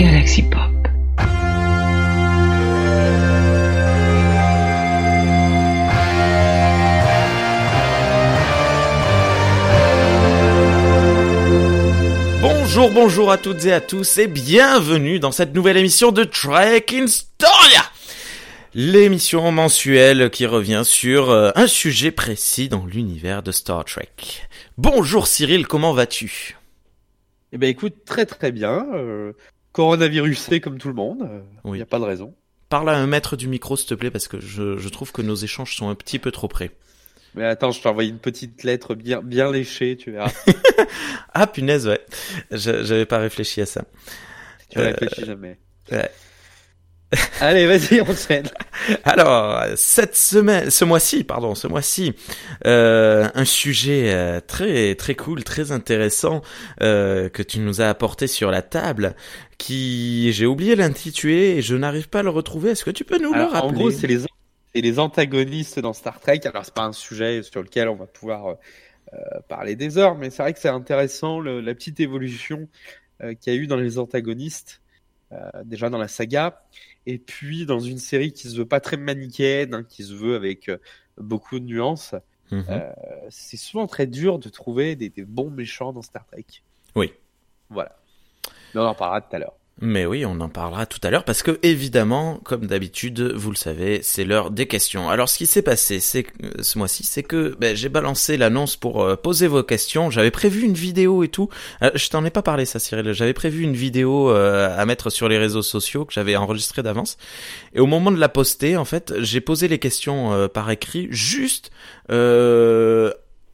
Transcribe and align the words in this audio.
Galaxy 0.00 0.42
Pop. 0.44 0.62
Bonjour, 12.40 12.90
bonjour 12.90 13.30
à 13.30 13.36
toutes 13.36 13.66
et 13.66 13.74
à 13.74 13.82
tous 13.82 14.16
et 14.16 14.26
bienvenue 14.26 15.18
dans 15.18 15.32
cette 15.32 15.54
nouvelle 15.54 15.76
émission 15.76 16.12
de 16.12 16.24
Trek 16.24 16.86
in 16.94 17.06
Storia 17.06 17.82
L'émission 18.72 19.52
mensuelle 19.52 20.30
qui 20.30 20.46
revient 20.46 20.82
sur 20.82 21.28
euh, 21.28 21.50
un 21.56 21.66
sujet 21.66 22.10
précis 22.10 22.70
dans 22.70 22.86
l'univers 22.86 23.42
de 23.42 23.52
Star 23.52 23.84
Trek. 23.84 24.08
Bonjour 24.78 25.26
Cyril, 25.26 25.66
comment 25.66 25.92
vas-tu? 25.92 26.56
Eh 27.52 27.58
ben 27.58 27.68
écoute, 27.68 27.96
très 28.06 28.24
très 28.24 28.50
bien. 28.50 28.86
Euh, 28.94 29.32
coronavirusé 29.72 30.60
comme 30.60 30.78
tout 30.78 30.88
le 30.88 30.94
monde, 30.94 31.28
il 31.64 31.70
Oui. 31.70 31.78
n'y 31.78 31.82
a 31.82 31.86
pas 31.86 31.98
de 31.98 32.04
raison. 32.04 32.34
Parle 32.68 32.88
à 32.90 32.96
un 32.96 33.06
maître 33.06 33.36
du 33.36 33.48
micro 33.48 33.76
s'il 33.76 33.88
te 33.88 33.94
plaît 33.94 34.10
parce 34.10 34.28
que 34.28 34.40
je, 34.40 34.78
je 34.78 34.88
trouve 34.88 35.10
que 35.12 35.22
nos 35.22 35.34
échanges 35.34 35.74
sont 35.76 35.88
un 35.88 35.94
petit 35.94 36.18
peu 36.18 36.30
trop 36.30 36.46
près. 36.48 36.70
Mais 37.34 37.44
attends, 37.44 37.70
je 37.70 37.80
t'ai 37.80 37.88
envoyé 37.88 38.10
une 38.10 38.18
petite 38.18 38.64
lettre 38.64 38.94
bien 38.94 39.22
bien 39.22 39.50
léchée, 39.52 39.96
tu 39.96 40.10
verras. 40.12 40.32
Ah 41.34 41.46
punaise 41.46 41.86
ouais, 41.86 42.00
Je- 42.50 42.82
j'avais 42.84 43.06
pas 43.06 43.18
réfléchi 43.18 43.60
à 43.60 43.66
ça. 43.66 43.84
tu 44.68 44.78
Euh, 44.78 44.86
réfléchis 44.86 45.24
jamais. 45.24 45.58
ouais. 45.92 46.10
Allez, 47.40 47.66
vas-y, 47.66 48.00
enchaîne. 48.00 48.46
Alors, 49.04 49.64
cette 49.76 50.16
semaine, 50.16 50.70
ce 50.70 50.84
mois-ci, 50.84 51.24
pardon, 51.24 51.54
ce 51.56 51.66
mois-ci, 51.66 52.14
euh, 52.66 53.28
un 53.34 53.44
sujet 53.44 54.12
euh, 54.14 54.40
très 54.40 54.94
très 54.94 55.16
cool, 55.16 55.42
très 55.42 55.72
intéressant 55.72 56.42
euh, 56.82 57.28
que 57.28 57.42
tu 57.42 57.58
nous 57.58 57.80
as 57.80 57.88
apporté 57.88 58.28
sur 58.28 58.52
la 58.52 58.62
table, 58.62 59.16
qui 59.58 60.32
j'ai 60.32 60.46
oublié 60.46 60.76
l'intituler 60.76 61.56
et 61.56 61.62
je 61.62 61.74
n'arrive 61.74 62.08
pas 62.08 62.20
à 62.20 62.22
le 62.22 62.30
retrouver. 62.30 62.70
Est-ce 62.70 62.84
que 62.84 62.90
tu 62.92 63.04
peux 63.04 63.18
nous 63.18 63.32
Alors, 63.32 63.48
le 63.48 63.52
rappeler 63.52 63.68
en 63.68 63.72
gros, 63.72 63.90
c'est 63.90 64.06
les 64.06 64.20
c'est 64.72 64.80
les 64.82 64.98
antagonistes 65.00 65.80
dans 65.80 65.92
Star 65.92 66.20
Trek. 66.20 66.40
Alors 66.44 66.64
c'est 66.64 66.74
pas 66.74 66.84
un 66.84 66.92
sujet 66.92 67.42
sur 67.42 67.62
lequel 67.62 67.88
on 67.88 67.96
va 67.96 68.06
pouvoir 68.06 68.46
euh, 68.46 68.54
euh, 69.14 69.40
parler 69.48 69.76
des 69.76 69.98
heures, 69.98 70.16
mais 70.16 70.30
c'est 70.30 70.42
vrai 70.42 70.52
que 70.54 70.60
c'est 70.60 70.68
intéressant 70.68 71.40
le- 71.40 71.60
la 71.60 71.74
petite 71.74 72.00
évolution 72.00 72.68
euh, 73.22 73.34
qu'il 73.34 73.52
y 73.54 73.56
a 73.56 73.58
eu 73.60 73.66
dans 73.66 73.76
les 73.76 73.98
antagonistes, 73.98 74.82
euh, 75.32 75.38
déjà 75.64 75.90
dans 75.90 75.98
la 75.98 76.08
saga, 76.08 76.62
et 77.06 77.18
puis 77.18 77.66
dans 77.66 77.80
une 77.80 77.98
série 77.98 78.32
qui 78.32 78.48
se 78.48 78.56
veut 78.56 78.66
pas 78.66 78.80
très 78.80 78.96
manichéenne, 78.96 79.74
hein, 79.74 79.84
qui 79.84 80.04
se 80.04 80.14
veut 80.14 80.34
avec 80.34 80.68
euh, 80.68 80.78
beaucoup 81.16 81.58
de 81.58 81.64
nuances. 81.64 82.14
Mhm. 82.50 82.64
Euh, 82.68 82.92
c'est 83.30 83.56
souvent 83.56 83.86
très 83.86 84.06
dur 84.06 84.38
de 84.38 84.48
trouver 84.48 84.96
des, 84.96 85.08
des 85.08 85.24
bons 85.24 85.50
méchants 85.50 85.92
dans 85.92 86.02
Star 86.02 86.26
Trek. 86.26 86.44
Oui. 86.96 87.12
Voilà. 87.68 87.96
Mais 88.74 88.80
on 88.80 88.84
en 88.84 88.94
parlera 88.94 89.20
tout 89.20 89.34
à 89.34 89.38
l'heure. 89.38 89.54
Mais 89.82 90.04
oui, 90.04 90.26
on 90.26 90.38
en 90.40 90.50
parlera 90.50 90.84
tout 90.84 90.98
à 91.02 91.10
l'heure 91.10 91.24
parce 91.24 91.42
que 91.42 91.58
évidemment, 91.62 92.38
comme 92.44 92.66
d'habitude, 92.66 93.22
vous 93.22 93.50
le 93.50 93.56
savez, 93.56 94.00
c'est 94.02 94.24
l'heure 94.24 94.50
des 94.50 94.66
questions. 94.66 95.08
Alors, 95.08 95.30
ce 95.30 95.38
qui 95.38 95.46
s'est 95.46 95.62
passé, 95.62 96.00
c'est 96.00 96.26
euh, 96.44 96.50
ce 96.60 96.76
mois-ci, 96.76 97.02
c'est 97.02 97.22
que 97.22 97.56
ben, 97.58 97.74
j'ai 97.74 97.88
balancé 97.88 98.36
l'annonce 98.36 98.76
pour 98.76 99.02
euh, 99.02 99.16
poser 99.16 99.46
vos 99.46 99.62
questions. 99.62 100.10
J'avais 100.10 100.30
prévu 100.30 100.62
une 100.62 100.74
vidéo 100.74 101.24
et 101.24 101.28
tout. 101.28 101.48
Euh, 101.82 101.90
je 101.94 102.10
t'en 102.10 102.26
ai 102.26 102.30
pas 102.30 102.42
parlé, 102.42 102.66
ça, 102.66 102.78
Cyril. 102.78 103.12
J'avais 103.12 103.32
prévu 103.32 103.62
une 103.62 103.74
vidéo 103.74 104.30
euh, 104.30 104.76
à 104.76 104.84
mettre 104.84 105.08
sur 105.08 105.30
les 105.30 105.38
réseaux 105.38 105.62
sociaux 105.62 106.04
que 106.04 106.12
j'avais 106.12 106.36
enregistrée 106.36 106.82
d'avance. 106.82 107.16
Et 107.74 107.80
au 107.80 107.86
moment 107.86 108.12
de 108.12 108.20
la 108.20 108.28
poster, 108.28 108.76
en 108.76 108.84
fait, 108.84 109.14
j'ai 109.20 109.40
posé 109.40 109.66
les 109.66 109.78
questions 109.78 110.48
par 110.52 110.70
écrit 110.70 111.08
juste. 111.10 111.70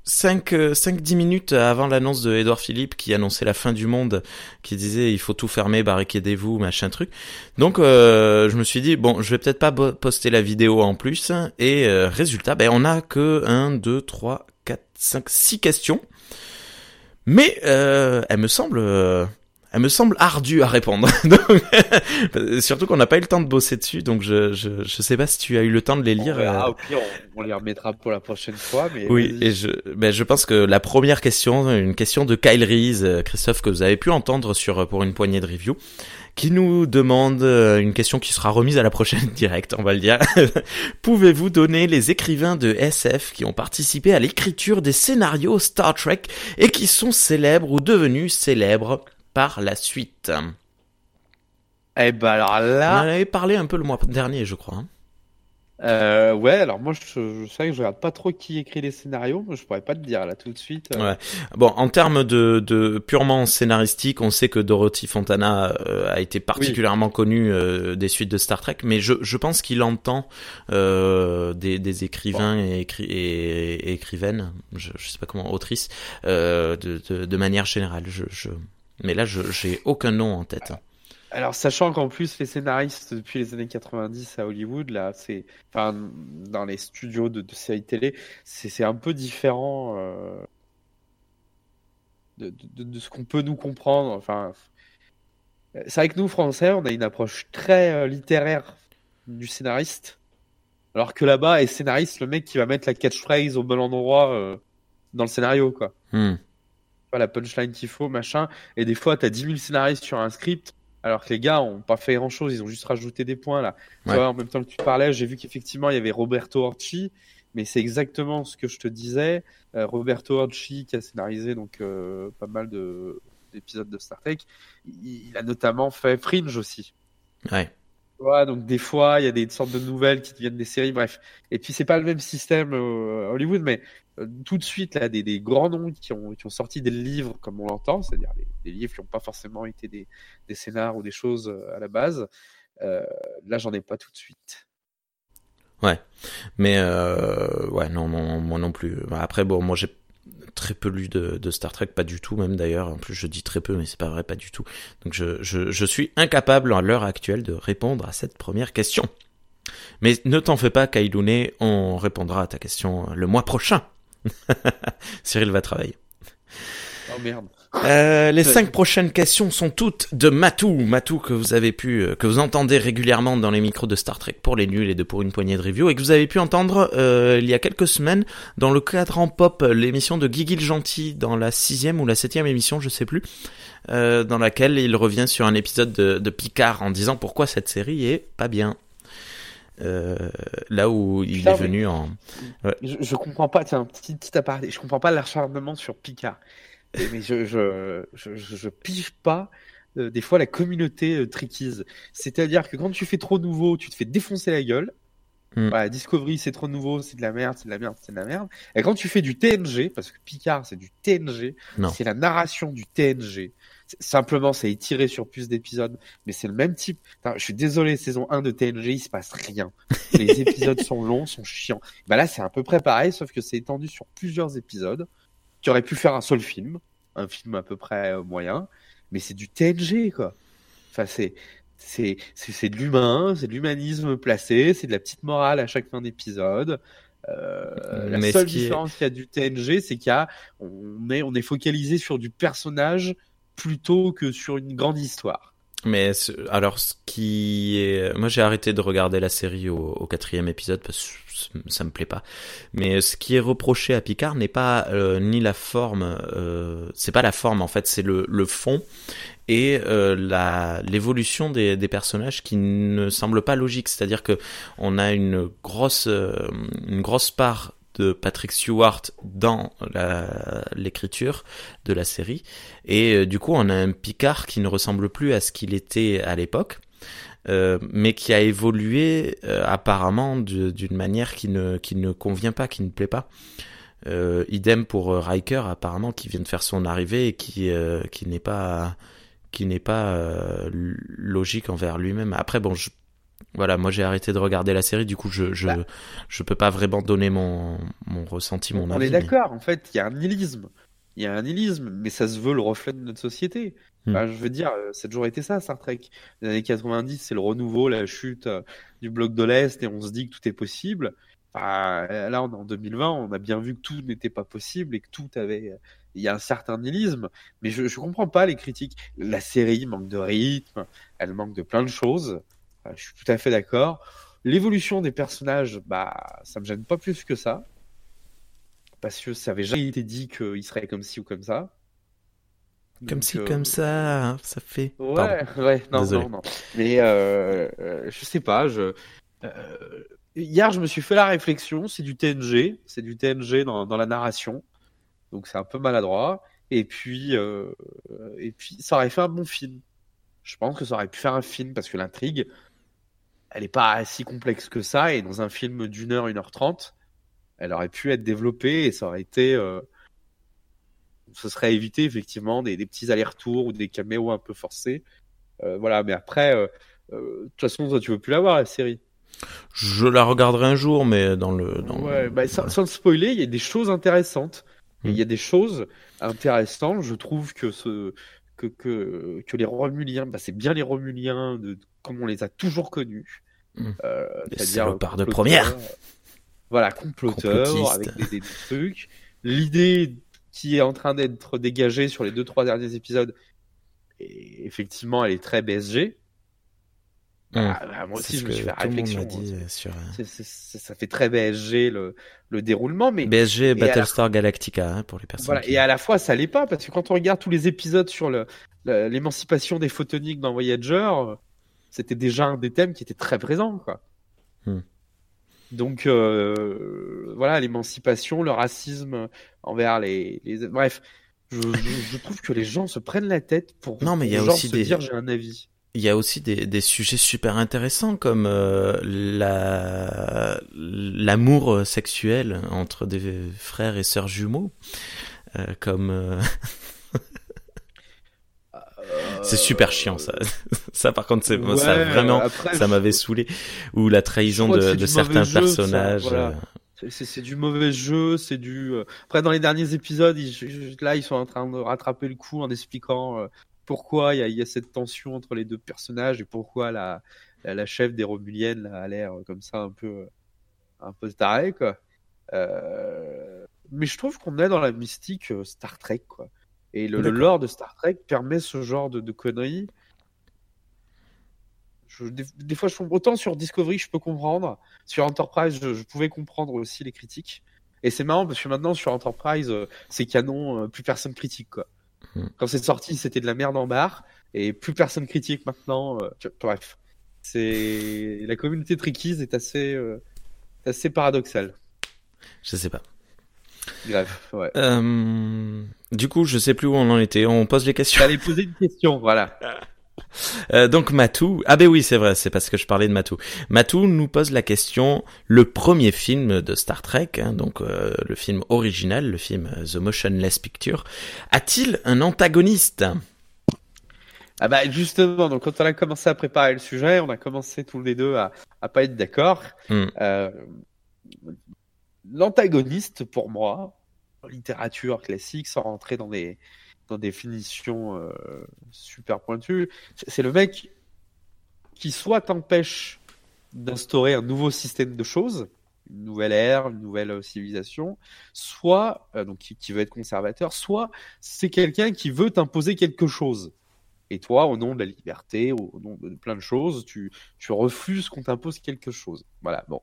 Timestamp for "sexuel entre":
431.87-433.07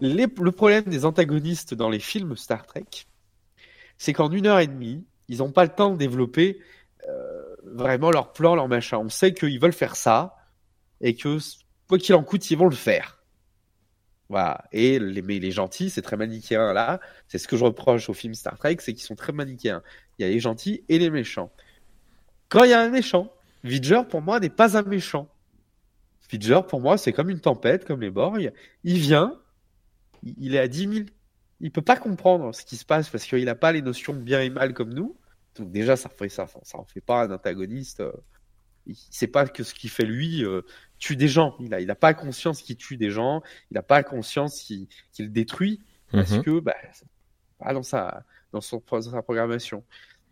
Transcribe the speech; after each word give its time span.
Le 0.00 0.50
problème 0.50 0.84
des 0.84 1.04
antagonistes 1.04 1.74
dans 1.74 1.88
les 1.88 1.98
films 1.98 2.36
Star 2.36 2.66
Trek, 2.66 2.86
c'est 3.98 4.12
qu'en 4.12 4.30
une 4.30 4.46
heure 4.46 4.60
et 4.60 4.66
demie, 4.66 5.04
ils 5.28 5.38
n'ont 5.38 5.52
pas 5.52 5.64
le 5.64 5.70
temps 5.70 5.90
de 5.90 5.96
développer 5.96 6.60
euh, 7.08 7.56
vraiment 7.64 8.10
leur 8.10 8.32
plan, 8.32 8.54
leur 8.54 8.68
machin. 8.68 8.98
On 8.98 9.08
sait 9.08 9.34
qu'ils 9.34 9.60
veulent 9.60 9.72
faire 9.72 9.96
ça 9.96 10.36
et 11.00 11.14
que 11.14 11.38
quoi 11.88 11.98
qu'il 11.98 12.14
en 12.14 12.22
coûte, 12.22 12.50
ils 12.50 12.56
vont 12.56 12.68
le 12.68 12.74
faire. 12.74 13.22
Voilà. 14.28 14.64
Et 14.72 14.98
les, 14.98 15.22
mais 15.22 15.38
les 15.38 15.50
gentils, 15.50 15.90
c'est 15.90 16.02
très 16.02 16.16
manichéen 16.16 16.72
là. 16.72 17.00
C'est 17.28 17.38
ce 17.38 17.48
que 17.48 17.56
je 17.56 17.64
reproche 17.64 18.08
au 18.08 18.14
film 18.14 18.34
Star 18.34 18.58
Trek, 18.58 18.76
c'est 18.80 18.92
qu'ils 18.92 19.04
sont 19.04 19.16
très 19.16 19.32
manichéens. 19.32 19.82
Il 20.18 20.22
y 20.22 20.24
a 20.28 20.28
les 20.28 20.40
gentils 20.40 20.84
et 20.88 20.98
les 20.98 21.10
méchants. 21.10 21.50
Quand 22.48 22.64
il 22.64 22.70
y 22.70 22.74
a 22.74 22.80
un 22.80 22.90
méchant, 22.90 23.32
Vidger 23.64 24.02
pour 24.08 24.22
moi 24.22 24.38
n'est 24.40 24.48
pas 24.48 24.76
un 24.76 24.82
méchant. 24.82 25.28
Vidger 26.30 26.60
pour 26.68 26.80
moi 26.80 26.98
c'est 26.98 27.12
comme 27.12 27.30
une 27.30 27.40
tempête, 27.40 27.84
comme 27.84 28.00
les 28.00 28.10
Borg. 28.10 28.52
Il 28.84 28.98
vient, 28.98 29.38
il 30.22 30.54
est 30.54 30.58
à 30.58 30.68
10 30.68 30.88
000 30.94 31.04
il 31.60 31.70
peut 31.70 31.82
pas 31.82 31.96
comprendre 31.96 32.54
ce 32.54 32.64
qui 32.64 32.76
se 32.76 32.84
passe 32.84 33.08
parce 33.08 33.24
qu'il 33.24 33.44
n'a 33.44 33.54
pas 33.54 33.72
les 33.72 33.82
notions 33.82 34.12
de 34.12 34.20
bien 34.20 34.40
et 34.40 34.50
mal 34.50 34.74
comme 34.74 34.94
nous. 34.94 35.16
Donc 35.56 35.72
déjà, 35.72 35.96
ça 35.96 36.08
fait 36.08 36.28
ça, 36.28 36.46
ça 36.62 36.78
en 36.78 36.84
fait 36.84 37.00
pas 37.00 37.24
un 37.24 37.30
antagoniste. 37.32 38.00
Euh, 38.00 38.12
il 38.86 38.96
sait 38.96 39.26
pas 39.26 39.46
que 39.46 39.64
ce 39.64 39.74
qu'il 39.74 39.90
fait 39.90 40.04
lui 40.04 40.44
euh, 40.44 40.62
tue 40.98 41.16
des 41.16 41.28
gens. 41.28 41.56
Il 41.60 41.74
a, 41.74 41.80
il 41.80 41.90
a 41.90 41.96
pas 41.96 42.14
conscience 42.14 42.62
qu'il 42.62 42.76
tue 42.76 42.96
des 42.96 43.10
gens. 43.10 43.42
Il 43.70 43.74
n'a 43.74 43.82
pas 43.82 44.02
conscience 44.02 44.62
qu'il 44.62 44.88
détruit 45.32 45.80
parce 46.12 46.30
mhm. 46.30 46.42
que 46.42 46.60
bah, 46.60 46.76
pas 47.58 47.74
dans 47.74 47.82
sa 47.82 48.24
dans 48.52 48.60
son 48.60 48.82
sa 49.02 49.22
programmation. 49.22 49.84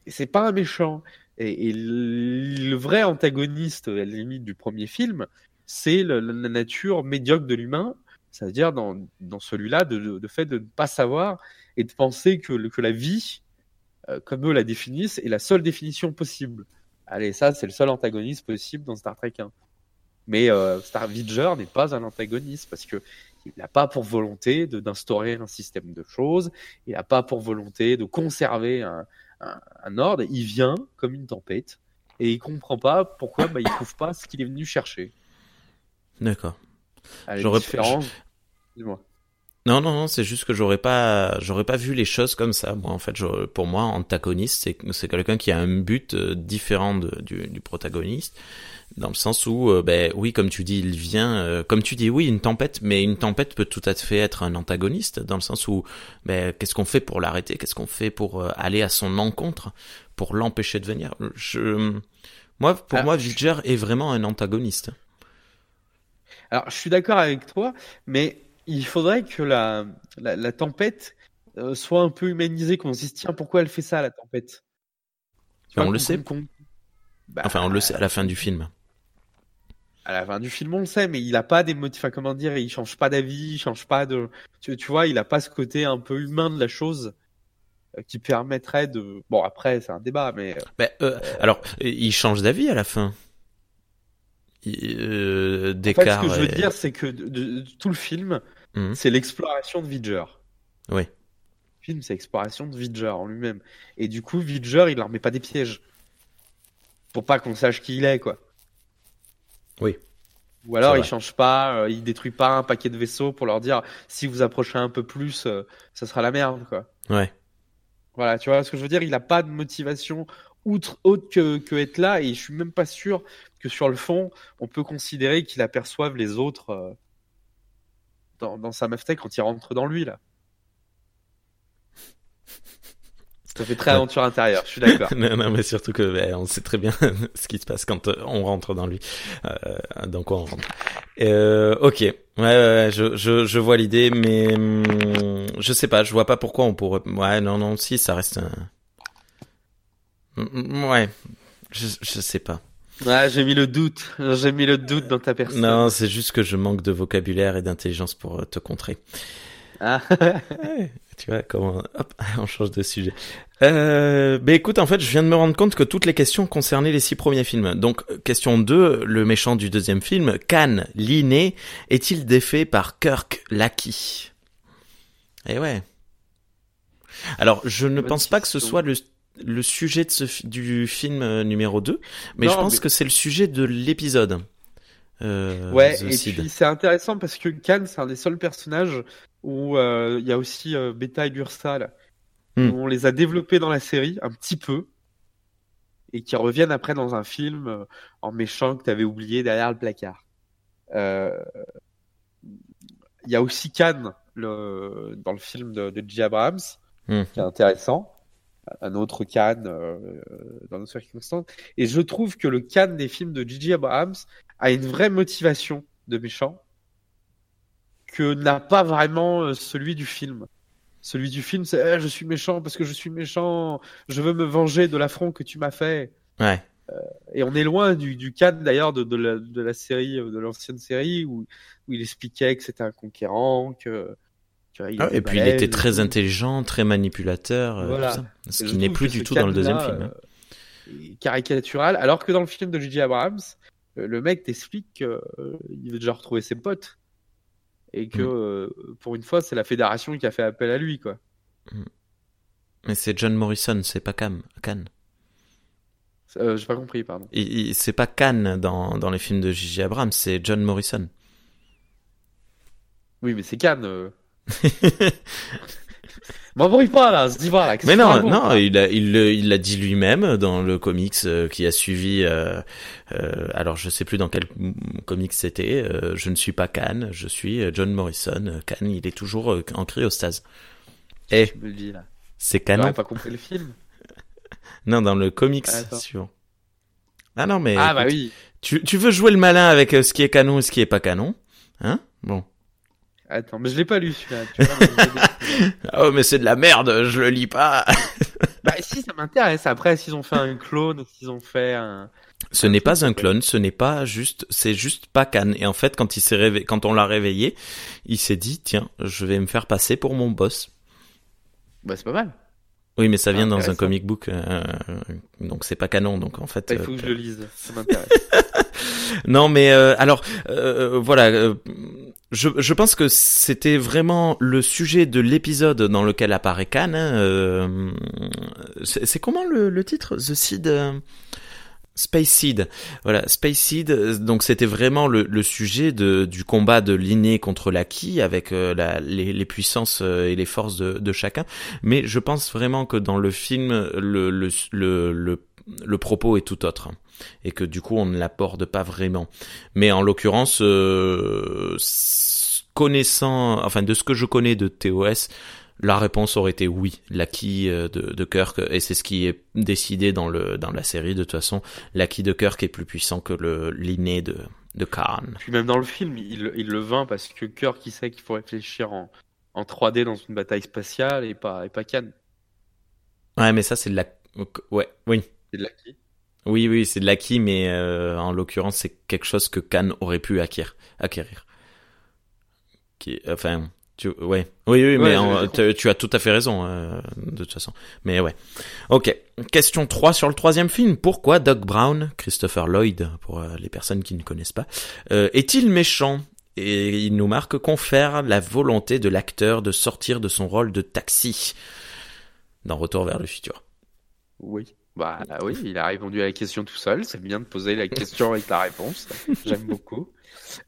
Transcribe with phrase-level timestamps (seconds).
[0.06, 1.02] Et c'est pas un méchant.
[1.38, 5.26] Et, le vrai antagoniste, à la limite du premier film,
[5.66, 7.94] c'est la nature médiocre de l'humain
[8.36, 11.40] c'est-à-dire dans, dans celui-là, de, de, fait de ne pas savoir
[11.78, 13.40] et de penser que, que la vie,
[14.10, 16.66] euh, comme eux la définissent, est la seule définition possible.
[17.06, 19.50] Allez, ça, c'est le seul antagoniste possible dans Star Trek 1.
[20.26, 23.00] Mais euh, Star Vidger n'est pas un antagoniste parce que
[23.46, 26.50] il n'a pas pour volonté d'instaurer un système de choses,
[26.86, 29.06] il n'a pas pour volonté de conserver un,
[29.40, 30.24] un, ordre.
[30.28, 31.78] Il vient comme une tempête
[32.18, 35.12] et il comprend pas pourquoi bah, il trouve pas ce qu'il est venu chercher.
[36.20, 36.58] D'accord.
[37.36, 37.60] J'aurais
[39.66, 42.76] non, non, non, c'est juste que j'aurais pas, j'aurais pas vu les choses comme ça.
[42.76, 43.16] Moi, en fait,
[43.52, 48.38] pour moi, antagoniste, c'est, c'est quelqu'un qui a un but euh, différent du, du, protagoniste,
[48.96, 51.96] dans le sens où, euh, ben, oui, comme tu dis, il vient, euh, comme tu
[51.96, 55.34] dis, oui, une tempête, mais une tempête peut tout à fait être un antagoniste, dans
[55.34, 55.82] le sens où,
[56.24, 59.72] ben, qu'est-ce qu'on fait pour l'arrêter, qu'est-ce qu'on fait pour aller à son encontre,
[60.14, 61.16] pour l'empêcher de venir?
[61.34, 61.92] Je,
[62.60, 63.02] moi, pour ah.
[63.02, 64.90] moi, Vidger est vraiment un antagoniste.
[66.52, 67.74] Alors, je suis d'accord avec toi,
[68.06, 69.86] mais il faudrait que la,
[70.18, 71.16] la, tempête
[71.56, 74.64] euh, soit un peu humanisée, qu'on se dise tiens pourquoi elle fait ça la tempête?
[75.76, 76.18] on le sait.
[77.28, 78.68] Bah, enfin on le sait à la fin du film.
[80.04, 82.04] À la fin du film on le sait, mais il a pas des motifs.
[82.04, 84.28] Enfin, comment dire, il change pas d'avis, il change pas de.
[84.60, 87.14] Tu, tu, vois, il a pas ce côté un peu humain de la chose
[87.98, 89.22] euh, qui permettrait de.
[89.28, 90.56] Bon après c'est un débat, mais.
[90.78, 93.12] Bah, euh, alors il change d'avis à la fin.
[94.66, 98.40] Euh, en fait, ce que je veux dire, c'est que de, tout le film,
[98.76, 98.94] Mhm.
[98.94, 100.24] C'est l'exploration de Vidger.
[100.90, 101.02] Oui.
[101.02, 101.08] Le
[101.80, 103.60] film, c'est l'exploration de Vidger en lui-même.
[103.96, 105.80] Et du coup, Vidger, il leur met pas des pièges.
[107.12, 108.38] Pour pas qu'on sache qui il est, quoi.
[109.80, 109.96] Oui.
[110.66, 113.60] Ou alors il change pas, euh, il détruit pas un paquet de vaisseaux pour leur
[113.60, 115.62] dire si vous approchez un peu plus, euh,
[115.94, 116.90] ça sera la merde, quoi.
[117.08, 117.32] Ouais.
[118.14, 119.02] Voilà, tu vois ce que je veux dire?
[119.02, 120.26] Il a pas de motivation
[120.64, 123.22] outre autre que, que être là, et je suis même pas sûr
[123.60, 126.70] que sur le fond, on peut considérer qu'il aperçoive les autres.
[126.70, 126.92] Euh,
[128.38, 130.18] dans, dans sa meuf quand il rentre dans lui là.
[133.56, 135.08] Ça fait très aventure intérieure, je suis d'accord.
[135.16, 136.92] non, non, mais surtout que ben, on sait très bien
[137.34, 139.00] ce qui se passe quand euh, on rentre dans lui.
[139.46, 140.68] Euh, donc on rentre.
[141.20, 146.12] Euh, ok, ouais, ouais, je, je, je vois l'idée, mais hum, je sais pas, je
[146.12, 147.00] vois pas pourquoi on pourrait.
[147.06, 148.38] Ouais, non, non, si, ça reste.
[148.38, 148.50] Un...
[150.36, 151.08] Hum, hum, ouais,
[151.70, 152.60] je, je sais pas.
[153.04, 154.14] Ouais, j'ai mis le doute.
[154.18, 155.60] J'ai mis le doute dans ta personne.
[155.60, 158.96] Non, c'est juste que je manque de vocabulaire et d'intelligence pour euh, te contrer.
[159.80, 160.00] Ah.
[161.16, 163.12] Tu vois comment hop, on change de sujet.
[163.62, 166.46] Euh, ben écoute, en fait, je viens de me rendre compte que toutes les questions
[166.46, 167.74] concernaient les six premiers films.
[167.74, 171.54] Donc, question 2, le méchant du deuxième film, Khan, l'inné,
[171.88, 173.94] est-il défait par Kirk Lackey
[175.48, 175.82] Eh ouais.
[177.38, 178.94] Alors, je ne pense pas que ce soit le,
[179.44, 182.00] le sujet de ce, du film euh, numéro 2,
[182.36, 184.42] mais Non, je pense mais- que c'est le sujet de l'épisode.
[185.22, 186.36] Euh, Ouais, The et Seed.
[186.36, 189.02] puis c'est intéressant parce que Khan, c'est un des seuls personnages
[189.42, 191.32] où euh, il y a aussi euh, Beta et
[192.58, 192.70] Hmm.
[192.70, 194.86] où on les a développés dans la série un petit peu,
[196.14, 197.84] et qui reviennent après dans un film
[198.22, 200.24] en méchant que tu avais oublié derrière le placard.
[203.26, 206.22] Il y a aussi Khan le, dans le film de, de J.
[206.22, 206.58] Abrams,
[207.08, 207.22] Hmm.
[207.32, 208.12] qui est intéressant.
[208.80, 210.20] Un autre Khan euh,
[210.70, 211.44] dans nos circonstances.
[211.76, 213.74] Et je trouve que le Khan des films de J.J.
[213.74, 214.14] Abrams
[214.58, 216.62] a une vraie motivation de méchant
[218.06, 220.46] que n'a pas vraiment euh, celui du film.
[221.00, 224.32] Celui du film, c'est Eh, je suis méchant parce que je suis méchant, je veux
[224.32, 226.12] me venger de l'affront que tu m'as fait.
[226.40, 226.62] Ouais.
[227.34, 230.38] Et on est loin du, du d'ailleurs de, de, la, de la série, euh, de
[230.38, 231.46] l'ancienne série où,
[231.88, 234.16] où il expliquait que c'était un conquérant, que.
[234.76, 238.14] Tu vois, il Ah, et puis il était très intelligent, très manipulateur, euh, Voilà.
[238.14, 238.52] tout ça.
[238.52, 240.02] Ce qui n'est plus du tout dans le deuxième film.
[240.02, 240.12] hein.
[240.88, 243.00] euh, caricatural, alors que dans le film de J.J.
[243.00, 243.40] Abrams,
[243.96, 245.06] euh, le mec t'explique qu'il
[245.90, 246.98] veut déjà retrouver ses potes.
[247.94, 248.96] Et que Mm.
[248.96, 251.16] pour une fois, c'est la fédération qui a fait appel à lui, quoi.
[252.86, 254.42] Mais c'est John Morrison, c'est pas Cam.
[254.62, 254.84] Khan.
[256.36, 257.26] Euh, J'ai pas compris, pardon.
[257.72, 259.80] C'est pas Khan dans, dans les films de J.J.
[259.82, 261.08] Abrams, c'est John Morrison.
[263.22, 263.84] Oui, mais c'est Cannes.
[263.86, 264.10] Euh...
[266.54, 267.76] M'embrouille pas là, se dis pas là.
[267.84, 271.48] Mais non, non, il a, il le- il l'a dit lui-même dans le comics euh,
[271.48, 272.22] qui a suivi.
[272.24, 272.62] euh,
[273.12, 274.44] euh, alors je sais plus dans quel
[275.04, 275.82] comics c'était.
[275.84, 278.42] euh, je ne suis pas Khan, je suis euh, John Morrison.
[278.46, 280.44] Euh, Khan, il est toujours en cryostase.
[281.30, 282.04] Eh, Tu me le dis là.
[282.38, 282.90] c'est canon.
[282.94, 283.72] pas compris le film.
[284.86, 286.30] Non, dans le comics Ah, suivant.
[287.36, 288.30] Ah non, mais ah bah oui.
[288.62, 290.86] tu, tu veux jouer le malin avec ce qui est canon et ce qui est
[290.86, 291.34] pas canon,
[291.80, 291.98] hein?
[292.22, 292.44] Bon.
[293.28, 294.44] Attends, mais je l'ai pas lu celui-là.
[295.98, 297.84] Oh, mais c'est de la merde, je le lis pas.
[298.64, 299.66] bah si, ça m'intéresse.
[299.66, 302.08] Après, s'ils ont fait un clone, s'ils ont fait un.
[302.52, 305.52] Ce n'est pas un clone, ce n'est pas juste, c'est juste pas Khan.
[305.56, 307.56] Et en fait, quand il s'est réveillé, quand on l'a réveillé,
[308.04, 310.70] il s'est dit, tiens, je vais me faire passer pour mon boss.
[311.82, 312.32] Bah c'est pas mal.
[312.98, 314.62] Oui, mais ça vient dans un comic book, euh,
[315.40, 316.16] donc c'est pas canon.
[316.16, 317.46] Donc en fait, Il faut euh, que je le lise.
[317.54, 318.08] Ça m'intéresse.
[319.26, 321.54] non, mais euh, alors euh, voilà, euh,
[322.32, 326.92] je, je pense que c'était vraiment le sujet de l'épisode dans lequel apparaît Khan.
[326.94, 327.90] hein, euh,
[328.84, 330.16] c'est comment le, le titre?
[330.16, 330.92] The Seed euh,
[331.94, 332.68] Space Seed.
[333.04, 333.90] Voilà, Space Seed.
[334.24, 338.74] Donc c'était vraiment le, le sujet de, du combat de l'inné contre l'acquis avec euh,
[338.74, 341.44] la, les, les puissances euh, et les forces de, de chacun.
[341.82, 345.40] Mais je pense vraiment que dans le film, le, le,
[345.84, 346.90] le propos est tout autre
[347.44, 349.28] et que du coup on ne l'aborde pas vraiment.
[349.74, 351.76] Mais en l'occurrence, euh,
[352.74, 355.28] connaissant, enfin de ce que je connais de TOS,
[355.80, 359.44] la réponse aurait été oui, l'acquis euh, de, de Kirk, et c'est ce qui est
[359.54, 361.14] décidé dans le dans la série.
[361.14, 361.62] De toute façon,
[361.94, 364.36] l'acquis de Kirk est plus puissant que le l'inné de
[364.74, 365.22] de Khan.
[365.38, 368.22] Puis même dans le film, il, il le vainc parce que Kirk, il sait qu'il
[368.22, 369.10] faut réfléchir en,
[369.54, 372.12] en 3D dans une bataille spatiale et pas, et pas Cannes.
[373.38, 374.04] Ouais, mais ça c'est de la,
[374.70, 375.22] ouais, oui.
[375.50, 375.96] C'est de l'acquis.
[376.46, 380.18] Oui, oui, c'est de l'acquis, mais euh, en l'occurrence, c'est quelque chose que Khan aurait
[380.20, 380.76] pu acquérir.
[380.98, 381.44] acquérir.
[382.98, 387.00] Qui, enfin, tu, ouais, oui, oui, mais en- tu as tout à fait raison, euh,
[387.16, 387.72] de toute façon.
[388.04, 388.34] Mais ouais.
[388.90, 389.14] Ok.
[389.52, 390.96] Question 3 sur le troisième film.
[390.96, 394.66] Pourquoi Doc Brown, Christopher Lloyd, pour euh, les personnes qui ne connaissent pas,
[395.12, 396.20] euh, est-il méchant?
[396.58, 400.80] Et il nous marque confère la volonté de l'acteur de sortir de son rôle de
[400.80, 401.54] taxi
[402.64, 403.62] dans Retour vers le futur.
[404.40, 404.74] Oui.
[404.96, 407.04] Bah oui, il a répondu à la question tout seul.
[407.04, 409.08] C'est bien de poser la question avec la réponse.
[409.44, 410.08] J'aime beaucoup.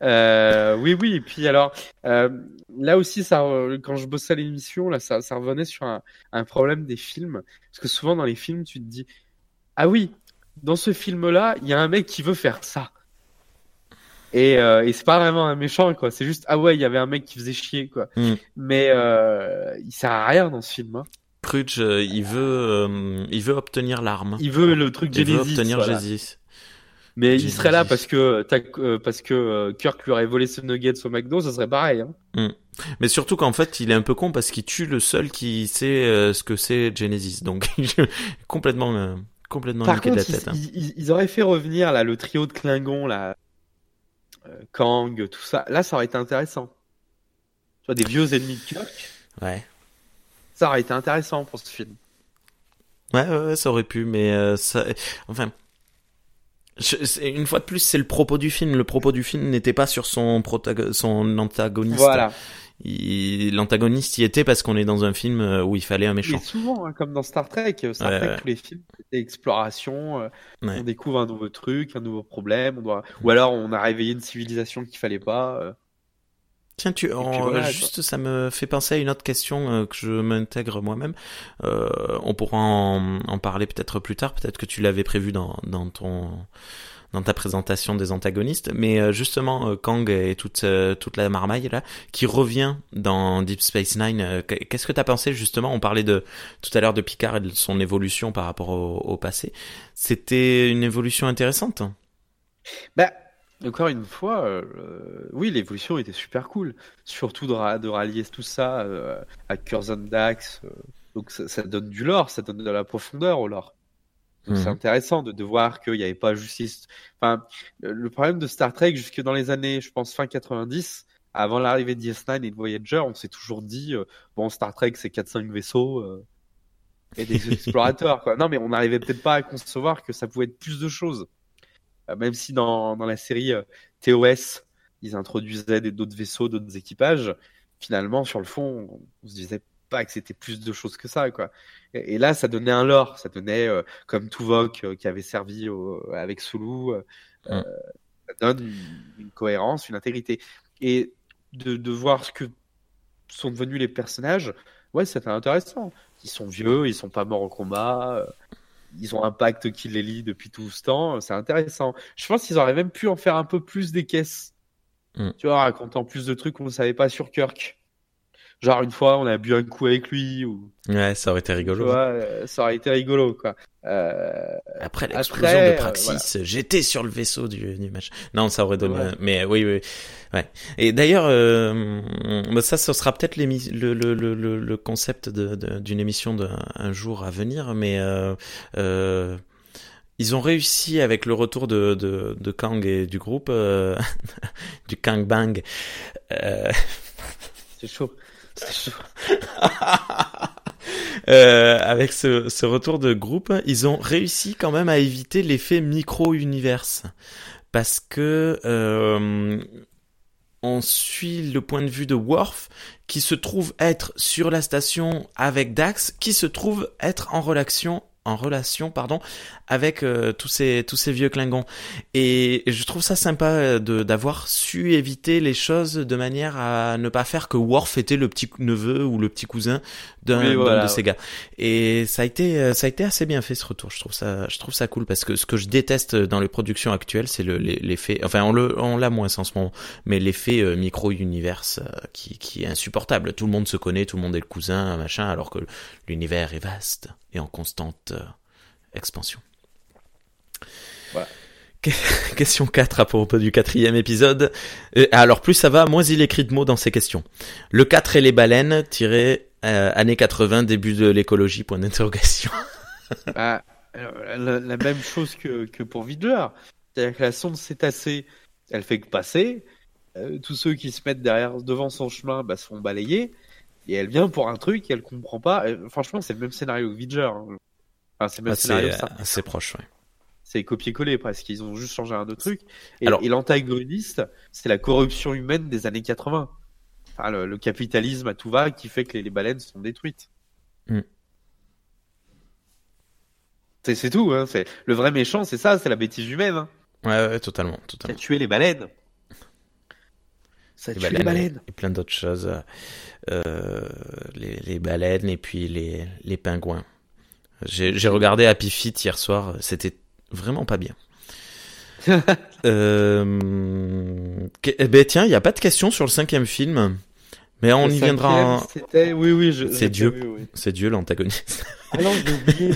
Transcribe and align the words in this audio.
Euh, 0.02 0.76
oui, 0.76 0.94
oui. 1.00 1.14
Et 1.14 1.20
puis 1.20 1.48
alors, 1.48 1.72
euh, 2.04 2.28
là 2.76 2.98
aussi, 2.98 3.24
ça, 3.24 3.42
euh, 3.42 3.78
quand 3.82 3.96
je 3.96 4.06
bossais 4.06 4.34
à 4.34 4.36
l'émission, 4.36 4.90
là, 4.90 5.00
ça, 5.00 5.22
ça 5.22 5.36
revenait 5.36 5.64
sur 5.64 5.86
un, 5.86 6.02
un 6.32 6.44
problème 6.44 6.84
des 6.84 6.96
films, 6.96 7.42
parce 7.70 7.80
que 7.80 7.88
souvent 7.88 8.16
dans 8.16 8.24
les 8.24 8.34
films, 8.34 8.64
tu 8.64 8.80
te 8.80 8.84
dis, 8.84 9.06
ah 9.76 9.88
oui, 9.88 10.12
dans 10.62 10.76
ce 10.76 10.92
film-là, 10.92 11.54
il 11.62 11.68
y 11.68 11.72
a 11.72 11.80
un 11.80 11.88
mec 11.88 12.06
qui 12.06 12.22
veut 12.22 12.34
faire 12.34 12.62
ça. 12.62 12.90
Et, 14.32 14.58
euh, 14.58 14.84
et 14.84 14.92
c'est 14.92 15.06
pas 15.06 15.18
vraiment 15.18 15.46
un 15.46 15.56
méchant, 15.56 15.94
quoi. 15.94 16.10
C'est 16.10 16.26
juste, 16.26 16.44
ah 16.48 16.58
ouais, 16.58 16.74
il 16.76 16.80
y 16.80 16.84
avait 16.84 16.98
un 16.98 17.06
mec 17.06 17.24
qui 17.24 17.38
faisait 17.38 17.52
chier, 17.52 17.88
quoi. 17.88 18.08
Mm. 18.16 18.34
Mais 18.56 18.88
euh, 18.90 19.74
il 19.84 19.92
sert 19.92 20.10
à 20.10 20.26
rien 20.26 20.50
dans 20.50 20.60
ce 20.60 20.72
film. 20.72 20.96
Hein. 20.96 21.04
Crutch, 21.48 21.78
euh, 21.78 22.02
il 22.02 22.24
veut, 22.24 22.38
euh, 22.40 23.24
il 23.30 23.42
veut 23.42 23.54
obtenir 23.54 24.02
l'arme. 24.02 24.36
Il 24.40 24.50
veut 24.52 24.74
le 24.74 24.90
truc 24.92 25.10
Il 25.16 25.24
veut 25.24 25.32
Genesis. 25.36 25.50
obtenir 25.52 25.76
voilà. 25.78 25.98
Genesis. 25.98 26.36
Mais 27.16 27.34
il 27.34 27.40
Genesis. 27.40 27.56
serait 27.56 27.70
là 27.72 27.84
parce 27.84 28.06
que 28.06 28.44
euh, 28.78 28.98
parce 28.98 29.22
que 29.22 29.72
Kirk 29.72 30.04
lui 30.04 30.12
aurait 30.12 30.26
volé 30.26 30.46
ses 30.46 30.62
nuggets 30.62 30.92
au 31.04 31.08
McDo, 31.10 31.40
ça 31.40 31.52
serait 31.52 31.66
pareil. 31.68 32.02
Hein. 32.36 32.52
Mais 33.00 33.08
surtout 33.08 33.36
qu'en 33.36 33.52
fait, 33.52 33.80
il 33.80 33.90
est 33.90 33.94
un 33.94 34.02
peu 34.02 34.14
con 34.14 34.30
parce 34.30 34.50
qu'il 34.50 34.64
tue 34.64 34.86
le 34.86 35.00
seul 35.00 35.30
qui 35.30 35.66
sait 35.66 36.32
ce 36.32 36.42
que 36.44 36.54
c'est 36.54 36.96
Genesis. 36.96 37.42
Donc, 37.42 37.66
complètement, 38.46 39.16
complètement 39.48 39.84
Par 39.84 40.00
contre, 40.00 40.14
de 40.14 40.20
la 40.20 40.24
tête. 40.24 40.46
hein. 40.48 40.52
ils, 40.54 40.70
ils- 40.74 40.94
ils 40.96 41.10
auraient 41.10 41.26
fait 41.26 41.42
revenir 41.42 41.90
là 41.92 42.04
le 42.04 42.16
trio 42.16 42.46
de 42.46 42.52
Klingons 42.52 43.06
là, 43.08 43.36
Kang, 44.72 45.28
tout 45.28 45.42
ça. 45.42 45.64
Là, 45.68 45.82
ça 45.82 45.96
aurait 45.96 46.04
été 46.04 46.16
intéressant. 46.16 46.72
Tu 47.82 47.86
vois, 47.86 47.94
des 47.94 48.04
vieux 48.04 48.32
ennemis 48.34 48.56
de 48.56 48.60
Kirk. 48.60 49.10
Ouais. 49.42 49.66
Ça 50.58 50.66
aurait 50.66 50.80
été 50.80 50.92
intéressant 50.92 51.44
pour 51.44 51.60
ce 51.60 51.70
film. 51.70 51.94
Ouais, 53.14 53.28
ouais, 53.28 53.54
ça 53.54 53.70
aurait 53.70 53.84
pu, 53.84 54.04
mais 54.04 54.32
euh, 54.32 54.56
ça, 54.56 54.84
enfin, 55.28 55.52
une 57.22 57.46
fois 57.46 57.60
de 57.60 57.64
plus, 57.64 57.78
c'est 57.78 57.96
le 57.96 58.08
propos 58.08 58.38
du 58.38 58.50
film. 58.50 58.74
Le 58.74 58.82
propos 58.82 59.12
du 59.12 59.22
film 59.22 59.50
n'était 59.50 59.72
pas 59.72 59.86
sur 59.86 60.04
son 60.04 60.42
son 60.90 61.38
antagoniste. 61.38 62.00
Voilà. 62.00 62.32
L'antagoniste 62.84 64.18
y 64.18 64.24
était 64.24 64.42
parce 64.42 64.62
qu'on 64.64 64.76
est 64.76 64.84
dans 64.84 65.04
un 65.04 65.12
film 65.12 65.40
euh, 65.40 65.62
où 65.62 65.76
il 65.76 65.84
fallait 65.84 66.06
un 66.06 66.14
méchant. 66.14 66.40
souvent, 66.40 66.86
hein, 66.86 66.92
comme 66.92 67.12
dans 67.12 67.22
Star 67.22 67.48
Trek, 67.48 67.76
Star 67.92 68.18
Trek, 68.18 68.36
tous 68.40 68.46
les 68.48 68.56
films, 68.56 68.82
c'était 68.96 69.20
exploration. 69.20 70.22
Euh, 70.22 70.28
on 70.62 70.82
découvre 70.82 71.20
un 71.20 71.26
nouveau 71.26 71.50
truc, 71.50 71.94
un 71.94 72.00
nouveau 72.00 72.24
problème. 72.24 72.78
On 72.78 72.82
doit... 72.82 73.04
Ou 73.22 73.30
alors, 73.30 73.52
on 73.52 73.70
a 73.72 73.80
réveillé 73.80 74.10
une 74.12 74.20
civilisation 74.20 74.84
qu'il 74.84 74.98
fallait 74.98 75.20
pas. 75.20 75.76
Tiens, 76.78 76.92
tu, 76.92 77.10
juste, 77.70 78.02
ça 78.02 78.18
me 78.18 78.50
fait 78.50 78.68
penser 78.68 78.94
à 78.94 78.98
une 78.98 79.10
autre 79.10 79.24
question 79.24 79.68
euh, 79.68 79.84
que 79.84 79.96
je 79.96 80.12
m'intègre 80.12 80.80
moi-même. 80.80 81.12
Euh, 81.64 81.88
on 82.22 82.34
pourra 82.34 82.56
en, 82.56 83.18
en 83.18 83.38
parler 83.38 83.66
peut-être 83.66 83.98
plus 83.98 84.14
tard. 84.14 84.32
Peut-être 84.32 84.56
que 84.58 84.64
tu 84.64 84.80
l'avais 84.80 85.02
prévu 85.02 85.32
dans, 85.32 85.56
dans 85.64 85.90
ton 85.90 86.30
dans 87.12 87.22
ta 87.22 87.34
présentation 87.34 87.96
des 87.96 88.12
antagonistes, 88.12 88.70
mais 88.74 89.00
euh, 89.00 89.12
justement 89.12 89.74
Kang 89.76 90.08
et 90.08 90.36
toute 90.36 90.64
toute 91.00 91.16
la 91.16 91.28
marmaille 91.28 91.68
là 91.72 91.82
qui 92.12 92.26
revient 92.26 92.76
dans 92.92 93.42
Deep 93.42 93.60
Space 93.60 93.96
Nine. 93.96 94.44
Qu'est-ce 94.46 94.86
que 94.86 94.92
t'as 94.92 95.04
pensé 95.04 95.32
justement? 95.32 95.74
On 95.74 95.80
parlait 95.80 96.04
de 96.04 96.24
tout 96.62 96.70
à 96.74 96.80
l'heure 96.80 96.94
de 96.94 97.00
Picard 97.00 97.38
et 97.38 97.40
de 97.40 97.50
son 97.50 97.80
évolution 97.80 98.30
par 98.30 98.44
rapport 98.44 98.68
au, 98.68 98.98
au 98.98 99.16
passé. 99.16 99.52
C'était 99.94 100.70
une 100.70 100.84
évolution 100.84 101.26
intéressante? 101.26 101.82
Bah 102.94 103.10
encore 103.66 103.88
une 103.88 104.04
fois, 104.04 104.44
euh, 104.44 105.28
oui, 105.32 105.50
l'évolution 105.50 105.98
était 105.98 106.12
super 106.12 106.48
cool. 106.48 106.74
Surtout 107.04 107.46
de, 107.46 107.78
de 107.78 107.88
rallier 107.88 108.24
tout 108.24 108.42
ça 108.42 108.80
euh, 108.80 109.20
à 109.48 109.56
Curzon 109.56 109.96
Dax. 109.96 110.60
Euh, 110.64 110.70
donc 111.14 111.30
ça, 111.32 111.62
donne 111.62 111.88
du 111.88 112.04
lore, 112.04 112.30
ça 112.30 112.42
donne 112.42 112.58
de 112.58 112.70
la 112.70 112.84
profondeur 112.84 113.40
au 113.40 113.48
lore. 113.48 113.74
Donc 114.46 114.56
c'est 114.56 114.66
mhm. 114.66 114.72
intéressant 114.72 115.22
de, 115.22 115.32
de 115.32 115.44
voir 115.44 115.80
qu'il 115.80 115.94
n'y 115.94 116.04
avait 116.04 116.14
pas 116.14 116.34
justice. 116.34 116.86
Enfin, 117.20 117.44
le 117.80 118.08
problème 118.10 118.38
de 118.38 118.46
Star 118.46 118.72
Trek, 118.72 118.94
jusque 118.94 119.20
dans 119.20 119.32
les 119.32 119.50
années, 119.50 119.80
je 119.80 119.90
pense, 119.90 120.14
fin 120.14 120.28
90, 120.28 121.06
avant 121.34 121.58
l'arrivée 121.58 121.96
de 121.96 122.00
DS9 122.00 122.44
et 122.44 122.50
de 122.50 122.54
Voyager, 122.54 123.00
on 123.00 123.14
s'est 123.14 123.28
toujours 123.28 123.62
dit, 123.62 123.94
bon, 124.36 124.48
Star 124.48 124.72
Trek, 124.74 124.92
c'est 124.94 125.12
4-5 125.12 125.50
vaisseaux 125.50 126.24
et 127.16 127.26
des 127.26 127.34
explorateurs. 127.52 128.22
Quoi. 128.22 128.36
Non, 128.36 128.48
mais 128.48 128.58
on 128.58 128.68
n'arrivait 128.68 129.00
peut-être 129.00 129.22
pas 129.22 129.34
à 129.34 129.42
concevoir 129.42 130.02
que 130.02 130.12
ça 130.12 130.28
pouvait 130.28 130.46
être 130.46 130.58
plus 130.58 130.80
de 130.80 130.88
choses. 130.88 131.26
Euh, 132.08 132.16
même 132.16 132.34
si 132.34 132.52
dans, 132.52 132.96
dans 132.96 133.06
la 133.06 133.16
série 133.16 133.52
euh, 133.52 133.62
TOS, 134.00 134.64
ils 135.02 135.16
introduisaient 135.16 135.80
d'autres 135.80 136.16
vaisseaux, 136.16 136.48
d'autres 136.48 136.76
équipages, 136.76 137.34
finalement, 137.78 138.24
sur 138.24 138.38
le 138.38 138.44
fond, 138.44 139.00
on, 139.22 139.28
se 139.28 139.34
disait 139.34 139.62
pas 139.88 140.04
que 140.04 140.12
c'était 140.12 140.34
plus 140.34 140.60
de 140.60 140.72
choses 140.72 140.96
que 140.96 141.08
ça, 141.08 141.30
quoi. 141.30 141.50
Et, 141.94 142.18
là, 142.18 142.34
ça 142.34 142.48
donnait 142.48 142.72
un 142.72 142.84
lore, 142.84 143.18
ça 143.18 143.28
donnait 143.28 143.68
euh, 143.68 143.82
comme 144.06 144.28
Tuvok 144.28 144.84
euh, 144.84 144.94
qui 144.96 145.08
avait 145.08 145.22
servi 145.22 145.68
avec 146.12 146.40
Sulu, 146.40 146.92
ça 147.46 147.64
donne 148.40 148.72
une, 149.18 149.30
cohérence, 149.30 149.88
une 149.88 149.94
intégrité. 149.94 150.40
Et 150.80 151.14
de, 151.54 151.76
de 151.76 151.90
voir 151.90 152.24
ce 152.24 152.32
que 152.32 152.44
sont 153.28 153.50
devenus 153.50 153.78
les 153.78 153.88
personnages, 153.88 154.52
ouais, 154.92 155.06
c'était 155.06 155.28
intéressant. 155.28 155.92
Ils 156.24 156.30
sont 156.30 156.46
vieux, 156.46 156.86
ils 156.86 156.94
sont 156.94 157.08
pas 157.08 157.24
morts 157.24 157.42
au 157.42 157.48
combat 157.48 158.26
ils 158.96 159.14
ont 159.14 159.24
un 159.24 159.32
pacte 159.32 159.70
qui 159.72 159.88
les 159.88 160.02
lie 160.02 160.22
depuis 160.22 160.50
tout 160.50 160.70
ce 160.70 160.82
temps. 160.82 161.20
C'est 161.20 161.34
intéressant. 161.34 161.94
Je 162.16 162.26
pense 162.26 162.44
qu'ils 162.44 162.58
auraient 162.58 162.74
même 162.74 162.90
pu 162.90 163.08
en 163.08 163.16
faire 163.16 163.36
un 163.36 163.44
peu 163.44 163.64
plus 163.64 163.92
des 163.92 164.06
caisses. 164.06 164.54
Mm. 165.16 165.30
Tu 165.36 165.46
vois, 165.46 165.62
racontant 165.62 166.04
plus 166.04 166.26
de 166.26 166.34
trucs 166.34 166.54
qu'on 166.54 166.64
ne 166.64 166.70
savait 166.70 166.94
pas 166.94 167.08
sur 167.08 167.30
Kirk. 167.30 167.78
Genre 168.60 168.82
une 168.82 168.90
fois, 168.90 169.18
on 169.18 169.26
a 169.26 169.38
bu 169.38 169.54
un 169.54 169.62
coup 169.62 169.86
avec 169.86 170.08
lui 170.08 170.44
ou. 170.44 170.72
Ouais, 170.88 171.14
ça 171.14 171.30
aurait 171.30 171.40
été 171.40 171.52
rigolo. 171.52 171.84
Tu 171.84 171.90
vois, 171.90 172.06
euh, 172.06 172.46
ça 172.46 172.62
aurait 172.62 172.74
été 172.74 172.90
rigolo 172.90 173.34
quoi. 173.34 173.54
Euh... 173.84 174.32
Après 174.80 175.06
l'explosion 175.06 175.58
de 175.58 175.64
euh, 175.64 175.76
Praxis, 175.76 176.38
j'étais 176.42 176.82
sur 176.82 177.04
le 177.04 177.08
vaisseau 177.08 177.46
du, 177.46 177.76
du 177.78 177.90
match. 177.90 178.10
Non, 178.34 178.48
ça 178.48 178.64
aurait 178.64 178.76
donné. 178.76 179.12
Mais 179.20 179.44
oui, 179.44 179.64
oui, 179.64 179.80
ouais. 180.34 180.50
Et 180.76 180.92
d'ailleurs, 180.92 181.26
euh, 181.26 182.02
ça, 182.60 182.76
ce 182.76 182.92
sera 182.92 183.12
peut-être 183.12 183.36
le, 183.36 183.44
le, 183.46 184.14
le, 184.14 184.34
le, 184.58 184.76
concept 184.76 185.28
d'une 185.28 185.54
de, 185.54 185.78
d'une 185.78 186.00
émission 186.00 186.34
d'un 186.34 186.92
jour 186.92 187.22
à 187.24 187.30
venir, 187.30 187.74
mais. 187.74 188.00
Euh, 188.00 188.34
euh, 188.76 189.36
ils 190.18 190.34
ont 190.34 190.40
réussi 190.40 191.00
avec 191.00 191.26
le 191.26 191.34
retour 191.34 191.68
de, 191.68 191.94
de, 191.94 192.36
de 192.40 192.50
Kang 192.50 192.84
et 192.84 193.06
du 193.06 193.18
groupe, 193.20 193.48
euh, 193.50 193.96
du 194.88 194.96
Kang 194.96 195.24
Bang. 195.24 195.62
Euh... 196.32 196.72
C'est 197.80 197.86
chaud. 197.86 198.12
euh, 201.28 201.78
avec 201.82 202.12
ce, 202.12 202.66
retour 202.66 202.98
de 202.98 203.14
groupe, 203.14 203.52
ils 203.66 203.86
ont 203.86 203.98
réussi 203.98 204.54
quand 204.54 204.72
même 204.72 204.88
à 204.88 204.98
éviter 204.98 205.42
l'effet 205.42 205.80
micro-univers. 205.80 206.84
Parce 207.72 208.00
que 208.00 208.60
euh, 208.64 209.62
on 210.62 210.80
suit 210.80 211.50
le 211.50 211.60
point 211.60 211.82
de 211.82 211.90
vue 211.90 212.06
de 212.06 212.14
Worf 212.14 212.68
qui 213.06 213.20
se 213.20 213.34
trouve 213.34 213.74
être 213.78 214.12
sur 214.16 214.50
la 214.50 214.62
station 214.62 215.28
avec 215.36 215.74
Dax, 215.74 216.14
qui 216.18 216.32
se 216.32 216.46
trouve 216.46 216.90
être 217.00 217.34
en 217.34 217.40
relation 217.40 218.02
en 218.28 218.36
relation 218.36 218.90
pardon 218.90 219.20
avec 219.66 220.02
euh, 220.02 220.32
tous 220.32 220.48
ces 220.48 220.84
tous 220.86 220.96
ces 220.96 221.12
vieux 221.12 221.28
Klingons. 221.28 221.64
Et, 222.14 222.62
je 222.66 222.84
trouve 222.84 223.02
ça 223.02 223.16
sympa 223.16 223.46
euh, 223.46 223.78
de 223.78 224.02
d'avoir 224.02 224.48
su 224.48 224.94
éviter 224.94 225.40
les 225.40 225.54
choses 225.54 225.94
de 225.94 226.16
manière 226.16 226.56
à 226.56 226.98
ne 226.98 227.08
pas 227.08 227.24
faire 227.24 227.48
que 227.48 227.56
Worf 227.56 227.98
était 227.98 228.16
le 228.16 228.28
petit 228.28 228.50
neveu 228.58 229.04
ou 229.04 229.18
le 229.18 229.28
petit 229.28 229.46
cousin 229.46 229.80
d'un 230.28 230.82
de 230.82 230.88
ces 230.88 231.02
gars 231.02 231.16
et 231.56 232.04
ça 232.06 232.22
a 232.22 232.24
été 232.24 232.58
euh, 232.58 232.74
ça 232.74 232.86
a 232.86 232.88
été 232.88 233.04
assez 233.04 233.26
bien 233.26 233.42
fait 233.42 233.54
ce 233.54 233.66
retour 233.66 233.90
je 233.90 234.00
trouve 234.00 234.12
ça 234.12 234.46
je 234.48 234.58
trouve 234.58 234.74
ça 234.74 234.86
cool 234.86 235.06
parce 235.06 235.24
que 235.24 235.36
ce 235.36 235.46
que 235.46 235.56
je 235.56 235.68
déteste 235.68 236.14
dans 236.14 236.40
les 236.40 236.48
productions 236.48 236.92
actuelles 236.92 237.28
c'est 237.28 237.42
l'effet 237.42 238.20
enfin 238.24 238.42
on 238.42 238.52
le 238.52 238.78
on 238.78 238.96
l'a 238.96 239.10
moins 239.10 239.28
en 239.36 239.44
ce 239.44 239.52
moment 239.56 239.72
mais 240.04 240.18
l'effet 240.18 240.62
micro 240.76 241.10
univers 241.10 241.62
qui 242.12 242.38
qui 242.38 242.64
est 242.64 242.66
insupportable 242.66 243.32
tout 243.32 243.46
le 243.46 243.52
monde 243.52 243.66
se 243.66 243.76
connaît 243.76 244.06
tout 244.06 244.16
le 244.16 244.22
monde 244.22 244.36
est 244.36 244.40
le 244.40 244.46
cousin 244.46 244.96
machin 244.96 245.28
alors 245.28 245.50
que 245.50 245.58
l'univers 246.06 246.54
est 246.54 246.62
vaste 246.62 247.08
et 247.32 247.40
en 247.40 247.46
constante 247.46 248.12
expansion. 248.94 249.40
Voilà. 251.12 251.28
Question 252.36 252.66
4 252.66 253.00
à 253.00 253.04
propos 253.06 253.38
du 253.38 253.52
quatrième 253.52 253.94
épisode. 253.94 254.52
Euh, 254.96 255.06
alors 255.12 255.40
plus 255.40 255.54
ça 255.54 255.68
va, 255.68 255.86
moins 255.86 256.02
il 256.02 256.20
écrit 256.20 256.44
de 256.44 256.52
mots 256.52 256.64
dans 256.64 256.76
ses 256.76 256.90
questions. 256.90 257.22
Le 257.70 257.84
4 257.84 258.16
et 258.16 258.20
les 258.20 258.32
baleines, 258.32 258.84
tiré 258.90 259.47
euh, 259.64 259.92
années 259.94 260.16
80, 260.16 260.64
début 260.64 260.94
de 260.94 261.06
l'écologie, 261.08 261.64
point 261.64 261.78
d'interrogation. 261.78 262.50
bah, 263.34 263.62
la, 263.94 264.76
même 264.76 265.00
chose 265.02 265.34
que, 265.34 265.66
que 265.66 265.82
pour 265.82 266.04
Vidler. 266.04 266.46
C'est-à-dire 266.94 267.16
que 267.16 267.22
la 267.22 267.32
sonde 267.32 267.56
cétacée, 267.56 268.26
elle 268.70 268.82
fait 268.82 269.00
que 269.00 269.08
passer. 269.08 269.64
Euh, 270.16 270.38
tous 270.38 270.54
ceux 270.54 270.74
qui 270.74 270.90
se 270.90 271.00
mettent 271.06 271.22
derrière, 271.22 271.62
devant 271.62 271.90
son 271.90 272.08
chemin 272.08 272.42
bah, 272.42 272.56
se 272.56 272.66
font 272.66 272.80
balayer. 272.80 273.32
Et 273.86 273.94
elle 273.94 274.08
vient 274.08 274.28
pour 274.28 274.48
un 274.48 274.56
truc 274.56 274.90
et 274.90 274.92
elle 274.92 275.02
comprend 275.02 275.40
pas. 275.40 275.64
franchement, 275.88 276.20
c'est 276.20 276.34
le 276.34 276.40
même 276.40 276.52
scénario 276.52 276.90
que 276.90 276.94
Vidger. 276.94 277.30
Hein 278.20 278.28
c'est 278.28 278.46
assez, 278.46 278.90
assez 279.18 279.42
proche, 279.42 279.74
ouais. 279.74 279.84
C'est 280.42 280.64
copier-coller 280.64 281.18
presque. 281.18 281.48
Ils 281.50 281.62
ont 281.62 281.74
juste 281.74 281.92
changé 281.92 282.14
un 282.14 282.22
autre 282.22 282.36
truc. 282.36 282.62
Et, 283.02 283.28
l'antagoniste, 283.28 284.22
c'est 284.50 284.68
la 284.68 284.78
corruption 284.78 285.34
humaine 285.34 285.68
des 285.68 285.86
années 285.86 286.02
80. 286.02 286.48
Enfin, 287.18 287.30
le, 287.30 287.58
capitalisme 287.58 288.28
à 288.28 288.34
tout 288.34 288.50
va 288.50 288.70
qui 288.70 288.88
fait 288.88 289.04
que 289.04 289.18
les, 289.18 289.30
baleines 289.30 289.58
sont 289.58 289.80
détruites. 289.80 290.30
Mm. 290.88 291.00
C'est 293.82 294.10
tout. 294.10 294.32
Hein. 294.32 294.44
C'est 294.46 294.66
le 294.86 294.94
vrai 294.94 295.10
méchant, 295.10 295.44
c'est 295.44 295.56
ça, 295.56 295.78
c'est 295.78 295.88
la 295.88 295.96
bêtise 295.96 296.28
humaine. 296.30 296.54
Hein. 296.54 296.68
Ouais, 297.04 297.28
ouais, 297.28 297.40
totalement, 297.40 297.78
totalement. 297.86 298.16
Ça 298.16 298.22
a 298.22 298.26
tué 298.26 298.38
les 298.38 298.46
baleines. 298.46 298.86
Ça 300.76 300.92
a 300.92 300.94
tué 300.94 301.10
les 301.10 301.24
baleines. 301.24 301.60
Et 301.66 301.72
plein 301.72 301.90
d'autres 301.90 302.12
choses. 302.12 302.52
Euh, 303.30 303.88
les, 304.34 304.56
les, 304.56 304.78
baleines 304.78 305.28
et 305.28 305.36
puis 305.36 305.68
les, 305.68 306.06
les 306.22 306.36
pingouins. 306.36 306.84
J'ai 307.64 308.08
regardé 308.08 308.46
Happy 308.46 308.70
Feet 308.70 309.04
hier 309.04 309.18
soir, 309.18 309.56
c'était 309.60 309.96
vraiment 310.30 310.64
pas 310.64 310.76
bien. 310.76 310.94
euh, 312.64 313.38
eh 314.64 314.88
ben 314.88 315.04
tiens, 315.04 315.24
il 315.24 315.28
n'y 315.28 315.34
a 315.34 315.40
pas 315.40 315.50
de 315.50 315.58
question 315.58 315.90
sur 315.90 316.04
le 316.04 316.10
cinquième 316.10 316.46
film, 316.46 316.96
mais 317.62 317.72
on 317.72 317.88
y 317.88 317.98
viendra. 317.98 318.66
C'était, 318.72 319.12
oui, 319.12 319.32
oui, 319.32 319.68
c'est 319.72 319.88
Dieu, 319.88 320.48
c'est 320.54 320.72
Dieu 320.72 320.88
l'antagoniste. 320.88 321.64
Ah 321.92 322.02
non, 322.02 322.12
j'ai 322.12 322.34
oublié 322.34 322.72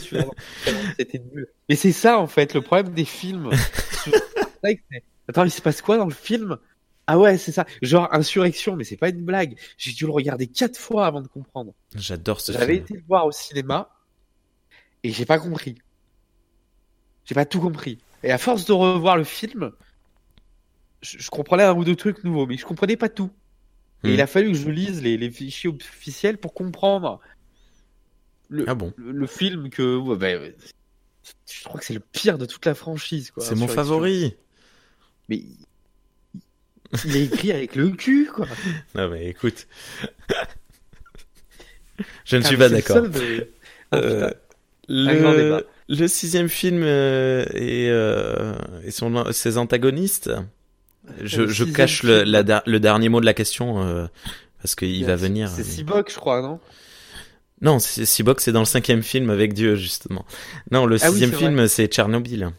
C'était 0.98 1.18
Dieu. 1.18 1.52
Mais 1.68 1.76
c'est 1.76 1.92
ça 1.92 2.18
en 2.18 2.26
fait, 2.26 2.54
le 2.54 2.62
problème 2.62 2.94
des 2.94 3.04
films. 3.04 3.50
Attends, 5.28 5.44
il 5.44 5.50
se 5.50 5.60
passe 5.62 5.82
quoi 5.82 5.98
dans 5.98 6.06
le 6.06 6.14
film? 6.14 6.58
Ah 7.06 7.18
ouais, 7.18 7.36
c'est 7.36 7.52
ça. 7.52 7.66
Genre 7.82 8.08
insurrection, 8.12 8.76
mais 8.76 8.84
c'est 8.84 8.96
pas 8.96 9.08
une 9.08 9.24
blague. 9.24 9.56
J'ai 9.76 9.92
dû 9.92 10.06
le 10.06 10.12
regarder 10.12 10.46
quatre 10.46 10.78
fois 10.78 11.06
avant 11.06 11.20
de 11.20 11.28
comprendre. 11.28 11.74
J'adore 11.94 12.40
ce 12.40 12.52
film. 12.52 12.60
J'avais 12.60 12.76
été 12.76 12.94
le 12.94 13.02
voir 13.06 13.26
au 13.26 13.32
cinéma 13.32 13.90
et 15.02 15.10
j'ai 15.10 15.26
pas 15.26 15.38
compris. 15.38 15.76
J'ai 17.24 17.34
pas 17.34 17.44
tout 17.44 17.60
compris. 17.60 17.98
Et 18.22 18.30
à 18.30 18.38
force 18.38 18.64
de 18.66 18.72
revoir 18.72 19.16
le 19.16 19.24
film, 19.24 19.72
je, 21.02 21.28
comprenais 21.28 21.64
un 21.64 21.74
ou 21.74 21.84
deux 21.84 21.96
trucs 21.96 22.22
nouveaux, 22.24 22.46
mais 22.46 22.56
je 22.56 22.64
comprenais 22.64 22.96
pas 22.96 23.08
tout. 23.08 23.30
Et 24.04 24.10
il 24.10 24.16
hmm. 24.16 24.20
a 24.20 24.26
fallu 24.26 24.52
que 24.52 24.58
je 24.58 24.68
lise 24.68 25.02
les, 25.02 25.16
les, 25.16 25.30
fichiers 25.30 25.70
officiels 25.70 26.38
pour 26.38 26.54
comprendre 26.54 27.20
le, 28.48 28.64
Ah 28.68 28.74
bon 28.74 28.92
le, 28.96 29.12
le 29.12 29.26
film 29.26 29.70
que 29.70 30.14
bah, 30.16 30.28
je 31.48 31.64
crois 31.64 31.78
que 31.80 31.86
c'est 31.86 31.94
le 31.94 32.00
pire 32.00 32.38
de 32.38 32.46
toute 32.46 32.66
la 32.66 32.74
franchise. 32.74 33.30
quoi. 33.30 33.44
C'est 33.44 33.54
mon 33.54 33.68
favori. 33.68 34.34
Mais 35.28 35.36
il- 35.36 37.16
est 37.16 37.24
écrit 37.24 37.52
avec 37.52 37.74
le 37.76 37.90
cul, 37.90 38.28
quoi. 38.32 38.46
Non 38.94 39.08
mais 39.08 39.26
écoute. 39.28 39.66
Je 42.24 42.36
ne 42.36 42.42
Ah, 42.42 42.46
suis 42.46 42.56
pas 42.56 42.68
d'accord. 42.68 43.02
de- 43.08 43.48
Oh, 43.92 43.96
Euh, 43.96 44.30
le, 44.88 45.66
le 45.88 46.08
sixième 46.08 46.48
film 46.48 46.82
euh, 46.82 47.44
et, 47.52 47.88
euh, 47.90 48.54
et 48.84 48.90
son, 48.90 49.30
ses 49.32 49.58
antagonistes. 49.58 50.30
Je, 51.20 51.64
cache 51.64 52.02
le, 52.02 52.22
la 52.22 52.42
dernier 52.42 53.08
mot 53.08 53.20
de 53.20 53.26
la 53.26 53.34
question 53.34 53.82
euh, 53.84 54.06
parce 54.60 54.74
qu'il 54.74 55.04
va 55.04 55.16
venir. 55.16 55.48
C'est 55.48 55.64
Sibok, 55.64 56.10
je 56.10 56.16
crois, 56.16 56.40
non? 56.42 56.60
Non, 57.60 57.78
Seabox 57.78 58.42
c'est 58.44 58.52
dans 58.52 58.60
le 58.60 58.66
cinquième 58.66 59.02
film 59.02 59.30
avec 59.30 59.52
Dieu 59.54 59.76
justement. 59.76 60.24
Non, 60.72 60.84
le 60.86 60.96
Ah 61.00 61.08
sixième 61.10 61.32
film 61.32 61.68
c'est 61.68 61.86
Tchernobyl. 61.86 62.50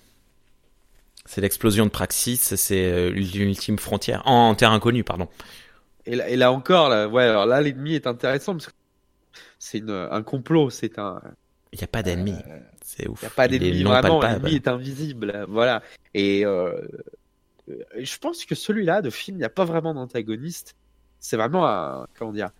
C'est 1.25 1.41
l'explosion 1.41 1.85
de 1.85 1.89
Praxis, 1.91 2.55
c'est 2.55 2.85
euh, 2.91 3.09
l'ultime 3.09 3.77
frontière 3.79 4.21
en, 4.25 4.49
en 4.49 4.55
terre 4.55 4.71
inconnue, 4.71 5.03
pardon. 5.03 5.27
et 6.05 6.15
là, 6.15 6.29
et 6.29 6.35
là 6.35 6.51
encore, 6.51 6.89
là, 6.89 7.07
ouais, 7.07 7.23
alors 7.23 7.45
là, 7.45 7.61
l'ennemi 7.61 7.95
est 7.95 8.07
intéressant 8.07 8.53
parce 8.53 8.67
que 8.67 8.73
c'est 9.57 9.81
un 9.89 10.21
complot, 10.23 10.69
c'est 10.69 10.99
un. 10.99 11.21
Il 11.71 11.81
y 11.81 11.83
a 11.83 11.87
pas 11.87 12.03
d'ennemis, 12.03 12.35
Euh, 12.47 12.59
c'est 12.85 13.07
ouf. 13.07 13.19
Il 13.21 13.25
n'y 13.25 13.27
a 13.27 13.31
pas 13.31 13.47
d'ennemi, 13.47 13.83
vraiment, 13.83 14.21
l'ennemi 14.21 14.55
est 14.55 14.67
invisible. 14.67 15.45
Voilà. 15.49 15.81
Et 16.13 16.45
euh, 16.45 16.67
euh, 16.75 16.87
je 17.67 18.17
pense 18.17 18.45
que 18.45 18.55
celui-là, 18.55 19.01
de 19.01 19.09
film, 19.09 19.37
il 19.37 19.39
n'y 19.39 19.45
a 19.45 19.49
pas 19.49 19.65
vraiment 19.65 19.93
d'antagoniste. 19.93 20.75
C'est 21.19 21.37
vraiment 21.37 21.67
un, 21.67 22.07
comment 22.17 22.33
dire, 22.33 22.51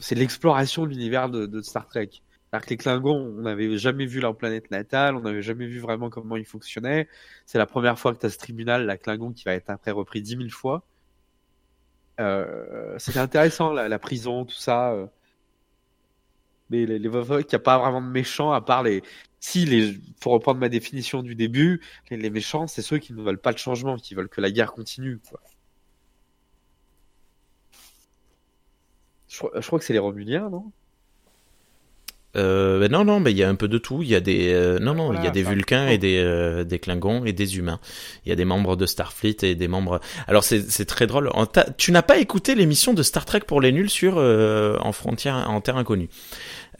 c'est 0.00 0.14
l'exploration 0.14 0.84
de 0.84 0.90
l'univers 0.90 1.28
de, 1.30 1.60
Star 1.62 1.86
Trek. 1.86 2.10
C'est-à-dire 2.10 2.66
que 2.66 2.70
les 2.70 2.76
Klingons, 2.76 3.34
on 3.38 3.42
n'avait 3.42 3.78
jamais 3.78 4.04
vu 4.04 4.20
leur 4.20 4.36
planète 4.36 4.70
natale, 4.70 5.16
on 5.16 5.20
n'avait 5.20 5.42
jamais 5.42 5.66
vu 5.66 5.78
vraiment 5.78 6.10
comment 6.10 6.36
ils 6.36 6.44
fonctionnaient. 6.44 7.08
C'est 7.46 7.58
la 7.58 7.66
première 7.66 7.98
fois 7.98 8.14
que 8.14 8.20
tu 8.20 8.26
as 8.26 8.30
ce 8.30 8.38
tribunal, 8.38 8.84
la 8.84 8.98
Klingon, 8.98 9.32
qui 9.32 9.44
va 9.44 9.54
être 9.54 9.70
après 9.70 9.90
repris 9.90 10.20
dix 10.20 10.36
mille 10.36 10.52
fois. 10.52 10.84
Euh, 12.20 12.94
C'était 12.98 13.20
intéressant, 13.20 13.72
la, 13.72 13.88
la 13.88 13.98
prison, 13.98 14.44
tout 14.44 14.54
ça. 14.54 14.94
Mais 16.72 16.86
les, 16.86 16.98
les, 16.98 17.08
il 17.08 17.10
n'y 17.10 17.54
a 17.54 17.58
pas 17.58 17.78
vraiment 17.78 18.00
de 18.02 18.06
méchants, 18.08 18.50
à 18.52 18.60
part 18.60 18.82
les, 18.82 19.02
si 19.40 19.64
les, 19.66 19.94
pour 20.20 20.32
reprendre 20.32 20.58
ma 20.60 20.68
définition 20.68 21.22
du 21.22 21.34
début, 21.34 21.80
les, 22.10 22.16
les 22.16 22.30
méchants, 22.30 22.66
c'est 22.66 22.82
ceux 22.82 22.98
qui 22.98 23.12
ne 23.12 23.22
veulent 23.22 23.40
pas 23.40 23.52
le 23.52 23.58
changement, 23.58 23.96
qui 23.96 24.14
veulent 24.14 24.28
que 24.28 24.40
la 24.40 24.50
guerre 24.50 24.72
continue, 24.72 25.18
quoi. 25.28 25.40
Je, 29.28 29.38
crois- 29.38 29.50
je 29.60 29.66
crois 29.66 29.78
que 29.78 29.84
c'est 29.84 29.92
les 29.92 29.98
Romuliens, 29.98 30.48
non? 30.50 30.70
Euh, 32.34 32.80
ben 32.80 32.90
non, 32.90 33.04
non, 33.04 33.20
mais 33.20 33.30
il 33.30 33.36
y 33.36 33.42
a 33.42 33.48
un 33.50 33.54
peu 33.56 33.68
de 33.68 33.76
tout. 33.76 34.00
Il 34.02 34.08
y 34.08 34.14
a 34.14 34.20
des, 34.20 34.54
euh, 34.54 34.78
non, 34.78 34.94
non, 34.94 35.12
il 35.12 35.16
y 35.22 35.26
a 35.26 35.30
Voilà, 35.30 35.30
des 35.32 35.42
Vulcains 35.42 35.88
et 35.88 35.98
des, 35.98 36.16
euh, 36.16 36.64
des 36.64 36.78
Klingons 36.78 37.26
et 37.26 37.34
des 37.34 37.58
humains. 37.58 37.78
Il 38.24 38.30
y 38.30 38.32
a 38.32 38.36
des 38.36 38.46
membres 38.46 38.74
de 38.74 38.86
Starfleet 38.86 39.36
et 39.42 39.54
des 39.54 39.68
membres. 39.68 40.00
Alors 40.28 40.42
c'est, 40.42 40.62
c'est 40.70 40.86
très 40.86 41.06
drôle. 41.06 41.28
En 41.34 41.44
ta- 41.44 41.70
Tu 41.76 41.92
n'as 41.92 42.00
pas 42.00 42.16
écouté 42.16 42.54
l'émission 42.54 42.94
de 42.94 43.02
Star 43.02 43.26
Trek 43.26 43.40
pour 43.46 43.60
les 43.60 43.70
nuls 43.70 43.90
sur 43.90 44.14
euh, 44.16 44.78
en 44.80 44.92
frontière, 44.92 45.50
en 45.50 45.60
terre 45.60 45.76
inconnue. 45.76 46.08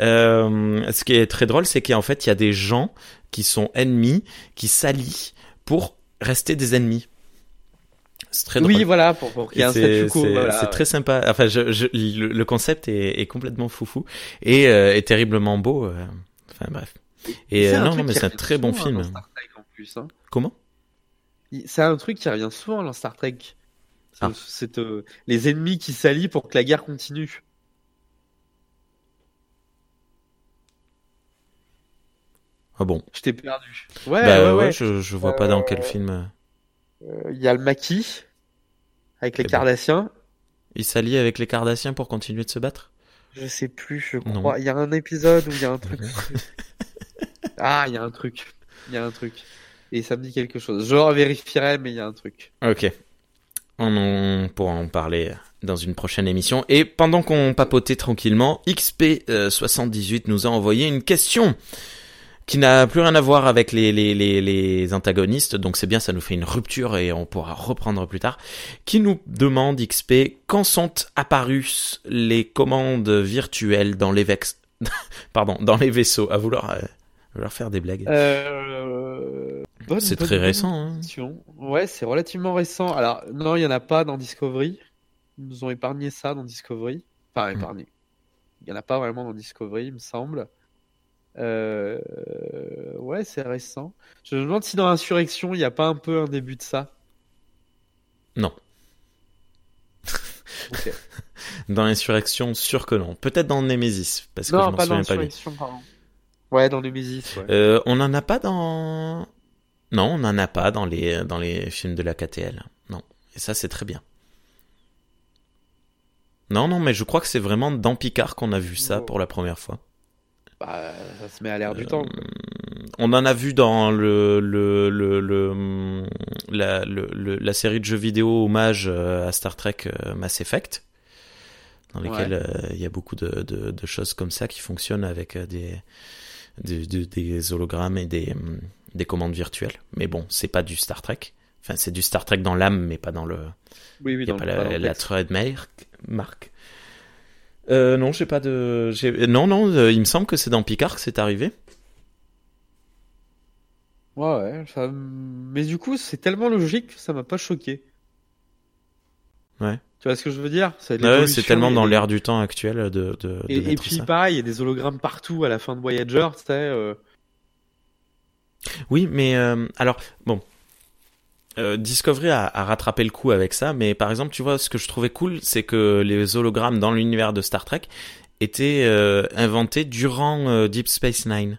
Euh, 0.03 0.91
ce 0.93 1.05
qui 1.05 1.15
est 1.15 1.27
très 1.27 1.47
drôle, 1.47 1.65
c'est 1.67 1.81
qu'en 1.81 2.03
fait, 2.03 2.27
il 2.27 2.29
y 2.29 2.33
a 2.33 2.35
des 2.35 2.53
gens 2.53 2.93
qui 3.31 3.43
sont 3.43 3.71
ennemis, 3.75 4.25
qui 4.55 4.69
s'allient 4.69 5.33
pour 5.65 5.97
rester 6.21 6.57
des 6.57 6.75
ennemis. 6.75 7.09
C'est 8.31 8.47
très 8.47 8.61
drôle. 8.61 8.73
Oui, 8.75 8.85
voilà, 8.85 9.15
pour, 9.15 9.31
pour 9.33 9.51
qu'il 9.51 9.61
y 9.61 9.63
ait 9.63 9.67
un 9.67 9.73
statu 9.73 10.07
quo. 10.11 10.23
c'est- 10.23 10.33
voilà. 10.33 10.67
très 10.67 10.85
sympa. 10.85 11.23
Enfin, 11.29 11.47
je, 11.49 11.71
je- 11.73 11.87
le, 11.93 12.29
le 12.29 12.45
concept 12.45 12.89
est, 12.89 13.21
est 13.21 13.27
complètement 13.27 13.69
foufou 13.69 14.05
et 14.43 14.69
euh, 14.69 14.95
est 14.95 15.07
terriblement 15.07 15.59
beau. 15.59 15.85
euh. 15.87 16.05
Enfin 16.51 16.67
bref. 16.71 16.95
Et 17.51 17.69
euh, 17.69 17.79
non, 17.81 17.95
non, 17.97 18.05
mais 18.05 18.15
c'est 18.15 18.25
un 18.25 18.31
très 18.31 18.59
bon 18.59 18.73
film. 18.73 18.97
hein, 18.97 19.03
dans 19.03 19.09
Star 19.11 19.29
Trek, 19.35 19.49
en 19.57 19.63
plus, 19.75 19.97
hein. 19.97 20.09
Comment? 20.31 20.53
C'est 21.67 21.83
un 21.83 21.97
truc 21.97 22.19
qui 22.19 22.29
revient 22.31 22.49
souvent 22.51 22.83
dans 22.83 22.93
Star 22.95 23.15
Trek. 23.15 23.37
Ah. 24.21 24.31
C'est 24.35 24.79
les 25.27 25.49
ennemis 25.49 25.79
qui 25.79 25.93
s'allient 25.93 26.29
pour 26.29 26.49
que 26.49 26.57
la 26.57 26.65
guerre 26.65 26.85
continue. 26.85 27.43
Ah 32.79 32.85
bon 32.85 33.03
Je 33.15 33.21
t'ai 33.21 33.33
perdu. 33.33 33.89
Ouais, 34.07 34.23
Bah 34.25 34.39
ouais, 34.45 34.51
ouais, 34.51 34.65
ouais. 34.65 34.73
je, 34.73 35.01
je 35.01 35.17
vois 35.17 35.37
pas 35.37 35.47
dans 35.49 35.63
quel 35.63 35.81
Euh, 35.81 35.83
film. 35.83 36.11
euh, 36.11 36.23
Euh, 37.07 37.33
Il 37.33 37.41
y 37.43 37.49
a 37.49 37.53
le 37.55 37.61
maquis 37.61 38.23
avec 39.21 39.39
les 39.39 39.43
Eh 39.43 39.47
ben. 39.47 39.51
Cardassiens. 39.51 40.11
Il 40.75 40.85
s'allie 40.85 41.17
avec 41.19 41.39
les 41.39 41.47
Cardassiens 41.47 41.93
pour 41.93 42.09
continuer 42.09 42.45
de 42.45 42.51
se 42.51 42.59
battre? 42.59 42.91
Je 43.35 43.47
sais 43.47 43.69
plus, 43.69 44.01
je 44.01 44.19
crois. 44.19 44.59
Il 44.59 44.65
y 44.65 44.69
a 44.69 44.77
un 44.77 44.91
épisode 44.93 45.47
où 45.47 45.51
il 45.51 45.61
y 45.61 45.65
a 45.65 45.71
un 45.73 45.79
truc. 45.79 46.01
ah, 47.59 47.85
il 47.89 47.95
y 47.95 47.97
a 47.97 48.03
un 48.03 48.11
truc. 48.11 48.55
Il 48.89 48.95
y 48.95 48.97
a 48.97 49.05
un 49.05 49.11
truc. 49.11 49.33
Et 49.93 50.03
ça 50.03 50.17
me 50.17 50.23
dit 50.23 50.33
quelque 50.33 50.59
chose. 50.59 50.89
Je 50.89 51.13
vérifierai, 51.13 51.79
mais 51.79 51.91
il 51.91 51.97
y 51.97 52.01
a 52.01 52.07
un 52.07 52.13
truc. 52.13 52.53
Ok. 52.65 52.91
On, 53.79 53.97
en 53.97 54.49
pourra 54.49 54.73
en 54.73 54.89
parler 54.89 55.33
dans 55.63 55.77
une 55.77 55.95
prochaine 55.95 56.29
émission. 56.29 56.65
Et 56.69 56.85
pendant 56.85 57.23
qu'on 57.23 57.55
papotait 57.55 57.97
tranquillement, 57.97 58.63
XP78 58.67 60.25
nous 60.27 60.47
a 60.47 60.51
envoyé 60.51 60.87
une 60.87 61.03
question 61.03 61.55
qui 62.47 62.59
n'a 62.59 62.87
plus 62.87 63.01
rien 63.01 63.15
à 63.15 63.21
voir 63.21 63.47
avec 63.47 63.73
les, 63.73 63.93
les, 63.93 64.15
les, 64.15 64.41
les 64.41 64.95
antagonistes, 64.95 65.57
donc 65.57 65.77
c'est 65.77 65.87
bien, 65.87 66.01
ça 66.01 66.13
nous 66.13 66.21
fait 66.21 66.35
une 66.35 66.45
rupture 66.45 66.97
et 66.97 67.13
on 67.13 67.27
pourra 67.27 67.55
reprendre 67.55 68.07
plus 68.07 68.21
tard, 68.21 68.39
qui 68.85 69.01
nous 69.01 69.21
demande 69.27 69.81
XP 69.81 70.39
quand 70.47 70.65
sont 70.65 70.93
apparues 71.17 71.99
les 72.05 72.45
commandes 72.47 73.09
virtuelles 73.09 73.97
dans 73.97 74.13
les 74.13 74.25
vex... 74.25 74.59
Pardon, 75.33 75.57
dans 75.61 75.77
les 75.77 75.91
vaisseaux, 75.91 76.31
à 76.33 76.39
vouloir, 76.39 76.71
euh, 76.71 76.81
vouloir 77.35 77.53
faire 77.53 77.71
des 77.71 77.81
blagues. 77.81 78.05
Euh... 78.09 79.63
c'est 80.01 80.17
très 80.17 80.39
récent, 80.39 80.73
hein. 80.75 81.01
Ouais, 81.59 81.87
c'est 81.87 82.05
relativement 82.05 82.55
récent. 82.55 82.93
Alors, 82.93 83.23
non, 83.33 83.57
il 83.57 83.63
y 83.63 83.67
en 83.67 83.71
a 83.71 83.81
pas 83.81 84.05
dans 84.05 84.17
Discovery. 84.17 84.79
Ils 85.39 85.47
nous 85.47 85.65
ont 85.65 85.71
épargné 85.71 86.11
ça 86.11 86.35
dans 86.35 86.45
Discovery. 86.45 87.05
Enfin, 87.35 87.53
Mm. 87.53 87.59
épargné. 87.59 87.87
Il 88.63 88.69
y 88.69 88.73
en 88.73 88.77
a 88.77 88.83
pas 88.83 88.99
vraiment 88.99 89.25
dans 89.25 89.33
Discovery, 89.33 89.87
il 89.87 89.95
me 89.95 89.99
semble. 89.99 90.49
Euh... 91.39 91.99
Ouais, 92.99 93.25
c'est 93.25 93.43
récent. 93.43 93.95
Je 94.25 94.37
me 94.37 94.43
demande 94.43 94.65
si 94.65 94.77
dans 94.77 94.87
Insurrection, 94.89 95.55
il 95.55 95.59
n'y 95.59 95.65
a 95.65 95.71
pas 95.71 95.87
un 95.87 95.95
peu 95.95 96.21
un 96.23 96.27
début 96.27 96.57
de 96.57 96.63
ça. 96.63 96.93
Non. 98.37 98.53
Dans 101.69 101.85
l'insurrection, 101.85 102.55
sûr 102.55 102.87
que 102.87 102.95
non. 102.95 103.15
Peut-être 103.15 103.47
dans 103.47 103.63
Nemesis, 103.63 104.29
parce 104.35 104.51
que 104.51 104.57
je 104.57 104.63
m'en 104.63 104.71
souviens 104.71 104.77
pas 104.79 104.87
bien. 104.87 104.99
Insurrection, 104.99 105.53
pardon. 105.53 105.79
Ouais, 106.51 106.69
dans 106.69 106.81
Nemesis, 106.81 107.25
ouais. 107.37 107.45
Euh, 107.51 107.81
on 107.87 108.01
en 108.01 108.13
a 108.15 108.23
pas 108.23 108.39
dans. 108.39 109.27
Non, 109.91 110.05
on 110.05 110.25
en 110.25 110.39
a 110.39 110.47
pas 110.49 110.71
dans 110.71 110.87
les 110.87 111.25
dans 111.25 111.39
les 111.39 111.71
films 111.71 111.95
de 111.95 112.03
la 112.03 112.15
KTL. 112.15 112.63
Non. 112.91 113.03
Et 113.35 113.39
ça, 113.39 113.55
c'est 113.55 113.69
très 113.69 113.85
bien. 113.85 114.03
Non, 116.51 116.69
non, 116.69 116.79
mais 116.81 116.95
je 116.95 117.05
crois 117.05 117.21
que 117.21 117.27
c'est 117.27 117.39
vraiment 117.39 117.71
dans 117.71 117.97
Picard 117.97 118.35
qu'on 118.37 118.53
a 118.53 118.59
vu 118.59 118.77
ça 118.77 119.01
Oh. 119.01 119.05
pour 119.05 119.19
la 119.19 119.27
première 119.27 119.59
fois. 119.59 119.79
Bah, 120.67 120.93
ça 121.21 121.29
se 121.29 121.43
met 121.43 121.51
à 121.51 121.59
l'air 121.59 121.75
du 121.75 121.87
temps. 121.87 122.03
quoi. 122.05 122.23
On 122.99 123.13
en 123.13 123.25
a 123.25 123.33
vu 123.35 123.55
dans 123.55 123.91
le 123.91 124.39
le 124.41 124.91
le, 124.91 125.21
le 126.51 127.37
la 127.37 127.53
série 127.53 127.81
de 127.81 127.85
jeux 127.85 127.97
vidéo 127.97 128.45
hommage 128.45 128.87
euh, 128.89 129.29
à 129.29 129.33
Star 129.33 129.57
Trek 129.57 129.77
euh, 129.87 130.15
Mass 130.15 130.41
Effect, 130.41 130.85
dans 131.95 132.01
lesquels 132.01 132.35
euh, 132.35 132.69
il 132.71 132.79
y 132.79 132.87
a 132.87 132.91
beaucoup 132.91 133.17
de, 133.17 133.43
de 133.43 133.71
de 133.71 133.87
choses 133.87 134.15
comme 134.15 134.31
ça 134.31 134.49
qui 134.49 134.61
fonctionnent 134.61 135.05
avec 135.05 135.37
euh, 135.37 135.47
des 135.47 135.81
des, 136.63 136.87
des- 136.87 137.07
des 137.07 137.53
hologrammes 137.53 137.99
et 137.99 138.07
des 138.07 138.33
hum, 138.33 138.61
des 138.95 139.05
commandes 139.07 139.35
virtuelles. 139.35 139.73
Mais 139.97 140.07
bon, 140.07 140.27
c'est 140.29 140.49
pas 140.49 140.63
du 140.63 140.77
Star 140.77 141.01
Trek. 141.03 141.19
Enfin, 141.63 141.75
c'est 141.77 141.93
du 141.93 142.03
Star 142.03 142.25
Trek 142.25 142.39
dans 142.39 142.55
l'âme, 142.55 142.81
mais 142.87 142.99
pas 142.99 143.13
dans 143.13 143.25
le 143.25 143.37
Oui, 144.05 144.17
oui, 144.17 144.25
il 144.25 144.29
y 144.29 144.31
a 144.31 144.35
dans 144.35 144.39
pas 144.39 144.45
le- 144.47 144.71
la, 144.71 144.79
la 144.79 144.95
trademark 144.95 145.71
marque. 146.09 146.51
Euh, 147.71 147.97
non, 147.97 148.13
j'ai 148.13 148.27
pas 148.27 148.41
de. 148.41 148.91
j'ai- 148.91 149.27
Non, 149.27 149.47
non, 149.47 149.69
euh, 149.69 149.93
il 149.93 150.01
me 150.01 150.05
semble 150.05 150.27
que 150.27 150.37
c'est 150.37 150.51
dans 150.51 150.63
Picard 150.63 150.95
que 150.97 151.01
c'est 151.01 151.19
arrivé. 151.19 151.53
Ouais, 154.17 154.25
ouais. 154.27 154.65
ça- 154.67 154.91
Mais 154.93 155.65
du 155.65 155.77
coup, 155.79 155.97
c'est 155.99 156.17
tellement 156.19 156.49
logique 156.49 156.89
que 156.95 156.99
ça 156.99 157.13
m'a 157.13 157.25
pas 157.25 157.37
choqué. 157.37 157.85
Ouais. 159.61 159.79
Tu 160.01 160.09
vois 160.09 160.17
ce 160.17 160.25
que 160.25 160.31
je 160.31 160.41
veux 160.41 160.51
dire? 160.51 160.73
C'est 160.79 160.95
Ouais, 160.95 160.99
l'évolution, 161.09 161.27
c'est 161.27 161.43
tellement 161.47 161.71
dans 161.71 161.87
l'air 161.87 162.07
du 162.07 162.21
temps 162.21 162.41
actuel 162.41 162.77
de, 162.77 162.89
de, 162.91 163.17
de 163.19 163.43
Et, 163.49 163.73
et 163.73 163.77
puis 163.77 163.97
ça. 163.97 164.05
pareil, 164.05 164.35
il 164.35 164.37
y 164.39 164.41
a 164.41 164.43
des 164.43 164.61
hologrammes 164.61 164.99
partout 164.99 165.45
à 165.45 165.49
la 165.49 165.59
fin 165.59 165.77
de 165.77 165.81
Voyager, 165.81 166.29
tu 166.37 166.43
sais. 166.45 166.53
euh, 166.53 166.95
Oui, 168.91 169.09
mais 169.11 169.35
euh, 169.37 169.67
alors 169.77 169.97
bon, 170.27 170.41
euh, 171.59 171.77
Discovery 171.77 172.31
a, 172.31 172.49
rattrapé 172.55 173.05
le 173.05 173.11
coup 173.11 173.31
avec 173.31 173.53
ça, 173.53 173.73
mais 173.73 173.95
par 173.95 174.11
exemple, 174.11 174.33
tu 174.33 174.43
vois, 174.43 174.59
ce 174.59 174.71
que 174.71 174.79
je 174.79 174.89
trouvais 174.89 175.11
cool, 175.11 175.39
c'est 175.43 175.63
que 175.63 176.03
les 176.05 176.37
hologrammes 176.37 176.79
dans 176.79 176.93
l'univers 176.93 177.33
de 177.33 177.43
Star 177.43 177.65
Trek 177.65 177.83
étaient 178.41 178.85
euh, 178.85 179.25
inventés 179.37 179.85
durant 179.85 180.49
euh, 180.49 180.69
Deep 180.69 180.89
Space 180.89 181.27
Nine. 181.27 181.59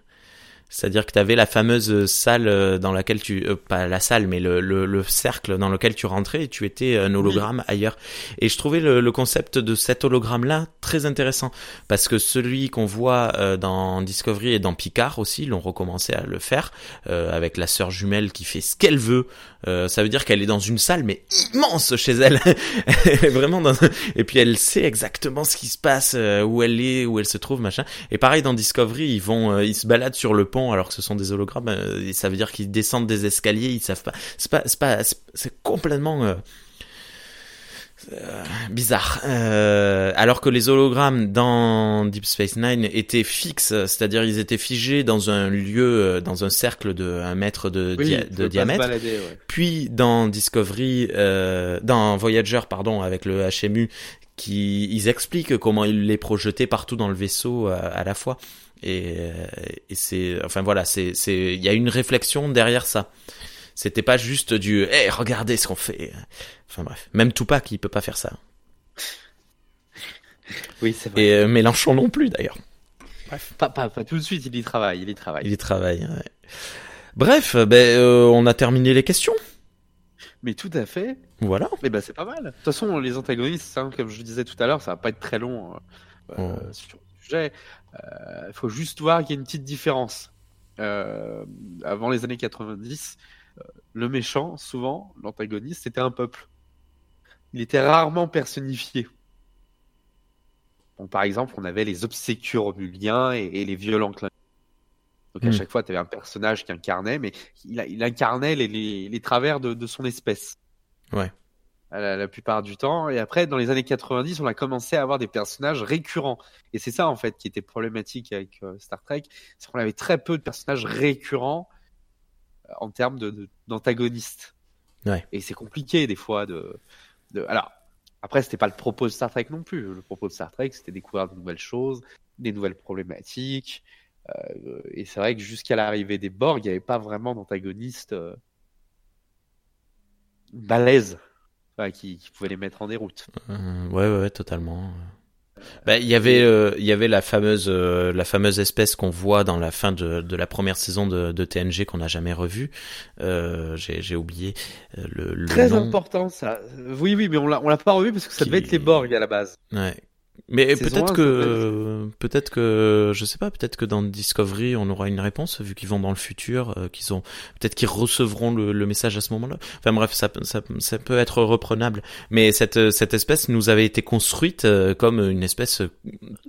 C'est-à-dire 0.73 1.05
que 1.05 1.11
tu 1.11 1.19
avais 1.19 1.35
la 1.35 1.45
fameuse 1.45 2.07
salle 2.07 2.47
euh, 2.47 2.79
dans 2.79 2.91
laquelle 2.91 3.21
tu... 3.21 3.45
Euh, 3.47 3.55
pas 3.55 3.85
la 3.85 3.99
salle, 3.99 4.25
mais 4.25 4.39
le, 4.39 4.59
le, 4.59 4.87
le, 4.87 5.03
cercle 5.03 5.59
dans 5.59 5.69
lequel 5.69 5.93
tu 5.93 6.07
rentrais 6.07 6.45
et 6.45 6.47
tu 6.47 6.65
étais 6.65 6.97
un 6.97 7.13
hologramme 7.13 7.63
ailleurs. 7.67 7.95
Et 8.39 8.49
je 8.49 8.57
trouvais 8.57 8.79
le, 8.79 8.99
le 8.99 9.11
concept 9.11 9.59
de 9.59 9.75
cet 9.75 10.03
hologramme-là 10.03 10.65
très 10.81 11.05
intéressant. 11.05 11.51
Parce 11.87 12.07
que 12.07 12.17
celui 12.17 12.71
qu'on 12.71 12.87
voit 12.87 13.33
euh, 13.37 13.55
dans 13.55 14.01
Discovery 14.01 14.53
et 14.53 14.59
dans 14.59 14.73
Picard 14.73 15.19
aussi, 15.19 15.45
l'ont 15.45 15.59
recommencé 15.59 16.13
à 16.13 16.23
le 16.23 16.39
faire, 16.39 16.71
avec 17.05 17.57
la 17.57 17.67
sœur 17.67 17.91
jumelle 17.91 18.31
qui 18.31 18.43
fait 18.43 18.61
ce 18.61 18.75
qu'elle 18.75 18.97
veut. 18.97 19.27
ça 19.65 20.01
veut 20.01 20.09
dire 20.09 20.25
qu'elle 20.25 20.41
est 20.41 20.47
dans 20.47 20.59
une 20.59 20.79
salle, 20.79 21.03
mais 21.03 21.23
immense 21.53 21.95
chez 21.97 22.13
elle. 22.13 22.39
elle 22.45 22.55
est 23.25 23.29
vraiment 23.29 23.61
dans... 23.61 23.75
Et 24.15 24.23
puis 24.23 24.39
elle 24.39 24.57
sait 24.57 24.83
exactement 24.83 25.43
ce 25.43 25.55
qui 25.55 25.67
se 25.67 25.77
passe, 25.77 26.15
où 26.15 26.63
elle 26.63 26.81
est, 26.81 27.05
où 27.05 27.19
elle 27.19 27.27
se 27.27 27.37
trouve, 27.37 27.61
machin. 27.61 27.85
Et 28.09 28.17
pareil 28.17 28.41
dans 28.41 28.53
Discovery, 28.55 29.09
ils 29.09 29.21
vont... 29.21 29.59
ils 29.59 29.75
se 29.75 29.85
baladent 29.85 30.15
sur 30.15 30.33
le 30.33 30.45
pont 30.45 30.62
alors 30.71 30.87
que 30.87 30.93
ce 30.93 31.01
sont 31.01 31.15
des 31.15 31.31
hologrammes. 31.31 31.67
Euh, 31.67 32.13
ça 32.13 32.29
veut 32.29 32.37
dire 32.37 32.51
qu'ils 32.51 32.71
descendent 32.71 33.07
des 33.07 33.25
escaliers, 33.25 33.69
ils 33.69 33.81
savent 33.81 34.03
pas. 34.03 34.13
C'est 35.33 35.61
complètement 35.63 36.35
euh, 38.11 38.15
euh, 38.15 38.43
bizarre. 38.69 39.21
alors 39.23 40.41
que 40.41 40.49
les 40.49 40.69
hologrammes 40.69 41.31
dans 41.31 42.05
Deep 42.05 42.25
Space 42.25 42.55
Nine 42.55 42.85
étaient 42.85 43.23
fixes, 43.23 43.73
c'est-à-dire 43.85 44.23
ils 44.23 44.39
étaient 44.39 44.57
figés 44.57 45.03
dans 45.03 45.29
un 45.29 45.49
lieu, 45.49 46.21
dans 46.21 46.43
un 46.43 46.49
cercle 46.49 46.93
de 46.93 47.21
un 47.23 47.35
mètre 47.35 47.69
de, 47.69 47.95
de 47.95 48.47
diamètre. 48.47 48.89
Puis 49.47 49.89
dans 49.89 50.27
Discovery, 50.27 51.09
dans 51.83 52.17
Voyager, 52.17 52.61
pardon, 52.69 53.01
avec 53.01 53.25
le 53.25 53.47
HMU, 53.49 53.89
qui 54.35 54.85
ils 54.93 55.07
expliquent 55.07 55.57
comment 55.57 55.85
ils 55.85 56.05
les 56.05 56.17
projetaient 56.17 56.67
partout 56.67 56.95
dans 56.95 57.07
le 57.07 57.15
vaisseau 57.15 57.67
à 57.67 58.03
la 58.03 58.13
fois. 58.13 58.37
Et, 58.81 59.15
et 59.89 59.95
c'est, 59.95 60.43
enfin 60.43 60.61
voilà, 60.61 60.83
c'est, 60.83 61.13
c'est, 61.13 61.53
il 61.55 61.63
y 61.63 61.69
a 61.69 61.73
une 61.73 61.89
réflexion 61.89 62.49
derrière 62.49 62.85
ça. 62.85 63.09
C'était 63.75 64.01
pas 64.01 64.17
juste 64.17 64.53
du, 64.53 64.83
hé, 64.83 65.09
regardez 65.09 65.57
ce 65.57 65.67
qu'on 65.67 65.75
fait. 65.75 66.13
Enfin 66.69 66.83
bref, 66.83 67.09
même 67.13 67.33
Tupac, 67.33 67.71
il 67.71 67.79
peut 67.79 67.89
pas 67.89 68.01
faire 68.01 68.17
ça. 68.17 68.37
Oui, 70.81 70.93
c'est 70.93 71.09
vrai. 71.09 71.23
Et 71.23 71.33
euh, 71.33 71.47
Mélenchon 71.47 71.95
non 71.95 72.09
plus 72.09 72.29
d'ailleurs. 72.29 72.57
Bref. 73.27 73.53
Pas, 73.57 73.69
pas, 73.69 73.89
pas, 73.89 74.03
tout 74.03 74.17
de 74.17 74.21
suite, 74.21 74.45
il 74.45 74.53
y 74.53 74.61
travaille, 74.61 75.01
il 75.01 75.09
y 75.09 75.15
travaille. 75.15 75.45
Il 75.45 75.51
y 75.53 75.57
travaille. 75.57 76.01
Ouais. 76.01 76.51
Bref, 77.15 77.55
ben 77.55 77.97
euh, 77.97 78.25
on 78.25 78.45
a 78.45 78.53
terminé 78.53 78.93
les 78.93 79.03
questions. 79.03 79.33
Mais 80.43 80.53
tout 80.53 80.69
à 80.73 80.85
fait. 80.85 81.17
Voilà. 81.39 81.69
Mais 81.81 81.89
ben 81.89 82.01
c'est 82.01 82.13
pas 82.13 82.25
mal. 82.25 82.43
De 82.43 82.49
toute 82.49 82.65
façon, 82.65 82.99
les 82.99 83.17
antagonistes, 83.17 83.77
hein, 83.77 83.89
comme 83.95 84.09
je 84.09 84.21
disais 84.21 84.43
tout 84.43 84.61
à 84.61 84.67
l'heure, 84.67 84.81
ça 84.81 84.91
va 84.91 84.97
pas 84.97 85.09
être 85.09 85.19
très 85.19 85.39
long 85.39 85.75
euh, 86.31 86.35
oh. 86.37 86.73
sur 86.73 86.97
le 86.97 87.23
sujet. 87.23 87.53
Il 87.93 87.99
euh, 88.03 88.53
faut 88.53 88.69
juste 88.69 88.99
voir 88.99 89.21
qu'il 89.21 89.35
y 89.35 89.37
a 89.37 89.39
une 89.39 89.45
petite 89.45 89.63
différence. 89.63 90.31
Euh, 90.79 91.45
avant 91.83 92.09
les 92.09 92.23
années 92.23 92.37
90, 92.37 93.17
euh, 93.17 93.21
le 93.93 94.09
méchant, 94.09 94.57
souvent, 94.57 95.13
l'antagoniste, 95.21 95.83
c'était 95.83 96.01
un 96.01 96.11
peuple. 96.11 96.47
Il 97.53 97.61
était 97.61 97.81
rarement 97.81 98.27
personnifié. 98.27 99.07
par 101.11 101.23
exemple, 101.23 101.53
on 101.57 101.65
avait 101.65 101.85
les 101.85 102.03
obséquieux 102.03 102.59
romuliens 102.59 103.31
et, 103.31 103.65
les 103.65 103.75
violents 103.75 104.11
clins. 104.11 104.29
Donc 105.33 105.43
à 105.45 105.49
hmm. 105.49 105.53
chaque 105.53 105.71
fois, 105.71 105.83
tu 105.83 105.91
avais 105.91 105.99
un 105.99 106.05
personnage 106.05 106.65
qui 106.65 106.71
incarnait, 106.71 107.19
mais 107.19 107.31
il, 107.65 108.03
incarnait 108.03 108.55
les, 108.55 109.19
travers 109.21 109.59
de, 109.59 109.73
de, 109.73 109.87
son 109.87 110.05
espèce. 110.05 110.57
Ouais 111.11 111.31
la, 111.99 112.27
plupart 112.27 112.63
du 112.63 112.77
temps. 112.77 113.09
Et 113.09 113.19
après, 113.19 113.47
dans 113.47 113.57
les 113.57 113.69
années 113.69 113.83
90, 113.83 114.39
on 114.41 114.45
a 114.45 114.53
commencé 114.53 114.95
à 114.95 115.01
avoir 115.01 115.19
des 115.19 115.27
personnages 115.27 115.83
récurrents. 115.83 116.37
Et 116.73 116.79
c'est 116.79 116.91
ça, 116.91 117.07
en 117.07 117.15
fait, 117.15 117.37
qui 117.37 117.47
était 117.47 117.61
problématique 117.61 118.33
avec 118.33 118.59
euh, 118.63 118.75
Star 118.79 119.01
Trek, 119.03 119.23
c'est 119.57 119.71
qu'on 119.71 119.79
avait 119.79 119.93
très 119.93 120.17
peu 120.17 120.37
de 120.37 120.43
personnages 120.43 120.85
récurrents 120.85 121.69
en 122.79 122.91
termes 122.91 123.19
d'antagonistes. 123.67 124.55
De, 125.05 125.11
ouais. 125.11 125.27
Et 125.31 125.41
c'est 125.41 125.53
compliqué, 125.53 126.07
des 126.07 126.15
fois, 126.15 126.45
de... 126.45 126.79
de... 127.31 127.45
Alors, 127.49 127.71
après, 128.21 128.41
c'était 128.41 128.57
pas 128.57 128.67
le 128.67 128.73
propos 128.73 129.05
de 129.05 129.11
Star 129.11 129.29
Trek 129.29 129.47
non 129.49 129.63
plus. 129.63 129.93
Le 129.93 130.01
propos 130.01 130.27
de 130.27 130.33
Star 130.33 130.51
Trek, 130.51 130.71
c'était 130.71 130.91
découvrir 130.91 131.27
de 131.27 131.35
nouvelles 131.35 131.57
choses, 131.57 132.01
des 132.39 132.53
nouvelles 132.53 132.75
problématiques. 132.75 133.83
Euh, 134.29 134.81
et 134.91 135.03
c'est 135.03 135.19
vrai 135.19 135.35
que 135.35 135.41
jusqu'à 135.41 135.75
l'arrivée 135.75 136.17
des 136.17 136.29
Borg, 136.29 136.59
il 136.59 136.63
n'y 136.63 136.69
avait 136.69 136.79
pas 136.79 136.97
vraiment 136.97 137.35
d'antagonistes 137.35 138.13
euh, 138.13 138.35
balèzes 140.53 141.17
qui, 141.93 142.17
qui 142.17 142.31
pouvait 142.31 142.49
les 142.49 142.55
mettre 142.55 142.81
en 142.81 142.87
déroute. 142.87 143.27
Euh, 143.49 143.89
ouais, 143.89 144.21
ouais, 144.21 144.29
totalement. 144.29 144.93
Bah, 145.85 145.97
il 145.97 146.05
y 146.05 146.15
avait, 146.15 146.41
euh, 146.41 146.71
il 146.77 146.83
y 146.83 146.91
avait 146.91 147.07
la 147.07 147.21
fameuse, 147.21 147.65
euh, 147.67 148.13
la 148.13 148.25
fameuse 148.25 148.59
espèce 148.59 148.95
qu'on 148.95 149.09
voit 149.09 149.43
dans 149.43 149.57
la 149.57 149.71
fin 149.71 149.91
de, 149.91 150.21
de 150.21 150.35
la 150.35 150.47
première 150.47 150.77
saison 150.77 151.07
de, 151.07 151.31
de 151.31 151.45
TNG 151.45 151.85
qu'on 151.85 151.97
n'a 151.97 152.07
jamais 152.07 152.33
revue. 152.33 152.71
Euh, 153.21 153.75
j'ai 153.75 154.15
oublié 154.15 154.53
le, 154.97 155.33
le 155.33 155.47
Très 155.47 155.73
important 155.73 156.29
ça. 156.29 156.59
Oui, 156.99 157.15
oui, 157.15 157.29
mais 157.29 157.37
on 157.37 157.47
l'a, 157.47 157.61
on 157.63 157.69
l'a 157.69 157.77
pas 157.77 157.93
revu 157.93 158.11
parce 158.11 158.27
que 158.27 158.33
ça 158.33 158.45
devait 158.45 158.59
être 158.59 158.71
les 158.71 158.79
Borg 158.79 159.13
à 159.13 159.19
la 159.19 159.27
base. 159.27 159.57
Ouais, 159.71 159.95
mais 160.49 160.75
peut-être 160.75 161.13
que, 161.13 162.09
peut-être 162.19 162.49
que, 162.49 163.11
je 163.13 163.23
sais 163.23 163.37
pas, 163.37 163.49
peut-être 163.49 163.77
que 163.77 163.85
dans 163.85 164.03
Discovery, 164.03 164.75
on 164.75 164.89
aura 164.89 165.07
une 165.07 165.21
réponse 165.21 165.61
vu 165.61 165.73
qu'ils 165.73 165.87
vont 165.87 165.99
dans 165.99 166.09
le 166.09 166.15
futur, 166.15 166.77
euh, 166.77 166.89
qu'ils 166.89 167.13
ont, 167.13 167.21
peut-être 167.59 167.75
qu'ils 167.75 167.87
recevront 167.87 168.53
le, 168.53 168.73
le, 168.73 168.85
message 168.85 169.15
à 169.15 169.21
ce 169.21 169.31
moment-là. 169.33 169.57
Enfin 169.79 169.93
bref, 169.93 170.11
ça, 170.11 170.29
ça, 170.41 170.61
ça, 170.79 170.99
peut 170.99 171.17
être 171.17 171.41
reprenable. 171.41 172.03
Mais 172.29 172.51
cette, 172.51 172.91
cette 172.91 173.13
espèce 173.13 173.47
nous 173.47 173.69
avait 173.69 173.85
été 173.85 174.01
construite 174.01 174.65
euh, 174.65 174.93
comme 174.93 175.19
une 175.19 175.43
espèce 175.43 175.81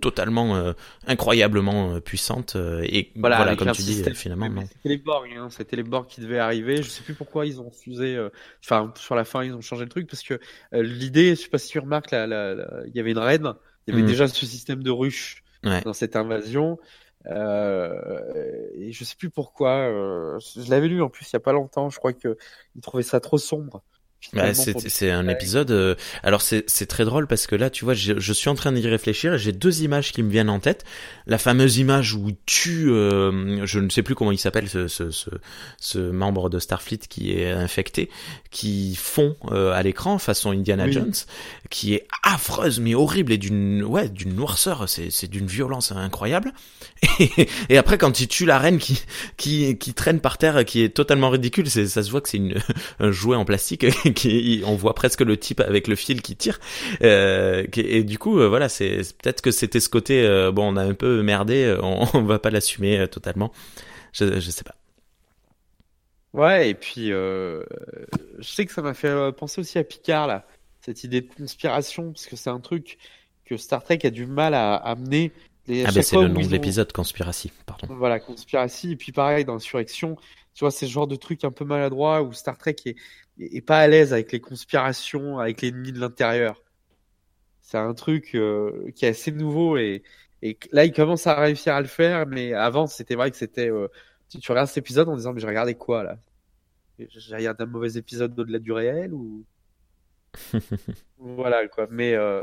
totalement, 0.02 0.56
euh, 0.56 0.72
incroyablement 1.06 2.00
puissante 2.00 2.56
et 2.82 3.12
voilà, 3.14 3.36
voilà 3.36 3.56
comme 3.56 3.70
tu 3.72 3.82
dis, 3.82 4.02
finalement. 4.14 4.50
C'était 4.66 4.88
les 4.88 4.98
Borg, 4.98 5.30
hein, 5.36 5.48
c'était 5.50 5.76
les 5.76 5.82
Borg 5.82 6.08
qui 6.08 6.20
devaient 6.20 6.38
arriver. 6.38 6.82
Je 6.82 6.88
sais 6.88 7.02
plus 7.02 7.14
pourquoi 7.14 7.46
ils 7.46 7.60
ont 7.60 7.70
fusé. 7.70 8.18
Enfin, 8.62 8.92
sur 8.96 9.14
la 9.14 9.24
fin, 9.24 9.44
ils 9.44 9.54
ont 9.54 9.60
changé 9.60 9.84
le 9.84 9.90
truc 9.90 10.08
parce 10.08 10.22
que 10.22 10.40
l'idée, 10.72 11.36
je 11.36 11.42
sais 11.42 11.48
pas 11.48 11.58
si 11.58 11.68
tu 11.68 11.78
remarques, 11.78 12.10
il 12.10 12.16
là, 12.16 12.56
y 12.92 12.98
avait 12.98 13.12
une 13.12 13.18
reine 13.18 13.54
il 13.86 13.92
y 13.92 13.96
avait 13.96 14.02
hmm. 14.02 14.08
déjà 14.08 14.28
ce 14.28 14.46
système 14.46 14.82
de 14.82 14.90
ruche 14.90 15.42
dans 15.62 15.92
cette 15.92 16.16
invasion. 16.16 16.78
Euh, 17.26 18.68
et 18.74 18.92
je 18.92 19.04
sais 19.04 19.16
plus 19.16 19.30
pourquoi. 19.30 19.70
Euh, 19.70 20.38
je 20.56 20.70
l'avais 20.70 20.88
lu 20.88 21.02
en 21.02 21.08
plus 21.08 21.30
il 21.30 21.32
y 21.34 21.36
a 21.36 21.40
pas 21.40 21.52
longtemps. 21.52 21.90
Je 21.90 21.98
crois 21.98 22.12
que 22.12 22.36
il 22.74 22.80
trouvait 22.80 23.02
ça 23.02 23.20
trop 23.20 23.38
sombre. 23.38 23.82
Bah, 24.32 24.52
c'est 24.54 25.10
un 25.10 25.28
épisode. 25.28 25.70
Euh, 25.70 25.94
alors 26.22 26.42
c'est 26.42 26.86
très 26.86 27.04
drôle 27.04 27.26
parce 27.26 27.46
que 27.46 27.54
là, 27.54 27.70
tu 27.70 27.84
vois, 27.84 27.94
je, 27.94 28.18
je 28.18 28.32
suis 28.32 28.48
en 28.48 28.54
train 28.54 28.72
d'y 28.72 28.86
réfléchir. 28.88 29.36
J'ai 29.38 29.52
deux 29.52 29.82
images 29.82 30.12
qui 30.12 30.22
me 30.22 30.30
viennent 30.30 30.50
en 30.50 30.60
tête. 30.60 30.84
La 31.26 31.38
fameuse 31.38 31.78
image 31.78 32.14
où 32.14 32.30
tu, 32.46 32.90
euh, 32.90 33.64
je 33.66 33.78
ne 33.78 33.88
sais 33.88 34.02
plus 34.02 34.14
comment 34.14 34.32
il 34.32 34.38
s'appelle, 34.38 34.68
ce, 34.68 34.88
ce, 34.88 35.10
ce, 35.10 35.30
ce, 35.78 35.98
membre 35.98 36.50
de 36.50 36.58
Starfleet 36.58 36.98
qui 37.08 37.32
est 37.32 37.50
infecté, 37.50 38.10
qui 38.50 38.94
fond 38.96 39.36
euh, 39.50 39.72
à 39.72 39.82
l'écran 39.82 40.18
façon 40.18 40.50
Indiana 40.50 40.90
Jones, 40.90 41.14
qui 41.70 41.94
est 41.94 42.06
affreuse 42.22 42.80
mais 42.80 42.94
horrible 42.94 43.32
et 43.32 43.38
d'une 43.38 43.84
ouais 43.84 44.08
d'une 44.08 44.34
noirceur. 44.34 44.88
C'est 44.88 45.28
d'une 45.28 45.46
violence 45.46 45.92
incroyable. 45.92 46.52
Et, 47.20 47.48
et, 47.68 47.78
après, 47.78 47.98
quand 47.98 48.20
il 48.20 48.28
tue 48.28 48.46
la 48.46 48.58
reine 48.58 48.78
qui 48.78 49.02
qui 49.36 49.76
qui 49.78 49.94
traîne 49.94 50.20
par 50.20 50.38
terre, 50.38 50.64
qui 50.64 50.82
est 50.82 50.90
totalement 50.90 51.30
ridicule, 51.30 51.68
ça 51.68 52.02
se 52.02 52.10
voit 52.10 52.20
que 52.20 52.28
c'est 52.28 52.40
un 53.00 53.10
jouet 53.10 53.36
en 53.36 53.44
plastique 53.44 53.84
qui, 54.16 54.62
on 54.64 54.74
voit 54.74 54.94
presque 54.94 55.20
le 55.20 55.36
type 55.36 55.60
avec 55.60 55.88
le 55.88 55.96
fil 55.96 56.22
qui 56.22 56.36
tire. 56.36 56.58
Euh, 57.02 57.66
et 57.76 58.04
du 58.04 58.18
coup, 58.18 58.38
euh, 58.38 58.48
voilà, 58.48 58.68
c'est 58.68 58.98
peut-être 59.22 59.42
que 59.42 59.50
c'était 59.50 59.80
ce 59.80 59.88
côté, 59.88 60.24
euh, 60.24 60.52
bon, 60.52 60.72
on 60.72 60.76
a 60.76 60.82
un 60.82 60.94
peu 60.94 61.22
merdé, 61.22 61.76
on, 61.82 62.06
on 62.14 62.22
va 62.22 62.38
pas 62.38 62.50
l'assumer 62.50 63.06
totalement. 63.08 63.52
Je, 64.12 64.40
je 64.40 64.50
sais 64.50 64.64
pas. 64.64 64.76
Ouais, 66.32 66.70
et 66.70 66.74
puis 66.74 67.08
je 67.08 67.62
sais 68.40 68.66
que 68.66 68.72
ça 68.72 68.82
m'a 68.82 68.94
fait 68.94 69.32
penser 69.32 69.60
aussi 69.60 69.78
à 69.78 69.84
Picard 69.84 70.26
là, 70.26 70.46
cette 70.80 71.04
idée 71.04 71.20
de 71.20 71.32
conspiration, 71.32 72.10
parce 72.10 72.26
que 72.26 72.34
c'est 72.34 72.50
un 72.50 72.60
truc 72.60 72.98
que 73.44 73.56
Star 73.56 73.84
Trek 73.84 74.00
a 74.04 74.10
du 74.10 74.26
mal 74.26 74.54
à 74.54 74.74
amener. 74.74 75.32
Les, 75.66 75.84
ah 75.86 75.92
ben 75.92 76.02
c'est 76.02 76.16
le 76.16 76.28
nom 76.28 76.40
de 76.40 76.48
l'épisode, 76.48 76.92
Conspiracy, 76.92 77.52
pardon. 77.64 77.86
Voilà, 77.90 78.20
Conspiracy, 78.20 78.92
et 78.92 78.96
puis 78.96 79.12
pareil 79.12 79.44
dans 79.44 79.54
Insurrection, 79.54 80.16
tu 80.54 80.60
vois, 80.60 80.70
c'est 80.70 80.86
ce 80.86 80.90
genre 80.90 81.06
de 81.06 81.16
truc 81.16 81.44
un 81.44 81.50
peu 81.50 81.64
maladroit 81.64 82.22
où 82.22 82.32
Star 82.32 82.56
Trek 82.58 82.76
est, 82.86 82.96
et 83.38 83.60
pas 83.60 83.80
à 83.80 83.86
l'aise 83.88 84.12
avec 84.12 84.32
les 84.32 84.40
conspirations, 84.40 85.38
avec 85.38 85.62
l'ennemi 85.62 85.92
de 85.92 86.00
l'intérieur. 86.00 86.62
C'est 87.60 87.78
un 87.78 87.94
truc 87.94 88.34
euh, 88.34 88.90
qui 88.94 89.06
est 89.06 89.08
assez 89.08 89.32
nouveau 89.32 89.76
et, 89.76 90.02
et 90.42 90.58
là 90.72 90.84
il 90.84 90.92
commence 90.92 91.26
à 91.26 91.34
réussir 91.40 91.74
à 91.74 91.80
le 91.80 91.86
faire, 91.86 92.26
mais 92.26 92.52
avant 92.52 92.86
c'était 92.86 93.14
vrai 93.14 93.30
que 93.30 93.36
c'était 93.36 93.70
euh, 93.70 93.88
tu, 94.28 94.38
tu 94.38 94.52
regardes 94.52 94.68
cet 94.68 94.78
épisode 94.78 95.08
en 95.08 95.16
disant 95.16 95.32
mais 95.32 95.40
j'ai 95.40 95.46
regardé 95.46 95.74
quoi 95.74 96.02
là? 96.04 96.18
J'ai 96.98 97.34
regardé 97.36 97.64
un 97.64 97.66
mauvais 97.66 97.96
épisode 97.96 98.38
au-delà 98.38 98.58
du 98.60 98.72
réel 98.72 99.12
ou 99.14 99.44
voilà 101.18 101.66
quoi. 101.68 101.86
Mais 101.90 102.14
euh, 102.14 102.42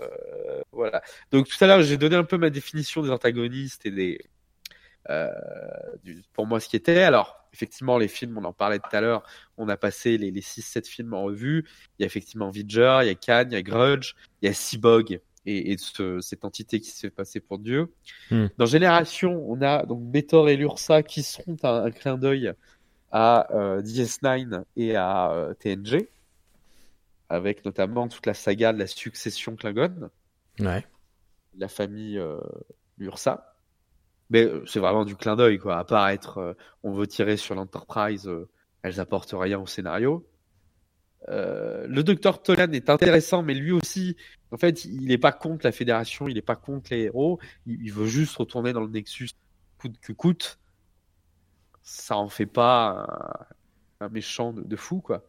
voilà. 0.71 1.01
Donc 1.31 1.47
tout 1.47 1.63
à 1.63 1.67
l'heure 1.67 1.81
j'ai 1.83 1.97
donné 1.97 2.15
un 2.15 2.23
peu 2.23 2.37
ma 2.37 2.49
définition 2.49 3.01
des 3.01 3.11
antagonistes 3.11 3.85
et 3.85 3.91
des 3.91 4.19
du, 6.03 6.23
pour 6.33 6.45
moi 6.47 6.59
ce 6.59 6.69
qui 6.69 6.75
était 6.75 7.01
alors 7.01 7.41
effectivement, 7.53 7.97
les 7.97 8.07
films, 8.07 8.37
on 8.37 8.43
en 8.43 8.53
parlait 8.53 8.79
tout 8.79 8.95
à 8.95 9.01
l'heure, 9.01 9.23
on 9.57 9.67
a 9.69 9.77
passé 9.77 10.17
les, 10.17 10.31
les 10.31 10.41
6-7 10.41 10.87
films 10.87 11.13
en 11.13 11.23
revue. 11.23 11.65
Il 11.99 12.03
y 12.03 12.03
a 12.03 12.05
effectivement 12.05 12.49
Vidger, 12.49 12.99
il 13.03 13.07
y 13.07 13.09
a 13.09 13.15
Cannes, 13.15 13.49
il 13.51 13.55
y 13.55 13.57
a 13.57 13.61
Grudge, 13.61 14.13
il 14.41 14.45
y 14.45 14.49
a 14.49 14.53
Seabog, 14.53 15.19
et, 15.45 15.75
de 15.75 16.19
cette 16.21 16.45
entité 16.45 16.79
qui 16.79 16.91
se 16.91 17.01
fait 17.01 17.09
passer 17.09 17.39
pour 17.39 17.59
Dieu. 17.59 17.93
Hmm. 18.29 18.47
Dans 18.57 18.65
Génération, 18.65 19.43
on 19.47 19.61
a 19.61 19.85
donc 19.85 20.03
Betor 20.03 20.49
et 20.49 20.55
Lursa 20.55 21.03
qui 21.03 21.23
seront 21.23 21.57
un, 21.63 21.85
un 21.85 21.91
clin 21.91 22.17
d'œil 22.17 22.53
à 23.11 23.53
euh, 23.53 23.81
DS9 23.81 24.63
et 24.77 24.95
à 24.95 25.31
euh, 25.31 25.53
TNG, 25.53 26.07
avec 27.29 27.65
notamment 27.65 28.07
toute 28.07 28.25
la 28.25 28.33
saga 28.33 28.71
de 28.71 28.79
la 28.79 28.87
succession 28.87 29.55
Klingon, 29.55 30.09
Ouais. 30.59 30.85
la 31.57 31.67
famille 31.67 32.19
euh, 32.19 32.39
Lursa. 32.97 33.50
Mais 34.31 34.45
euh, 34.45 34.63
c'est 34.65 34.79
vraiment 34.79 35.05
du 35.05 35.15
clin 35.15 35.35
d'œil, 35.35 35.59
quoi. 35.59 35.77
À 35.77 35.83
part 35.83 36.09
être, 36.09 36.37
euh, 36.39 36.53
on 36.83 36.93
veut 36.93 37.05
tirer 37.05 37.37
sur 37.37 37.53
l'Enterprise, 37.53 38.27
euh, 38.27 38.49
elles 38.81 38.99
apportent 38.99 39.35
rien 39.37 39.59
au 39.59 39.67
scénario. 39.67 40.25
Le 41.27 42.01
docteur 42.01 42.41
Tolan 42.41 42.71
est 42.71 42.89
intéressant, 42.89 43.43
mais 43.43 43.53
lui 43.53 43.71
aussi, 43.71 44.17
en 44.49 44.57
fait, 44.57 44.85
il 44.85 45.05
n'est 45.05 45.19
pas 45.19 45.31
contre 45.31 45.65
la 45.65 45.71
Fédération, 45.71 46.27
il 46.27 46.33
n'est 46.33 46.41
pas 46.41 46.55
contre 46.55 46.91
les 46.91 47.01
héros. 47.03 47.39
Il, 47.67 47.91
veut 47.93 48.07
juste 48.07 48.35
retourner 48.37 48.73
dans 48.73 48.81
le 48.81 48.89
Nexus 48.89 49.29
coûte 49.77 49.99
que 50.01 50.13
coûte. 50.13 50.57
Ça 51.83 52.17
en 52.17 52.27
fait 52.27 52.47
pas 52.47 53.05
un, 53.99 54.09
méchant 54.09 54.51
de, 54.51 54.75
fou, 54.75 54.99
quoi. 54.99 55.23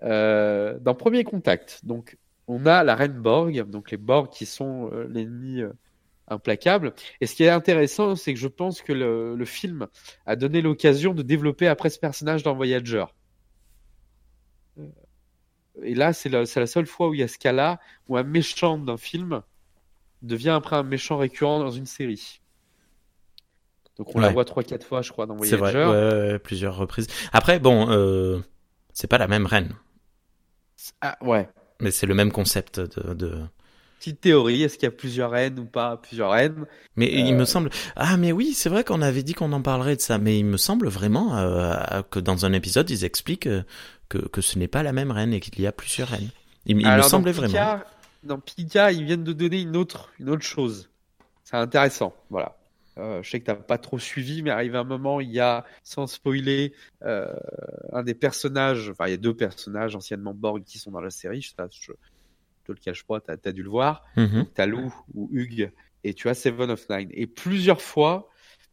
Dans 0.00 0.94
Premier 0.94 1.22
Contact, 1.22 1.84
donc 1.84 2.16
on 2.48 2.64
a 2.64 2.82
la 2.82 2.94
reine 2.94 3.20
Borg, 3.20 3.68
donc 3.68 3.90
les 3.90 3.98
Borg 3.98 4.30
qui 4.30 4.46
sont 4.46 4.90
euh, 4.90 5.06
l'ennemi 5.06 5.62
implacable. 6.30 6.94
Et 7.20 7.26
ce 7.26 7.34
qui 7.34 7.42
est 7.44 7.48
intéressant, 7.50 8.16
c'est 8.16 8.32
que 8.32 8.40
je 8.40 8.48
pense 8.48 8.80
que 8.82 8.92
le, 8.92 9.34
le 9.36 9.44
film 9.44 9.86
a 10.26 10.36
donné 10.36 10.62
l'occasion 10.62 11.12
de 11.12 11.22
développer 11.22 11.66
après 11.68 11.90
ce 11.90 11.98
personnage 11.98 12.42
dans 12.42 12.54
Voyager. 12.54 13.04
Euh, 14.78 14.86
Et 15.82 15.94
là, 15.94 16.12
c'est 16.12 16.28
la, 16.28 16.46
seule 16.46 16.86
fois 16.86 17.08
où 17.08 17.14
il 17.14 17.20
y 17.20 17.22
a 17.22 17.28
ce 17.28 17.38
cas-là, 17.38 17.78
où 18.08 18.16
un 18.16 18.22
méchant 18.22 18.78
d'un 18.78 18.96
film 18.96 19.42
devient 20.22 20.50
après 20.50 20.76
un 20.76 20.82
méchant 20.82 21.16
récurrent 21.18 21.58
dans 21.58 21.70
une 21.70 21.86
série. 21.86 22.40
Donc 23.96 24.14
on 24.14 24.20
la 24.20 24.30
voit 24.30 24.44
trois 24.46 24.62
quatre 24.62 24.86
fois, 24.86 25.02
je 25.02 25.10
crois, 25.12 25.26
dans 25.26 25.36
C'est 25.42 25.56
Voyager. 25.56 25.84
vrai, 25.84 25.86
ouais, 25.86 26.12
ouais, 26.26 26.32
ouais, 26.32 26.38
plusieurs 26.38 26.76
reprises. 26.76 27.06
Après, 27.32 27.58
bon, 27.58 27.90
euh, 27.90 28.38
c'est 28.92 29.08
pas 29.08 29.18
la 29.18 29.28
même 29.28 29.46
reine, 29.46 29.74
Ah, 31.02 31.18
ouais. 31.22 31.48
mais 31.80 31.90
c'est 31.90 32.06
le 32.06 32.14
même 32.14 32.32
concept 32.32 32.80
de. 32.80 33.14
de... 33.14 33.38
Petite 34.00 34.20
théorie, 34.22 34.62
est-ce 34.62 34.74
qu'il 34.78 34.84
y 34.84 34.88
a 34.88 34.90
plusieurs 34.92 35.30
reines 35.30 35.58
ou 35.58 35.66
pas 35.66 35.98
plusieurs 35.98 36.30
reines? 36.30 36.64
Mais 36.96 37.06
il 37.12 37.34
Euh. 37.34 37.36
me 37.36 37.44
semble. 37.44 37.68
Ah, 37.96 38.16
mais 38.16 38.32
oui, 38.32 38.54
c'est 38.54 38.68
vrai 38.70 38.82
qu'on 38.82 39.02
avait 39.02 39.22
dit 39.22 39.34
qu'on 39.34 39.52
en 39.52 39.60
parlerait 39.62 39.94
de 39.94 40.00
ça, 40.00 40.16
mais 40.18 40.38
il 40.38 40.46
me 40.46 40.56
semble 40.56 40.88
vraiment 40.88 41.36
euh, 41.36 42.00
que 42.10 42.18
dans 42.18 42.46
un 42.46 42.52
épisode, 42.54 42.88
ils 42.88 43.04
expliquent 43.04 43.46
euh, 43.46 43.62
que, 44.08 44.16
que 44.16 44.40
ce 44.40 44.58
n'est 44.58 44.68
pas 44.68 44.82
la 44.82 44.92
même 44.92 45.10
reine 45.10 45.34
et 45.34 45.40
qu'il 45.40 45.60
y 45.60 45.66
a 45.66 45.72
plusieurs 45.72 46.08
reines. 46.08 46.30
Il, 46.64 46.78
il 46.78 46.82
me 46.82 46.86
Alors, 46.90 47.04
dans 47.04 47.10
semblait 47.10 47.32
vraiment. 47.32 47.52
Picard, 47.52 47.82
Dans 48.24 48.38
Pika, 48.38 48.90
ils 48.90 49.04
viennent 49.04 49.22
de 49.24 49.34
donner 49.34 49.60
une 49.60 49.76
autre, 49.76 50.10
une 50.18 50.30
autre 50.30 50.42
chose. 50.44 50.88
C'est 51.44 51.56
intéressant, 51.58 52.14
voilà. 52.30 52.56
Euh, 52.98 53.22
je 53.22 53.30
sais 53.30 53.40
que 53.40 53.44
t'as 53.46 53.54
pas 53.54 53.78
trop 53.78 53.98
suivi, 53.98 54.42
mais 54.42 54.50
arrivé 54.50 54.76
un 54.78 54.84
moment, 54.84 55.20
il 55.20 55.30
y 55.30 55.40
a, 55.40 55.64
sans 55.84 56.06
spoiler, 56.06 56.72
euh, 57.04 57.32
un 57.92 58.02
des 58.02 58.14
personnages, 58.14 58.90
enfin 58.90 59.06
il 59.06 59.10
y 59.10 59.14
a 59.14 59.18
deux 59.18 59.34
personnages 59.34 59.94
anciennement 59.94 60.34
Borg 60.34 60.62
qui 60.64 60.78
sont 60.78 60.90
dans 60.90 61.00
la 61.00 61.10
série, 61.10 61.40
je, 61.42 61.50
je 61.70 61.92
te 62.74 62.80
le 62.80 62.84
cache 62.84 63.04
pas, 63.04 63.20
t'as 63.20 63.36
as 63.44 63.52
dû 63.52 63.62
le 63.62 63.70
voir. 63.70 64.04
Mhm. 64.16 64.46
T'as 64.54 64.66
Lou 64.66 64.94
ou 65.14 65.28
Hugh 65.32 65.70
et 66.04 66.14
tu 66.14 66.28
as 66.28 66.34
Seven 66.34 66.70
of 66.70 66.88
Nine. 66.88 67.08
Et 67.12 67.26
plusieurs 67.26 67.82
fois, 67.82 68.30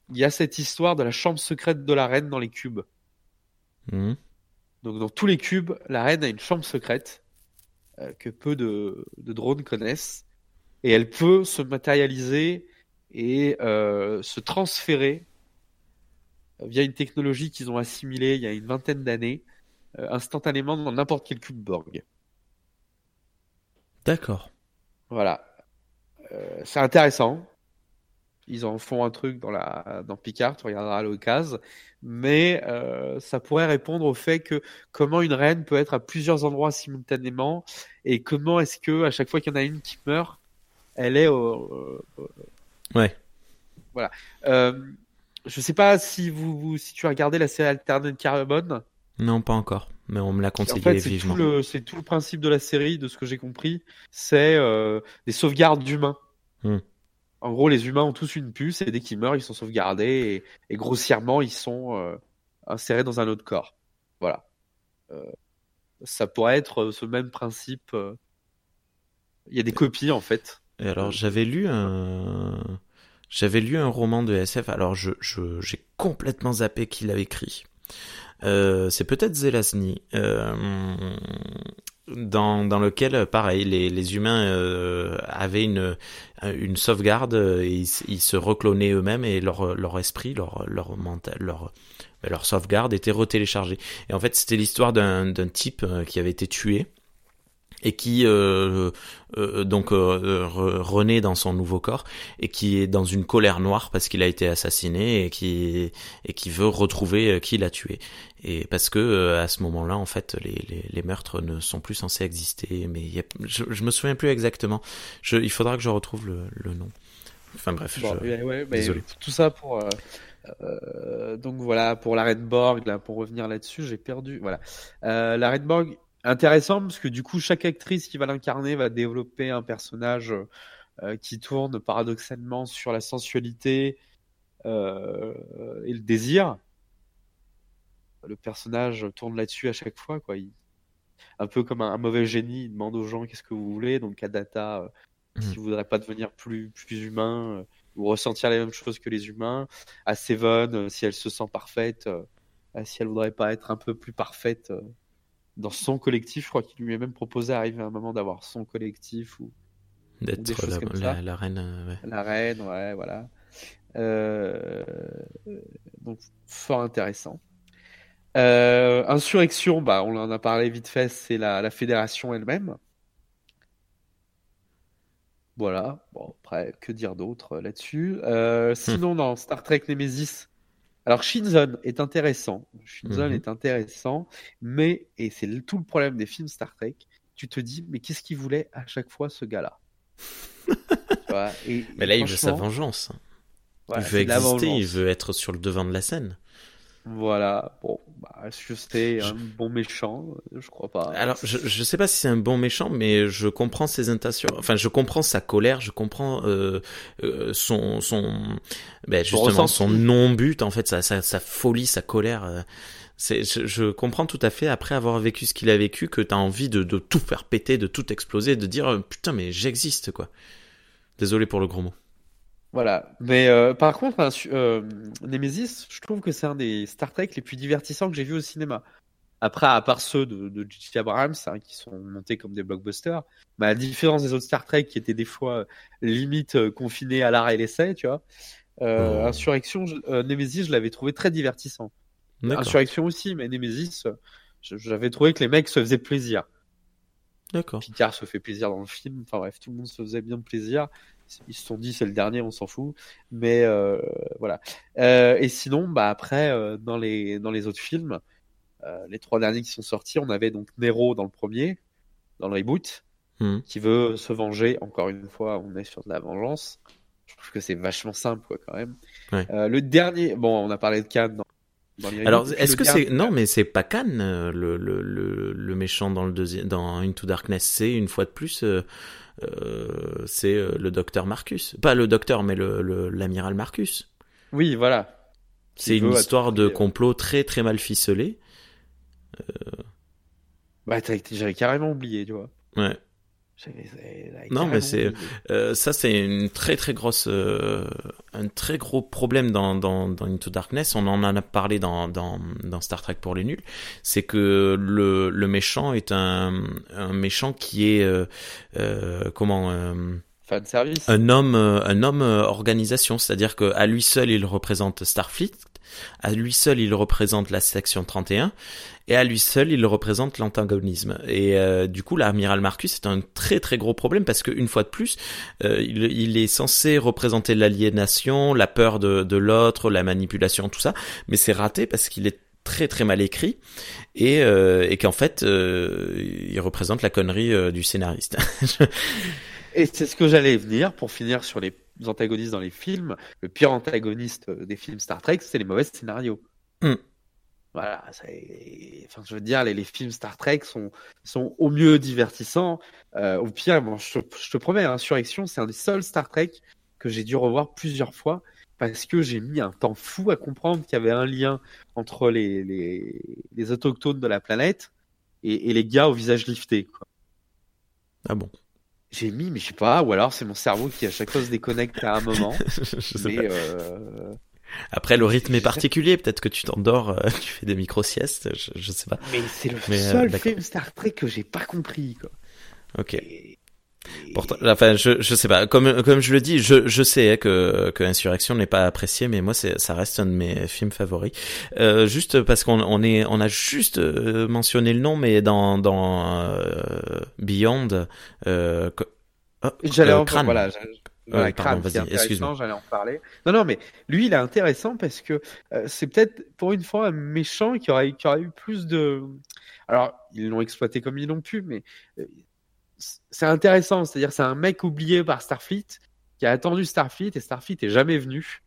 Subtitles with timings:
[0.10, 2.82] il y a cette histoire de la chambre secrète de la reine dans les cubes.
[3.92, 4.16] Mhm.
[4.84, 7.24] Donc dans tous les cubes, la reine a une chambre secrète
[8.00, 10.26] euh, que peu de, de drones connaissent.
[10.84, 12.68] Et elle peut se matérialiser
[13.12, 15.26] et euh, se transférer
[16.60, 19.44] via une technologie qu'ils ont assimilée il y a une vingtaine d'années,
[20.00, 22.04] euh, instantanément dans n'importe quel cube Borg.
[24.08, 24.50] D'accord.
[25.10, 25.46] Voilà.
[26.32, 27.46] Euh, c'est intéressant.
[28.48, 31.60] Ils en font un truc dans la dans Picard, tu regarderas l'occasion,
[32.02, 34.62] mais euh, ça pourrait répondre au fait que
[34.94, 37.66] comment une reine peut être à plusieurs endroits simultanément
[38.06, 40.40] et comment est-ce que à chaque fois qu'il y en a une qui meurt,
[40.96, 42.02] elle est au,
[42.96, 43.14] Ouais.
[43.94, 44.10] voilà.
[44.46, 44.82] Euh,
[45.46, 48.82] je sais pas si vous, vous- si tu as regardé la série Altered Carbone.
[49.20, 51.62] Non, pas encore, mais on me l'a En conseillé fait, c'est vivement.
[51.64, 55.32] c'est tout le principe de la série, de ce que j'ai compris, c'est euh, des
[55.32, 56.18] sauvegardes d'humains.
[56.64, 56.78] Hmm.
[57.42, 60.44] En gros, les humains ont tous une puce et dès qu'ils meurent, ils sont sauvegardés
[60.70, 62.16] et, et grossièrement, ils sont euh,
[62.66, 63.76] insérés dans un autre corps.
[64.20, 64.48] Voilà.
[65.12, 65.24] Euh,
[66.04, 67.96] ça pourrait être ce même principe.
[69.50, 70.62] Il y a des copies en fait.
[70.80, 72.80] Et alors, j'avais lu un,
[73.30, 74.70] j'avais lu un roman de SF.
[74.70, 77.64] Alors, je, je, j'ai complètement zappé qui l'avait écrit.
[78.44, 80.56] Euh, c'est peut-être Zelazny, euh,
[82.08, 85.98] dans, dans lequel, pareil, les, les humains euh, avaient une,
[86.44, 91.38] une sauvegarde et ils, ils se reclonaient eux-mêmes et leur, leur esprit, leur, leur mental,
[91.40, 91.74] leur,
[92.24, 93.78] ben, leur sauvegarde était retéléchargée.
[94.10, 96.88] Et en fait, c'était l'histoire d'un, type euh, qui avait été tué
[97.88, 98.92] et qui euh,
[99.38, 102.04] euh, donc euh, re- renaît dans son nouveau corps
[102.40, 105.92] et qui est dans une colère noire parce qu'il a été assassiné et qui
[106.26, 108.00] et qui veut retrouver euh, qui l'a tué.
[108.44, 111.80] Et parce que euh, à ce moment-là en fait les, les, les meurtres ne sont
[111.80, 114.82] plus censés exister mais y a, je, je me souviens plus exactement.
[115.22, 116.90] Je, il faudra que je retrouve le, le nom.
[117.56, 119.02] Enfin bref Bon, je- ouais, ouais, mais désolé.
[119.20, 119.90] tout ça pour euh,
[120.62, 124.60] euh, donc voilà pour la Borg là pour revenir là-dessus j'ai perdu voilà.
[125.04, 125.98] Euh, la Borg
[126.28, 130.34] intéressant parce que du coup chaque actrice qui va l'incarner va développer un personnage
[131.04, 133.98] euh, qui tourne paradoxalement sur la sensualité
[134.66, 135.34] euh,
[135.86, 136.58] et le désir
[138.28, 140.52] le personnage tourne là-dessus à chaque fois quoi il...
[141.40, 144.00] un peu comme un, un mauvais génie il demande aux gens qu'est-ce que vous voulez
[144.00, 144.90] donc à Data euh,
[145.38, 145.44] Mhm.
[145.44, 147.64] si vous voudrez pas devenir plus plus humain euh,
[147.96, 149.68] ou ressentir les mêmes choses que les humains.
[150.06, 152.10] À Seven, euh, si elle se sent parfaite,
[152.84, 154.72] si elle voudrait pas être un peu plus parfaite
[155.58, 158.44] dans son collectif, je crois qu'il lui a même proposé d'arriver à un moment d'avoir
[158.44, 159.52] son collectif ou
[160.22, 160.66] d'être
[161.00, 161.98] la, la, la reine euh, ouais.
[162.04, 163.28] la reine, ouais, voilà.
[163.96, 164.84] Euh,
[166.02, 167.40] donc fort intéressant.
[168.36, 172.78] Euh, insurrection, bah on en a parlé vite fait, c'est la, la fédération elle-même.
[175.58, 176.06] Voilà.
[176.14, 180.50] Bon, après, que dire d'autre là-dessus euh, Sinon, dans Star Trek Nemesis,
[181.08, 182.68] alors Shinzon est intéressant.
[182.84, 183.32] Shinzon Mhm.
[183.34, 184.28] est intéressant,
[184.62, 186.96] mais, et c'est tout le problème des films Star Trek,
[187.34, 189.80] tu te dis, mais qu'est-ce qu'il voulait à chaque fois ce gars-là?
[191.98, 193.10] Mais là, il veut sa vengeance.
[193.96, 196.38] il veut exister, il veut être sur le devant de la scène.
[197.16, 201.12] Voilà, bon, bah, est-ce que c'est un bon méchant Je crois pas.
[201.16, 204.50] Alors, je, je sais pas si c'est un bon méchant, mais je comprends ses intentions.
[204.58, 206.82] Enfin, je comprends sa colère, je comprends euh,
[207.24, 208.58] euh, son son,
[209.08, 212.44] ben, justement son non but en fait, sa, sa, sa folie, sa colère.
[212.44, 212.62] Euh,
[213.18, 216.22] c'est, je, je, comprends tout à fait après avoir vécu ce qu'il a vécu que
[216.22, 219.52] t'as envie de, de tout faire péter, de tout exploser, de dire euh, putain mais
[219.52, 220.30] j'existe quoi.
[221.18, 221.94] Désolé pour le gros mot.
[222.74, 223.12] Voilà.
[223.20, 224.82] Mais euh, par contre, euh,
[225.22, 228.34] Nemesis, je trouve que c'est un des Star Trek les plus divertissants que j'ai vu
[228.34, 228.84] au cinéma.
[229.40, 230.98] Après, à part ceux de, de J.J.
[230.98, 233.22] Abrams, hein, qui sont montés comme des blockbusters,
[233.60, 235.66] mais à la différence des autres Star Trek qui étaient des fois euh,
[236.02, 238.24] limite euh, confinés à l'art et l'essai, tu vois.
[238.82, 239.28] Euh.
[239.28, 241.92] Insurrection, Nemesis, je l'avais trouvé très divertissant.
[242.44, 244.04] Insurrection aussi, mais Nemesis,
[244.62, 246.44] j'avais trouvé que les mecs se faisaient plaisir.
[247.54, 247.80] D'accord.
[247.80, 249.22] Picard se fait plaisir dans le film.
[249.22, 250.88] Enfin bref, tout le monde se faisait bien plaisir
[251.48, 252.96] ils se sont dit c'est le dernier, on s'en fout.
[253.32, 254.02] Mais euh,
[254.40, 254.60] voilà.
[254.98, 258.20] Euh, et sinon, bah après euh, dans les dans les autres films,
[259.10, 261.78] les trois derniers qui sont sortis, on avait donc Nero dans le premier,
[262.40, 263.04] dans le reboot,
[263.42, 263.60] mmh.
[263.66, 264.78] qui veut se venger.
[264.80, 266.80] Encore une fois, on est sur de la vengeance.
[267.26, 268.96] Je trouve que c'est vachement simple quoi quand même.
[269.34, 269.46] Ouais.
[269.68, 271.36] Le dernier, bon, on a parlé de Cannes.
[271.36, 271.44] Dans...
[272.26, 276.26] Alors, est-ce que c'est non, mais c'est pas Khan le, le, le, le méchant dans
[276.26, 278.64] le deuxième, dans Into Darkness, c'est une fois de plus
[279.44, 281.76] euh, euh, c'est euh, le docteur Marcus.
[281.82, 284.12] Pas le docteur, mais le l'amiral Marcus.
[284.52, 285.32] Oui, voilà.
[285.76, 288.40] C'est une histoire de complot très très mal ficelé.
[289.40, 289.84] Euh...
[290.88, 290.98] Bah,
[291.32, 292.50] j'avais carrément oublié, tu vois.
[292.76, 292.98] Ouais.
[294.52, 295.12] Non, mais c'est
[295.50, 297.88] euh, ça, c'est une très très grosse, euh,
[298.34, 300.96] un très gros problème dans, dans, dans Into Darkness.
[300.96, 303.64] On en a parlé dans, dans, dans Star Trek pour les nuls.
[304.04, 306.54] C'est que le, le méchant est un,
[306.94, 308.26] un méchant qui est euh,
[308.78, 310.18] euh comment euh,
[311.08, 315.52] Un homme, un homme organisation, c'est-à-dire que à lui seul il représente Starfleet,
[316.22, 318.52] à lui seul, il représente la section 31
[319.08, 321.18] et à lui seul, il représente l'antagonisme.
[321.28, 324.84] Et euh, du coup, l'amiral Marcus est un très très gros problème parce qu'une fois
[324.84, 325.18] de plus,
[325.64, 330.82] euh, il, il, est censé représenter l'aliénation, la peur de, de l'autre, la manipulation, tout
[330.82, 330.94] ça,
[331.28, 333.58] mais c'est raté parce qu'il est très très mal écrit
[334.14, 338.36] et, euh, et qu'en fait, euh, il représente la connerie euh, du scénariste.
[339.78, 341.74] et c'est ce que j'allais venir pour finir sur les
[342.06, 346.42] antagonistes dans les films, le pire antagoniste des films Star Trek, c'est les mauvais scénarios.
[346.82, 346.96] Mm.
[347.74, 350.92] Voilà, enfin, je veux dire, les, les, films Star Trek sont,
[351.24, 352.80] sont au mieux divertissants.
[353.16, 356.54] Euh, au pire, bon, je, je, te promets, Insurrection, c'est un des seuls Star Trek
[356.98, 358.42] que j'ai dû revoir plusieurs fois
[358.80, 361.62] parce que j'ai mis un temps fou à comprendre qu'il y avait un lien
[361.94, 363.22] entre les, les,
[363.56, 364.92] les autochtones de la planète
[365.44, 366.86] et, et, les gars au visage lifté.
[366.86, 367.08] Quoi.
[368.28, 368.50] Ah bon
[369.12, 371.42] j'ai mis, mais je sais pas, ou alors c'est mon cerveau qui à chaque fois
[371.42, 372.54] se déconnecte à un moment.
[372.68, 373.54] je sais mais, pas.
[373.54, 374.34] Euh...
[374.92, 376.18] Après, le rythme est particulier.
[376.18, 379.20] Peut-être que tu t'endors, euh, tu fais des micro-siestes, je, je, sais pas.
[379.32, 382.32] Mais c'est le mais, seul euh, film Star Trek que j'ai pas compris, quoi.
[382.98, 383.14] Ok.
[383.16, 383.57] Et...
[384.34, 385.68] Pourtant, enfin, je, je sais pas.
[385.68, 389.28] Comme, comme je le dis, je, je sais hein, que, que Insurrection n'est pas apprécié,
[389.28, 391.32] mais moi, ça reste un de mes films favoris.
[391.80, 395.78] Euh, juste parce qu'on on est, on a juste euh, mentionné le nom, mais dans,
[395.78, 398.08] dans euh, Beyond,
[398.46, 398.90] euh,
[399.64, 400.70] oh, j'allais en voilà.
[401.30, 402.56] Voilà, pardon, vas-y, excuse-moi.
[402.58, 403.20] J'allais en parler.
[403.46, 405.42] Non, non, mais lui, il est intéressant parce que
[405.86, 409.22] c'est peut-être pour une fois un méchant qui aurait, qui aurait eu plus de.
[409.90, 411.84] Alors, ils l'ont exploité comme ils l'ont pu, mais
[412.98, 414.06] c'est intéressant.
[414.06, 415.86] C'est-à-dire, c'est un mec oublié par Starfleet
[416.38, 418.62] qui a attendu Starfleet et Starfleet est jamais venu.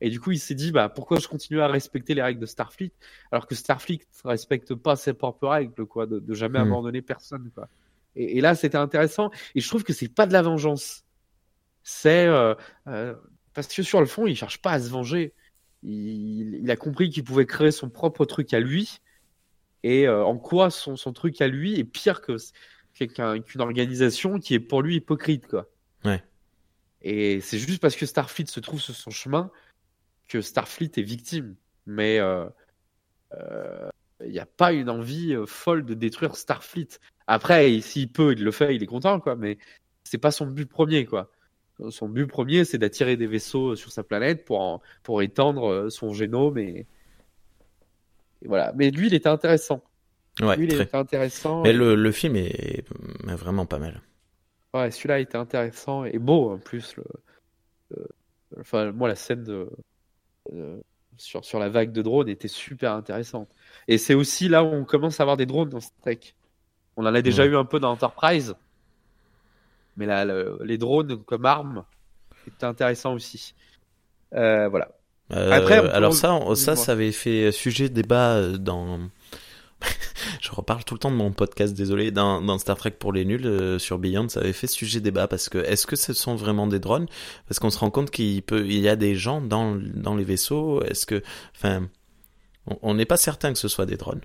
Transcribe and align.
Et 0.00 0.10
du 0.10 0.18
coup, 0.18 0.32
il 0.32 0.38
s'est 0.38 0.54
dit, 0.54 0.72
bah, 0.72 0.88
pourquoi 0.88 1.20
je 1.20 1.28
continue 1.28 1.60
à 1.60 1.68
respecter 1.68 2.14
les 2.14 2.22
règles 2.22 2.40
de 2.40 2.46
Starfleet 2.46 2.92
alors 3.30 3.46
que 3.46 3.54
Starfleet 3.54 4.00
respecte 4.24 4.74
pas 4.74 4.96
ses 4.96 5.12
propres 5.12 5.48
règles, 5.48 5.86
quoi, 5.86 6.06
de, 6.06 6.18
de 6.18 6.34
jamais 6.34 6.58
mmh. 6.58 6.62
abandonner 6.62 7.02
personne, 7.02 7.50
quoi. 7.54 7.68
Et, 8.16 8.38
et 8.38 8.40
là, 8.40 8.54
c'était 8.54 8.78
intéressant. 8.78 9.30
Et 9.54 9.60
je 9.60 9.68
trouve 9.68 9.84
que 9.84 9.92
c'est 9.92 10.08
pas 10.08 10.26
de 10.26 10.32
la 10.32 10.42
vengeance. 10.42 11.04
C'est 11.82 12.26
euh, 12.26 12.54
euh, 12.88 13.14
parce 13.54 13.68
que 13.68 13.82
sur 13.82 14.00
le 14.00 14.06
fond, 14.06 14.26
il 14.26 14.36
cherche 14.36 14.60
pas 14.60 14.72
à 14.72 14.80
se 14.80 14.88
venger. 14.88 15.34
Il, 15.82 16.60
il 16.62 16.70
a 16.70 16.76
compris 16.76 17.10
qu'il 17.10 17.24
pouvait 17.24 17.46
créer 17.46 17.70
son 17.70 17.88
propre 17.88 18.24
truc 18.24 18.52
à 18.54 18.60
lui. 18.60 18.98
Et 19.82 20.06
euh, 20.06 20.24
en 20.24 20.38
quoi 20.38 20.70
son, 20.70 20.96
son 20.96 21.12
truc 21.12 21.40
à 21.40 21.48
lui 21.48 21.78
est 21.78 21.84
pire 21.84 22.20
que 22.20 22.36
qu'une 22.92 23.60
organisation 23.60 24.38
qui 24.38 24.54
est 24.54 24.60
pour 24.60 24.82
lui 24.82 24.96
hypocrite, 24.96 25.46
quoi. 25.46 25.68
Ouais. 26.04 26.22
Et 27.02 27.40
c'est 27.40 27.58
juste 27.58 27.80
parce 27.80 27.96
que 27.96 28.06
Starfleet 28.06 28.46
se 28.46 28.60
trouve 28.60 28.80
sur 28.80 28.94
son 28.94 29.10
chemin 29.10 29.50
que 30.28 30.40
Starfleet 30.40 30.92
est 30.96 31.02
victime. 31.02 31.56
Mais 31.86 32.16
il 32.16 32.20
euh, 32.20 32.46
euh, 33.34 33.88
n'y 34.24 34.38
a 34.38 34.46
pas 34.46 34.72
une 34.72 34.88
envie 34.88 35.34
euh, 35.34 35.46
folle 35.46 35.84
de 35.84 35.94
détruire 35.94 36.36
Starfleet. 36.36 36.98
Après, 37.26 37.80
s'il 37.80 38.10
peut, 38.10 38.32
il 38.32 38.44
le 38.44 38.50
fait, 38.52 38.74
il 38.76 38.82
est 38.82 38.86
content, 38.86 39.20
quoi. 39.20 39.36
Mais 39.36 39.58
c'est 40.04 40.18
pas 40.18 40.30
son 40.30 40.46
but 40.46 40.66
premier, 40.66 41.04
quoi. 41.04 41.30
Son 41.90 42.08
but 42.08 42.26
premier, 42.26 42.64
c'est 42.64 42.78
d'attirer 42.78 43.16
des 43.16 43.26
vaisseaux 43.26 43.74
sur 43.74 43.90
sa 43.90 44.04
planète 44.04 44.44
pour 44.44 44.60
en, 44.60 44.82
pour 45.02 45.22
étendre 45.22 45.88
son 45.90 46.12
génome 46.12 46.58
et... 46.58 46.86
et 48.42 48.46
voilà. 48.48 48.72
Mais 48.76 48.90
lui, 48.90 49.08
il 49.08 49.14
était 49.14 49.28
intéressant. 49.28 49.82
Ouais, 50.40 50.56
lui, 50.56 50.66
il 50.66 50.74
très. 50.74 50.84
était 50.84 50.96
intéressant. 50.96 51.62
Mais 51.62 51.72
le, 51.72 51.94
le 51.94 52.12
film 52.12 52.36
est, 52.36 52.84
vraiment 53.26 53.66
pas 53.66 53.78
mal. 53.78 54.00
Ouais, 54.72 54.90
celui-là 54.90 55.18
était 55.20 55.36
intéressant 55.36 56.04
et 56.04 56.18
beau 56.18 56.52
en 56.52 56.58
plus. 56.58 56.96
Le, 56.96 57.04
le... 57.90 58.08
Enfin, 58.60 58.92
moi, 58.92 59.08
la 59.08 59.14
scène 59.14 59.44
de, 59.44 59.68
de... 60.50 60.82
sur, 61.18 61.44
sur 61.44 61.58
la 61.58 61.68
vague 61.68 61.92
de 61.92 62.00
drones 62.00 62.28
était 62.28 62.48
super 62.48 62.92
intéressante. 62.92 63.50
Et 63.88 63.98
c'est 63.98 64.14
aussi 64.14 64.48
là 64.48 64.64
où 64.64 64.68
on 64.68 64.84
commence 64.84 65.20
à 65.20 65.24
avoir 65.24 65.36
des 65.36 65.46
drones 65.46 65.68
dans 65.68 65.80
Star 65.80 66.00
Trek. 66.00 66.20
On 66.96 67.04
en 67.04 67.14
a 67.14 67.22
déjà 67.22 67.42
ouais. 67.42 67.50
eu 67.50 67.56
un 67.56 67.64
peu 67.64 67.80
dans 67.80 67.90
Enterprise. 67.90 68.54
mais 69.96 70.06
là, 70.06 70.24
les 70.62 70.78
drones 70.78 71.22
comme 71.24 71.44
armes, 71.44 71.84
c'est 72.44 72.64
intéressant 72.64 73.14
aussi. 73.14 73.54
Euh, 74.34 74.68
voilà. 74.68 74.88
Après, 75.30 75.78
alors 75.90 76.12
ça, 76.14 76.38
ça, 76.54 76.76
ça 76.76 76.92
avait 76.92 77.12
fait 77.12 77.52
sujet 77.52 77.88
de 77.88 77.94
débat 77.94 78.58
dans 78.58 78.98
je 80.42 80.50
reparle 80.50 80.82
tout 80.82 80.94
le 80.94 80.98
temps 80.98 81.10
de 81.12 81.16
mon 81.16 81.30
podcast, 81.30 81.72
désolé, 81.72 82.10
dans, 82.10 82.58
Star 82.58 82.76
Trek 82.76 82.90
pour 82.90 83.12
les 83.12 83.24
nuls 83.24 83.46
euh, 83.46 83.78
sur 83.78 83.98
Beyond, 83.98 84.28
ça 84.28 84.40
avait 84.40 84.52
fait 84.52 84.66
sujet 84.66 85.00
débat 85.00 85.28
parce 85.28 85.48
que 85.48 85.58
est-ce 85.58 85.86
que 85.86 85.94
ce 85.94 86.12
sont 86.12 86.34
vraiment 86.34 86.66
des 86.66 86.80
drones? 86.80 87.06
Parce 87.46 87.60
qu'on 87.60 87.70
se 87.70 87.78
rend 87.78 87.90
compte 87.90 88.10
qu'il 88.10 88.42
peut, 88.42 88.66
il 88.66 88.80
y 88.80 88.88
a 88.88 88.96
des 88.96 89.14
gens 89.14 89.40
dans 89.40 89.76
dans 89.76 90.16
les 90.16 90.24
vaisseaux. 90.24 90.82
Est-ce 90.82 91.06
que, 91.06 91.22
enfin, 91.54 91.88
on 92.66 92.94
n'est 92.94 93.04
pas 93.04 93.16
certain 93.16 93.52
que 93.52 93.58
ce 93.58 93.68
soit 93.68 93.86
des 93.86 93.96
drones. 93.96 94.22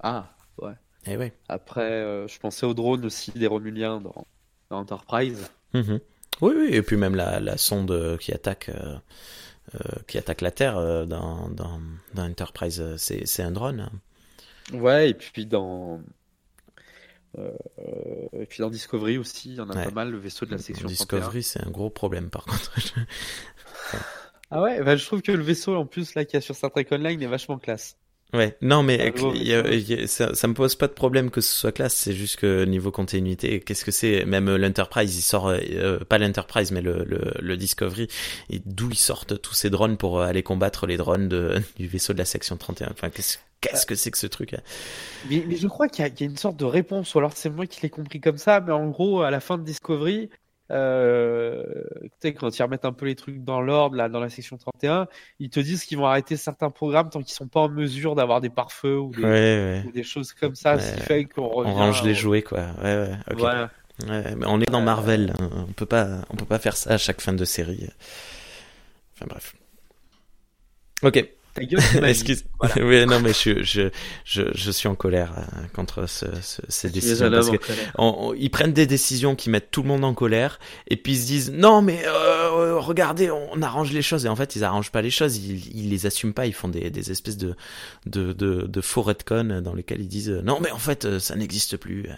Ah, 0.00 0.34
ouais. 0.62 0.72
Et 1.06 1.12
eh 1.12 1.16
oui. 1.18 1.32
Après, 1.50 1.82
euh, 1.82 2.26
je 2.26 2.38
pensais 2.38 2.64
aux 2.64 2.74
drones 2.74 3.04
aussi 3.04 3.30
des 3.32 3.46
Romuliens 3.46 4.00
dans, 4.00 4.26
dans 4.70 4.78
Enterprise. 4.78 5.50
Mm-hmm. 5.74 6.00
Oui, 6.40 6.54
oui, 6.56 6.68
et 6.72 6.80
puis 6.80 6.96
même 6.96 7.14
la, 7.14 7.40
la 7.40 7.58
sonde 7.58 8.16
qui 8.18 8.32
attaque. 8.32 8.70
Euh, 8.70 8.96
qui 10.06 10.18
attaque 10.18 10.42
la 10.42 10.50
Terre 10.50 11.06
dans, 11.06 11.48
dans, 11.48 11.80
dans 12.12 12.24
Enterprise, 12.24 12.84
c'est 12.96 13.42
un 13.42 13.50
drone. 13.50 13.80
Hein. 13.80 13.90
Ouais, 14.72 15.10
et 15.10 15.14
puis 15.14 15.46
dans. 15.46 16.00
Euh, 17.38 17.50
et 18.32 18.46
puis 18.46 18.60
dans 18.60 18.70
Discovery 18.70 19.18
aussi, 19.18 19.50
il 19.50 19.54
y 19.56 19.60
en 19.60 19.68
a 19.68 19.74
pas 19.74 19.90
mal, 19.90 20.10
le 20.10 20.18
vaisseau 20.18 20.46
de 20.46 20.52
la 20.52 20.58
section 20.58 20.86
Discovery, 20.86 21.42
c'est 21.42 21.64
un 21.64 21.70
gros 21.70 21.90
problème 21.90 22.30
par 22.30 22.44
contre. 22.44 22.72
ah 24.50 24.62
ouais, 24.62 24.82
bah, 24.82 24.96
je 24.96 25.04
trouve 25.04 25.20
que 25.20 25.32
le 25.32 25.42
vaisseau 25.42 25.74
en 25.74 25.84
plus 25.84 26.14
là 26.14 26.24
qu'il 26.24 26.34
y 26.34 26.38
a 26.38 26.40
sur 26.40 26.54
Star 26.54 26.70
Trek 26.70 26.86
Online 26.92 27.20
est 27.20 27.26
vachement 27.26 27.58
classe. 27.58 27.96
Ouais, 28.32 28.56
non, 28.62 28.82
mais 28.82 29.12
ça, 30.06 30.34
ça 30.34 30.48
me 30.48 30.54
pose 30.54 30.74
pas 30.74 30.88
de 30.88 30.92
problème 30.92 31.30
que 31.30 31.40
ce 31.40 31.52
soit 31.52 31.70
classe, 31.70 31.94
c'est 31.94 32.14
juste 32.14 32.36
que 32.36 32.64
niveau 32.64 32.90
continuité, 32.90 33.60
qu'est-ce 33.60 33.84
que 33.84 33.92
c'est? 33.92 34.24
Même 34.24 34.56
l'Enterprise, 34.56 35.16
il 35.16 35.22
sort, 35.22 35.48
euh, 35.48 35.98
pas 36.00 36.18
l'Enterprise, 36.18 36.72
mais 36.72 36.82
le, 36.82 37.04
le, 37.04 37.32
le, 37.40 37.56
Discovery, 37.56 38.08
et 38.50 38.60
d'où 38.64 38.90
ils 38.90 38.96
sortent 38.96 39.40
tous 39.40 39.54
ces 39.54 39.70
drones 39.70 39.96
pour 39.96 40.20
aller 40.20 40.42
combattre 40.42 40.88
les 40.88 40.96
drones 40.96 41.28
de, 41.28 41.62
du 41.76 41.86
vaisseau 41.86 42.12
de 42.12 42.18
la 42.18 42.24
section 42.24 42.56
31. 42.56 42.90
Enfin, 42.90 43.08
qu'est-ce 43.08 43.38
qu'est-ce 43.64 43.86
que 43.86 43.94
c'est 43.94 44.10
que 44.10 44.18
ce 44.18 44.26
truc 44.26 44.54
mais, 45.30 45.44
mais, 45.46 45.56
je 45.56 45.66
crois 45.66 45.88
qu'il 45.88 46.04
y, 46.06 46.08
y, 46.08 46.22
a 46.22 46.26
une 46.26 46.36
sorte 46.36 46.56
de 46.56 46.64
réponse, 46.64 47.14
ou 47.14 47.18
alors 47.18 47.32
c'est 47.34 47.50
moi 47.50 47.66
qui 47.66 47.82
l'ai 47.82 47.90
compris 47.90 48.20
comme 48.20 48.38
ça, 48.38 48.60
mais 48.60 48.72
en 48.72 48.88
gros, 48.88 49.22
à 49.22 49.30
la 49.30 49.40
fin 49.40 49.58
de 49.58 49.64
Discovery, 49.64 50.30
euh, 50.70 51.62
quand 52.22 52.58
ils 52.58 52.62
remettent 52.62 52.86
un 52.86 52.92
peu 52.92 53.06
les 53.06 53.14
trucs 53.14 53.44
dans 53.44 53.60
l'ordre, 53.60 53.96
là, 53.96 54.08
dans 54.08 54.20
la 54.20 54.30
section 54.30 54.56
31, 54.56 55.08
ils 55.38 55.50
te 55.50 55.60
disent 55.60 55.84
qu'ils 55.84 55.98
vont 55.98 56.06
arrêter 56.06 56.36
certains 56.36 56.70
programmes 56.70 57.10
tant 57.10 57.22
qu'ils 57.22 57.34
sont 57.34 57.48
pas 57.48 57.60
en 57.60 57.68
mesure 57.68 58.14
d'avoir 58.14 58.40
des 58.40 58.50
pare-feux 58.50 58.98
ou, 58.98 59.10
des 59.12 60.02
choses 60.02 60.32
comme 60.32 60.54
ça, 60.54 60.78
ce 60.78 60.94
qui 60.94 61.00
fait 61.00 61.24
qu'on 61.26 61.42
On 61.42 61.74
range 61.74 62.02
les 62.02 62.14
jouets, 62.14 62.42
quoi. 62.42 62.66
Mais 62.82 64.46
on 64.46 64.60
est 64.60 64.70
dans 64.70 64.80
euh, 64.80 64.84
Marvel, 64.84 65.34
hein. 65.38 65.66
on 65.68 65.72
peut 65.72 65.86
pas, 65.86 66.22
on 66.30 66.36
peut 66.36 66.46
pas 66.46 66.58
faire 66.58 66.76
ça 66.76 66.94
à 66.94 66.98
chaque 66.98 67.20
fin 67.20 67.32
de 67.32 67.44
série. 67.44 67.88
Enfin 69.14 69.26
bref. 69.28 69.54
Ok. 71.02 71.28
Excuse. 71.56 72.44
oui, 72.76 73.06
non, 73.06 73.20
mais 73.20 73.32
je, 73.32 73.62
je, 73.62 73.90
je, 74.24 74.42
je, 74.54 74.70
suis 74.70 74.88
en 74.88 74.94
colère 74.94 75.32
euh, 75.38 75.66
contre 75.72 76.08
ce, 76.08 76.26
ce, 76.42 76.62
ces 76.68 76.90
décisions 76.90 77.30
parce 77.30 77.50
que 77.50 77.56
ils 78.36 78.50
prennent 78.50 78.72
des 78.72 78.86
décisions 78.86 79.36
qui 79.36 79.50
mettent 79.50 79.70
tout 79.70 79.82
le 79.82 79.88
monde 79.88 80.04
en 80.04 80.14
colère 80.14 80.58
et 80.88 80.96
puis 80.96 81.12
ils 81.12 81.18
se 81.18 81.26
disent 81.26 81.52
non 81.52 81.80
mais 81.80 82.02
euh, 82.06 82.78
regardez 82.78 83.30
on 83.30 83.62
arrange 83.62 83.92
les 83.92 84.02
choses. 84.02 84.26
Et 84.26 84.28
en 84.28 84.36
fait 84.36 84.56
ils 84.56 84.64
arrangent 84.64 84.90
pas 84.90 85.02
les 85.02 85.10
choses. 85.10 85.36
Ils, 85.36 85.76
ils 85.76 85.90
les 85.90 86.06
assument 86.06 86.34
pas. 86.34 86.46
Ils 86.46 86.54
font 86.54 86.68
des, 86.68 86.90
des 86.90 87.10
espèces 87.10 87.36
de 87.36 87.54
de, 88.06 88.32
de, 88.32 88.66
de 88.66 88.80
faux 88.80 89.02
retcon 89.02 89.60
dans 89.62 89.74
lesquels 89.74 90.00
ils 90.00 90.08
disent 90.08 90.30
non 90.30 90.58
mais 90.60 90.72
en 90.72 90.78
fait 90.78 91.18
ça 91.18 91.36
n'existe 91.36 91.76
plus 91.76 92.08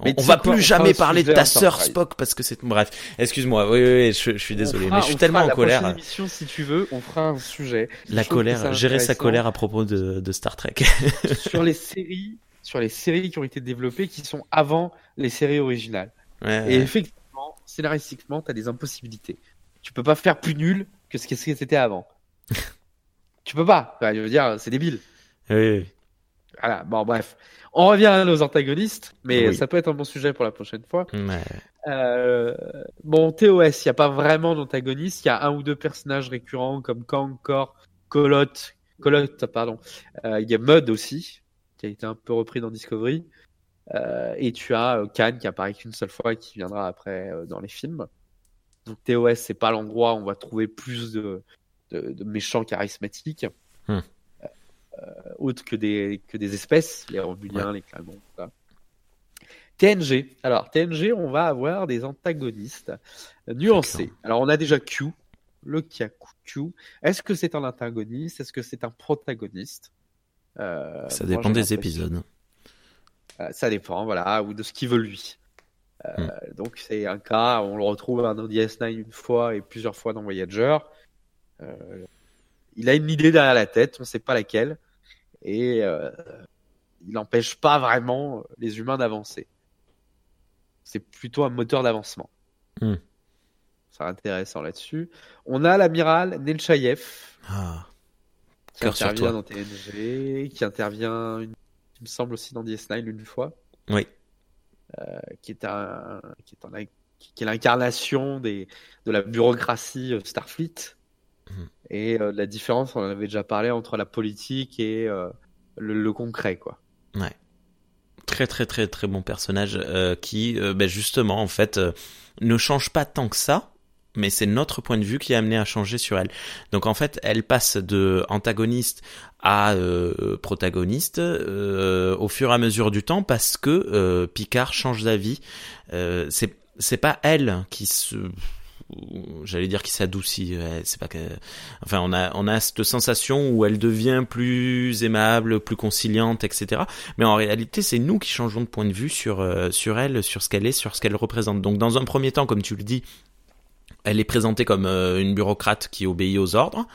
on, 0.00 0.22
va 0.22 0.36
plus 0.36 0.60
jamais 0.60 0.94
parler 0.94 1.22
de 1.22 1.32
ta 1.32 1.44
sœur 1.44 1.80
Spock 1.80 2.14
parce 2.14 2.34
que 2.34 2.42
c'est 2.42 2.62
bref. 2.64 2.90
Excuse-moi. 3.18 3.70
Oui, 3.70 3.82
oui, 3.82 4.12
je, 4.12 4.36
suis 4.38 4.56
désolé, 4.56 4.88
mais 4.90 5.00
je 5.00 5.06
suis 5.06 5.16
tellement 5.16 5.40
en 5.40 5.48
colère. 5.48 5.82
La 5.82 5.90
émission, 5.90 6.26
si 6.26 6.46
tu 6.46 6.62
veux, 6.62 6.88
on 6.92 7.00
fera 7.00 7.28
un 7.28 7.38
sujet. 7.38 7.88
La 8.08 8.24
colère, 8.24 8.72
gérer 8.72 8.98
sa 8.98 9.14
colère 9.14 9.46
à 9.46 9.52
propos 9.52 9.84
de, 9.84 10.20
de 10.20 10.32
Star 10.32 10.56
Trek. 10.56 10.74
sur 11.38 11.62
les 11.62 11.74
séries, 11.74 12.38
sur 12.62 12.80
les 12.80 12.88
séries 12.88 13.30
qui 13.30 13.38
ont 13.38 13.44
été 13.44 13.60
développées, 13.60 14.08
qui 14.08 14.22
sont 14.22 14.44
avant 14.50 14.92
les 15.16 15.30
séries 15.30 15.60
originales. 15.60 16.12
Et 16.46 16.76
effectivement, 16.76 17.56
scénaristiquement, 17.66 18.40
t'as 18.40 18.52
des 18.52 18.68
impossibilités. 18.68 19.36
Tu 19.82 19.92
peux 19.92 20.02
pas 20.02 20.14
faire 20.14 20.40
plus 20.40 20.54
nul 20.54 20.86
que 21.08 21.18
ce 21.18 21.26
que 21.26 21.34
c'était 21.34 21.76
avant. 21.76 22.06
tu 23.44 23.54
peux 23.54 23.64
pas. 23.64 23.98
je 24.02 24.20
veux 24.20 24.28
dire, 24.28 24.56
c'est 24.58 24.70
débile. 24.70 25.00
Oui. 25.48 25.86
Voilà. 26.60 26.84
Bon, 26.84 27.04
bref. 27.04 27.36
On 27.72 27.86
revient 27.86 28.06
à 28.06 28.24
nos 28.24 28.42
antagonistes, 28.42 29.14
mais 29.24 29.52
ça 29.52 29.66
peut 29.66 29.76
être 29.76 29.88
un 29.88 29.94
bon 29.94 30.04
sujet 30.04 30.32
pour 30.32 30.44
la 30.44 30.50
prochaine 30.50 30.82
fois. 30.88 31.06
Euh, 31.86 32.54
bon, 33.04 33.30
TOS, 33.32 33.84
il 33.84 33.86
n'y 33.86 33.90
a 33.90 33.94
pas 33.94 34.08
vraiment 34.08 34.54
d'antagonistes. 34.54 35.24
Il 35.24 35.28
y 35.28 35.30
a 35.30 35.44
un 35.44 35.54
ou 35.54 35.62
deux 35.62 35.76
personnages 35.76 36.28
récurrents 36.28 36.82
comme 36.82 37.04
Kang, 37.04 37.36
Kor, 37.42 37.76
Kolot, 38.08 38.46
Kolot, 39.00 39.28
pardon. 39.52 39.78
Euh, 40.24 40.40
il 40.40 40.50
y 40.50 40.54
a 40.54 40.58
Mud 40.58 40.90
aussi, 40.90 41.42
qui 41.78 41.86
a 41.86 41.88
été 41.88 42.06
un 42.06 42.14
peu 42.14 42.32
repris 42.32 42.60
dans 42.60 42.70
Discovery. 42.70 43.24
Euh, 43.94 44.34
et 44.36 44.52
tu 44.52 44.74
as 44.74 45.02
Khan 45.14 45.36
qui 45.40 45.46
apparaît 45.46 45.74
qu'une 45.74 45.92
seule 45.92 46.10
fois 46.10 46.32
et 46.32 46.36
qui 46.36 46.58
viendra 46.58 46.86
après 46.86 47.30
dans 47.48 47.60
les 47.60 47.68
films. 47.68 48.06
Donc 48.86 48.98
TOS, 49.04 49.36
c'est 49.36 49.54
pas 49.54 49.70
l'endroit 49.70 50.14
où 50.14 50.18
on 50.18 50.24
va 50.24 50.34
trouver 50.34 50.66
plus 50.66 51.12
de, 51.12 51.42
de, 51.90 52.24
méchants 52.24 52.64
charismatiques. 52.64 53.46
Hmm. 53.88 54.00
Euh, 55.02 55.06
autres 55.38 55.64
que 55.64 55.76
des, 55.76 56.20
que 56.28 56.36
des 56.36 56.54
espèces, 56.54 57.06
les 57.10 57.20
Romuliens, 57.20 57.72
les 57.72 57.82
Klingons. 57.82 58.20
TNG. 59.78 60.36
Alors, 60.42 60.70
TNG, 60.70 61.12
on 61.16 61.30
va 61.30 61.46
avoir 61.46 61.86
des 61.86 62.04
antagonistes 62.04 62.92
nuancés. 63.48 64.12
Alors, 64.22 64.40
on 64.40 64.48
a 64.48 64.58
déjà 64.58 64.78
Q, 64.78 65.06
le 65.64 65.80
Q. 65.80 66.72
Est-ce 67.02 67.22
que 67.22 67.34
c'est 67.34 67.54
un 67.54 67.64
antagoniste? 67.64 68.40
Est-ce 68.40 68.52
que 68.52 68.60
c'est 68.60 68.84
un 68.84 68.90
protagoniste? 68.90 69.90
Euh, 70.58 71.08
Ça 71.08 71.24
dépend 71.24 71.48
des 71.48 71.72
épisodes. 71.72 72.22
Euh, 73.40 73.48
ça 73.52 73.70
dépend, 73.70 74.04
voilà, 74.04 74.42
ou 74.42 74.52
de 74.52 74.62
ce 74.62 74.74
qu'il 74.74 74.88
veut 74.88 74.98
lui. 74.98 75.38
Hmm. 76.04 76.28
Donc, 76.56 76.76
c'est 76.76 77.06
un 77.06 77.18
cas, 77.18 77.62
on 77.62 77.78
le 77.78 77.84
retrouve 77.84 78.20
dans 78.20 78.34
DS9 78.34 78.92
une 78.92 79.12
fois 79.12 79.54
et 79.54 79.62
plusieurs 79.62 79.96
fois 79.96 80.12
dans 80.12 80.22
Voyager. 80.22 80.76
il 82.76 82.88
a 82.90 82.94
une 82.94 83.08
idée 83.08 83.32
derrière 83.32 83.54
la 83.54 83.66
tête, 83.66 83.96
on 83.98 84.02
ne 84.02 84.06
sait 84.06 84.18
pas 84.18 84.34
laquelle 84.34 84.76
et 85.42 85.82
euh, 85.82 86.10
il 87.06 87.12
n'empêche 87.12 87.56
pas 87.56 87.78
vraiment 87.78 88.44
les 88.58 88.78
humains 88.78 88.98
d'avancer. 88.98 89.46
C'est 90.84 91.00
plutôt 91.00 91.44
un 91.44 91.50
moteur 91.50 91.82
d'avancement. 91.82 92.30
Hmm. 92.80 92.96
C'est 93.90 94.04
intéressant 94.04 94.62
là-dessus. 94.62 95.10
On 95.46 95.64
a 95.64 95.76
l'amiral 95.76 96.40
Nelchayev. 96.42 97.02
Ah. 97.48 97.86
Qui 98.74 98.86
intervient 98.86 99.32
dans 99.32 99.42
TNG, 99.42 100.48
qui 100.48 100.64
intervient, 100.64 101.40
il 101.42 101.48
me 102.00 102.06
semble 102.06 102.34
aussi 102.34 102.54
dans 102.54 102.64
DS9 102.64 103.04
une 103.04 103.24
fois. 103.24 103.52
Oui. 103.88 104.06
Euh, 104.98 105.20
qui 105.42 105.52
est 105.52 105.64
un, 105.64 106.20
qui 106.44 106.56
est, 106.56 106.66
un, 106.66 106.84
qui 107.18 107.44
est 107.44 107.46
l'incarnation 107.46 108.40
des, 108.40 108.68
de 109.06 109.12
la 109.12 109.22
bureaucratie 109.22 110.14
euh, 110.14 110.20
Starfleet. 110.24 110.96
Mhm. 111.50 111.68
Et 111.90 112.20
euh, 112.20 112.32
la 112.32 112.46
différence, 112.46 112.94
on 112.94 113.00
en 113.00 113.10
avait 113.10 113.26
déjà 113.26 113.44
parlé, 113.44 113.70
entre 113.70 113.96
la 113.96 114.06
politique 114.06 114.78
et 114.78 115.08
euh, 115.08 115.28
le, 115.76 116.12
concret, 116.12 116.56
quoi. 116.56 116.78
Ouais. 117.14 117.32
Très 118.26 118.46
très 118.46 118.64
très 118.64 118.86
très 118.86 119.08
bon 119.08 119.22
personnage 119.22 119.78
euh, 119.82 120.14
qui, 120.14 120.56
ben 120.76 120.88
justement, 120.88 121.42
en 121.42 121.48
fait, 121.48 121.80
ne 122.40 122.56
change 122.56 122.90
pas 122.90 123.04
tant 123.04 123.28
que 123.28 123.36
ça, 123.36 123.72
mais 124.14 124.30
c'est 124.30 124.46
notre 124.46 124.80
point 124.80 124.98
de 124.98 125.04
vue 125.04 125.18
qui 125.18 125.32
est 125.32 125.36
amené 125.36 125.58
à 125.58 125.64
changer 125.64 125.98
sur 125.98 126.16
elle. 126.16 126.30
Donc 126.70 126.86
en 126.86 126.94
fait, 126.94 127.18
elle 127.24 127.42
passe 127.42 127.76
de 127.76 128.24
antagoniste 128.28 129.02
à 129.42 129.74
protagoniste 130.42 131.18
au 131.18 132.28
fur 132.28 132.50
et 132.50 132.54
à 132.54 132.58
mesure 132.58 132.92
du 132.92 133.02
temps 133.02 133.24
parce 133.24 133.56
que 133.56 134.26
Picard 134.26 134.74
change 134.74 135.02
d'avis. 135.02 135.40
c'est 135.90 136.54
c'est 136.78 136.96
pas 136.96 137.18
elle 137.22 137.64
qui 137.70 137.86
se 137.86 138.16
j'allais 139.44 139.68
dire 139.68 139.82
qu'il 139.82 139.92
s'adoucit. 139.92 140.56
c'est 140.84 140.98
pas 140.98 141.08
que, 141.08 141.18
enfin, 141.84 142.00
on 142.00 142.12
a 142.12 142.30
on 142.34 142.46
a 142.48 142.60
cette 142.60 142.82
sensation 142.82 143.50
où 143.50 143.64
elle 143.64 143.78
devient 143.78 144.24
plus 144.28 145.02
aimable, 145.04 145.60
plus 145.60 145.76
conciliante, 145.76 146.44
etc. 146.44 146.82
Mais 147.18 147.24
en 147.24 147.34
réalité, 147.34 147.82
c'est 147.82 147.98
nous 147.98 148.18
qui 148.18 148.30
changeons 148.30 148.60
de 148.60 148.66
point 148.66 148.84
de 148.84 148.92
vue 148.92 149.08
sur 149.08 149.40
euh, 149.40 149.70
sur 149.70 149.98
elle, 149.98 150.22
sur 150.22 150.42
ce 150.42 150.48
qu'elle 150.48 150.66
est, 150.66 150.72
sur 150.72 150.94
ce 150.96 151.00
qu'elle 151.00 151.16
représente. 151.16 151.62
Donc, 151.62 151.78
dans 151.78 151.98
un 151.98 152.04
premier 152.04 152.32
temps, 152.32 152.46
comme 152.46 152.62
tu 152.62 152.76
le 152.76 152.82
dis, 152.82 153.02
elle 154.04 154.18
est 154.20 154.24
présentée 154.24 154.64
comme 154.64 154.86
euh, 154.86 155.20
une 155.20 155.34
bureaucrate 155.34 155.88
qui 155.90 156.06
obéit 156.06 156.38
aux 156.38 156.56
ordres. 156.56 156.86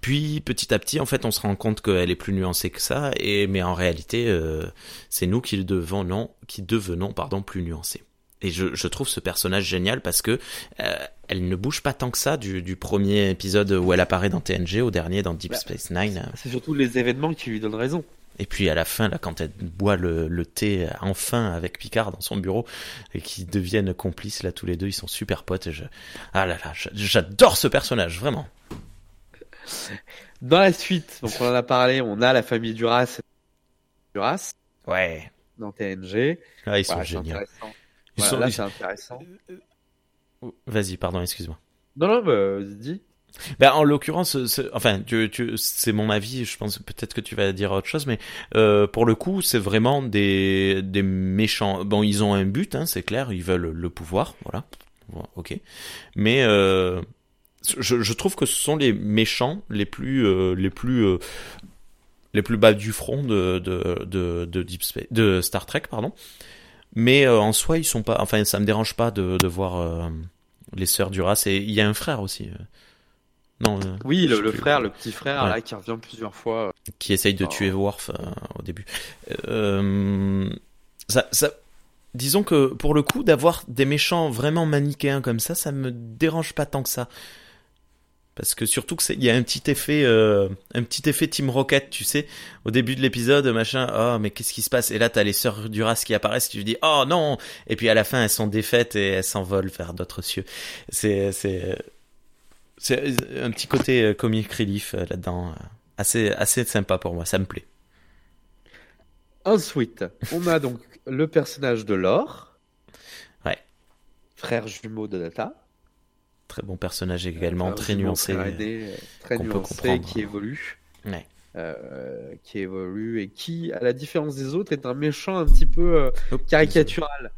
Puis 0.00 0.40
petit 0.40 0.72
à 0.72 0.78
petit, 0.78 1.00
en 1.00 1.06
fait, 1.06 1.24
on 1.24 1.30
se 1.30 1.40
rend 1.40 1.56
compte 1.56 1.80
qu'elle 1.80 2.10
est 2.10 2.16
plus 2.16 2.32
nuancée 2.32 2.70
que 2.70 2.80
ça. 2.80 3.10
Et 3.18 3.46
mais 3.46 3.62
en 3.62 3.74
réalité, 3.74 4.26
euh, 4.28 4.64
c'est 5.10 5.26
nous 5.26 5.40
qui 5.40 5.62
devenons, 5.64 6.30
qui 6.46 6.62
devenons, 6.62 7.12
pardon, 7.12 7.42
plus 7.42 7.62
nuancés. 7.62 8.02
Et 8.44 8.50
je, 8.50 8.74
je, 8.74 8.88
trouve 8.88 9.08
ce 9.08 9.20
personnage 9.20 9.64
génial 9.64 10.02
parce 10.02 10.20
que 10.20 10.38
euh, 10.80 10.94
elle 11.28 11.48
ne 11.48 11.56
bouge 11.56 11.80
pas 11.80 11.94
tant 11.94 12.10
que 12.10 12.18
ça 12.18 12.36
du, 12.36 12.60
du, 12.60 12.76
premier 12.76 13.30
épisode 13.30 13.72
où 13.72 13.92
elle 13.94 14.00
apparaît 14.00 14.28
dans 14.28 14.40
TNG 14.40 14.82
au 14.82 14.90
dernier 14.90 15.22
dans 15.22 15.32
Deep 15.32 15.52
bah, 15.52 15.56
Space 15.56 15.90
Nine. 15.90 16.30
C'est 16.34 16.50
surtout 16.50 16.74
les 16.74 16.98
événements 16.98 17.32
qui 17.32 17.48
lui 17.48 17.58
donnent 17.58 17.74
raison. 17.74 18.04
Et 18.38 18.44
puis 18.44 18.68
à 18.68 18.74
la 18.74 18.84
fin, 18.84 19.08
là, 19.08 19.16
quand 19.16 19.40
elle 19.40 19.48
boit 19.48 19.96
le, 19.96 20.28
le 20.28 20.44
thé 20.44 20.86
enfin 21.00 21.52
avec 21.52 21.78
Picard 21.78 22.12
dans 22.12 22.20
son 22.20 22.36
bureau 22.36 22.66
et 23.14 23.22
qu'ils 23.22 23.46
deviennent 23.46 23.94
complices 23.94 24.42
là 24.42 24.52
tous 24.52 24.66
les 24.66 24.76
deux, 24.76 24.88
ils 24.88 24.92
sont 24.92 25.06
super 25.06 25.44
potes. 25.44 25.68
Et 25.68 25.72
je... 25.72 25.84
Ah 26.34 26.44
là 26.44 26.58
là, 26.62 26.72
j'adore 26.92 27.56
ce 27.56 27.66
personnage, 27.66 28.20
vraiment. 28.20 28.46
Dans 30.42 30.58
la 30.58 30.74
suite, 30.74 31.20
donc 31.22 31.32
on 31.40 31.48
en 31.48 31.54
a 31.54 31.62
parlé, 31.62 32.02
on 32.02 32.20
a 32.20 32.34
la 32.34 32.42
famille 32.42 32.74
Duras. 32.74 33.20
Duras. 34.14 34.52
Ouais. 34.86 35.30
Dans 35.56 35.72
TNG. 35.72 36.38
Ah, 36.66 36.78
ils 36.78 36.84
sont 36.84 37.02
géniaux. 37.02 37.38
Ils 38.16 38.24
sont... 38.24 38.38
Là, 38.38 38.50
c'est 38.50 38.62
intéressant. 38.62 39.18
Vas-y, 40.66 40.96
pardon, 40.96 41.20
excuse-moi. 41.20 41.58
Non, 41.96 42.08
non, 42.08 42.22
bah, 42.22 42.58
dis. 42.62 43.00
Ben, 43.58 43.72
en 43.72 43.82
l'occurrence, 43.82 44.36
enfin, 44.72 45.00
tu, 45.00 45.28
tu, 45.30 45.56
c'est 45.56 45.92
mon 45.92 46.10
avis. 46.10 46.44
Je 46.44 46.56
pense 46.56 46.78
peut-être 46.78 47.14
que 47.14 47.20
tu 47.20 47.34
vas 47.34 47.52
dire 47.52 47.72
autre 47.72 47.88
chose, 47.88 48.06
mais 48.06 48.18
euh, 48.54 48.86
pour 48.86 49.06
le 49.06 49.14
coup, 49.14 49.42
c'est 49.42 49.58
vraiment 49.58 50.02
des, 50.02 50.82
des 50.82 51.02
méchants. 51.02 51.84
Bon, 51.84 52.02
ils 52.02 52.22
ont 52.22 52.34
un 52.34 52.44
but, 52.44 52.74
hein, 52.74 52.86
c'est 52.86 53.02
clair. 53.02 53.32
Ils 53.32 53.42
veulent 53.42 53.72
le 53.72 53.90
pouvoir, 53.90 54.34
voilà. 54.44 54.64
ok. 55.36 55.58
Mais 56.14 56.44
euh, 56.44 57.02
je, 57.78 58.02
je, 58.02 58.12
trouve 58.12 58.36
que 58.36 58.46
ce 58.46 58.54
sont 58.54 58.76
les 58.76 58.92
méchants 58.92 59.62
les 59.70 59.86
plus, 59.86 60.26
euh, 60.26 60.54
les 60.54 60.70
plus, 60.70 61.04
euh, 61.04 61.18
les 62.34 62.42
plus 62.42 62.56
bas 62.56 62.72
du 62.72 62.92
front 62.92 63.22
de 63.22 63.58
de 63.58 64.04
de, 64.04 64.44
de, 64.44 64.62
Deep 64.62 64.82
Space, 64.82 65.06
de 65.10 65.40
Star 65.40 65.66
Trek, 65.66 65.82
pardon. 65.90 66.12
Mais 66.94 67.26
euh, 67.26 67.38
en 67.38 67.52
soi, 67.52 67.78
ils 67.78 67.84
sont 67.84 68.02
pas. 68.02 68.18
Enfin, 68.20 68.44
ça 68.44 68.60
me 68.60 68.64
dérange 68.64 68.94
pas 68.94 69.10
de, 69.10 69.38
de 69.38 69.46
voir 69.46 70.10
les 70.74 70.86
sœurs 70.86 71.10
Duras. 71.10 71.42
Et 71.46 71.56
il 71.56 71.72
y 71.72 71.80
a 71.80 71.88
un 71.88 71.94
frère 71.94 72.20
aussi. 72.20 72.50
Non. 73.60 73.78
Euh, 73.78 73.96
oui, 74.04 74.26
le, 74.26 74.52
frère, 74.52 74.80
le 74.80 74.90
petit 74.90 75.12
frère 75.12 75.46
là 75.46 75.60
qui 75.60 75.74
revient 75.74 75.96
plusieurs 76.00 76.34
fois. 76.34 76.72
Qui 76.98 77.12
essaye 77.12 77.34
de 77.34 77.46
tuer 77.46 77.70
Worf 77.70 78.10
euh, 78.10 78.30
au 78.58 78.62
début. 78.62 78.84
Euh, 79.46 80.50
ça, 81.08 81.28
ça, 81.30 81.50
disons 82.14 82.42
que 82.42 82.66
pour 82.66 82.94
le 82.94 83.02
coup, 83.02 83.22
d'avoir 83.22 83.62
des 83.68 83.84
méchants 83.84 84.28
vraiment 84.28 84.66
manichéens 84.66 85.20
comme 85.20 85.40
ça, 85.40 85.54
ça 85.54 85.70
me 85.70 85.90
dérange 85.92 86.52
pas 86.52 86.66
tant 86.66 86.82
que 86.82 86.88
ça. 86.88 87.08
Parce 88.34 88.54
que 88.54 88.66
surtout 88.66 88.96
que 88.96 89.12
il 89.12 89.22
y 89.22 89.30
a 89.30 89.36
un 89.36 89.42
petit 89.42 89.70
effet, 89.70 90.04
un 90.04 90.82
petit 90.82 91.08
effet 91.08 91.28
Team 91.28 91.50
Rocket, 91.50 91.88
tu 91.90 92.02
sais, 92.02 92.26
au 92.64 92.72
début 92.72 92.96
de 92.96 93.00
l'épisode, 93.00 93.46
machin. 93.46 93.86
Oh, 93.96 94.18
mais 94.18 94.30
qu'est-ce 94.30 94.52
qui 94.52 94.62
se 94.62 94.70
passe? 94.70 94.90
Et 94.90 94.98
là, 94.98 95.08
t'as 95.08 95.22
les 95.22 95.32
sœurs 95.32 95.68
Duras 95.68 96.02
qui 96.04 96.14
apparaissent. 96.14 96.48
Tu 96.48 96.64
dis, 96.64 96.76
oh 96.82 97.04
non 97.06 97.38
Et 97.68 97.76
puis 97.76 97.88
à 97.88 97.94
la 97.94 98.02
fin, 98.02 98.24
elles 98.24 98.30
sont 98.30 98.48
défaites 98.48 98.96
et 98.96 99.08
elles 99.08 99.24
s'envolent 99.24 99.70
vers 99.70 99.94
d'autres 99.94 100.20
cieux. 100.20 100.44
C'est, 100.88 101.30
c'est, 101.30 101.76
c'est 102.78 103.16
un 103.40 103.50
petit 103.50 103.66
côté 103.66 104.02
euh, 104.02 104.14
comic 104.14 104.52
relief 104.52 104.94
euh, 104.94 105.06
là-dedans. 105.08 105.50
Euh, 105.50 105.54
assez, 105.96 106.30
assez 106.32 106.64
sympa 106.64 106.98
pour 106.98 107.14
moi, 107.14 107.24
ça 107.24 107.38
me 107.38 107.44
plaît. 107.44 107.66
Ensuite, 109.44 110.04
on 110.32 110.46
a 110.46 110.58
donc 110.58 110.80
le 111.06 111.28
personnage 111.28 111.84
de 111.84 111.94
Lore. 111.94 112.58
Ouais. 113.44 113.58
Frère 114.36 114.66
jumeau 114.66 115.06
de 115.06 115.18
Data. 115.18 115.63
Très 116.48 116.62
bon 116.62 116.76
personnage 116.76 117.26
également, 117.26 117.72
très 117.72 117.94
nuancé. 117.94 118.34
Très, 119.20 119.38
nuancé, 119.38 120.00
qui 120.00 120.20
évolue. 120.20 120.78
Ouais. 121.04 121.26
qui 122.42 122.58
évolue 122.58 123.22
et 123.22 123.28
qui, 123.28 123.72
à 123.72 123.80
la 123.80 123.92
différence 123.92 124.36
des 124.36 124.54
autres, 124.54 124.72
est 124.72 124.86
un 124.86 124.94
méchant 124.94 125.38
un 125.38 125.46
petit 125.46 125.66
peu 125.66 126.12
caricatural. 126.48 127.32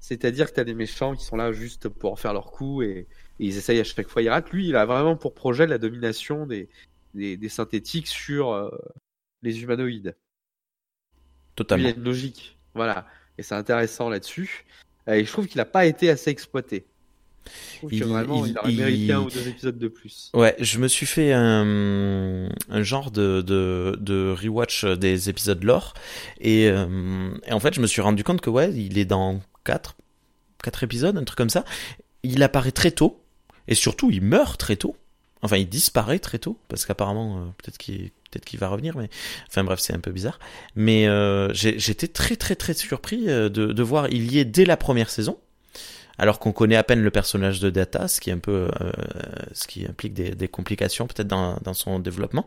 C'est-à-dire 0.00 0.48
que 0.48 0.54
tu 0.54 0.60
as 0.60 0.64
des 0.64 0.74
méchants 0.74 1.14
qui 1.14 1.24
sont 1.24 1.36
là 1.36 1.52
juste 1.52 1.88
pour 1.88 2.18
faire 2.18 2.32
leur 2.32 2.50
coup 2.50 2.82
et, 2.82 3.06
ils 3.40 3.56
essayent 3.56 3.78
à 3.78 3.84
chaque 3.84 4.08
fois, 4.08 4.20
ils 4.20 4.28
ratent. 4.28 4.50
Lui, 4.50 4.68
il 4.68 4.74
a 4.74 4.84
vraiment 4.84 5.14
pour 5.14 5.32
projet 5.32 5.66
la 5.68 5.78
domination 5.78 6.44
des, 6.44 6.68
des, 7.14 7.48
synthétiques 7.48 8.08
sur 8.08 8.50
euh, 8.52 8.68
les 9.42 9.62
humanoïdes. 9.62 10.16
Totalement. 11.54 11.88
il 11.88 11.92
a 11.92 11.96
une 11.96 12.02
logique. 12.02 12.58
Voilà. 12.74 13.06
Et 13.36 13.44
c'est 13.44 13.54
intéressant 13.54 14.08
là-dessus. 14.08 14.64
Et 15.06 15.24
je 15.24 15.30
trouve 15.30 15.46
qu'il 15.46 15.58
n'a 15.58 15.64
pas 15.64 15.86
été 15.86 16.10
assez 16.10 16.30
exploité. 16.30 16.87
Il, 17.90 18.04
vraiment, 18.04 18.44
il, 18.44 18.76
mérité 18.76 19.12
un 19.12 19.20
ou 19.20 19.30
deux 19.30 19.48
épisodes 19.48 19.78
de 19.78 19.88
plus. 19.88 20.30
Ouais, 20.34 20.54
je 20.58 20.78
me 20.78 20.88
suis 20.88 21.06
fait 21.06 21.32
un, 21.32 22.48
un 22.68 22.82
genre 22.82 23.10
de, 23.10 23.42
de, 23.42 23.96
de 24.00 24.34
rewatch 24.40 24.84
des 24.84 25.28
épisodes 25.28 25.62
lore. 25.62 25.94
Et, 26.40 26.68
euh, 26.68 27.30
et 27.46 27.52
en 27.52 27.60
fait, 27.60 27.74
je 27.74 27.80
me 27.80 27.86
suis 27.86 28.00
rendu 28.00 28.24
compte 28.24 28.40
que 28.40 28.50
ouais, 28.50 28.72
il 28.72 28.98
est 28.98 29.04
dans 29.04 29.40
quatre, 29.64 29.96
quatre 30.62 30.82
épisodes, 30.82 31.16
un 31.16 31.24
truc 31.24 31.38
comme 31.38 31.50
ça. 31.50 31.64
Il 32.22 32.42
apparaît 32.42 32.72
très 32.72 32.90
tôt. 32.90 33.22
Et 33.68 33.74
surtout, 33.74 34.10
il 34.10 34.22
meurt 34.22 34.58
très 34.58 34.76
tôt. 34.76 34.96
Enfin, 35.42 35.56
il 35.56 35.68
disparaît 35.68 36.18
très 36.18 36.38
tôt, 36.38 36.58
parce 36.68 36.84
qu'apparemment, 36.84 37.38
euh, 37.38 37.40
peut-être 37.58 37.78
qu'il 37.78 38.10
peut-être 38.30 38.44
qu'il 38.44 38.58
va 38.58 38.68
revenir, 38.68 38.96
mais 38.96 39.08
enfin 39.46 39.64
bref, 39.64 39.78
c'est 39.80 39.94
un 39.94 40.00
peu 40.00 40.10
bizarre. 40.10 40.38
Mais 40.74 41.06
euh, 41.06 41.52
j'étais 41.54 42.08
très 42.08 42.36
très 42.36 42.56
très 42.56 42.74
surpris 42.74 43.24
de, 43.26 43.48
de 43.48 43.82
voir 43.82 44.08
il 44.10 44.32
y 44.32 44.38
est 44.38 44.44
dès 44.44 44.64
la 44.64 44.76
première 44.76 45.10
saison, 45.10 45.38
alors 46.18 46.38
qu'on 46.38 46.52
connaît 46.52 46.76
à 46.76 46.82
peine 46.84 47.00
le 47.00 47.10
personnage 47.10 47.60
de 47.60 47.70
Data, 47.70 48.08
ce 48.08 48.20
qui 48.20 48.30
est 48.30 48.34
un 48.34 48.38
peu, 48.38 48.68
ce 49.52 49.66
qui 49.66 49.86
implique 49.86 50.14
des, 50.14 50.30
des 50.34 50.48
complications 50.48 51.06
peut-être 51.06 51.28
dans, 51.28 51.58
dans 51.62 51.74
son 51.74 51.98
développement. 51.98 52.44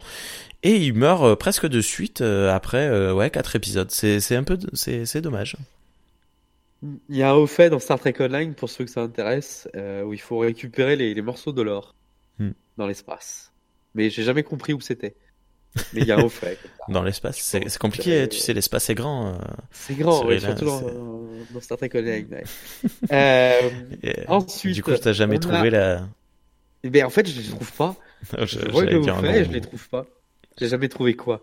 Et 0.63 0.75
il 0.75 0.93
meurt 0.93 1.35
presque 1.35 1.67
de 1.67 1.81
suite 1.81 2.21
après 2.21 3.11
ouais 3.11 3.29
quatre 3.29 3.55
épisodes. 3.55 3.89
C'est 3.91 4.35
un 4.35 4.43
peu 4.43 4.57
c'est 4.73 5.21
dommage. 5.21 5.55
Il 7.09 7.15
y 7.15 7.21
a 7.21 7.29
un 7.29 7.33
haut 7.33 7.47
fait 7.47 7.69
dans 7.69 7.79
Star 7.79 7.99
Trek 7.99 8.15
Online, 8.19 8.55
pour 8.55 8.69
ceux 8.69 8.85
que 8.85 8.89
ça 8.89 9.01
intéresse, 9.01 9.69
euh, 9.75 10.01
où 10.03 10.13
il 10.13 10.19
faut 10.19 10.39
récupérer 10.39 10.95
les, 10.95 11.13
les 11.13 11.21
morceaux 11.21 11.51
de 11.51 11.61
l'or 11.61 11.95
hmm. 12.39 12.51
dans 12.77 12.87
l'espace. 12.87 13.53
Mais 13.93 14.09
j'ai 14.09 14.23
jamais 14.23 14.41
compris 14.41 14.73
où 14.73 14.81
c'était. 14.81 15.15
Mais 15.93 16.01
il 16.01 16.07
y 16.07 16.11
a 16.11 16.17
un 16.17 16.23
haut 16.23 16.29
fait. 16.29 16.59
dans 16.89 17.03
l'espace, 17.03 17.37
c'est 17.39 17.77
compliqué, 17.77 18.27
tu 18.27 18.37
sais, 18.37 18.53
l'espace 18.53 18.89
est 18.89 18.95
grand. 18.95 19.27
Euh, 19.27 19.37
c'est 19.71 19.95
grand, 19.95 20.25
oui, 20.25 20.39
surtout 20.41 20.65
dans, 20.65 20.81
dans, 20.81 21.61
Star 21.61 21.77
Trek 21.77 21.91
Online. 21.95 22.27
euh, 23.11 23.59
ensuite, 24.27 24.75
du 24.75 24.83
coup, 24.83 24.91
t'as 24.91 25.13
jamais 25.13 25.39
trouvé 25.39 25.69
la. 25.69 26.07
Eh 26.83 26.89
ben, 26.89 27.05
en 27.05 27.09
fait, 27.09 27.27
je 27.27 27.39
les 27.39 27.47
trouve 27.47 27.71
pas. 27.73 27.95
je, 28.39 28.45
je 28.45 28.69
vois 28.69 28.85
je 28.85 29.51
les 29.51 29.61
trouve 29.61 29.87
pas. 29.89 30.05
J'ai 30.57 30.67
jamais 30.67 30.89
trouvé 30.89 31.15
quoi. 31.15 31.41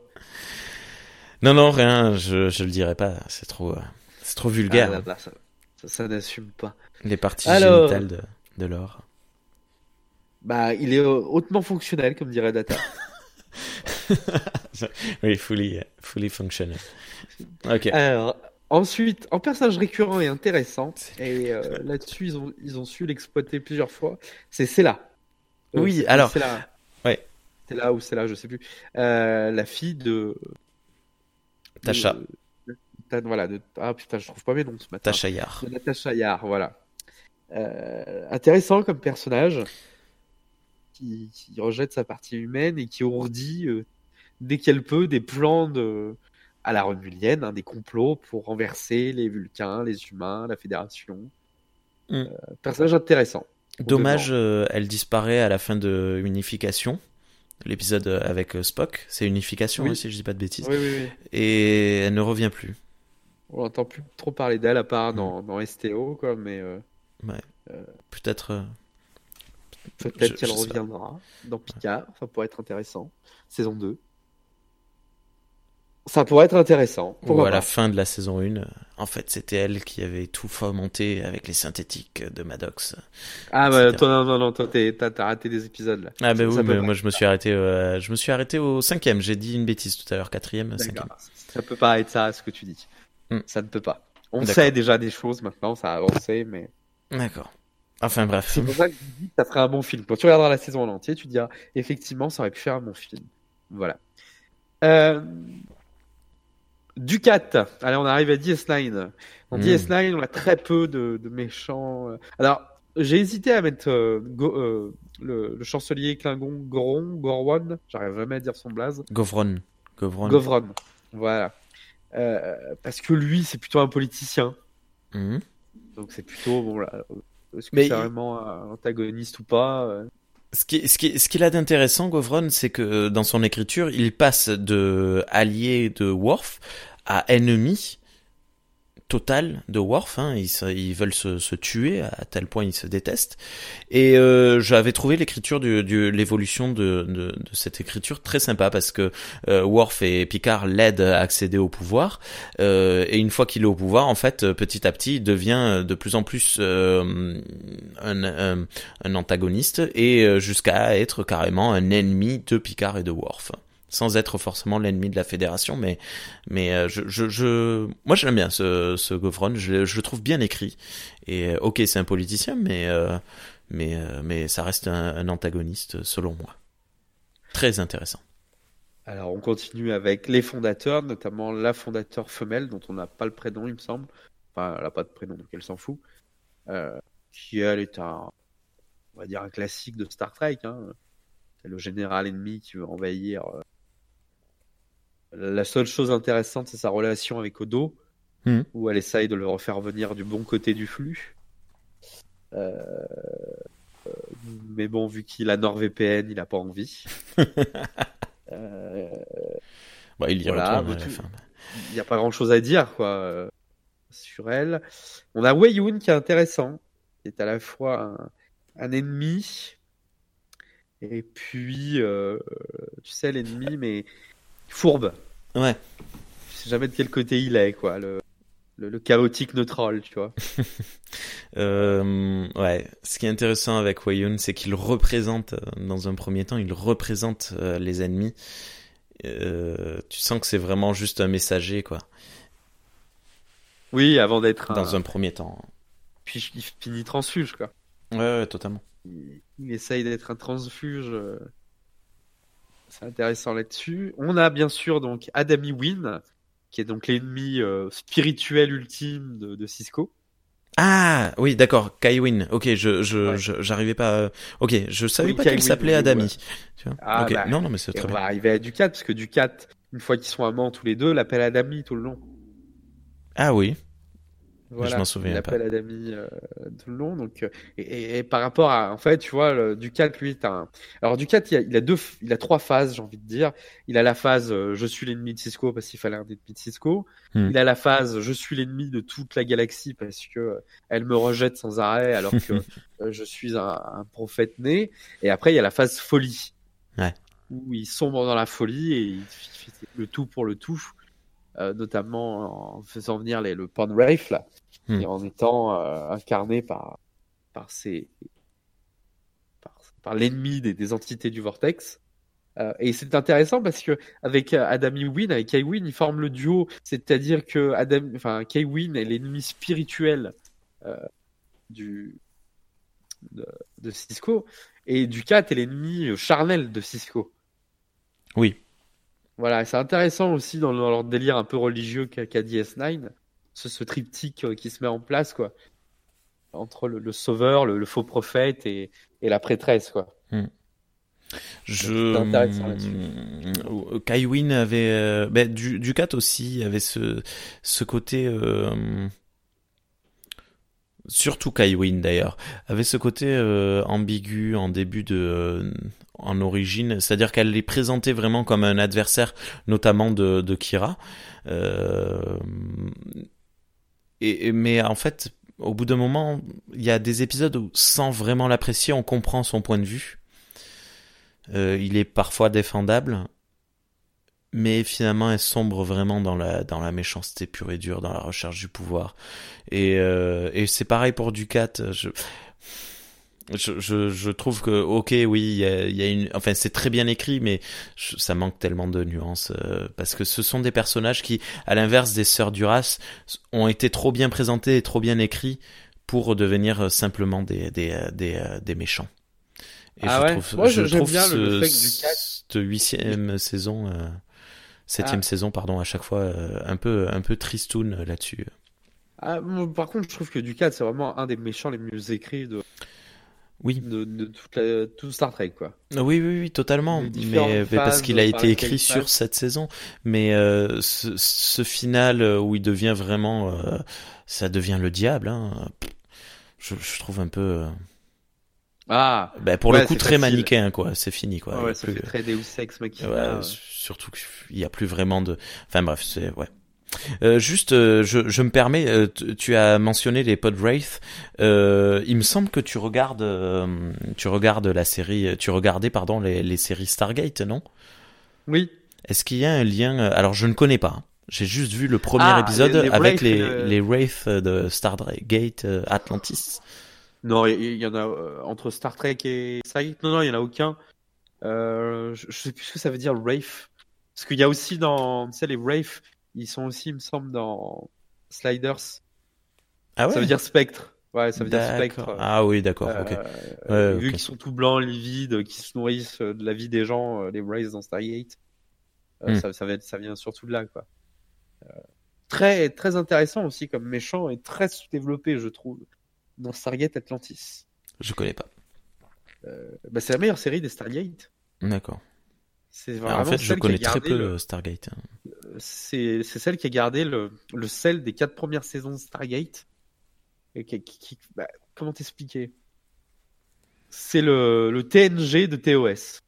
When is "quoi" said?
66.16-66.36, 212.94-213.08, 227.72-227.98, 241.82-241.98, 247.52-247.72, 335.32-335.54, 339.90-340.16, 415.50-415.74, 430.70-430.94, 431.40-431.62, 480.66-480.86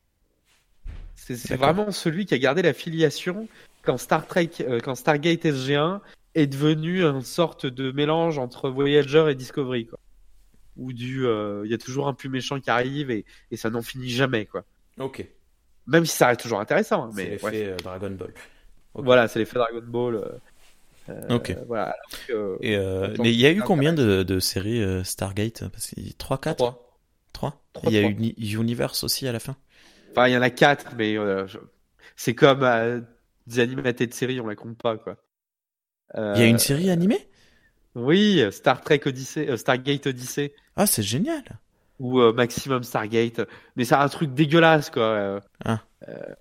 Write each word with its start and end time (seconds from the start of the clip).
C'est 1.15 1.57
vraiment 1.57 1.93
celui 1.93 2.27
qui 2.27 2.35
a 2.35 2.39
gardé 2.39 2.63
la 2.63 2.73
filiation 2.73 3.47
quand 3.83 3.99
Star 3.99 4.27
Trek, 4.27 4.51
euh, 4.61 4.81
quand 4.81 4.95
Stargate 4.95 5.45
SG1 5.45 6.01
est 6.35 6.47
devenu 6.47 7.05
une 7.05 7.23
sorte 7.23 7.67
de 7.67 7.93
mélange 7.93 8.39
entre 8.39 8.71
Voyager 8.71 9.27
et 9.31 9.35
Discovery, 9.35 9.87
quoi. 9.87 10.00
Où 10.81 10.95
du, 10.95 11.27
euh, 11.27 11.63
il 11.67 11.71
y 11.71 11.75
a 11.75 11.79
toujours 11.79 12.09
un 12.09 12.15
plus 12.15 12.31
méchant 12.31 12.59
qui 12.59 12.71
arrive 12.71 13.11
et, 13.11 13.27
et 13.51 13.57
ça 13.57 13.69
n'en 13.69 13.83
finit 13.83 14.09
jamais, 14.09 14.47
quoi. 14.47 14.65
Ok. 14.99 15.25
Même 15.87 16.07
si 16.07 16.17
ça 16.17 16.29
reste 16.29 16.41
toujours 16.41 16.59
intéressant. 16.59 17.05
Hein, 17.05 17.11
mais 17.15 17.25
c'est 17.39 17.51
l'effet 17.51 17.67
euh, 17.67 17.77
Dragon 17.77 18.11
Ball. 18.11 18.33
Voilà, 18.95 19.29
c'est 19.29 19.39
l'effet 19.39 19.57
Dragon 19.57 19.83
Ball. 19.85 20.15
Euh, 20.15 20.29
euh 21.11 21.37
ok. 21.37 21.55
Voilà. 21.67 21.95
Et 22.63 22.79
mais 23.19 23.33
il 23.33 23.39
y 23.39 23.45
a 23.45 23.53
eu 23.53 23.61
combien 23.61 23.93
de, 23.93 24.23
de 24.23 24.41
séries 24.41 24.83
Stargate 25.05 25.69
Parce 25.69 25.95
3, 26.17 26.41
4 26.41 26.81
3 27.35 27.63
Il 27.85 27.93
y 27.93 27.99
a 27.99 28.09
eu 28.09 28.61
Universe 28.61 29.05
aussi 29.05 29.29
à 29.29 29.33
la 29.33 29.41
fin? 29.41 29.57
Enfin, 30.13 30.29
il 30.29 30.33
y 30.33 30.37
en 30.37 30.43
a 30.43 30.51
4, 30.51 30.95
mais 30.97 31.17
c'est 32.17 32.35
comme 32.35 32.67
des 33.47 33.61
animatés 33.61 34.07
de 34.07 34.15
séries, 34.15 34.41
on 34.41 34.47
la 34.47 34.57
compte 34.57 34.79
pas, 34.79 34.97
quoi. 34.97 35.17
Il 36.17 36.41
y 36.41 36.43
a 36.43 36.47
une 36.47 36.59
série 36.59 36.91
animée? 36.91 37.30
Oui, 37.95 38.43
Star 38.51 38.81
Trek 38.81 39.01
Odyssey, 39.07 39.57
Stargate 39.57 40.07
Odyssey. 40.07 40.55
Ah, 40.77 40.87
c'est 40.87 41.03
génial 41.03 41.45
ou 42.01 42.19
euh, 42.19 42.33
Maximum 42.33 42.83
Stargate. 42.83 43.43
Mais 43.77 43.85
c'est 43.85 43.95
un 43.95 44.09
truc 44.09 44.35
dégueulasse, 44.35 44.91
quoi. 44.91 45.03
Euh, 45.03 45.41
ah. 45.65 45.81
Euh, 46.09 46.35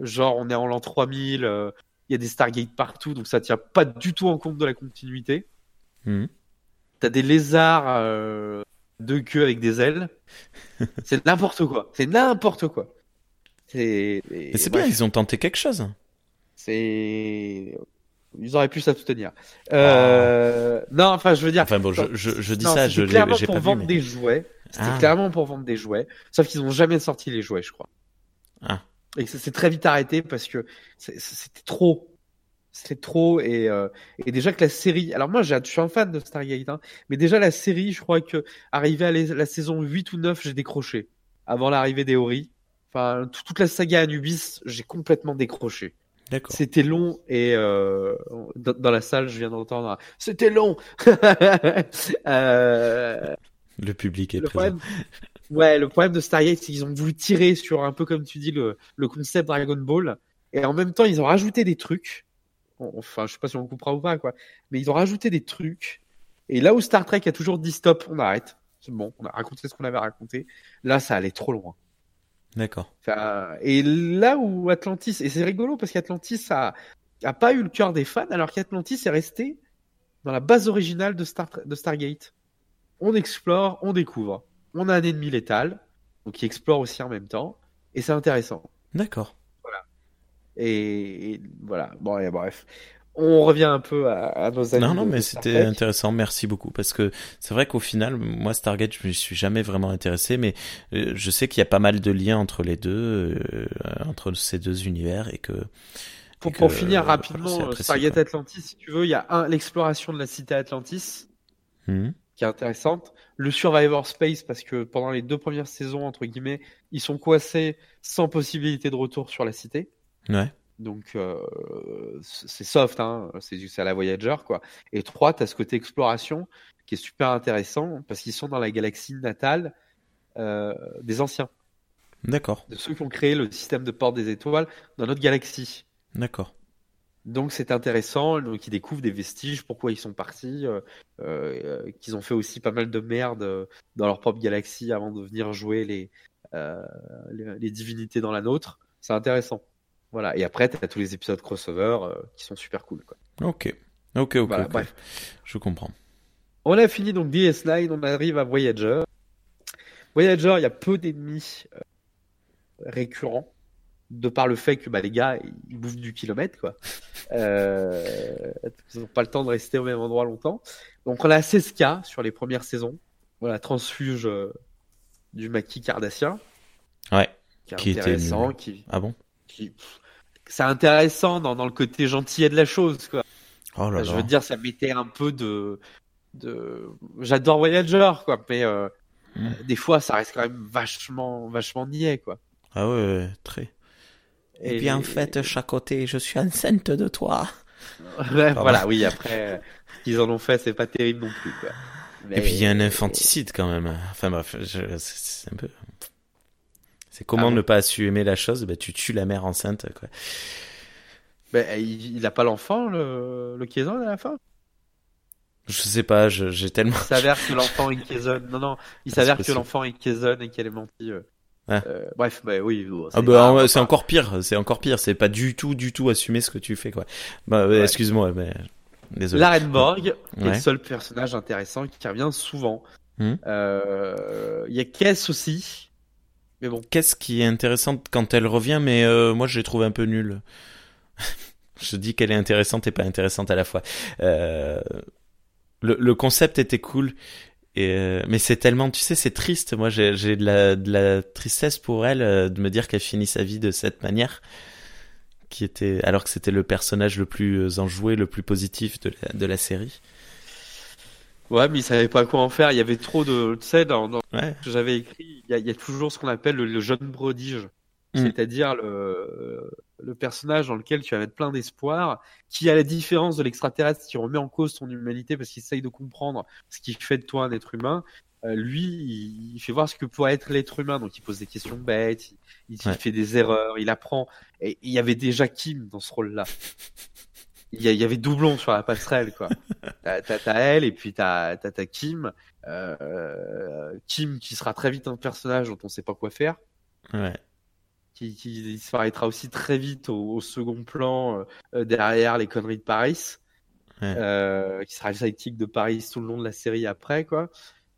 genre, 0.00 0.36
on 0.38 0.48
est 0.48 0.54
en 0.54 0.66
l'an 0.66 0.80
3000, 0.80 1.40
il 1.40 2.12
y 2.12 2.14
a 2.14 2.18
des 2.18 2.28
Stargate 2.28 2.70
partout, 2.74 3.12
donc 3.12 3.26
ça 3.26 3.40
tient 3.40 3.58
pas 3.58 3.84
du 3.84 4.14
tout 4.14 4.28
en 4.28 4.38
compte 4.38 4.56
de 4.56 4.64
la 4.64 4.72
continuité. 4.72 5.46
Mmh. 6.06 6.26
T'as 7.00 7.10
des 7.10 7.22
lézards 7.22 8.00
de 9.00 9.18
queue 9.18 9.42
avec 9.42 9.60
des 9.60 9.80
ailes. 9.80 10.08
c'est 11.04 11.26
n'importe 11.26 11.66
quoi. 11.66 11.90
C'est 11.92 12.06
n'importe 12.06 12.68
quoi. 12.68 12.94
C'est. 13.66 14.22
Mais 14.30 14.56
c'est 14.56 14.70
bien, 14.70 14.86
ils 14.86 15.04
ont 15.04 15.10
tenté 15.10 15.38
quelque 15.38 15.56
chose. 15.56 15.88
C'est 16.56 17.76
ils 18.38 18.56
auraient 18.56 18.68
pu 18.68 18.80
s'abstenir. 18.80 19.32
Euh... 19.72 20.82
Non, 20.90 21.06
enfin, 21.06 21.34
je 21.34 21.44
veux 21.44 21.52
dire. 21.52 21.62
Enfin 21.62 21.80
bon, 21.80 21.92
je, 21.92 22.02
je, 22.12 22.40
je 22.40 22.54
dis 22.54 22.64
ça, 22.64 22.88
je 22.88 23.02
l'ai, 23.02 23.24
j'ai 23.36 23.46
pas 23.46 23.58
vendre 23.58 23.86
des 23.86 24.00
jouets. 24.00 24.46
C'était 24.70 24.86
ah. 24.88 24.98
clairement 24.98 25.30
pour 25.30 25.46
vendre 25.46 25.64
des 25.64 25.76
jouets. 25.76 26.06
Sauf 26.30 26.46
qu'ils 26.46 26.62
ont 26.62 26.70
jamais 26.70 27.00
sorti 27.00 27.30
les 27.30 27.42
jouets, 27.42 27.62
je 27.62 27.72
crois. 27.72 27.88
Ah. 28.62 28.82
Et 29.16 29.26
ça 29.26 29.38
s'est 29.38 29.50
très 29.50 29.68
vite 29.68 29.84
arrêté 29.84 30.22
parce 30.22 30.46
que 30.46 30.64
c'était 30.96 31.62
trop. 31.64 32.06
C'était 32.72 33.00
trop 33.00 33.40
et, 33.40 33.68
euh, 33.68 33.88
et 34.24 34.30
déjà 34.30 34.52
que 34.52 34.62
la 34.62 34.70
série. 34.70 35.12
Alors 35.12 35.28
moi, 35.28 35.42
je 35.42 35.56
suis 35.64 35.80
un 35.80 35.88
fan 35.88 36.12
de 36.12 36.20
Stargate, 36.20 36.68
hein, 36.68 36.78
mais 37.08 37.16
déjà 37.16 37.40
la 37.40 37.50
série, 37.50 37.92
je 37.92 38.00
crois 38.00 38.20
que 38.20 38.44
arrivé 38.70 39.06
à 39.06 39.10
la 39.10 39.46
saison 39.46 39.82
8 39.82 40.12
ou 40.12 40.18
9, 40.18 40.40
j'ai 40.40 40.54
décroché. 40.54 41.08
Avant 41.46 41.68
l'arrivée 41.68 42.04
des 42.04 42.14
Ori. 42.14 42.48
Enfin, 42.92 43.28
toute 43.44 43.58
la 43.58 43.66
saga 43.66 44.00
Anubis, 44.00 44.60
j'ai 44.66 44.84
complètement 44.84 45.34
décroché. 45.34 45.94
C'était 46.48 46.82
long 46.82 47.18
et 47.28 47.54
euh, 47.54 48.16
dans, 48.56 48.90
la 48.90 49.00
salle, 49.00 49.28
je 49.28 49.38
viens 49.38 49.50
d'entendre. 49.50 49.98
C'était 50.18 50.50
long. 50.50 50.76
euh, 52.26 53.34
le 53.78 53.94
public 53.94 54.34
est 54.34 54.40
présent. 54.40 54.76
ouais, 55.50 55.78
le 55.78 55.88
problème 55.88 56.12
de 56.12 56.20
Stargate, 56.20 56.58
c'est 56.58 56.66
qu'ils 56.66 56.84
ont 56.84 56.94
voulu 56.94 57.14
tirer 57.14 57.54
sur 57.54 57.84
un 57.84 57.92
peu 57.92 58.04
comme 58.04 58.24
tu 58.24 58.38
dis 58.38 58.52
le, 58.52 58.78
le 58.96 59.08
concept 59.08 59.48
Dragon 59.48 59.76
Ball, 59.76 60.18
et 60.52 60.64
en 60.64 60.72
même 60.72 60.92
temps, 60.92 61.04
ils 61.04 61.20
ont 61.20 61.24
rajouté 61.24 61.64
des 61.64 61.76
trucs. 61.76 62.26
Enfin, 62.78 63.26
je 63.26 63.34
sais 63.34 63.38
pas 63.38 63.48
si 63.48 63.56
on 63.56 63.62
le 63.62 63.68
coupera 63.68 63.94
ou 63.94 64.00
pas, 64.00 64.18
quoi. 64.18 64.34
Mais 64.70 64.80
ils 64.80 64.90
ont 64.90 64.94
rajouté 64.94 65.30
des 65.30 65.42
trucs. 65.42 66.00
Et 66.48 66.60
là 66.60 66.74
où 66.74 66.80
Star 66.80 67.04
Trek 67.04 67.20
a 67.26 67.32
toujours 67.32 67.58
dit 67.58 67.72
stop, 67.72 68.04
on 68.08 68.18
arrête. 68.18 68.56
C'est 68.80 68.92
bon, 68.92 69.12
on 69.18 69.26
a 69.26 69.30
raconté 69.30 69.68
ce 69.68 69.74
qu'on 69.74 69.84
avait 69.84 69.98
raconté. 69.98 70.46
Là, 70.82 70.98
ça 70.98 71.14
allait 71.14 71.30
trop 71.30 71.52
loin. 71.52 71.74
D'accord. 72.56 72.92
et 73.60 73.82
là 73.82 74.36
où 74.36 74.70
Atlantis, 74.70 75.16
et 75.20 75.28
c'est 75.28 75.44
rigolo 75.44 75.76
parce 75.76 75.92
qu'Atlantis 75.92 76.46
a, 76.50 76.74
a 77.22 77.32
pas 77.32 77.52
eu 77.52 77.62
le 77.62 77.68
cœur 77.68 77.92
des 77.92 78.04
fans, 78.04 78.26
alors 78.30 78.50
qu'Atlantis 78.50 79.00
est 79.04 79.10
resté 79.10 79.58
dans 80.24 80.32
la 80.32 80.40
base 80.40 80.68
originale 80.68 81.14
de, 81.14 81.24
Star, 81.24 81.48
de 81.64 81.74
Stargate. 81.74 82.34
On 82.98 83.14
explore, 83.14 83.78
on 83.82 83.92
découvre. 83.92 84.44
On 84.74 84.88
a 84.88 84.94
un 84.96 85.02
ennemi 85.02 85.30
létal, 85.30 85.80
donc 86.24 86.34
qui 86.34 86.44
explore 86.44 86.80
aussi 86.80 87.02
en 87.02 87.08
même 87.08 87.28
temps, 87.28 87.56
et 87.94 88.02
c'est 88.02 88.12
intéressant. 88.12 88.68
D'accord. 88.94 89.36
Voilà. 89.62 89.84
Et, 90.56 91.40
voilà. 91.62 91.92
Bon, 92.00 92.18
et 92.18 92.30
bref 92.30 92.66
on 93.14 93.44
revient 93.44 93.64
un 93.64 93.80
peu 93.80 94.10
à, 94.10 94.50
nos 94.50 94.74
amis. 94.74 94.84
Non, 94.84 94.94
non, 94.94 95.06
mais 95.06 95.20
c'était 95.20 95.62
intéressant. 95.62 96.12
Merci 96.12 96.46
beaucoup 96.46 96.70
parce 96.70 96.92
que 96.92 97.10
c'est 97.40 97.54
vrai 97.54 97.66
qu'au 97.66 97.80
final, 97.80 98.16
moi, 98.16 98.54
Stargate, 98.54 98.92
je 98.94 99.08
me 99.08 99.12
suis 99.12 99.36
jamais 99.36 99.62
vraiment 99.62 99.90
intéressé, 99.90 100.36
mais 100.36 100.54
euh, 100.92 101.12
je 101.14 101.30
sais 101.30 101.48
qu'il 101.48 101.60
y 101.60 101.62
a 101.62 101.66
pas 101.66 101.78
mal 101.78 102.00
de 102.00 102.10
liens 102.10 102.38
entre 102.38 102.62
les 102.62 102.76
deux, 102.76 103.36
euh, 103.52 103.66
entre 104.06 104.32
ces 104.34 104.58
deux 104.58 104.86
univers 104.86 105.32
et 105.32 105.38
que. 105.38 105.52
Pour, 106.38 106.72
finir 106.72 107.04
rapidement, 107.04 107.70
Stargate 107.72 108.16
Atlantis, 108.16 108.62
si 108.62 108.76
tu 108.76 108.92
veux, 108.92 109.04
il 109.04 109.10
y 109.10 109.14
a 109.14 109.26
un 109.28 109.46
l'exploration 109.46 110.14
de 110.14 110.18
la 110.18 110.26
cité 110.26 110.54
Atlantis, 110.54 111.28
mmh. 111.86 112.08
qui 112.34 112.44
est 112.44 112.46
intéressante. 112.46 113.12
Le 113.36 113.50
Survivor 113.50 114.06
Space, 114.06 114.42
parce 114.42 114.62
que 114.62 114.84
pendant 114.84 115.10
les 115.10 115.20
deux 115.20 115.36
premières 115.36 115.66
saisons, 115.66 116.06
entre 116.06 116.24
guillemets, 116.24 116.60
ils 116.92 117.00
sont 117.00 117.18
coincés 117.18 117.76
sans 118.00 118.28
possibilité 118.28 118.88
de 118.88 118.96
retour 118.96 119.28
sur 119.28 119.44
la 119.44 119.52
cité. 119.52 119.90
Ouais. 120.30 120.50
Donc 120.80 121.12
euh, 121.14 121.38
c'est 122.22 122.64
soft, 122.64 123.00
hein, 123.00 123.30
c'est 123.40 123.78
à 123.78 123.84
la 123.84 123.92
Voyager 123.92 124.36
quoi. 124.46 124.62
Et 124.94 125.02
trois, 125.02 125.34
tu 125.34 125.42
as 125.42 125.46
ce 125.46 125.54
côté 125.54 125.76
exploration 125.76 126.48
qui 126.86 126.94
est 126.94 126.98
super 126.98 127.28
intéressant 127.28 128.02
parce 128.08 128.20
qu'ils 128.22 128.32
sont 128.32 128.48
dans 128.48 128.58
la 128.58 128.70
galaxie 128.70 129.14
natale 129.14 129.74
euh, 130.38 130.74
des 131.02 131.20
anciens. 131.20 131.50
D'accord. 132.24 132.64
De 132.70 132.76
ceux 132.76 132.94
qui 132.94 133.02
ont 133.02 133.10
créé 133.10 133.34
le 133.34 133.50
système 133.50 133.84
de 133.84 133.90
porte 133.90 134.16
des 134.16 134.30
étoiles 134.30 134.66
dans 134.96 135.06
notre 135.06 135.20
galaxie. 135.20 135.84
D'accord. 136.14 136.54
Donc 137.26 137.52
c'est 137.52 137.72
intéressant, 137.72 138.40
donc 138.40 138.66
ils 138.66 138.70
découvrent 138.70 139.02
des 139.02 139.10
vestiges, 139.10 139.62
pourquoi 139.64 139.92
ils 139.92 139.98
sont 139.98 140.14
partis, 140.14 140.66
euh, 141.20 141.92
qu'ils 142.00 142.16
ont 142.16 142.22
fait 142.22 142.32
aussi 142.32 142.60
pas 142.60 142.72
mal 142.72 142.90
de 142.90 143.00
merde 143.00 143.68
dans 143.96 144.06
leur 144.06 144.18
propre 144.18 144.40
galaxie 144.40 144.92
avant 144.92 145.10
de 145.10 145.22
venir 145.22 145.52
jouer 145.52 145.84
les, 145.84 146.10
les, 146.54 147.58
les 147.58 147.70
divinités 147.70 148.22
dans 148.22 148.32
la 148.32 148.40
nôtre. 148.40 148.78
C'est 149.02 149.12
intéressant. 149.12 149.62
Voilà. 150.12 150.36
Et 150.36 150.44
après, 150.44 150.68
t'as 150.68 150.86
tous 150.88 150.98
les 150.98 151.14
épisodes 151.14 151.40
crossover 151.40 151.98
euh, 152.02 152.14
qui 152.36 152.44
sont 152.44 152.56
super 152.56 152.84
cool. 152.84 153.04
Quoi. 153.04 153.16
Ok. 153.42 153.74
Ok, 154.16 154.36
ok. 154.36 154.48
Voilà, 154.48 154.64
ok. 154.64 154.70
bref. 154.72 154.94
Je 155.44 155.58
comprends. 155.58 155.90
On 156.64 156.76
a 156.76 156.88
fini 156.88 157.12
donc 157.12 157.28
DS9, 157.28 157.90
on 157.90 158.02
arrive 158.02 158.38
à 158.38 158.44
Voyager. 158.44 159.02
Voyager, 160.14 160.54
il 160.58 160.62
y 160.62 160.66
a 160.66 160.70
peu 160.70 160.98
d'ennemis 160.98 161.64
euh, 161.74 161.78
récurrents, 162.86 163.52
de 164.10 164.28
par 164.28 164.48
le 164.48 164.56
fait 164.56 164.76
que 164.76 164.90
bah, 164.90 165.00
les 165.00 165.10
gars, 165.10 165.38
ils 165.68 165.78
bouffent 165.78 165.96
du 165.96 166.12
kilomètre, 166.14 166.58
quoi. 166.58 166.74
Euh, 167.32 168.52
ils 168.92 169.00
n'ont 169.02 169.06
pas 169.06 169.20
le 169.20 169.28
temps 169.28 169.44
de 169.44 169.50
rester 169.50 169.78
au 169.78 169.84
même 169.84 170.00
endroit 170.00 170.24
longtemps. 170.24 170.60
Donc 171.06 171.24
on 171.24 171.30
a 171.30 171.38
16K 171.38 172.02
sur 172.02 172.22
les 172.22 172.32
premières 172.32 172.64
saisons. 172.64 172.98
Voilà, 173.40 173.60
transfuge 173.60 174.26
euh, 174.26 174.52
du 175.32 175.48
maquis 175.48 175.80
cardassien. 175.80 176.40
Ouais. 177.12 177.28
Qui 177.66 177.74
est 177.74 177.76
Qui 177.76 177.90
était 177.90 178.16
qui, 178.56 178.84
Ah 178.90 178.98
bon? 178.98 179.14
qui- 179.46 179.72
c'est 180.50 180.62
intéressant 180.64 181.40
dans, 181.40 181.54
dans 181.56 181.64
le 181.64 181.70
côté 181.72 182.06
gentillet 182.08 182.48
de 182.50 182.56
la 182.56 182.64
chose, 182.66 183.08
quoi. 183.08 183.22
Oh 183.76 183.90
là 183.90 184.02
Je 184.04 184.10
là. 184.10 184.16
veux 184.18 184.22
dire, 184.22 184.42
ça 184.42 184.56
mettait 184.56 184.90
un 184.90 185.06
peu 185.06 185.32
de. 185.32 185.80
de... 186.34 186.88
J'adore 187.20 187.58
Voyager, 187.58 188.12
quoi, 188.24 188.44
mais 188.48 188.62
euh, 188.64 188.88
Mm. 189.36 189.46
euh, 189.46 189.50
des 189.64 189.76
fois, 189.76 190.00
ça 190.00 190.16
reste 190.16 190.32
quand 190.34 190.40
même 190.42 190.66
vachement, 190.68 191.48
vachement 191.48 191.86
niais, 191.86 192.18
quoi. 192.18 192.38
Ah 192.74 192.88
ouais, 192.90 193.28
très. 193.44 193.72
Et, 194.60 194.76
puis 194.78 194.90
en 194.90 195.02
fait, 195.02 195.40
chaque 195.42 195.66
côté, 195.68 196.08
je 196.08 196.18
suis 196.18 196.38
enceinte 196.40 196.90
de 196.90 197.06
toi. 197.08 197.48
Ouais, 198.34 198.52
voilà, 198.52 198.86
oui, 198.88 199.04
après, 199.06 199.62
ce 199.98 200.04
qu'ils 200.04 200.20
en 200.20 200.28
ont 200.28 200.38
fait, 200.38 200.58
c'est 200.58 200.74
pas 200.74 200.86
terrible 200.88 201.20
non 201.26 201.30
plus, 201.42 201.52
quoi. 201.60 201.70
Et 202.36 202.40
puis 202.42 202.50
il 202.52 202.58
y 202.58 202.66
a 202.66 202.70
un 202.70 202.80
infanticide 202.80 203.52
quand 203.54 203.68
même. 203.70 203.96
Enfin 204.10 204.30
bref, 204.30 204.56
je- 204.60 204.96
c'est 204.98 205.50
un 205.52 205.56
peu. 205.56 205.68
C'est 207.20 207.26
comment 207.26 207.48
Ah 207.48 207.50
bon 207.50 207.56
ne 207.56 207.60
pas 207.60 207.76
assumer 207.76 208.24
la 208.24 208.34
chose? 208.34 208.64
Bah, 208.64 208.76
Tu 208.76 208.94
tues 208.94 209.12
la 209.12 209.26
mère 209.26 209.44
enceinte, 209.44 209.86
quoi. 209.92 210.08
Ben, 211.52 211.78
il, 211.78 212.16
il 212.16 212.24
a 212.24 212.30
pas 212.30 212.44
l'enfant, 212.44 212.88
le, 212.88 213.58
le 213.58 213.90
à 213.90 214.04
la 214.06 214.16
fin? 214.16 214.38
Je 215.68 215.82
sais 215.82 216.02
pas, 216.02 216.30
j'ai 216.30 216.70
tellement. 216.70 216.96
Il 216.96 217.04
s'avère 217.04 217.36
que 217.46 217.52
l'enfant 217.52 217.90
est 217.90 217.96
Kazon. 218.02 218.40
Non, 218.48 218.58
non, 218.58 218.76
il 219.04 219.12
Ah, 219.12 219.16
s'avère 219.16 219.36
c'est 219.36 219.44
que 219.44 219.52
l'enfant 219.52 219.84
est 219.84 219.92
Kazon 219.92 220.38
et 220.40 220.48
qu'elle 220.48 220.66
est 220.66 220.70
mentie. 220.70 221.12
euh. 221.12 221.20
Ah. 221.68 221.82
Euh, 221.86 222.06
bref, 222.16 222.40
bah 222.42 222.58
oui. 222.60 222.84
bon, 222.84 223.08
Ah 223.08 223.10
c'est 223.16 223.22
bah 223.22 223.68
c'est 223.68 223.78
encore 223.80 224.06
pire, 224.06 224.38
c'est 224.42 224.56
encore 224.56 224.80
pire, 224.80 224.98
c'est 224.98 225.14
pas 225.14 225.28
du 225.28 225.54
tout, 225.54 225.74
du 225.74 225.92
tout 225.92 226.08
assumer 226.08 226.40
ce 226.40 226.50
que 226.50 226.56
tu 226.58 226.74
fais, 226.74 226.90
quoi. 226.90 227.04
Bah, 227.46 227.66
ouais, 227.68 227.76
Ouais. 227.76 227.82
excuse-moi, 227.82 228.32
mais 228.34 228.54
désolé. 229.10 229.40
L'Arenborg 229.40 230.06
est 230.38 230.42
Ouais. 230.42 230.54
le 230.54 230.58
seul 230.58 230.78
personnage 230.78 231.34
intéressant 231.34 231.86
qui 231.86 232.08
revient 232.08 232.30
souvent. 232.32 232.82
Hmm. 233.18 233.34
Euh, 233.46 234.64
Il 234.68 234.74
y 234.74 234.80
a 234.80 234.84
Kess 234.84 235.28
aussi. 235.28 235.89
Mais 236.60 236.68
bon, 236.68 236.82
Qu'est-ce 236.90 237.16
qui 237.16 237.40
est 237.40 237.46
intéressant 237.46 238.02
quand 238.10 238.34
elle 238.34 238.46
revient, 238.46 238.80
mais 238.82 239.04
euh, 239.04 239.34
moi 239.34 239.46
je 239.46 239.58
l'ai 239.58 239.64
trouvé 239.64 239.86
un 239.86 239.90
peu 239.90 240.04
nulle. 240.04 240.40
je 241.80 241.96
dis 241.96 242.14
qu'elle 242.14 242.30
est 242.30 242.36
intéressante 242.36 242.86
et 242.86 242.90
pas 242.90 243.04
intéressante 243.04 243.50
à 243.50 243.54
la 243.54 243.64
fois. 243.64 243.82
Euh, 244.20 244.80
le, 245.82 245.96
le 245.98 246.14
concept 246.14 246.58
était 246.58 246.78
cool, 246.78 247.14
et, 247.76 247.94
euh, 247.96 248.22
mais 248.28 248.38
c'est 248.38 248.56
tellement, 248.56 248.90
tu 248.90 249.00
sais, 249.00 249.14
c'est 249.14 249.30
triste. 249.30 249.74
Moi 249.74 249.90
j'ai 249.90 250.36
de 250.36 250.44
la, 250.44 250.76
de 250.76 250.90
la 250.90 251.22
tristesse 251.22 251.78
pour 251.78 252.06
elle 252.06 252.22
euh, 252.22 252.48
de 252.48 252.60
me 252.60 252.70
dire 252.70 252.88
qu'elle 252.88 253.00
finit 253.00 253.26
sa 253.26 253.44
vie 253.44 253.58
de 253.58 253.70
cette 253.70 254.02
manière, 254.02 254.42
qui 255.48 255.64
était, 255.64 256.00
alors 256.04 256.24
que 256.24 256.30
c'était 256.30 256.50
le 256.50 256.62
personnage 256.62 257.18
le 257.18 257.26
plus 257.26 257.78
enjoué, 257.78 258.16
le 258.16 258.26
plus 258.26 258.42
positif 258.42 259.00
de 259.00 259.10
la, 259.22 259.38
de 259.38 259.46
la 259.46 259.56
série. 259.56 260.00
Ouais, 261.50 261.68
mais 261.68 261.80
il 261.80 261.82
savait 261.82 262.08
pas 262.08 262.24
quoi 262.26 262.40
en 262.40 262.48
faire. 262.48 262.72
Il 262.72 262.78
y 262.78 262.80
avait 262.80 262.96
trop 262.96 263.24
de, 263.24 263.56
tu 263.60 263.66
sais, 263.66 263.84
dans, 263.84 264.08
dans 264.08 264.20
Ouais. 264.32 264.54
ce 264.60 264.64
que 264.66 264.70
j'avais 264.70 264.96
écrit, 264.98 265.42
il 265.44 265.50
y, 265.50 265.54
a, 265.54 265.58
il 265.58 265.66
y 265.66 265.70
a 265.70 265.74
toujours 265.74 266.10
ce 266.12 266.18
qu'on 266.18 266.28
appelle 266.28 266.56
le, 266.56 266.64
le 266.66 266.80
jeune 266.80 267.10
prodige. 267.12 267.68
Hmm. 268.14 268.24
C'est-à-dire 268.24 268.74
le, 268.74 269.70
le 270.02 270.14
personnage 270.16 270.66
dans 270.68 270.74
lequel 270.74 271.00
tu 271.02 271.14
vas 271.14 271.20
mettre 271.20 271.34
plein 271.34 271.52
d'espoir, 271.52 272.20
qui, 272.48 272.68
à 272.68 272.74
la 272.74 272.82
différence 272.82 273.36
de 273.36 273.42
l'extraterrestre 273.44 274.04
qui 274.06 274.16
remet 274.18 274.38
en 274.38 274.48
cause 274.48 274.74
ton 274.74 274.88
humanité 274.90 275.36
parce 275.36 275.50
qu'il 275.50 275.62
essaye 275.62 275.82
de 275.82 275.88
comprendre 275.88 276.44
ce 276.70 276.80
qui 276.80 276.94
fait 276.94 277.18
de 277.18 277.22
toi 277.24 277.44
un 277.44 277.52
être 277.52 277.74
humain, 277.74 278.02
euh, 278.44 278.54
lui, 278.54 278.82
il, 278.82 279.54
il 279.54 279.60
fait 279.60 279.70
voir 279.72 279.88
ce 279.88 279.94
que 279.94 280.06
pourrait 280.06 280.32
être 280.32 280.50
l'être 280.50 280.80
humain. 280.80 280.98
Donc, 280.98 281.16
il 281.18 281.20
pose 281.20 281.38
des 281.38 281.46
questions 281.46 281.76
bêtes, 281.76 282.32
il, 282.32 282.36
il 282.70 282.88
Ouais. 282.88 282.94
fait 282.94 283.12
des 283.12 283.36
erreurs, 283.36 283.78
il 283.78 283.90
apprend. 283.90 284.26
Et 284.60 284.78
il 284.82 284.90
y 284.90 284.98
avait 284.98 285.14
déjà 285.14 285.46
Kim 285.46 285.88
dans 285.88 286.00
ce 286.00 286.12
rôle-là. 286.12 286.44
Il 287.72 287.82
y, 287.82 288.04
avait 288.04 288.16
doublon 288.16 288.58
sur 288.58 288.72
la 288.72 288.82
passerelle, 288.82 289.32
quoi. 289.32 289.48
T'as 290.02 290.22
t'as- 290.22 290.38
t'as 290.40 290.54
elle 290.58 290.82
et 290.84 290.90
puis 290.92 291.12
t'as 291.12 291.56
t'as 291.56 291.70
t'as 291.70 291.86
Kim. 291.86 292.32
Euh, 292.66 293.98
Kim 294.06 294.38
qui 294.38 294.56
sera 294.56 294.74
très 294.74 294.90
vite 294.90 295.06
un 295.08 295.16
personnage 295.16 295.68
dont 295.68 295.78
on 295.84 295.88
sait 295.88 296.02
pas 296.02 296.14
quoi 296.14 296.30
faire 296.30 296.56
Ouais. 297.12 297.36
qui, 298.14 298.34
qui 298.34 298.62
disparaîtra 298.62 299.26
aussi 299.26 299.48
très 299.50 299.78
vite 299.78 300.08
au, 300.08 300.34
au 300.34 300.40
second 300.40 300.82
plan 300.84 301.44
euh, 301.74 301.84
derrière 301.84 302.38
les 302.38 302.46
conneries 302.46 302.78
de 302.78 302.82
Paris, 302.82 303.36
Ouais. 304.02 304.14
euh, 304.16 304.82
qui 304.84 304.94
sera 304.94 305.10
le 305.10 305.16
sidekick 305.16 305.56
de 305.56 305.66
Paris 305.66 306.04
tout 306.10 306.20
le 306.20 306.26
long 306.26 306.38
de 306.38 306.44
la 306.44 306.52
série 306.52 306.86
après 306.86 307.24
quoi. 307.24 307.50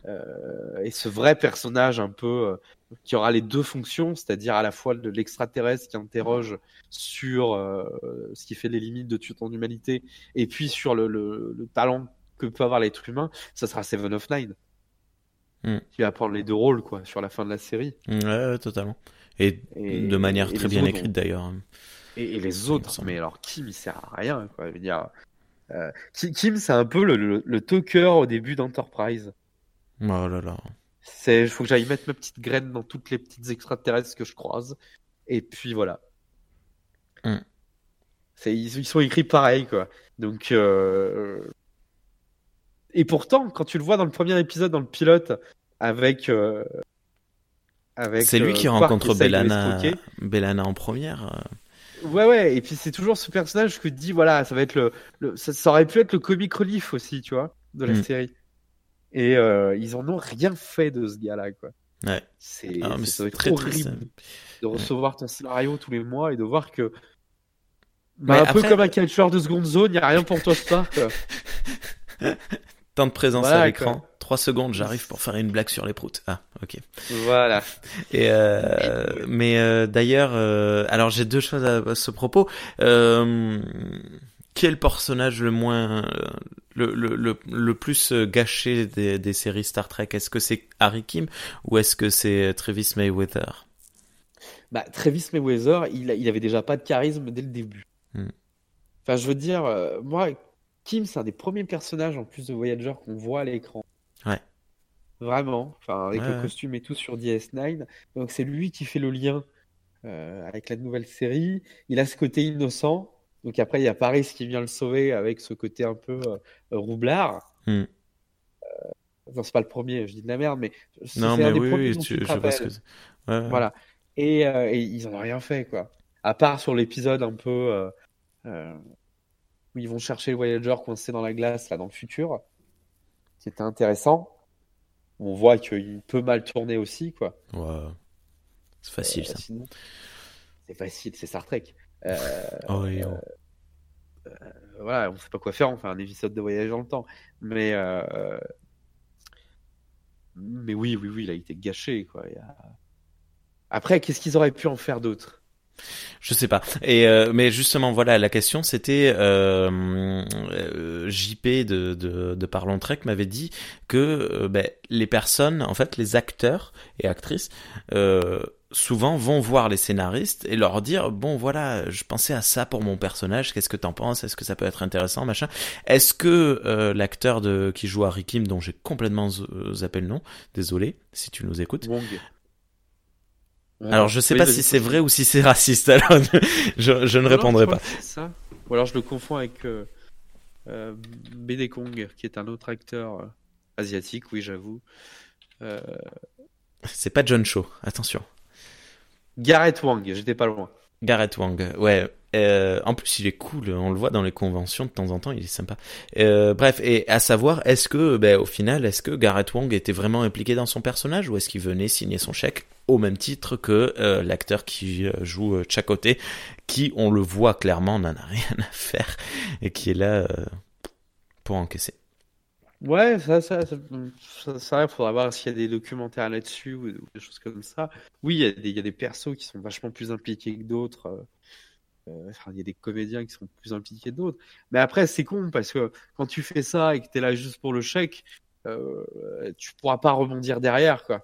Euh, 0.05 0.81
et 0.83 0.91
ce 0.91 1.07
vrai 1.07 1.35
personnage 1.35 1.99
un 1.99 2.09
peu 2.09 2.27
euh, 2.27 2.57
qui 3.03 3.15
aura 3.15 3.31
les 3.31 3.41
deux 3.41 3.63
fonctions, 3.63 4.15
c'est-à-dire 4.15 4.53
à 4.55 4.61
la 4.61 4.71
fois 4.71 4.95
de 4.95 5.09
l'extraterrestre 5.09 5.87
qui 5.87 5.97
interroge 5.97 6.57
sur 6.89 7.53
euh, 7.53 7.85
ce 8.33 8.45
qui 8.45 8.55
fait 8.55 8.67
les 8.69 8.79
limites 8.81 9.07
de 9.07 9.17
ton 9.17 9.51
humanité, 9.51 10.03
et 10.35 10.45
puis 10.47 10.67
sur 10.67 10.93
le, 10.93 11.07
le, 11.07 11.55
le 11.57 11.67
talent 11.67 12.07
que 12.37 12.45
peut 12.45 12.63
avoir 12.65 12.79
l'être 12.81 13.07
humain, 13.07 13.29
ça 13.55 13.67
sera 13.67 13.83
Seven 13.83 14.13
of 14.13 14.29
Nine. 14.29 14.55
Hmm. 15.63 15.77
Qui 15.93 16.01
va 16.01 16.11
prendre 16.11 16.33
les 16.33 16.43
deux 16.43 16.53
rôles 16.53 16.81
quoi 16.81 17.05
sur 17.05 17.21
la 17.21 17.29
fin 17.29 17.45
de 17.45 17.49
la 17.49 17.57
série. 17.57 17.95
Ouais, 18.09 18.57
totalement. 18.59 18.97
Et, 19.39 19.61
Et- 19.77 20.07
de 20.07 20.17
manière 20.17 20.49
et 20.51 20.53
très 20.53 20.67
bien 20.67 20.81
autres 20.81 20.89
écrite 20.89 21.13
d'ailleurs. 21.13 21.53
Et, 22.17 22.35
et 22.35 22.39
les 22.41 22.69
autres, 22.69 23.01
mais 23.05 23.17
alors 23.17 23.39
Kim, 23.39 23.67
il 23.69 23.73
sert 23.73 23.97
à 24.11 24.17
rien, 24.17 24.49
quoi. 24.55 24.67
Je 24.67 24.73
veux 24.73 24.79
dire, 24.79 25.07
euh, 25.71 25.89
Ki- 26.13 26.31
Kim, 26.33 26.57
c'est 26.57 26.73
un 26.73 26.83
peu 26.85 27.05
le, 27.05 27.15
le, 27.15 27.41
le 27.45 27.61
talker 27.61 28.03
au 28.07 28.25
début 28.25 28.55
d'Enterprise. 28.57 29.31
Oh 30.03 30.27
là 30.27 30.41
là. 30.41 30.57
C'est, 31.01 31.41
il 31.43 31.49
faut 31.49 31.63
que 31.63 31.69
j'aille 31.69 31.85
mettre 31.85 32.03
ma 32.07 32.13
petite 32.13 32.39
graine 32.39 32.71
dans 32.71 32.83
toutes 32.83 33.09
les 33.09 33.17
petites 33.17 33.49
extraterrestres 33.49 34.15
que 34.15 34.25
je 34.25 34.35
croise. 34.35 34.77
Et 35.27 35.41
puis 35.41 35.73
voilà. 35.73 35.99
Hmm. 37.23 37.39
C'est, 38.35 38.55
ils, 38.55 38.77
ils 38.77 38.85
sont 38.85 38.99
écrits 38.99 39.23
pareil, 39.23 39.65
quoi. 39.65 39.89
Donc, 40.19 40.51
euh... 40.51 41.47
et 42.93 43.05
pourtant, 43.05 43.49
quand 43.49 43.65
tu 43.65 43.77
le 43.77 43.83
vois 43.83 43.97
dans 43.97 44.05
le 44.05 44.11
premier 44.11 44.37
épisode, 44.39 44.71
dans 44.71 44.79
le 44.79 44.85
pilote, 44.85 45.33
avec, 45.79 46.29
euh, 46.29 46.63
avec. 47.95 48.23
C'est 48.23 48.39
lui 48.39 48.51
euh, 48.51 48.53
qui 48.53 48.63
Quark 48.63 48.81
rencontre 48.81 49.15
Bellana. 49.15 49.81
Bellana 50.21 50.63
en 50.63 50.73
première. 50.73 51.47
Ouais, 52.03 52.25
ouais, 52.25 52.55
et 52.55 52.61
puis 52.61 52.75
c'est 52.75 52.91
toujours 52.91 53.17
ce 53.17 53.31
personnage 53.31 53.79
que 53.79 53.87
tu 53.87 53.93
dis, 53.93 54.11
voilà, 54.11 54.43
ça 54.43 54.55
va 54.55 54.61
être 54.61 54.75
le, 54.75 54.91
le 55.19 55.37
ça, 55.37 55.53
ça 55.53 55.69
aurait 55.69 55.85
pu 55.85 55.99
être 55.99 56.11
le 56.11 56.19
comic 56.19 56.53
relief 56.53 56.93
aussi, 56.93 57.21
tu 57.21 57.33
vois, 57.33 57.55
de 57.73 57.85
la 57.85 57.93
Mm. 57.93 58.03
série. 58.03 58.33
Et 59.13 59.37
euh, 59.37 59.75
ils 59.77 59.95
en 59.95 60.07
ont 60.09 60.17
rien 60.17 60.55
fait 60.55 60.91
de 60.91 61.07
ce 61.07 61.17
gars-là, 61.17 61.51
quoi. 61.51 61.69
Ouais. 62.05 62.21
C'est 62.39 62.79
Ah, 62.81 62.95
très 63.15 63.29
triste. 63.29 63.87
horrible 63.87 64.07
de 64.61 64.67
recevoir 64.67 65.15
ton 65.15 65.27
scénario 65.27 65.77
tous 65.77 65.91
les 65.91 66.03
mois 66.03 66.33
et 66.33 66.35
de 66.35 66.43
voir 66.43 66.71
que. 66.71 66.91
Bah, 68.17 68.43
un 68.47 68.53
peu 68.53 68.61
comme 68.61 68.79
un 68.81 68.87
catcheur 68.87 69.31
de 69.31 69.39
seconde 69.39 69.65
zone, 69.65 69.93
il 69.93 69.97
a 69.97 70.07
rien 70.07 70.23
pour 70.23 70.41
toi 70.41 70.53
quoi. 70.67 70.85
Temps 72.95 73.07
de 73.07 73.11
présence 73.11 73.45
Voilà, 73.45 73.61
à 73.61 73.65
l'écran. 73.65 74.05
Trois 74.19 74.37
secondes, 74.37 74.73
j'arrive 74.73 75.07
pour 75.07 75.19
faire 75.21 75.35
une 75.35 75.51
blague 75.51 75.67
sur 75.69 75.85
les 75.85 75.93
proutes. 75.93 76.21
Ah, 76.27 76.41
ok. 76.61 76.77
Voilà. 77.25 77.61
Et 78.11 78.27
euh, 78.29 79.05
mais 79.27 79.57
euh, 79.57 79.87
d'ailleurs, 79.87 80.31
euh, 80.33 80.85
alors 80.89 81.09
j'ai 81.09 81.25
deux 81.25 81.39
choses 81.39 81.65
à, 81.65 81.77
à 81.77 81.95
ce 81.95 82.11
propos. 82.11 82.47
Euh, 84.57 84.61
qui 84.61 84.65
est 84.65 84.71
le 84.71 84.77
personnage 84.79 85.41
le 85.41 85.51
moins, 85.51 86.03
euh, 86.05 86.31
le, 86.75 86.93
le, 86.93 87.15
le, 87.15 87.39
le 87.47 87.75
plus 87.75 88.11
euh, 88.11 88.25
gâché 88.25 88.85
des, 88.85 89.19
des 89.19 89.33
séries 89.33 89.63
Star 89.63 89.87
Trek? 89.87 90.09
Est-ce 90.11 90.29
que 90.29 90.39
c'est 90.39 90.69
Harry 90.79 91.03
Kim 91.03 91.27
ou 91.65 91.77
est-ce 91.77 91.95
que 91.95 92.09
c'est 92.09 92.53
Travis 92.55 92.93
Mayweather? 92.95 93.67
Bah, 94.71 94.83
Travis 94.91 95.29
Mayweather, 95.33 95.87
il, 95.93 96.09
il 96.09 96.27
avait 96.27 96.39
déjà 96.39 96.61
pas 96.63 96.77
de 96.77 96.83
charisme 96.83 97.31
dès 97.31 97.41
le 97.41 97.47
début. 97.49 97.83
Hmm. 98.13 98.29
Enfin, 99.03 99.17
je 99.17 99.27
veux 99.27 99.35
dire, 99.35 99.65
euh, 99.65 100.01
moi, 100.01 100.29
Kim, 100.83 101.05
c'est 101.05 101.19
un 101.19 101.23
des 101.23 101.31
premiers 101.31 101.63
personnages 101.65 102.17
en 102.17 102.25
plus 102.25 102.47
de 102.47 102.53
Voyager 102.53 102.93
qu'on 103.05 103.15
voit 103.15 103.41
à 103.41 103.43
l'écran. 103.45 103.83
Ouais. 104.25 104.41
Vraiment. 105.19 105.77
Enfin, 105.79 106.07
avec 106.07 106.21
Ouais, 106.21 106.27
le 106.27 106.33
ouais. 106.33 106.41
costume 106.41 106.75
et 106.75 106.81
tout 106.81 106.95
sur 106.95 107.17
DS9. 107.17 107.85
Donc, 108.15 108.31
c'est 108.31 108.43
lui 108.43 108.71
qui 108.71 108.85
fait 108.85 108.99
le 108.99 109.09
lien 109.11 109.43
euh, 110.05 110.47
avec 110.47 110.69
la 110.69 110.75
nouvelle 110.77 111.07
série. 111.07 111.63
Il 111.89 111.99
a 111.99 112.05
ce 112.05 112.17
côté 112.17 112.43
innocent. 112.45 113.11
Donc, 113.43 113.59
après, 113.59 113.79
il 113.81 113.83
y 113.83 113.87
a 113.89 113.93
Paris 113.93 114.23
qui 114.23 114.47
vient 114.47 114.61
le 114.61 114.67
sauver 114.67 115.11
avec 115.13 115.39
ce 115.41 115.53
côté 115.53 115.83
un 115.83 115.95
peu 115.95 116.19
euh, 116.25 116.37
roublard. 116.71 117.53
Hmm. 117.67 117.83
Euh, 118.63 118.89
non, 119.35 119.43
c'est 119.43 119.51
pas 119.53 119.61
le 119.61 119.67
premier, 119.67 120.07
je 120.07 120.13
dis 120.15 120.21
de 120.21 120.27
la 120.27 120.37
merde, 120.37 120.59
mais 120.59 120.71
Non, 121.17 121.29
un 121.31 121.37
mais 121.37 121.51
des 121.53 121.59
oui, 121.59 121.69
premiers 121.69 121.89
oui, 121.91 121.97
tu- 121.97 122.25
je 122.25 122.33
vois 122.37 122.51
ce 122.51 122.63
que. 122.63 122.69
Ouais. 123.27 123.47
Voilà. 123.49 123.73
Et, 124.17 124.45
euh, 124.47 124.69
et 124.71 124.79
ils 124.79 125.07
en 125.07 125.13
ont 125.13 125.19
rien 125.19 125.39
fait, 125.39 125.65
quoi. 125.65 125.91
À 126.23 126.33
part 126.33 126.59
sur 126.59 126.73
l'épisode 126.75 127.21
un 127.23 127.33
peu 127.33 127.89
où 128.45 129.79
ils 129.79 129.89
vont 129.89 129.97
chercher 129.97 130.31
le 130.31 130.37
Voyager 130.37 130.75
coincé 130.85 131.11
dans 131.11 131.21
la 131.21 131.33
glace, 131.33 131.69
là, 131.69 131.77
dans 131.77 131.85
le 131.85 131.91
futur, 131.91 132.41
qui 133.39 133.49
était 133.49 133.61
intéressant. 133.61 134.29
On 135.19 135.33
voit 135.33 135.57
qu'il 135.57 136.01
peut 136.07 136.21
mal 136.21 136.43
tourner 136.43 136.77
aussi, 136.77 137.13
quoi. 137.13 137.37
C'est 138.81 138.93
facile 138.93 139.23
Euh, 139.23 139.27
ça. 139.31 139.37
sinon, 139.37 139.65
c'est 140.67 140.73
facile, 140.75 141.15
c'est 141.15 141.27
Star 141.27 141.45
Trek. 141.45 141.63
Oh, 142.69 142.85
et 142.85 143.03
oh. 143.05 143.17
voilà, 144.79 145.11
on 145.11 145.15
sait 145.17 145.29
pas 145.29 145.39
quoi 145.39 145.51
faire, 145.51 145.69
on 145.69 145.77
fait 145.77 145.87
un 145.87 145.97
épisode 145.97 146.33
de 146.33 146.41
voyage 146.41 146.69
dans 146.69 146.79
le 146.79 146.87
temps. 146.87 147.05
Mais, 147.41 147.73
mais 150.35 150.73
oui, 150.73 150.95
oui, 150.95 151.09
oui, 151.09 151.23
il 151.23 151.29
a 151.29 151.33
été 151.33 151.55
gâché. 151.55 152.05
Quoi. 152.05 152.23
Il 152.29 152.33
y 152.35 152.39
a- 152.39 152.55
Après, 153.69 153.99
qu'est-ce 153.99 154.19
qu'ils 154.19 154.37
auraient 154.37 154.51
pu 154.51 154.67
en 154.67 154.75
faire 154.75 155.01
d'autre? 155.01 155.41
Je 156.21 156.33
sais 156.35 156.47
pas. 156.47 156.61
Et 156.83 157.07
euh, 157.07 157.31
mais 157.33 157.49
justement, 157.51 157.91
voilà, 157.91 158.19
la 158.19 158.29
question 158.29 158.61
c'était 158.61 159.11
euh, 159.15 160.23
euh, 160.51 161.09
JP 161.09 161.47
de, 161.65 161.95
de, 161.95 162.35
de 162.35 162.45
Parlons 162.45 162.77
Trek 162.77 162.99
m'avait 163.05 163.25
dit 163.25 163.49
que 163.87 163.97
euh, 163.97 164.47
ben, 164.47 164.67
les 164.91 165.07
personnes, 165.07 165.63
en 165.63 165.73
fait, 165.73 165.97
les 165.97 166.15
acteurs 166.15 166.73
et 166.99 167.07
actrices, 167.07 167.49
euh, 167.93 168.43
souvent 168.73 169.15
vont 169.17 169.39
voir 169.39 169.69
les 169.69 169.77
scénaristes 169.77 170.45
et 170.45 170.55
leur 170.57 170.81
dire 170.81 171.11
bon 171.11 171.37
voilà, 171.37 171.89
je 171.89 172.03
pensais 172.03 172.33
à 172.33 172.41
ça 172.41 172.65
pour 172.65 172.83
mon 172.83 172.97
personnage. 172.97 173.53
Qu'est-ce 173.53 173.69
que 173.69 173.77
t'en 173.77 173.93
penses 173.93 174.23
Est-ce 174.23 174.35
que 174.35 174.43
ça 174.43 174.55
peut 174.55 174.65
être 174.65 174.83
intéressant, 174.83 175.25
machin 175.25 175.47
Est-ce 175.87 176.13
que 176.13 176.61
euh, 176.65 176.93
l'acteur 176.93 177.39
de 177.39 177.71
qui 177.73 177.87
joue 177.87 178.03
Harry 178.03 178.25
Kim, 178.25 178.45
dont 178.47 178.59
j'ai 178.59 178.73
complètement 178.73 179.29
z- 179.29 179.45
zappé 179.73 180.01
le 180.01 180.07
nom, 180.07 180.21
désolé 180.53 180.97
si 181.13 181.31
tu 181.31 181.45
nous 181.45 181.61
écoutes. 181.61 181.87
Wong. 181.87 182.03
Alors 183.81 184.07
je 184.07 184.19
sais 184.21 184.33
Oui, 184.33 184.37
pas 184.39 184.45
si 184.45 184.63
c'est 184.63 184.79
vrai 184.79 184.99
ou 184.99 185.09
si 185.09 185.25
c'est 185.25 185.41
raciste. 185.41 185.89
Alors 185.89 186.21
je, 186.77 187.05
je 187.05 187.19
ne 187.19 187.27
répondrai 187.27 187.65
je 187.65 187.69
pas. 187.71 187.79
ça. 187.99 188.31
Ou 188.69 188.73
alors 188.75 188.85
je 188.85 188.93
le 188.93 189.01
confonds 189.01 189.35
avec 189.35 189.65
euh, 189.65 189.85
euh, 190.67 190.93
BD 191.35 191.67
Kong, 191.69 192.07
qui 192.15 192.25
est 192.25 192.37
un 192.37 192.47
autre 192.47 192.69
acteur 192.69 193.19
euh, 193.19 193.25
asiatique, 193.77 194.31
oui, 194.31 194.41
j'avoue. 194.41 194.81
Euh, 195.61 195.81
C'est 196.85 197.09
pas 197.09 197.25
John 197.25 197.43
Cho, 197.45 197.67
attention. 197.83 198.21
Gareth 199.37 199.81
Wang, 199.83 200.03
j'étais 200.05 200.35
pas 200.35 200.45
loin. 200.45 200.69
Gareth 201.01 201.37
Wang, 201.37 201.61
ouais. 201.77 202.07
Euh, 202.35 202.79
en 202.85 202.95
plus, 202.95 203.19
il 203.19 203.27
est 203.27 203.33
cool. 203.33 203.69
On 203.69 203.91
le 203.91 203.97
voit 203.97 204.09
dans 204.09 204.23
les 204.23 204.31
conventions 204.31 204.85
de 204.85 204.89
temps 204.89 205.11
en 205.11 205.19
temps. 205.19 205.31
Il 205.31 205.43
est 205.43 205.47
sympa. 205.47 205.77
Euh, 206.17 206.53
bref, 206.53 206.79
et 206.81 207.07
à 207.07 207.19
savoir, 207.19 207.61
est-ce 207.65 207.87
que, 207.87 208.17
ben, 208.17 208.39
au 208.39 208.45
final, 208.45 208.85
est-ce 208.85 209.03
que 209.03 209.11
Gareth 209.11 209.53
Wang 209.53 209.71
était 209.71 209.91
vraiment 209.91 210.23
impliqué 210.23 210.55
dans 210.55 210.65
son 210.65 210.81
personnage 210.81 211.29
ou 211.29 211.37
est-ce 211.37 211.49
qu'il 211.49 211.61
venait 211.61 211.87
signer 211.87 212.17
son 212.17 212.33
chèque 212.33 212.65
au 212.87 212.97
même 212.97 213.17
titre 213.17 213.55
que 213.55 213.93
euh, 213.99 214.23
l'acteur 214.23 214.65
qui 214.65 215.05
euh, 215.05 215.13
joue 215.21 215.55
euh, 215.55 215.63
Chakotay, 215.67 216.17
qui, 216.67 216.91
on 216.95 217.11
le 217.11 217.21
voit 217.21 217.53
clairement, 217.53 217.99
n'en 217.99 218.15
a 218.15 218.25
rien 218.25 218.57
à 218.59 218.71
faire 218.71 219.17
et 219.61 219.71
qui 219.71 219.91
est 219.91 219.95
là 219.95 220.27
pour 221.43 221.55
encaisser. 221.55 221.93
Ouais, 222.83 223.17
ça, 223.17 223.39
ça, 223.39 223.65
ça, 223.65 223.77
ça, 224.19 224.59
ça, 224.59 224.87
faudra 224.89 225.11
voir 225.13 225.33
s'il 225.33 225.51
y 225.51 225.55
a 225.55 225.57
des 225.57 225.69
documentaires 225.69 226.29
là-dessus 226.29 226.73
ou, 226.73 226.87
ou 226.89 227.07
des 227.13 227.19
choses 227.21 227.39
comme 227.39 227.63
ça. 227.63 227.89
Oui, 228.23 228.35
il 228.35 228.39
y 228.41 228.45
a 228.45 228.51
des, 228.51 228.69
il 228.69 228.75
y 228.75 228.79
a 228.79 228.81
des 228.81 228.91
persos 228.91 229.35
qui 229.37 229.45
sont 229.45 229.59
vachement 229.59 229.89
plus 229.89 230.11
impliqués 230.11 230.57
que 230.57 230.63
d'autres. 230.63 231.07
euh, 231.07 231.23
euh, 232.09 232.29
enfin, 232.29 232.51
il 232.51 232.57
y 232.57 232.59
a 232.59 232.63
des 232.63 232.73
comédiens 232.73 233.25
qui 233.25 233.31
sont 233.31 233.47
plus 233.61 233.71
impliqués 233.73 234.09
que 234.11 234.15
d'autres. 234.15 234.37
Mais 234.71 234.79
après, 234.79 235.07
c'est 235.07 235.23
con 235.23 235.49
parce 235.49 235.71
que 235.71 235.93
quand 236.17 236.25
tu 236.25 236.43
fais 236.43 236.61
ça 236.61 236.95
et 236.95 236.99
que 237.01 237.07
t'es 237.07 237.21
là 237.21 237.33
juste 237.33 237.59
pour 237.59 237.71
le 237.71 237.79
chèque, 237.79 238.25
euh, 238.65 239.05
tu 239.57 239.73
pourras 239.75 239.97
pas 239.97 240.11
rebondir 240.11 240.59
derrière, 240.59 241.05
quoi. 241.05 241.23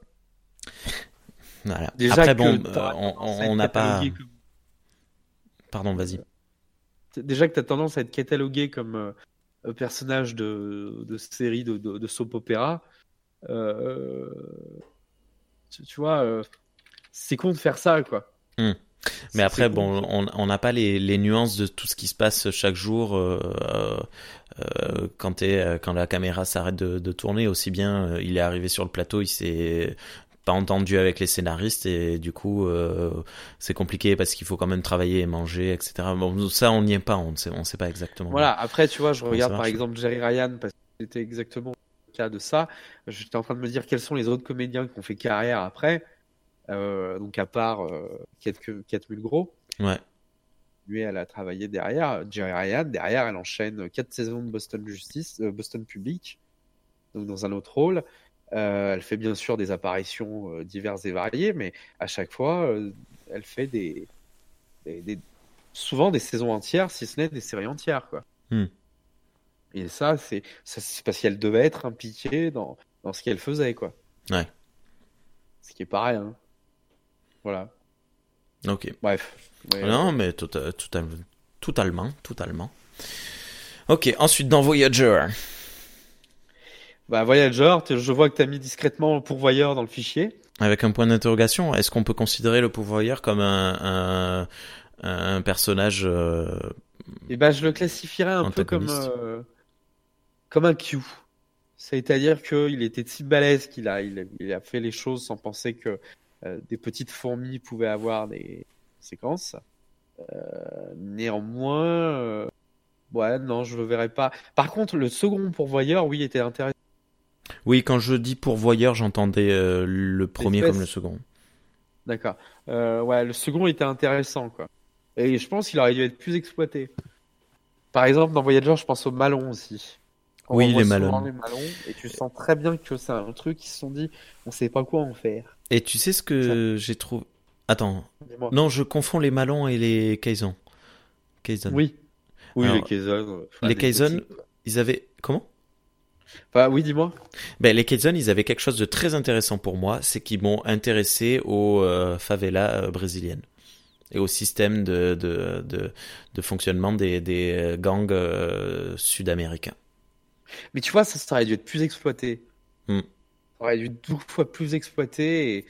Voilà. 1.66 1.92
Déjà 1.98 2.14
Après, 2.14 2.34
que 2.34 2.38
bon, 2.38 2.64
euh, 2.66 2.92
on- 3.20 3.56
n'a 3.58 3.68
pas. 3.68 4.00
comme- 4.00 4.30
Pardon, 5.72 5.94
vas-y. 5.94 6.22
Déjà 7.18 7.50
que 7.50 7.54
tu 7.54 7.60
as 7.60 7.64
tendance 7.64 7.98
à 7.98 8.02
être 8.02 8.12
catalogué 8.12 8.70
comme 8.70 9.14
personnage 9.76 10.36
de, 10.36 11.06
de 11.08 11.18
série 11.18 11.64
de, 11.64 11.78
de, 11.78 11.98
de 11.98 12.08
soap 12.08 12.34
opéra, 12.34 12.82
euh, 13.50 14.30
tu, 15.70 15.84
tu 15.84 16.02
vois, 16.02 16.24
euh, 16.24 16.44
c'est 17.12 17.38
con 17.38 17.52
de 17.52 17.58
faire 17.58 17.78
ça, 17.78 18.02
quoi. 18.04 18.32
Hmm. 18.58 18.74
Mais 19.34 19.44
après, 19.44 19.70
bon, 19.70 20.02
on 20.06 20.46
n'a 20.46 20.58
pas 20.58 20.74
les, 20.74 21.00
les 21.00 21.18
nuances 21.18 21.56
de 21.56 21.68
tout 21.68 21.88
ce 21.88 21.96
qui 21.96 22.08
se 22.08 22.16
passe 22.16 22.52
chaque 22.52 22.76
jour 22.76 23.16
euh, 23.16 23.40
euh, 23.62 23.98
euh, 24.60 25.08
quand, 25.18 25.42
euh, 25.42 25.78
quand 25.78 25.94
la 25.94 26.06
caméra 26.06 26.44
s'arrête 26.44 26.76
de, 26.76 27.00
de 27.00 27.12
tourner. 27.14 27.48
Aussi 27.48 27.72
bien, 27.72 28.08
euh, 28.08 28.22
il 28.22 28.36
est 28.36 28.42
arrivé 28.42 28.68
sur 28.68 28.84
le 28.84 28.90
plateau, 28.90 29.22
il 29.22 29.28
s'est 29.28 29.96
pas 30.50 30.56
entendu 30.56 30.98
avec 30.98 31.20
les 31.20 31.28
scénaristes 31.28 31.86
et 31.86 32.18
du 32.18 32.34
coup, 32.34 32.66
euh, 32.66 33.24
c'est 33.60 33.76
compliqué 33.76 34.16
parce 34.16 34.34
qu'il 34.34 34.48
faut 34.48 34.58
quand 34.58 34.66
même 34.66 34.82
travailler 34.82 35.20
et 35.20 35.28
manger, 35.28 35.72
etc. 35.74 35.94
Bon, 36.18 36.50
ça, 36.50 36.72
on 36.72 36.82
n'y 36.82 36.94
est 36.94 37.00
pas, 37.00 37.18
on 37.18 37.34
ne 37.34 37.36
sait, 37.36 37.52
on 37.52 37.64
sait 37.64 37.78
pas 37.78 37.88
exactement. 37.88 38.32
Voilà, 38.32 38.60
après, 38.60 38.88
tu 38.88 39.00
vois, 39.00 39.14
je 39.14 39.24
regarde 39.24 39.56
par 39.56 39.66
exemple 39.66 39.96
Jerry 39.96 40.20
Ryan 40.20 40.58
parce 40.60 40.74
que 40.74 40.80
c'était 41.02 41.22
exactement 41.22 41.74
le 42.08 42.14
cas 42.14 42.30
de 42.30 42.40
ça. 42.40 42.68
J'étais 43.06 43.36
en 43.36 43.44
train 43.44 43.54
de 43.54 43.60
me 43.60 43.68
dire 43.68 43.86
quels 43.86 44.00
sont 44.00 44.16
les 44.16 44.28
autres 44.28 44.44
comédiens 44.44 44.88
qui 44.88 44.98
ont 44.98 45.04
fait 45.04 45.16
carrière 45.16 45.60
après. 45.60 46.04
Euh, 46.72 47.20
donc, 47.20 47.38
à 47.38 47.46
part 47.46 47.82
euh, 47.86 48.10
Kate, 48.40 48.60
Kate 48.88 49.08
Mulgrew, 49.08 49.52
Ouais. 49.80 50.00
lui, 50.88 51.02
elle 51.02 51.18
a 51.18 51.28
travaillé 51.28 51.68
derrière. 51.68 52.24
Jerry 52.32 52.52
Ryan, 52.52 52.86
derrière, 52.86 53.28
elle 53.28 53.36
enchaîne 53.36 53.88
quatre 53.92 54.14
saisons 54.16 54.42
de 54.42 54.50
Boston 54.50 54.84
Justice, 54.88 55.42
euh, 55.42 55.52
Boston 55.52 55.86
Public, 55.86 56.40
donc 57.14 57.28
dans 57.28 57.46
un 57.46 57.52
autre 57.52 57.76
rôle. 57.76 58.04
Euh, 58.54 58.94
elle 58.96 59.02
fait 59.04 59.18
bien 59.18 59.36
sûr 59.36 59.58
des 59.58 59.70
apparitions 59.72 60.52
euh, 60.54 60.64
diverses 60.64 61.06
et 61.06 61.12
variées, 61.12 61.54
mais 61.54 61.72
à 62.00 62.08
chaque 62.08 62.32
fois, 62.32 62.66
euh, 62.66 62.92
elle 63.32 63.44
fait 63.44 63.68
des, 63.68 64.08
des- 64.86 65.02
des- 65.02 65.20
souvent 65.74 66.10
des 66.10 66.20
saisons 66.20 66.52
entières, 66.52 66.90
si 66.90 67.06
ce 67.06 67.20
n'est 67.20 67.30
des 67.30 67.42
séries 67.42 67.68
entières, 67.68 68.08
quoi. 68.10 68.26
Hmm. 68.50 68.66
Et 69.76 69.88
ça, 69.88 70.18
c'est 70.18 70.42
parce 71.06 71.20
qu'elle 71.20 71.38
devait 71.38 71.60
être 71.66 71.86
impliquée 71.86 72.50
dans, 72.50 72.76
dans 73.04 73.14
ce 73.14 73.22
qu'elle 73.22 73.38
faisait, 73.38 73.76
quoi. 73.76 73.94
Ouais. 74.32 74.48
Ce 75.62 75.74
qui 75.74 75.84
est 75.84 75.86
pas 75.86 76.06
rien. 76.06 76.36
Voilà. 77.44 77.70
Ok. 78.68 78.92
Bref. 79.04 79.38
Ouais, 79.74 79.84
Non, 79.84 80.12
mais 80.12 80.34
tout, 80.34 80.48
tout, 80.48 80.60
totalement, 81.62 82.10
totalement. 82.24 82.72
Ok. 83.90 84.14
Ensuite, 84.18 84.48
dans 84.50 84.62
Voyager. 84.62 85.28
Bah, 87.10 87.24
Voyager, 87.24 87.78
je 87.90 88.12
vois 88.12 88.30
que 88.30 88.36
tu 88.36 88.42
as 88.44 88.46
mis 88.46 88.60
discrètement 88.60 89.16
le 89.16 89.22
pourvoyeur 89.22 89.74
dans 89.74 89.82
le 89.82 89.88
fichier. 89.88 90.40
Avec 90.60 90.84
un 90.84 90.92
point 90.92 91.08
d'interrogation, 91.08 91.74
est-ce 91.74 91.90
qu'on 91.90 92.04
peut 92.04 92.14
considérer 92.14 92.62
le 92.62 92.70
pourvoyeur 92.70 93.24
comme 93.24 93.40
un, 93.40 93.78
un, 93.82 94.48
un 95.02 95.42
personnage 95.42 96.04
euh, 96.06 96.60
Et 97.30 97.36
ben, 97.36 97.50
je 97.50 97.66
le 97.66 97.72
classifierais 97.72 98.34
un 98.34 98.52
peu 98.52 98.64
comme, 98.64 98.90
euh, 98.90 99.42
comme 100.50 100.66
un 100.66 100.76
Q. 100.76 101.00
C'est-à-dire 101.78 102.44
qu'il 102.44 102.84
était 102.84 103.06
si 103.08 103.24
balèze 103.24 103.68
qu'il 103.68 103.88
a, 103.88 104.02
il 104.02 104.20
a, 104.20 104.24
il 104.40 104.54
a 104.54 104.60
fait 104.60 104.80
les 104.80 104.92
choses 104.92 105.26
sans 105.26 105.38
penser 105.38 105.74
que 105.74 106.00
euh, 106.46 106.60
des 106.70 106.78
petites 106.78 107.10
fourmis 107.10 107.58
pouvaient 107.58 107.88
avoir 107.88 108.28
des 108.28 108.68
séquences. 109.00 109.56
Euh, 110.32 110.94
néanmoins, 110.98 111.86
euh, 111.86 112.48
ouais, 113.14 113.40
non, 113.40 113.64
je 113.64 113.78
le 113.78 113.86
verrais 113.86 114.10
pas. 114.10 114.32
Par 114.54 114.72
contre, 114.72 114.96
le 114.98 115.10
second 115.10 115.50
pourvoyeur, 115.52 116.06
oui, 116.06 116.22
était 116.22 116.40
intéressant. 116.40 116.76
Oui, 117.66 117.84
quand 117.84 118.00
je 118.00 118.16
dis 118.16 118.36
pourvoyeur, 118.36 118.96
j'entendais 118.96 119.52
euh, 119.52 119.86
le 119.88 120.28
premier 120.28 120.62
comme 120.62 120.80
le 120.80 120.86
second. 120.86 121.20
D'accord. 122.06 122.36
Euh, 122.68 123.02
ouais, 123.02 123.24
le 123.26 123.34
second 123.34 123.68
était 123.68 123.84
intéressant, 123.84 124.50
quoi. 124.50 124.68
Et 125.18 125.38
je 125.38 125.48
pense 125.48 125.70
qu'il 125.70 125.80
aurait 125.80 125.94
dû 125.94 126.02
être 126.04 126.18
plus 126.18 126.36
exploité. 126.36 126.90
Par 127.92 128.06
exemple, 128.06 128.34
dans 128.34 128.42
Voyager, 128.42 128.76
je 128.76 128.86
pense 128.86 129.06
aux 129.06 129.12
Malons 129.12 129.50
aussi. 129.50 130.00
On 130.48 130.56
Oui, 130.58 130.68
les 130.68 130.84
souvent 130.84 130.86
Malons. 130.88 131.26
les 131.26 131.32
Malons, 131.32 131.58
et 131.88 131.94
tu 131.94 132.10
sens 132.10 132.32
très 132.34 132.56
bien 132.56 132.78
que 132.78 132.98
c'est 132.98 133.12
un 133.12 133.32
truc 133.34 133.58
qui 133.58 133.70
se 133.70 133.78
sont 133.80 133.92
dit, 133.92 134.10
on 134.46 134.52
sait 134.52 134.70
pas 134.70 134.84
quoi 134.84 135.02
en 135.02 135.14
faire. 135.14 135.58
Et 135.70 135.82
tu 135.82 135.98
sais 135.98 136.14
ce 136.14 136.24
que 136.24 136.76
j'ai 136.78 136.96
trouvé 136.96 137.26
Attends, 137.68 138.04
non, 138.52 138.68
je 138.70 138.82
confonds 138.82 139.20
les 139.20 139.30
Malons 139.30 139.68
et 139.68 139.78
les 139.78 140.18
Kaizen. 140.18 140.56
Kaizen. 141.44 141.72
Oui. 141.74 141.96
Oui, 142.56 142.66
Alors, 142.66 142.78
les 142.78 142.82
Kaizen. 142.84 143.30
enfin, 143.48 143.68
les 143.68 143.76
petits, 143.76 144.22
quoi. 144.28 144.46
Ils 144.66 144.80
avaient 144.80 145.08
comment? 145.22 145.48
Enfin, 146.54 146.70
oui, 146.70 146.84
dis-moi. 146.84 147.14
Ben 147.60 147.76
les 147.76 147.86
Kaizen, 147.86 148.16
ils 148.16 148.30
avaient 148.30 148.44
quelque 148.44 148.60
chose 148.62 148.78
de 148.78 148.86
très 148.86 149.14
intéressant 149.16 149.58
pour 149.58 149.78
moi, 149.78 150.00
c'est 150.02 150.22
qu'ils 150.22 150.42
m'ont 150.42 150.64
intéressé 150.66 151.40
aux 151.46 151.82
euh, 151.84 152.18
favelas 152.18 152.84
euh, 152.86 152.92
brésiliennes 152.92 153.42
et 154.12 154.20
au 154.20 154.28
système 154.28 154.84
de 154.84 155.16
de 155.16 155.64
de, 155.68 155.92
de 156.34 156.42
fonctionnement 156.42 156.94
des 156.94 157.22
des 157.22 157.54
euh, 157.58 157.78
gangs 157.78 158.12
euh, 158.12 158.96
sud-américains. 158.98 159.76
Mais 160.74 160.82
tu 160.82 160.92
vois, 160.92 161.04
ça, 161.04 161.20
ça 161.20 161.36
aurait 161.36 161.46
dû 161.46 161.54
être 161.54 161.66
plus 161.66 161.82
exploité. 161.84 162.42
Hmm. 162.88 163.00
Ça 163.02 163.66
aurait 163.66 163.78
dû 163.78 163.86
être 163.86 164.10
deux 164.10 164.16
fois 164.28 164.52
plus 164.52 164.74
exploité 164.74 165.58
et, 165.58 165.66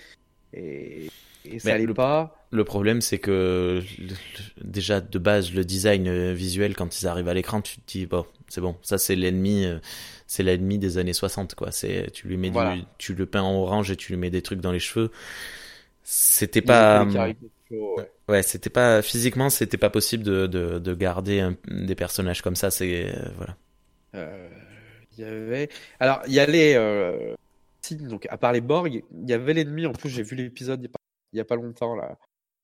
et, 0.54 1.10
et 1.46 1.60
ça 1.60 1.70
Mais 1.70 1.76
allait 1.76 1.86
le- 1.86 1.94
pas. 1.94 2.36
Le 2.52 2.64
problème, 2.64 3.02
c'est 3.02 3.20
que 3.20 3.82
le- 4.00 4.16
déjà 4.64 5.02
de 5.02 5.20
base, 5.20 5.54
le 5.54 5.64
design 5.66 6.32
visuel, 6.34 6.76
quand 6.76 7.00
ils 7.02 7.08
arrivent 7.08 7.28
à 7.28 7.34
l'écran, 7.34 7.62
tu 7.62 7.78
te 7.78 7.92
dis 7.92 8.06
bon, 8.06 8.26
c'est 8.48 8.62
bon, 8.62 8.76
ça 8.82 8.98
c'est 8.98 9.16
l'ennemi, 9.16 9.66
c'est 10.32 10.44
l'ennemi 10.44 10.78
des 10.78 11.00
années 11.00 11.14
60 11.14 11.56
quoi. 11.56 11.72
C'est 11.72 12.12
tu 12.12 12.28
lui 12.28 12.38
mets 12.38 12.52
Voilà. 12.52 12.76
du, 12.76 12.84
tu 13.00 13.16
le 13.16 13.26
peins 13.26 13.42
en 13.42 13.56
orange 13.56 13.90
et 13.90 13.96
tu 13.96 14.12
lui 14.14 14.20
mets 14.20 14.30
des 14.30 14.44
trucs 14.44 14.62
dans 14.62 14.72
les 14.72 14.80
cheveux. 14.80 15.10
C'était 16.04 16.62
pas, 16.62 17.06
caricatural, 17.12 17.36
ouais. 17.72 18.12
ouais, 18.28 18.44
c'était 18.44 18.70
pas 18.70 19.02
physiquement, 19.02 19.50
c'était 19.50 19.78
pas 19.78 19.90
possible 19.90 20.24
de 20.24 20.46
de, 20.48 20.78
de 20.80 20.94
garder 20.94 21.40
un- 21.40 21.56
des 21.68 21.96
personnages 21.96 22.42
comme 22.42 22.56
ça. 22.56 22.70
C'est 22.72 23.10
euh, 23.16 23.30
voilà. 23.38 23.56
Euh, 24.16 24.50
il 25.18 25.22
y 25.22 25.24
avait. 25.28 25.70
Alors, 26.00 26.22
il 26.28 26.34
y 26.34 26.40
a 26.40 26.46
les. 26.46 26.74
euh, 26.76 27.34
donc, 28.02 28.28
à 28.30 28.38
part 28.38 28.54
les 28.54 28.62
Borg, 28.62 29.02
il 29.12 29.30
y 29.30 29.34
avait 29.34 29.54
l'ennemi. 29.54 29.86
En 29.88 29.94
plus, 29.94 30.10
j'ai 30.10 30.22
vu 30.24 30.36
l'épisode 30.36 30.80
il 31.34 31.38
y 31.38 31.40
a 31.40 31.46
pas- 31.46 31.56
longtemps, 31.56 31.96
là, 31.96 32.18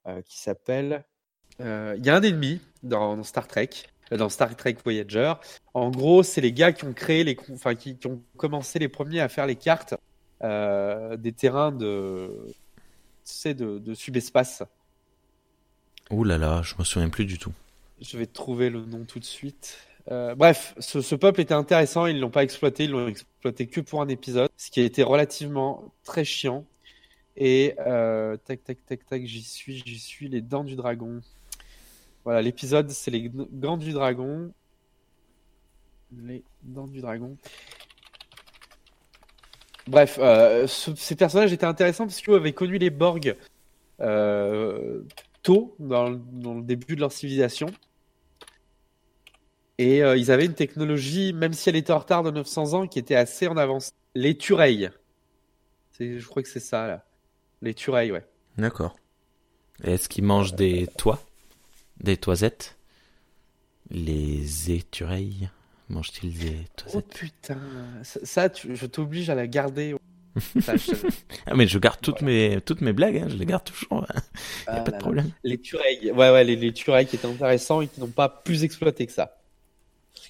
euh, 0.08 0.22
qui 0.22 0.40
s'appelle. 0.40 1.04
euh, 1.62 1.96
il 1.98 2.06
y 2.06 2.10
a 2.10 2.16
un 2.16 2.22
ennemi 2.22 2.62
dans, 2.84 3.22
Star 3.24 3.48
Trek, 3.48 3.70
euh, 3.70 3.95
dans 4.11 4.30
Star 4.30 4.56
Trek 4.56 4.77
Voyager. 4.84 5.34
En 5.73 5.90
gros, 5.91 6.23
c'est 6.23 6.41
les 6.41 6.52
gars 6.52 6.72
qui 6.72 6.86
ont 6.86 6.94
créé 6.94 7.23
les, 7.23 7.38
enfin 7.52 7.76
qui, 7.76 7.98
ont 8.06 8.22
commencé 8.38 8.80
les 8.80 8.90
premiers 8.90 9.22
à 9.22 9.30
faire 9.30 9.45
les 9.45 9.56
cartes 9.56 9.95
des 10.41 11.32
terrains 11.32 11.72
de, 11.72 12.30
tu 13.26 13.56
de, 13.56 13.80
de 13.80 13.94
subespace. 13.94 14.64
Ouh 16.11 16.23
là 16.23 16.38
là, 16.38 16.61
je 16.64 16.76
me 16.77 16.84
souviens 16.84 17.10
plus 17.10 17.26
du 17.26 17.40
tout. 17.40 17.53
Je 18.02 18.18
vais 18.18 18.27
trouver 18.27 18.69
le 18.69 18.86
nom 18.86 19.06
tout 19.06 19.19
de 19.19 19.26
suite. 19.26 19.77
Euh, 20.11 20.36
bref, 20.36 20.76
ce, 20.77 21.15
peuple 21.15 21.41
était 21.41 21.56
intéressant, 21.56 22.06
ils 22.06 22.19
l'ont 22.19 22.30
pas 22.30 22.44
exploité, 22.44 22.84
ils 22.84 22.91
l'ont 22.91 23.07
exploité 23.07 23.65
que 23.65 23.82
pour 23.82 24.02
un 24.02 24.07
épisode, 24.07 24.49
ce 24.56 24.69
qui 24.69 24.82
a 24.82 24.84
été 24.84 25.02
relativement 25.02 25.91
très 26.03 26.23
chiant. 26.23 26.65
Et 27.38 27.76
euh, 27.80 28.38
tac 28.38 28.64
tac 28.64 28.86
tac 28.86 29.06
tac, 29.07 29.26
j'y 29.26 29.41
suis, 29.41 29.82
j'y 29.86 29.99
suis, 29.99 30.30
les 30.30 30.41
dents 30.41 30.64
du 30.64 30.76
dragon. 30.76 31.22
Voilà, 32.26 32.42
l'épisode 32.42 32.90
c'est 32.90 33.12
les 33.12 33.32
dents 33.34 33.78
du 33.78 33.94
dragon. 33.94 34.52
Les 36.12 36.44
dents 36.64 36.88
du 36.88 37.00
dragon. 37.00 37.38
Bref, 39.88 40.18
euh, 40.20 40.68
ces 40.68 41.16
personnages 41.16 41.54
étaient 41.54 41.66
intéressants 41.66 42.06
parce 42.06 42.20
qu'ils 42.20 42.34
avaient 42.34 42.54
connu 42.54 42.78
les 42.78 42.90
Borg 42.90 43.38
tôt 45.44 45.76
dans, 45.80 46.10
dans 46.10 46.56
le 46.56 46.64
début 46.64 46.96
de 46.96 47.02
leur 47.02 47.12
civilisation. 47.12 47.68
Et 49.78 50.04
euh, 50.04 50.18
ils 50.18 50.32
avaient 50.32 50.46
une 50.46 50.54
technologie, 50.56 51.34
même 51.34 51.54
si 51.54 51.70
elle 51.70 51.76
était 51.76 51.92
en 51.92 52.00
retard 52.00 52.24
de 52.24 52.32
900 52.32 52.74
ans, 52.74 52.88
qui 52.88 53.00
était 53.00 53.16
assez 53.16 53.48
en 53.48 53.58
avance. 53.58 53.94
Les 54.16 54.38
Tureilles. 54.38 54.90
Je 56.00 56.26
crois 56.26 56.42
que 56.42 56.50
c'est 56.50 56.60
ça, 56.60 56.88
là. 56.88 57.06
Les 57.62 57.74
Tureilles, 57.74 58.12
ouais. 58.12 58.26
D'accord. 58.58 58.96
Est-ce 59.84 60.08
qu'ils 60.08 60.24
mangent 60.24 60.56
des 60.56 60.88
toits? 60.98 61.20
Des 62.02 62.18
toisettes 62.18 62.78
Les 63.90 64.72
étureilles 64.72 65.50
Mangent-ils 65.90 66.38
des 66.38 66.66
toisettes? 66.76 66.96
Oh 66.96 67.02
putain 67.02 67.60
Ça, 68.02 68.50
je 68.54 68.86
t'oblige 68.88 69.30
à 69.30 69.36
la 69.36 69.46
garder. 69.46 69.96
ah 71.46 71.56
mais 71.56 71.68
je 71.68 71.80
garde 71.80 72.02
toutes 72.02 72.22
mes 72.22 72.60
toutes 72.66 72.82
mes 72.82 72.92
blagues, 72.92 73.18
hein, 73.18 73.28
je 73.30 73.36
les 73.36 73.46
garde 73.46 73.64
toujours. 73.64 74.06
Il 74.10 74.18
hein. 74.18 74.22
n'y 74.68 74.78
a 74.78 74.82
ah 74.82 74.84
pas 74.84 74.92
de 74.92 74.98
problème. 74.98 75.32
Les 75.44 75.60
tureilles, 75.60 76.12
ouais 76.12 76.32
ouais, 76.32 76.44
les, 76.44 76.56
les 76.56 76.74
tureilles 76.74 77.06
qui 77.06 77.16
étaient 77.16 77.28
intéressants 77.28 77.82
et 77.82 77.88
qui 77.88 78.02
n'ont 78.02 78.08
pas 78.08 78.28
plus 78.28 78.64
exploité 78.64 79.06
que 79.06 79.14
ça 79.14 79.38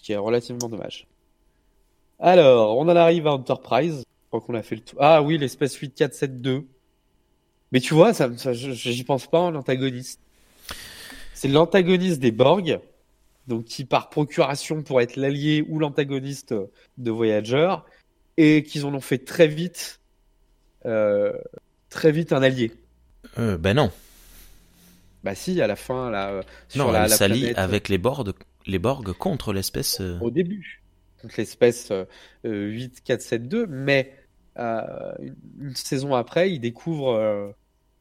qui 0.05 0.11
est 0.11 0.17
relativement 0.17 0.69
dommage. 0.69 1.07
Alors, 2.19 2.77
on 2.77 2.83
en 2.83 2.95
arrive 2.95 3.25
à 3.25 3.33
Enterprise. 3.33 4.03
Je 4.05 4.27
crois 4.27 4.39
qu'on 4.39 4.53
a 4.53 4.61
fait 4.61 4.75
le 4.75 4.81
tout. 4.81 4.95
Ah 4.99 5.23
oui, 5.23 5.39
l'espèce 5.39 5.75
8472. 5.75 6.63
Mais 7.71 7.79
tu 7.79 7.95
vois, 7.95 8.13
ça, 8.13 8.29
ça 8.37 8.53
j'y 8.53 9.03
pense 9.03 9.25
pas, 9.25 9.49
l'antagoniste. 9.49 10.21
C'est 11.35 11.47
l'antagoniste 11.47 12.19
des 12.19 12.31
Borg, 12.31 12.79
donc 13.47 13.65
qui 13.65 13.85
par 13.85 14.09
procuration 14.09 14.81
pour 14.81 15.01
être 15.01 15.15
l'allié 15.15 15.63
ou 15.67 15.77
l'antagoniste 15.77 16.55
de 16.97 17.11
Voyager, 17.11 17.75
et 18.37 18.63
qu'ils 18.63 18.85
en 18.85 18.93
ont 18.95 19.01
fait 19.01 19.19
très 19.19 19.47
vite, 19.47 20.01
euh, 20.85 21.33
très 21.89 22.11
vite 22.11 22.33
un 22.33 22.41
allié. 22.41 22.71
Euh, 23.37 23.57
ben 23.57 23.75
non. 23.75 23.91
Bah 25.23 25.35
si, 25.35 25.61
à 25.61 25.67
la 25.67 25.75
fin, 25.75 26.09
là. 26.09 26.29
Euh, 26.29 26.41
sur 26.69 26.85
non, 26.85 26.91
la, 26.91 27.05
elle 27.05 27.09
s'allie 27.11 27.53
avec 27.55 27.89
les 27.89 27.97
Borg 27.97 28.33
les 28.67 28.79
Borg 28.79 29.11
contre 29.13 29.53
l'espèce. 29.53 29.99
Euh, 30.01 30.17
Au 30.19 30.31
début, 30.31 30.83
contre 31.21 31.35
l'espèce 31.37 31.91
8472, 32.43 33.61
euh, 33.61 33.65
mais 33.69 34.13
euh, 34.57 34.81
une, 35.59 35.75
saison 35.75 36.15
après, 36.15 36.51
ils 36.51 36.59
découvrent 36.59 37.53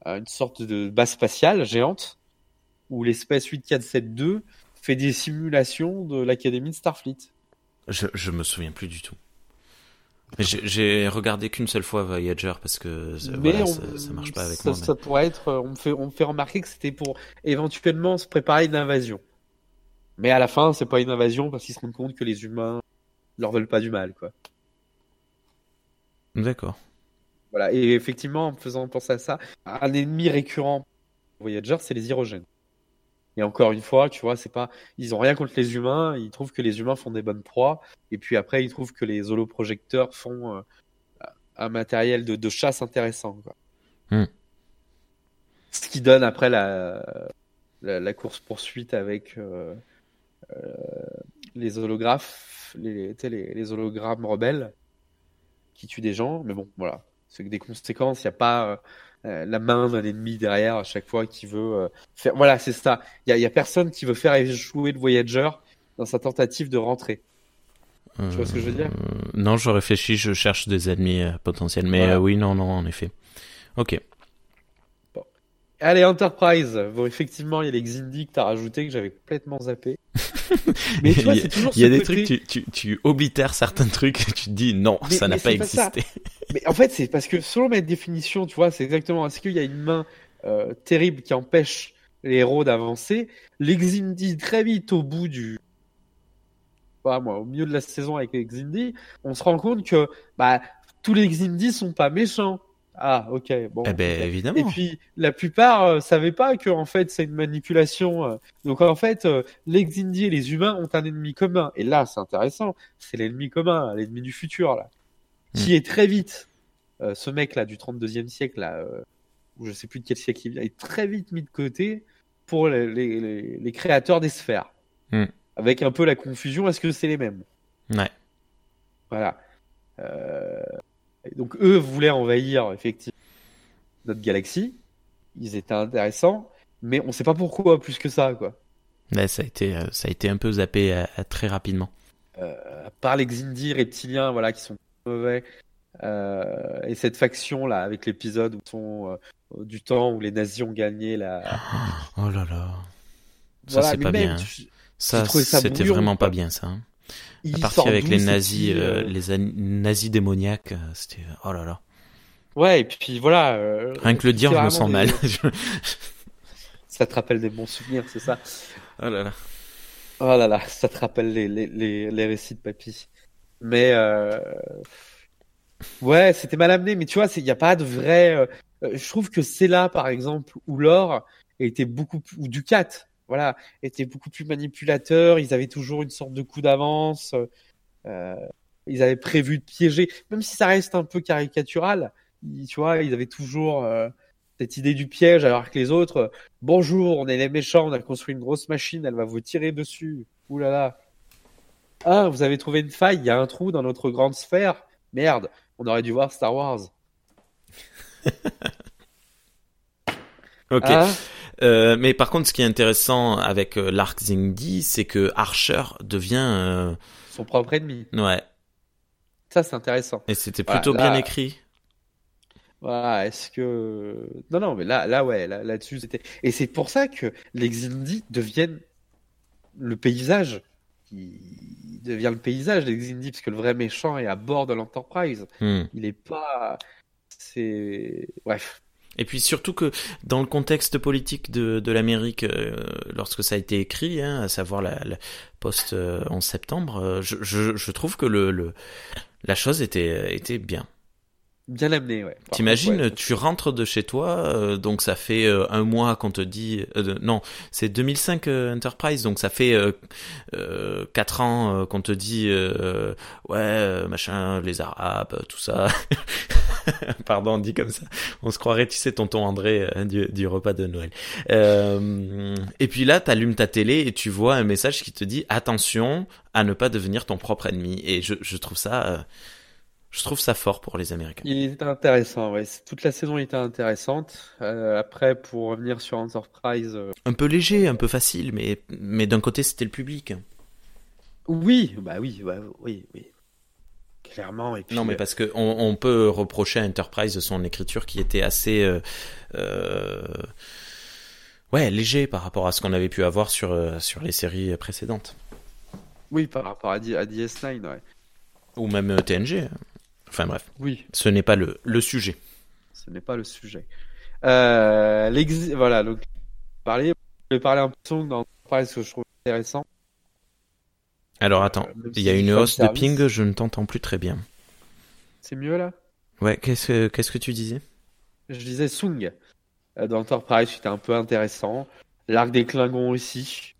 une 0.05 0.27
sorte 0.27 0.63
de 0.63 0.89
base 0.89 1.11
spatiale 1.11 1.65
géante 1.65 2.19
où 2.91 3.05
l'espèce 3.05 3.47
8472 3.47 4.41
fait 4.75 4.97
des 4.97 5.13
simulations 5.13 6.05
de 6.05 6.23
l'académie 6.23 6.71
de 6.71 6.75
Starfleet. 6.75 7.17
Je, 7.89 8.07
je 8.15 8.31
me 8.31 8.43
souviens 8.43 8.73
plus 8.73 8.89
du 8.89 9.03
tout. 9.03 9.17
J'ai 10.39 11.07
regardé 11.09 11.49
qu'une 11.49 11.69
seule 11.69 11.83
fois 11.83 12.03
Voyager 12.03 12.55
parce 12.61 12.79
que 12.79 13.19
ça, 13.19 13.37
marche 13.37 14.33
pas 14.33 14.47
avec 14.47 14.65
moi. 14.65 14.75
Ça 14.75 14.95
pourrait 14.95 15.27
être, 15.27 15.53
on 15.53 15.71
me 15.71 15.77
fait, 15.77 15.93
on 15.93 16.07
me 16.07 16.11
fait 16.11 16.25
remarquer 16.25 16.61
que 16.61 16.69
c'était 16.69 16.93
pour 16.93 17.17
éventuellement 17.45 18.19
se 18.19 18.27
préparer 18.27 18.65
une 18.65 18.75
invasion. 18.75 19.21
Mais 20.19 20.31
à 20.31 20.39
la 20.39 20.49
fin, 20.49 20.73
c'est 20.73 20.87
pas 20.87 21.01
une 21.01 21.11
invasion 21.11 21.51
parce 21.51 21.65
qu'ils 21.65 21.75
se 21.75 21.81
rendent 21.81 21.93
compte 21.93 22.15
que 22.15 22.25
les 22.25 22.45
humains 22.45 22.81
leur 23.39 23.53
veulent 23.53 23.69
pas 23.69 23.81
du 23.81 23.91
mal, 23.91 24.13
quoi. 24.15 24.31
D'accord. 26.35 26.77
Voilà. 27.51 27.73
Et 27.73 27.93
effectivement, 27.93 28.49
en 28.49 28.57
faisant 28.57 28.89
penser 28.89 29.13
à 29.13 29.19
ça, 29.19 29.39
un 29.67 29.93
ennemi 29.93 30.29
récurrent 30.29 30.87
Voyager, 31.39 31.77
c'est 31.81 31.95
les 31.95 32.07
hydrogènes. 32.07 32.45
Et 33.37 33.43
encore 33.43 33.73
une 33.73 33.81
fois, 33.81 34.09
tu 34.09 34.21
vois, 34.21 34.37
c'est 34.37 34.53
pas, 34.53 34.71
ils 34.97 35.15
ont 35.15 35.19
rien 35.19 35.35
contre 35.35 35.55
les 35.57 35.75
humains, 35.75 36.17
ils 36.17 36.31
trouvent 36.31 36.53
que 36.53 36.63
les 36.63 36.79
humains 36.79 36.97
font 36.97 37.11
des 37.11 37.23
bonnes 37.23 37.43
proies, 37.43 37.81
et 38.11 38.19
puis 38.19 38.37
après, 38.37 38.65
ils 38.65 38.71
trouvent 38.71 38.93
que 38.93 39.05
les 39.05 39.31
holoprojecteurs 39.31 40.15
font 40.15 40.57
euh, 40.57 40.61
un 41.57 41.69
matériel 41.69 42.25
de, 42.25 42.49
chasse 42.49 42.83
intéressant, 42.83 43.41
quoi. 43.43 43.57
Hmm. 44.11 44.27
Ce 45.73 45.89
qui 45.89 46.01
donne 46.01 46.23
après 46.23 46.51
la, 46.51 47.05
la, 47.83 48.15
course 48.15 48.39
poursuite 48.39 48.95
avec 48.95 49.37
euh, 49.39 49.75
euh, 50.57 50.73
les 51.57 51.79
holographes, 51.79 52.77
les, 52.79 53.17
les, 53.21 53.55
les, 53.55 53.73
hologrammes 53.73 54.25
rebelles 54.25 54.73
qui 55.75 55.89
tuent 55.89 56.01
des 56.01 56.15
gens. 56.15 56.45
Mais 56.45 56.55
bon, 56.55 56.69
voilà. 56.77 57.03
C'est 57.29 57.43
que 57.43 57.49
des 57.49 57.59
conséquences, 57.59 58.23
il 58.23 58.29
n'y 58.29 58.35
a 58.35 58.39
pas 58.39 58.81
euh, 59.25 59.45
la 59.45 59.59
main 59.59 59.89
d'un 59.89 60.05
ennemi 60.05 60.37
derrière 60.39 60.77
à 60.77 60.85
chaque 60.85 61.07
fois 61.07 61.27
qui 61.27 61.47
veut 61.47 61.75
euh, 61.75 61.89
faire. 62.15 62.35
Voilà, 62.37 62.59
c'est 62.59 62.73
ça. 62.73 63.01
Il 63.27 63.35
n'y 63.35 63.45
a, 63.45 63.47
a, 63.47 63.51
personne 63.51 63.91
qui 63.91 64.05
veut 64.05 64.15
faire 64.15 64.35
échouer 64.35 64.93
le 64.93 64.99
Voyager 64.99 65.49
dans 65.99 66.05
sa 66.05 66.19
tentative 66.19 66.69
de 66.69 66.79
rentrer. 66.79 67.23
tu 68.17 68.25
vois 68.37 68.47
ce 68.47 68.53
que 68.53 68.61
je 68.61 68.67
veux 68.67 68.73
dire? 68.73 68.91
Non, 69.35 69.57
je 69.57 69.71
réfléchis, 69.71 70.17
je 70.17 70.33
cherche 70.33 70.69
des 70.69 70.91
ennemis 70.91 71.25
potentiels. 71.43 71.87
Mais 71.87 72.15
oui, 72.17 72.37
non, 72.37 72.55
non, 72.55 72.71
en 72.71 72.87
effet. 72.87 73.11
Ok. 73.77 74.01
Allez, 75.81 76.05
Enterprise. 76.05 76.79
Bon, 76.95 77.07
effectivement, 77.07 77.63
il 77.63 77.67
y 77.67 77.69
a 77.69 77.73
les 77.73 77.83
Xindi 77.83 78.27
que 78.27 78.33
t'as 78.33 78.45
rajouté 78.45 78.87
que 78.87 78.93
j'avais 78.93 79.11
complètement 79.11 79.59
zappé. 79.61 79.99
Mais 81.03 81.13
tu 81.13 81.23
vois, 81.23 81.35
c'est 81.35 81.49
toujours 81.49 81.73
Il 81.75 81.83
y 81.83 81.85
a 81.85 81.89
des 81.89 82.03
trucs, 82.03 82.25
tu, 82.25 82.41
tu, 82.43 82.65
tu 82.71 83.01
oblitères 83.05 83.55
certains 83.55 83.87
trucs 83.87 84.29
et 84.29 84.33
tu 84.33 84.45
te 84.47 84.51
dis 84.51 84.75
non, 84.75 84.99
ça 85.11 85.29
n'a 85.29 85.39
pas 85.39 85.53
existé. 85.53 86.05
mais 86.53 86.67
en 86.67 86.73
fait, 86.73 86.93
c'est 86.93 87.09
parce 87.09 87.27
que 87.27 87.41
selon 87.41 87.69
ma 87.69 87.81
définition, 87.81 88.47
tu 88.47 88.55
vois, 88.55 88.71
c'est 88.71 88.85
exactement, 88.85 89.27
est-ce 89.27 89.41
qu'il 89.41 89.53
y 89.53 89.59
a 89.59 89.63
une 89.63 89.77
main 89.77 90.07
euh, 90.45 90.75
terrible 90.85 91.23
qui 91.23 91.35
empêche 91.35 91.95
les 92.23 92.37
héros 92.37 92.63
d'avancer? 92.63 93.29
Les 93.59 93.77
Xindi, 93.77 94.37
très 94.37 94.63
vite 94.63 94.93
au 94.93 95.03
bout 95.03 95.27
du, 95.27 95.59
pas 97.05 97.21
moi, 97.21 97.39
au 97.39 97.45
milieu 97.45 97.67
de 97.67 97.73
la 97.73 97.81
saison 97.81 98.17
avec 98.17 98.33
les 98.33 98.45
Xindi, 98.45 98.95
on 99.23 99.35
se 99.35 99.43
rend 99.45 99.59
compte 99.59 99.87
que 99.87 100.09
bah 100.39 100.61
tous 101.03 101.15
les 101.15 101.29
Xindi 101.29 101.73
sont 101.73 101.93
pas 101.93 102.11
méchants. 102.11 102.61
Ah, 102.97 103.27
ok, 103.31 103.53
bon. 103.73 103.83
Eh 103.87 103.93
ben, 103.93 104.23
évidemment. 104.23 104.59
Et 104.59 104.65
puis, 104.65 104.99
la 105.17 105.33
plupart 105.33 105.85
euh, 105.85 106.01
savaient 106.01 106.33
pas 106.33 106.57
que, 106.57 106.71
en 106.71 106.85
fait, 106.85 107.11
c'est 107.11 107.25
une 107.25 107.35
manipulation. 107.35 108.25
Euh. 108.25 108.37
Donc, 108.65 108.81
en 108.81 108.95
fait, 108.95 109.25
euh, 109.25 109.43
les 109.67 109.85
Xindi 109.85 110.27
et 110.27 110.31
les 110.31 110.53
humains 110.53 110.77
ont 110.77 110.89
un 110.93 111.05
ennemi 111.05 111.35
commun. 111.35 111.73
Et 111.75 111.83
là, 111.83 112.07
c'est 112.07 112.21
intéressant. 112.21 112.77
C'est 112.99 113.17
l'ennemi 113.17 113.51
commun, 113.51 113.95
l'ennemi 113.95 114.23
du 114.23 114.33
futur, 114.33 114.77
là. 114.77 114.91
Qui 115.55 115.73
hmm. 115.73 115.77
est 115.77 115.87
très 115.87 116.07
vite, 116.07 116.49
ce 117.01 117.31
mec-là, 117.31 117.65
du 117.65 117.77
32e 117.77 118.29
siècle, 118.29 118.61
là, 118.61 118.85
ou 119.59 119.67
je 119.67 119.73
sais 119.73 119.87
plus 119.87 120.01
de 120.01 120.05
quel 120.05 120.17
siècle 120.17 120.41
il 120.47 120.53
vient, 120.53 120.63
est 120.63 120.77
très 120.77 121.07
vite 121.07 121.31
mis 121.31 121.43
de 121.43 121.51
côté 121.51 122.05
pour 122.47 122.69
les, 122.69 122.93
les, 122.93 123.59
les 123.59 123.73
créateurs 123.73 124.21
des 124.21 124.29
sphères. 124.29 124.73
Hmm. 125.13 125.27
Avec 125.57 125.83
un 125.83 125.93
peu 125.93 126.05
la 126.05 126.17
confusion, 126.17 126.69
est-ce 126.69 126.81
que 126.81 126.91
c'est 126.91 127.07
les 127.07 127.17
mêmes? 127.17 127.43
Ouais. 127.91 128.11
Voilà. 129.11 129.39
Euh, 130.01 130.63
donc 131.37 131.57
eux 131.61 131.77
voulaient 131.77 132.11
envahir 132.11 132.73
effectivement 132.73 133.19
notre 134.07 134.21
galaxie. 134.21 134.75
Ils 135.41 135.57
étaient 135.57 135.75
intéressants, 135.75 136.51
mais 136.83 137.01
on 137.05 137.13
sait 137.13 137.25
pas 137.25 137.35
pourquoi 137.35 137.81
plus 137.81 137.99
que 137.99 138.09
ça, 138.09 138.35
quoi. 138.35 138.59
ça 139.13 139.43
a 139.43 139.45
été, 139.45 139.77
euh, 139.77 139.85
ça 139.91 140.09
a 140.09 140.11
été 140.11 140.29
un 140.29 140.37
peu 140.37 140.53
zappé 140.53 140.93
euh, 140.93 141.05
très 141.29 141.49
rapidement. 141.49 141.91
Euh, 142.39 142.55
par 143.01 143.17
les 143.17 143.27
Xindi 143.27 143.73
reptiliens, 143.73 144.31
voilà, 144.33 144.53
qui 144.53 144.61
sont 144.61 144.77
mauvais, 145.07 145.45
et 146.03 146.95
cette 146.95 147.17
faction 147.17 147.67
là, 147.67 147.83
avec 147.83 148.05
l'épisode 148.07 148.57
où 148.57 148.61
sont 148.65 149.17
du 149.59 149.81
temps 149.81 150.13
où 150.13 150.21
les 150.21 150.33
nazis 150.33 150.63
ont 150.63 150.73
gagné 150.73 151.17
la. 151.17 151.43
Oh 152.17 152.31
là 152.31 152.45
là. 152.51 152.71
Ça 153.67 153.83
c'est 153.83 153.99
pas 153.99 154.13
bien. 154.13 154.37
Ça, 154.99 155.25
c'était 155.27 155.85
vraiment 155.85 156.17
pas 156.17 156.31
bien 156.31 156.51
ça. 156.51 156.67
Hein. 156.67 156.81
La 157.45 157.59
partie 157.59 157.87
avec 157.87 158.09
les 158.09 158.25
nazis, 158.25 158.73
euh, 158.75 159.03
euh, 159.03 159.03
les 159.03 159.39
nazis 159.39 160.11
démoniaques, 160.11 160.73
euh, 160.73 160.91
c'était 160.95 161.23
oh 161.45 161.53
là 161.53 161.65
là. 161.65 161.81
Ouais, 162.57 162.81
et 162.81 162.85
puis 162.85 163.19
voilà. 163.19 163.59
Rien 164.03 164.15
que 164.15 164.27
le 164.27 164.33
dire, 164.33 164.53
je 164.53 164.65
me 164.65 164.71
sens 164.71 164.89
mal. 164.89 165.09
ça 166.89 167.05
te 167.05 167.15
rappelle 167.15 167.41
des 167.41 167.51
bons 167.51 167.67
souvenirs, 167.67 168.05
c'est 168.09 168.21
ça? 168.21 168.39
Oh 169.03 169.11
là 169.11 169.25
là. 169.25 169.33
Oh 170.21 170.37
là 170.39 170.49
là, 170.49 170.61
ça 170.69 170.89
te 170.89 170.97
rappelle 170.99 171.33
les, 171.33 171.49
les, 171.49 171.67
les, 171.67 172.11
les 172.11 172.27
récits 172.27 172.55
de 172.55 172.61
papy. 172.61 173.09
Mais 173.61 173.93
ouais, 176.01 176.33
c'était 176.33 176.57
mal 176.57 176.71
amené, 176.71 176.95
mais 176.95 177.05
tu 177.05 177.19
vois, 177.19 177.29
il 177.37 177.45
n'y 177.45 177.51
a 177.51 177.57
pas 177.57 177.77
de 177.77 177.85
vrai. 177.85 178.49
je 178.83 179.09
trouve 179.09 179.31
que 179.31 179.43
c'est 179.43 179.69
là, 179.69 179.89
par 179.89 180.09
exemple, 180.09 180.53
où 180.67 180.79
l'or 180.79 181.27
était 181.59 181.85
beaucoup 181.85 182.23
ou 182.39 182.49
Ducat 182.49 182.89
voilà, 183.29 183.57
étaient 183.83 184.07
beaucoup 184.07 184.31
plus 184.31 184.45
manipulateurs. 184.45 185.39
Ils 185.39 185.55
avaient 185.55 185.69
toujours 185.69 186.03
une 186.03 186.11
sorte 186.11 186.33
de 186.33 186.43
coup 186.43 186.61
d'avance. 186.61 187.35
Euh, 188.07 188.37
ils 188.87 189.03
avaient 189.03 189.17
prévu 189.17 189.59
de 189.59 189.65
piéger, 189.65 190.09
même 190.31 190.43
si 190.43 190.57
ça 190.57 190.67
reste 190.67 190.95
un 190.95 191.05
peu 191.05 191.21
caricatural. 191.21 192.13
tu 192.69 192.81
vois, 192.81 193.03
ils 193.03 193.15
avaient 193.15 193.27
toujours 193.27 193.85
euh, 193.85 194.09
cette 194.59 194.77
idée 194.77 194.95
du 194.95 195.09
piège, 195.09 195.45
alors 195.45 195.71
que 195.71 195.79
les 195.79 195.91
autres, 195.91 196.31
bonjour, 196.63 197.19
on 197.19 197.27
est 197.27 197.37
les 197.37 197.49
méchants, 197.49 197.87
on 197.87 197.93
a 197.93 197.99
construit 197.99 198.35
une 198.35 198.41
grosse 198.41 198.69
machine, 198.69 199.05
elle 199.07 199.15
va 199.15 199.25
vous 199.25 199.41
tirer 199.41 199.73
dessus. 199.73 200.27
Ouh 200.51 200.59
là 200.59 200.71
là. 200.71 200.99
Ah, 202.05 202.29
vous 202.29 202.43
avez 202.43 202.59
trouvé 202.59 202.81
une 202.81 202.91
faille, 202.91 203.17
il 203.17 203.25
y 203.25 203.31
a 203.31 203.39
un 203.39 203.47
trou 203.47 203.73
dans 203.73 203.83
notre 203.83 204.11
grande 204.11 204.35
sphère. 204.35 204.85
Merde, 205.15 205.49
on 205.79 205.87
aurait 205.87 206.03
dû 206.03 206.13
voir 206.13 206.31
Star 206.33 206.55
Wars. 206.55 206.81
ok. 210.71 210.83
Ah. 210.85 211.09
Euh, 211.63 211.97
mais 211.99 212.15
par 212.15 212.31
contre, 212.31 212.49
ce 212.49 212.53
qui 212.53 212.63
est 212.63 212.67
intéressant 212.67 213.37
avec 213.37 213.77
euh, 213.77 213.91
l'arc 213.91 214.21
Zingdi, 214.21 214.83
c'est 214.83 215.05
que 215.05 215.33
Archer 215.37 215.83
devient 216.03 216.37
euh, 216.37 216.95
son 217.31 217.45
propre 217.45 217.75
ennemi. 217.75 218.07
Ouais. 218.13 218.43
Ça, 219.51 219.63
c'est 219.63 219.75
intéressant. 219.75 220.23
Et 220.29 220.35
c'était 220.35 220.65
plutôt 220.65 220.95
bien 220.95 221.15
écrit. 221.15 221.61
Voilà, 222.81 223.27
est-ce 223.27 223.51
que 223.51 224.29
non 224.51 224.61
non 224.61 224.75
mais 224.75 224.85
là 224.85 225.07
là 225.07 225.25
ouais 225.25 225.47
là 225.47 225.65
là-dessus 225.65 226.01
c'était 226.01 226.21
et 226.43 226.51
c'est 226.51 226.67
pour 226.67 226.91
ça 226.91 227.09
que 227.09 227.33
les 227.55 227.71
Xindi 227.71 228.25
deviennent 228.29 228.79
le 229.79 229.97
paysage 229.97 230.61
qui 231.07 231.41
devient 232.03 232.29
le 232.31 232.37
paysage 232.37 232.85
des 232.85 232.95
Xindi 232.95 233.31
parce 233.31 233.41
que 233.41 233.49
le 233.49 233.57
vrai 233.57 233.73
méchant 233.73 234.19
est 234.19 234.27
à 234.27 234.37
bord 234.37 234.67
de 234.67 234.75
l'Enterprise. 234.75 235.47
Hmm. 235.63 235.85
Il 235.95 236.05
est 236.05 236.13
pas 236.13 236.77
c'est 237.39 238.29
bref 238.45 238.83
et 239.19 239.25
puis 239.25 239.41
surtout 239.41 239.73
que 239.73 239.91
dans 240.25 240.41
le 240.41 240.47
contexte 240.47 240.99
politique 240.99 241.51
de, 241.51 241.93
l'Amérique, 241.93 242.45
euh, 242.45 242.77
lorsque 243.15 243.45
ça 243.45 243.55
a 243.55 243.59
été 243.59 243.81
écrit, 243.81 244.21
hein, 244.21 244.43
à 244.43 244.49
savoir 244.49 244.83
la, 244.83 244.99
la 245.05 245.17
post 245.61 245.93
euh, 245.93 246.25
en 246.31 246.41
septembre, 246.41 246.97
euh, 246.97 247.23
je, 247.23 247.91
trouve 247.91 248.17
que 248.17 248.27
le, 248.27 248.51
le, 248.51 248.75
la 249.45 249.55
chose 249.55 249.83
était 249.83 250.59
bien. 250.59 250.87
Bien 251.67 251.93
amené, 251.93 252.25
ouais. 252.25 252.37
T'imagines, 252.53 253.11
tu 253.11 253.33
rentres 253.33 253.73
de 253.73 253.87
chez 253.87 254.03
toi, 254.03 254.37
euh, 254.37 254.77
donc 254.77 255.01
ça 255.01 255.15
fait 255.15 255.47
euh, 255.47 255.65
un 255.71 255.83
mois 255.83 256.15
qu'on 256.15 256.31
te 256.31 256.43
dit, 256.43 256.85
euh, 256.95 257.15
non, 257.23 257.41
c'est 257.71 257.89
2005 257.89 258.49
Enterprise, 258.49 259.23
donc 259.23 259.39
ça 259.39 259.49
fait 259.49 259.75
quatre 261.15 261.41
ans 261.41 261.87
qu'on 261.87 262.03
te 262.03 262.13
dit, 262.13 262.55
ouais, 263.49 264.07
machin, 264.09 264.61
les 264.61 264.83
Arabes, 264.83 265.43
tout 265.49 265.59
ça. 265.59 265.89
Pardon, 267.25 267.53
on 267.53 267.59
dit 267.59 267.73
comme 267.73 267.89
ça. 267.89 268.03
On 268.43 268.51
se 268.51 268.59
croirait, 268.59 268.87
tu 268.87 268.99
sais, 268.99 269.13
tonton 269.13 269.43
André 269.43 269.89
du, 270.05 270.27
du, 270.27 270.47
repas 270.47 270.75
de 270.75 270.87
Noël. 270.87 271.11
et 272.79 272.89
puis 272.89 273.07
là, 273.07 273.21
t'allumes 273.21 273.55
ta 273.55 273.69
télé 273.69 274.05
et 274.07 274.13
tu 274.13 274.29
vois 274.29 274.57
un 274.57 274.65
message 274.65 275.03
qui 275.03 275.13
te 275.13 275.25
dit 275.25 275.47
attention 275.49 276.27
à 276.53 276.63
ne 276.63 276.75
pas 276.75 276.91
devenir 276.91 277.25
ton 277.25 277.39
propre 277.39 277.69
ennemi. 277.69 278.03
Et 278.05 278.21
je, 278.21 278.35
je 278.43 278.57
trouve 278.59 278.77
ça 278.77 279.25
je 280.15 280.23
trouve 280.23 280.39
ça 280.39 280.55
fort 280.55 280.81
pour 280.81 280.97
les 280.97 281.13
Américains. 281.13 281.43
Il 281.45 281.73
était 281.73 281.85
intéressant, 281.85 282.53
ouais. 282.53 282.63
Toute 282.87 283.03
la 283.03 283.11
saison 283.11 283.37
était 283.37 283.57
intéressante. 283.57 284.55
Euh, 284.63 284.97
après, 284.99 285.35
pour 285.35 285.71
revenir 285.71 286.01
sur 286.01 286.19
Enterprise. 286.19 286.95
Euh, 286.95 287.11
un 287.25 287.33
peu 287.33 287.47
léger, 287.47 287.89
un 287.89 287.97
peu 287.97 288.07
facile, 288.07 288.53
mais, 288.53 288.81
mais 288.91 289.27
d'un 289.27 289.41
côté, 289.41 289.65
c'était 289.65 289.85
le 289.85 289.91
public. 289.91 290.35
Oui, 291.49 291.97
bah 291.99 292.19
oui, 292.21 292.43
bah, 292.45 292.59
oui, 292.81 293.05
oui. 293.13 293.27
Clairement. 294.23 294.77
Et 294.77 294.85
puis, 294.85 294.95
non, 294.95 295.05
mais 295.05 295.17
parce 295.17 295.35
que 295.35 295.51
on, 295.55 295.77
on, 295.81 295.97
peut 295.97 296.29
reprocher 296.29 296.79
à 296.79 296.85
Enterprise 296.85 297.39
son 297.41 297.65
écriture 297.65 298.07
qui 298.07 298.21
était 298.21 298.43
assez. 298.43 298.83
Euh, 298.83 299.01
euh, 299.57 300.23
ouais, 301.73 301.91
léger 301.91 302.29
par 302.29 302.43
rapport 302.43 302.69
à 302.69 302.73
ce 302.73 302.81
qu'on 302.81 302.93
avait 302.93 303.09
pu 303.09 303.25
avoir 303.25 303.51
sur, 303.51 303.73
euh, 303.73 303.99
sur 303.99 304.23
les 304.23 304.33
séries 304.33 304.77
précédentes. 304.77 305.35
Oui, 306.31 306.47
par 306.47 306.63
rapport 306.63 306.93
à, 306.93 307.01
D 307.01 307.17
à 307.17 307.27
DS9, 307.27 307.81
ouais. 307.81 308.01
Ou 308.77 308.87
même 308.87 309.17
TNG. 309.23 309.69
Enfin 310.35 310.49
bref. 310.49 310.69
Oui. 310.81 311.07
Ce 311.13 311.29
n'est 311.29 311.45
pas 311.45 311.55
le, 311.55 311.79
le 311.85 312.01
sujet. 312.01 312.37
Ce 312.93 313.09
n'est 313.09 313.21
pas 313.21 313.37
le 313.37 313.45
sujet. 313.45 313.87
Euh, 314.45 315.31
voilà, 315.77 316.03
donc 316.03 316.23
parler, 316.83 317.15
je 317.51 317.57
vais 317.57 317.61
parler 317.61 317.83
un 317.83 317.89
peu 317.89 318.25
dans 318.25 318.45
ce 318.69 318.95
que 318.97 319.03
je 319.03 319.11
trouve 319.11 319.25
intéressant. 319.47 319.87
Alors 321.39 321.63
attends, 321.63 321.87
euh, 322.05 322.11
il 322.17 322.23
y 322.23 322.31
a 322.31 322.35
une 322.35 322.51
hausse 322.51 322.81
de 322.81 322.89
ping, 322.89 323.29
je 323.29 323.45
ne 323.45 323.53
t'entends 323.53 323.87
plus 323.87 324.01
très 324.01 324.19
bien. 324.19 324.37
C'est 325.41 325.55
mieux 325.55 325.77
là? 325.77 325.93
Ouais, 326.41 326.57
qu'est-ce 326.57 326.89
que, 326.89 327.07
qu'est-ce 327.07 327.31
que 327.31 327.39
tu 327.39 327.53
disais? 327.53 327.81
Je 328.49 328.59
disais 328.59 328.89
Sung. 328.89 329.31
Euh, 329.99 330.09
dans 330.09 330.19
Enterprise, 330.19 330.69
c'était 330.69 330.89
un 330.89 330.99
peu 330.99 331.15
intéressant. 331.15 331.87
L'arc 332.27 332.51
des 332.51 332.67
Klingons 332.67 333.11
aussi. 333.11 333.77